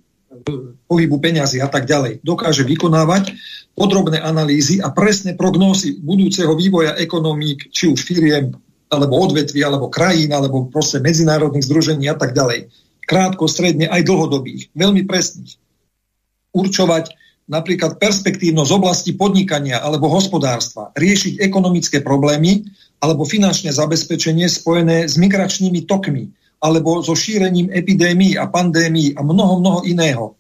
pohybu 0.87 1.17
peňazí 1.19 1.59
a 1.59 1.67
tak 1.67 1.89
ďalej, 1.89 2.23
dokáže 2.23 2.63
vykonávať 2.63 3.35
podrobné 3.75 4.23
analýzy 4.23 4.79
a 4.79 4.93
presné 4.95 5.35
prognózy 5.35 5.99
budúceho 5.99 6.55
vývoja 6.55 6.95
ekonomík, 6.97 7.73
či 7.75 7.91
už 7.91 8.05
firiem, 8.05 8.55
alebo 8.87 9.19
odvetví, 9.19 9.61
alebo 9.67 9.91
krajín, 9.91 10.31
alebo 10.31 10.71
proste 10.71 11.03
medzinárodných 11.03 11.67
združení 11.67 12.07
a 12.07 12.15
tak 12.15 12.33
ďalej 12.37 12.71
krátko, 13.07 13.47
stredne 13.47 13.87
aj 13.87 14.03
dlhodobých, 14.05 14.75
veľmi 14.75 15.07
presných. 15.07 15.57
Určovať 16.53 17.15
napríklad 17.47 18.03
perspektívno 18.03 18.67
z 18.67 18.73
oblasti 18.75 19.15
podnikania 19.15 19.79
alebo 19.79 20.11
hospodárstva, 20.11 20.91
riešiť 20.99 21.39
ekonomické 21.39 22.03
problémy 22.03 22.67
alebo 22.99 23.23
finančné 23.23 23.71
zabezpečenie 23.71 24.51
spojené 24.51 25.07
s 25.07 25.15
migračnými 25.17 25.87
tokmi 25.87 26.27
alebo 26.59 27.05
so 27.05 27.15
šírením 27.15 27.71
epidémií 27.71 28.35
a 28.35 28.51
pandémií 28.51 29.15
a 29.15 29.21
mnoho, 29.23 29.63
mnoho 29.63 29.81
iného. 29.87 30.35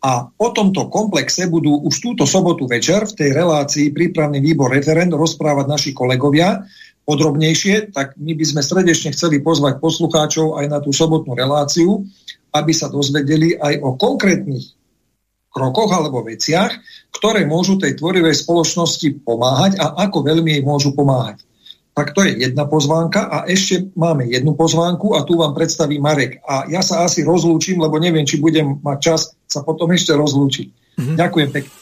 A 0.00 0.24
o 0.32 0.48
tomto 0.56 0.88
komplexe 0.88 1.44
budú 1.44 1.76
už 1.84 2.00
túto 2.00 2.24
sobotu 2.24 2.64
večer 2.64 3.04
v 3.04 3.16
tej 3.20 3.30
relácii 3.36 3.92
prípravný 3.92 4.40
výbor 4.40 4.72
referend 4.72 5.12
rozprávať 5.12 5.66
naši 5.68 5.90
kolegovia 5.92 6.64
podrobnejšie, 7.10 7.90
tak 7.90 8.14
my 8.14 8.38
by 8.38 8.44
sme 8.46 8.62
srdečne 8.62 9.10
chceli 9.10 9.42
pozvať 9.42 9.82
poslucháčov 9.82 10.62
aj 10.62 10.66
na 10.70 10.78
tú 10.78 10.94
sobotnú 10.94 11.34
reláciu, 11.34 12.06
aby 12.54 12.70
sa 12.70 12.86
dozvedeli 12.86 13.58
aj 13.58 13.82
o 13.82 13.98
konkrétnych 13.98 14.78
krokoch 15.50 15.90
alebo 15.90 16.22
veciach, 16.22 16.70
ktoré 17.10 17.42
môžu 17.42 17.74
tej 17.74 17.98
tvorivej 17.98 18.38
spoločnosti 18.46 19.26
pomáhať 19.26 19.82
a 19.82 20.06
ako 20.06 20.22
veľmi 20.22 20.54
jej 20.54 20.62
môžu 20.62 20.94
pomáhať. 20.94 21.42
Tak 21.90 22.14
to 22.14 22.22
je 22.22 22.38
jedna 22.46 22.70
pozvánka 22.70 23.26
a 23.26 23.50
ešte 23.50 23.90
máme 23.98 24.30
jednu 24.30 24.54
pozvánku 24.54 25.18
a 25.18 25.26
tu 25.26 25.34
vám 25.34 25.58
predstaví 25.58 25.98
Marek. 25.98 26.38
A 26.46 26.70
ja 26.70 26.86
sa 26.86 27.02
asi 27.02 27.26
rozlúčim, 27.26 27.82
lebo 27.82 27.98
neviem, 27.98 28.22
či 28.22 28.38
budem 28.38 28.78
mať 28.78 28.98
čas 29.02 29.20
sa 29.50 29.66
potom 29.66 29.90
ešte 29.90 30.14
rozlúčiť. 30.14 30.66
Mm-hmm. 30.70 31.16
Ďakujem 31.18 31.50
pekne. 31.50 31.74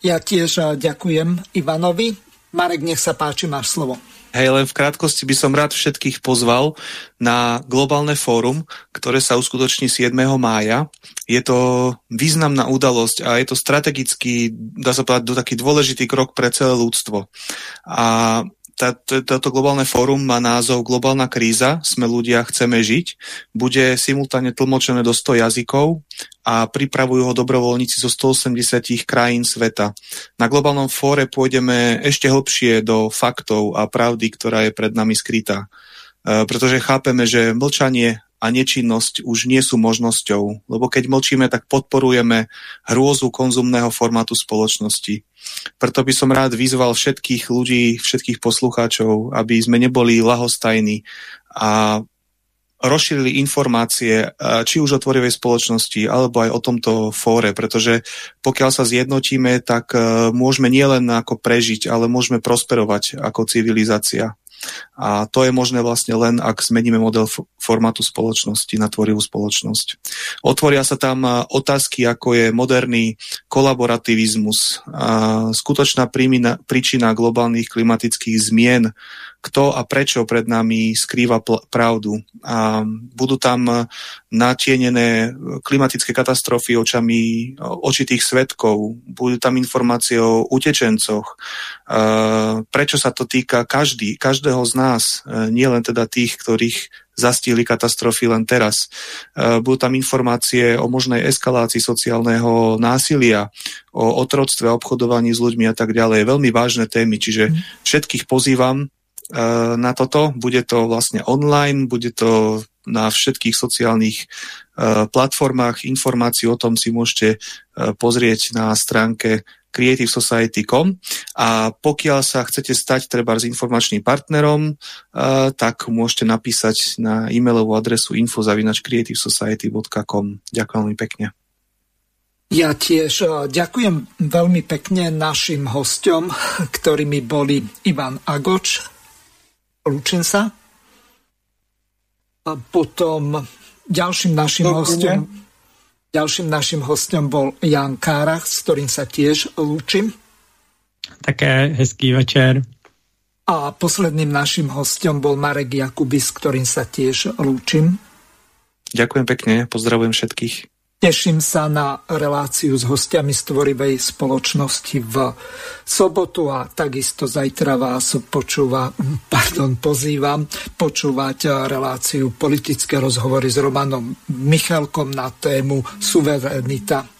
Ja 0.00 0.16
tiež 0.16 0.80
ďakujem 0.80 1.52
Ivanovi. 1.52 2.29
Marek, 2.50 2.82
nech 2.82 2.98
sa 2.98 3.14
páči, 3.14 3.46
máš 3.46 3.70
slovo. 3.70 3.94
Hej, 4.30 4.54
len 4.54 4.66
v 4.66 4.76
krátkosti 4.78 5.26
by 5.26 5.34
som 5.34 5.50
rád 5.50 5.74
všetkých 5.74 6.22
pozval 6.22 6.78
na 7.18 7.58
globálne 7.66 8.14
fórum, 8.14 8.62
ktoré 8.94 9.18
sa 9.18 9.34
uskutoční 9.34 9.90
7. 9.90 10.14
mája. 10.38 10.86
Je 11.26 11.42
to 11.42 11.90
významná 12.06 12.70
udalosť 12.70 13.26
a 13.26 13.42
je 13.42 13.46
to 13.50 13.58
strategický, 13.58 14.54
dá 14.54 14.94
sa 14.94 15.02
povedať, 15.02 15.34
taký 15.34 15.54
dôležitý 15.58 16.06
krok 16.06 16.38
pre 16.38 16.54
celé 16.54 16.78
ľudstvo. 16.78 17.26
A 17.90 18.06
toto 19.04 19.48
globálne 19.52 19.84
fórum 19.84 20.24
má 20.24 20.40
názov 20.40 20.88
Globálna 20.88 21.28
kríza, 21.28 21.84
sme 21.84 22.08
ľudia, 22.08 22.40
chceme 22.48 22.80
žiť. 22.80 23.06
Bude 23.52 24.00
simultáne 24.00 24.56
tlmočené 24.56 25.04
do 25.04 25.12
100 25.12 25.44
jazykov 25.44 26.00
a 26.40 26.64
pripravujú 26.64 27.28
ho 27.28 27.36
dobrovoľníci 27.36 28.00
zo 28.00 28.08
180 28.08 29.04
krajín 29.04 29.44
sveta. 29.44 29.92
Na 30.40 30.48
globálnom 30.48 30.88
fóre 30.88 31.28
pôjdeme 31.28 32.00
ešte 32.00 32.32
hlbšie 32.32 32.80
do 32.80 33.12
faktov 33.12 33.76
a 33.76 33.84
pravdy, 33.84 34.32
ktorá 34.32 34.64
je 34.64 34.72
pred 34.72 34.96
nami 34.96 35.12
skrytá. 35.12 35.68
E, 36.24 36.48
pretože 36.48 36.80
chápeme, 36.80 37.28
že 37.28 37.52
mlčanie 37.52 38.24
a 38.40 38.46
nečinnosť 38.48 39.20
už 39.22 39.46
nie 39.46 39.60
sú 39.60 39.76
možnosťou, 39.76 40.64
lebo 40.64 40.88
keď 40.88 41.12
mlčíme, 41.12 41.46
tak 41.52 41.68
podporujeme 41.68 42.48
hrôzu 42.88 43.28
konzumného 43.28 43.92
formátu 43.92 44.32
spoločnosti. 44.32 45.22
Preto 45.76 46.00
by 46.00 46.12
som 46.16 46.32
rád 46.32 46.56
vyzval 46.56 46.96
všetkých 46.96 47.52
ľudí, 47.52 48.00
všetkých 48.00 48.40
poslucháčov, 48.40 49.36
aby 49.36 49.60
sme 49.60 49.76
neboli 49.76 50.24
lahostajní 50.24 51.04
a 51.52 52.00
rozšírili 52.80 53.36
informácie, 53.44 54.32
či 54.40 54.76
už 54.80 54.96
o 54.96 55.02
tvorivej 55.02 55.36
spoločnosti, 55.36 56.08
alebo 56.08 56.40
aj 56.40 56.50
o 56.50 56.60
tomto 56.64 56.92
fóre, 57.12 57.52
pretože 57.52 58.00
pokiaľ 58.40 58.70
sa 58.72 58.88
zjednotíme, 58.88 59.60
tak 59.60 59.92
e, 59.92 60.32
môžeme 60.32 60.72
nielen 60.72 61.04
ako 61.12 61.36
prežiť, 61.36 61.92
ale 61.92 62.08
môžeme 62.08 62.40
prosperovať 62.40 63.20
ako 63.20 63.44
civilizácia. 63.44 64.39
A 65.00 65.24
to 65.26 65.44
je 65.44 65.52
možné 65.52 65.80
vlastne 65.80 66.12
len, 66.16 66.36
ak 66.40 66.60
zmeníme 66.60 67.00
model 67.00 67.24
formátu 67.56 68.04
spoločnosti 68.04 68.74
na 68.76 68.92
tvorivú 68.92 69.20
spoločnosť. 69.22 70.00
Otvoria 70.44 70.84
sa 70.84 71.00
tam 71.00 71.24
otázky, 71.48 72.04
ako 72.04 72.28
je 72.36 72.46
moderný 72.52 73.16
kolaborativizmus, 73.48 74.84
skutočná 75.56 76.10
príčina 76.64 77.16
globálnych 77.16 77.72
klimatických 77.72 78.36
zmien, 78.36 78.92
kto 79.40 79.72
a 79.72 79.88
prečo 79.88 80.28
pred 80.28 80.44
nami 80.44 80.92
skrýva 80.92 81.40
pravdu. 81.72 82.20
A 82.44 82.84
budú 83.16 83.40
tam 83.40 83.88
natienené 84.28 85.32
klimatické 85.64 86.12
katastrofy 86.12 86.76
očami 86.76 87.54
očitých 87.58 88.20
svetkov, 88.20 89.00
budú 89.08 89.40
tam 89.40 89.56
informácie 89.56 90.20
o 90.20 90.44
utečencoch, 90.44 91.40
prečo 92.68 92.96
sa 93.00 93.10
to 93.16 93.24
týka 93.24 93.64
každý, 93.64 94.20
každého 94.20 94.60
z 94.68 94.72
nás, 94.76 95.04
nielen 95.48 95.80
teda 95.80 96.04
tých, 96.04 96.36
ktorých 96.36 96.78
zastihli 97.20 97.68
katastrofy 97.68 98.32
len 98.32 98.48
teraz. 98.48 98.88
Budú 99.36 99.76
tam 99.76 99.92
informácie 99.92 100.80
o 100.80 100.88
možnej 100.88 101.28
eskalácii 101.28 101.80
sociálneho 101.80 102.80
násilia, 102.80 103.52
o 103.92 104.20
otroctve, 104.20 104.70
obchodovaní 104.72 105.34
s 105.34 105.42
ľuďmi 105.42 105.68
a 105.68 105.74
tak 105.76 105.92
ďalej. 105.92 106.24
Veľmi 106.24 106.48
vážne 106.54 106.88
témy, 106.88 107.20
čiže 107.20 107.50
mhm. 107.50 107.56
všetkých 107.84 108.24
pozývam 108.24 108.88
na 109.78 109.94
toto. 109.94 110.34
Bude 110.34 110.66
to 110.66 110.90
vlastne 110.90 111.22
online, 111.22 111.86
bude 111.86 112.10
to 112.10 112.62
na 112.88 113.12
všetkých 113.12 113.54
sociálnych 113.54 114.26
uh, 114.26 115.06
platformách. 115.06 115.86
Informácií 115.86 116.50
o 116.50 116.58
tom 116.58 116.74
si 116.74 116.90
môžete 116.90 117.38
uh, 117.38 117.94
pozrieť 117.94 118.50
na 118.56 118.74
stránke 118.74 119.46
creativesociety.com 119.70 120.98
a 121.38 121.70
pokiaľ 121.70 122.26
sa 122.26 122.42
chcete 122.42 122.74
stať 122.74 123.06
treba 123.06 123.38
s 123.38 123.46
informačným 123.46 124.02
partnerom, 124.02 124.74
tak 125.54 125.86
môžete 125.86 126.26
napísať 126.26 126.98
na 126.98 127.30
e-mailovú 127.30 127.78
adresu 127.78 128.18
info.creativesociety.com. 128.18 130.42
Ďakujem 130.50 130.80
veľmi 130.82 130.98
pekne. 130.98 131.38
Ja 132.50 132.74
tiež 132.74 133.46
ďakujem 133.46 134.10
veľmi 134.18 134.66
pekne 134.66 135.14
našim 135.14 135.70
hostom, 135.70 136.34
ktorými 136.74 137.22
boli 137.22 137.62
Ivan 137.86 138.18
Agoč, 138.26 138.82
Lúčim 139.86 140.20
sa. 140.24 140.52
A 142.44 142.52
potom 142.56 143.40
ďalším 143.88 144.32
našim 144.32 144.68
Dobre. 144.68 144.78
hostom 144.80 145.18
ďalším 146.10 146.50
našim 146.50 146.82
hostom 146.82 147.30
bol 147.30 147.54
Jan 147.62 147.96
Kárach, 147.96 148.46
s 148.46 148.62
ktorým 148.66 148.90
sa 148.90 149.06
tiež 149.06 149.54
lúčim. 149.58 150.10
Také 151.22 151.74
hezký 151.74 152.14
večer. 152.14 152.62
A 153.50 153.74
posledným 153.74 154.30
našim 154.30 154.70
hostom 154.70 155.18
bol 155.18 155.34
Marek 155.34 155.74
Jakubis, 155.74 156.30
s 156.30 156.36
ktorým 156.36 156.66
sa 156.66 156.86
tiež 156.86 157.34
lúčim. 157.38 157.98
Ďakujem 158.94 159.26
pekne, 159.26 159.54
pozdravujem 159.66 160.14
všetkých. 160.14 160.54
Teším 161.00 161.40
sa 161.40 161.64
na 161.64 161.96
reláciu 162.12 162.76
s 162.76 162.84
hostiami 162.84 163.32
z 163.32 163.48
Tvorivej 163.48 163.96
spoločnosti 163.96 165.00
v 165.00 165.32
sobotu 165.80 166.52
a 166.52 166.68
takisto 166.68 167.24
zajtra 167.24 167.80
vás 167.80 168.20
počúva, 168.28 168.92
pardon, 169.32 169.80
pozývam 169.80 170.44
počúvať 170.76 171.72
reláciu 171.72 172.36
politické 172.36 173.00
rozhovory 173.00 173.48
s 173.48 173.56
Romanom 173.56 174.12
Michalkom 174.28 175.08
na 175.08 175.32
tému 175.32 175.80
suverenita 175.96 177.19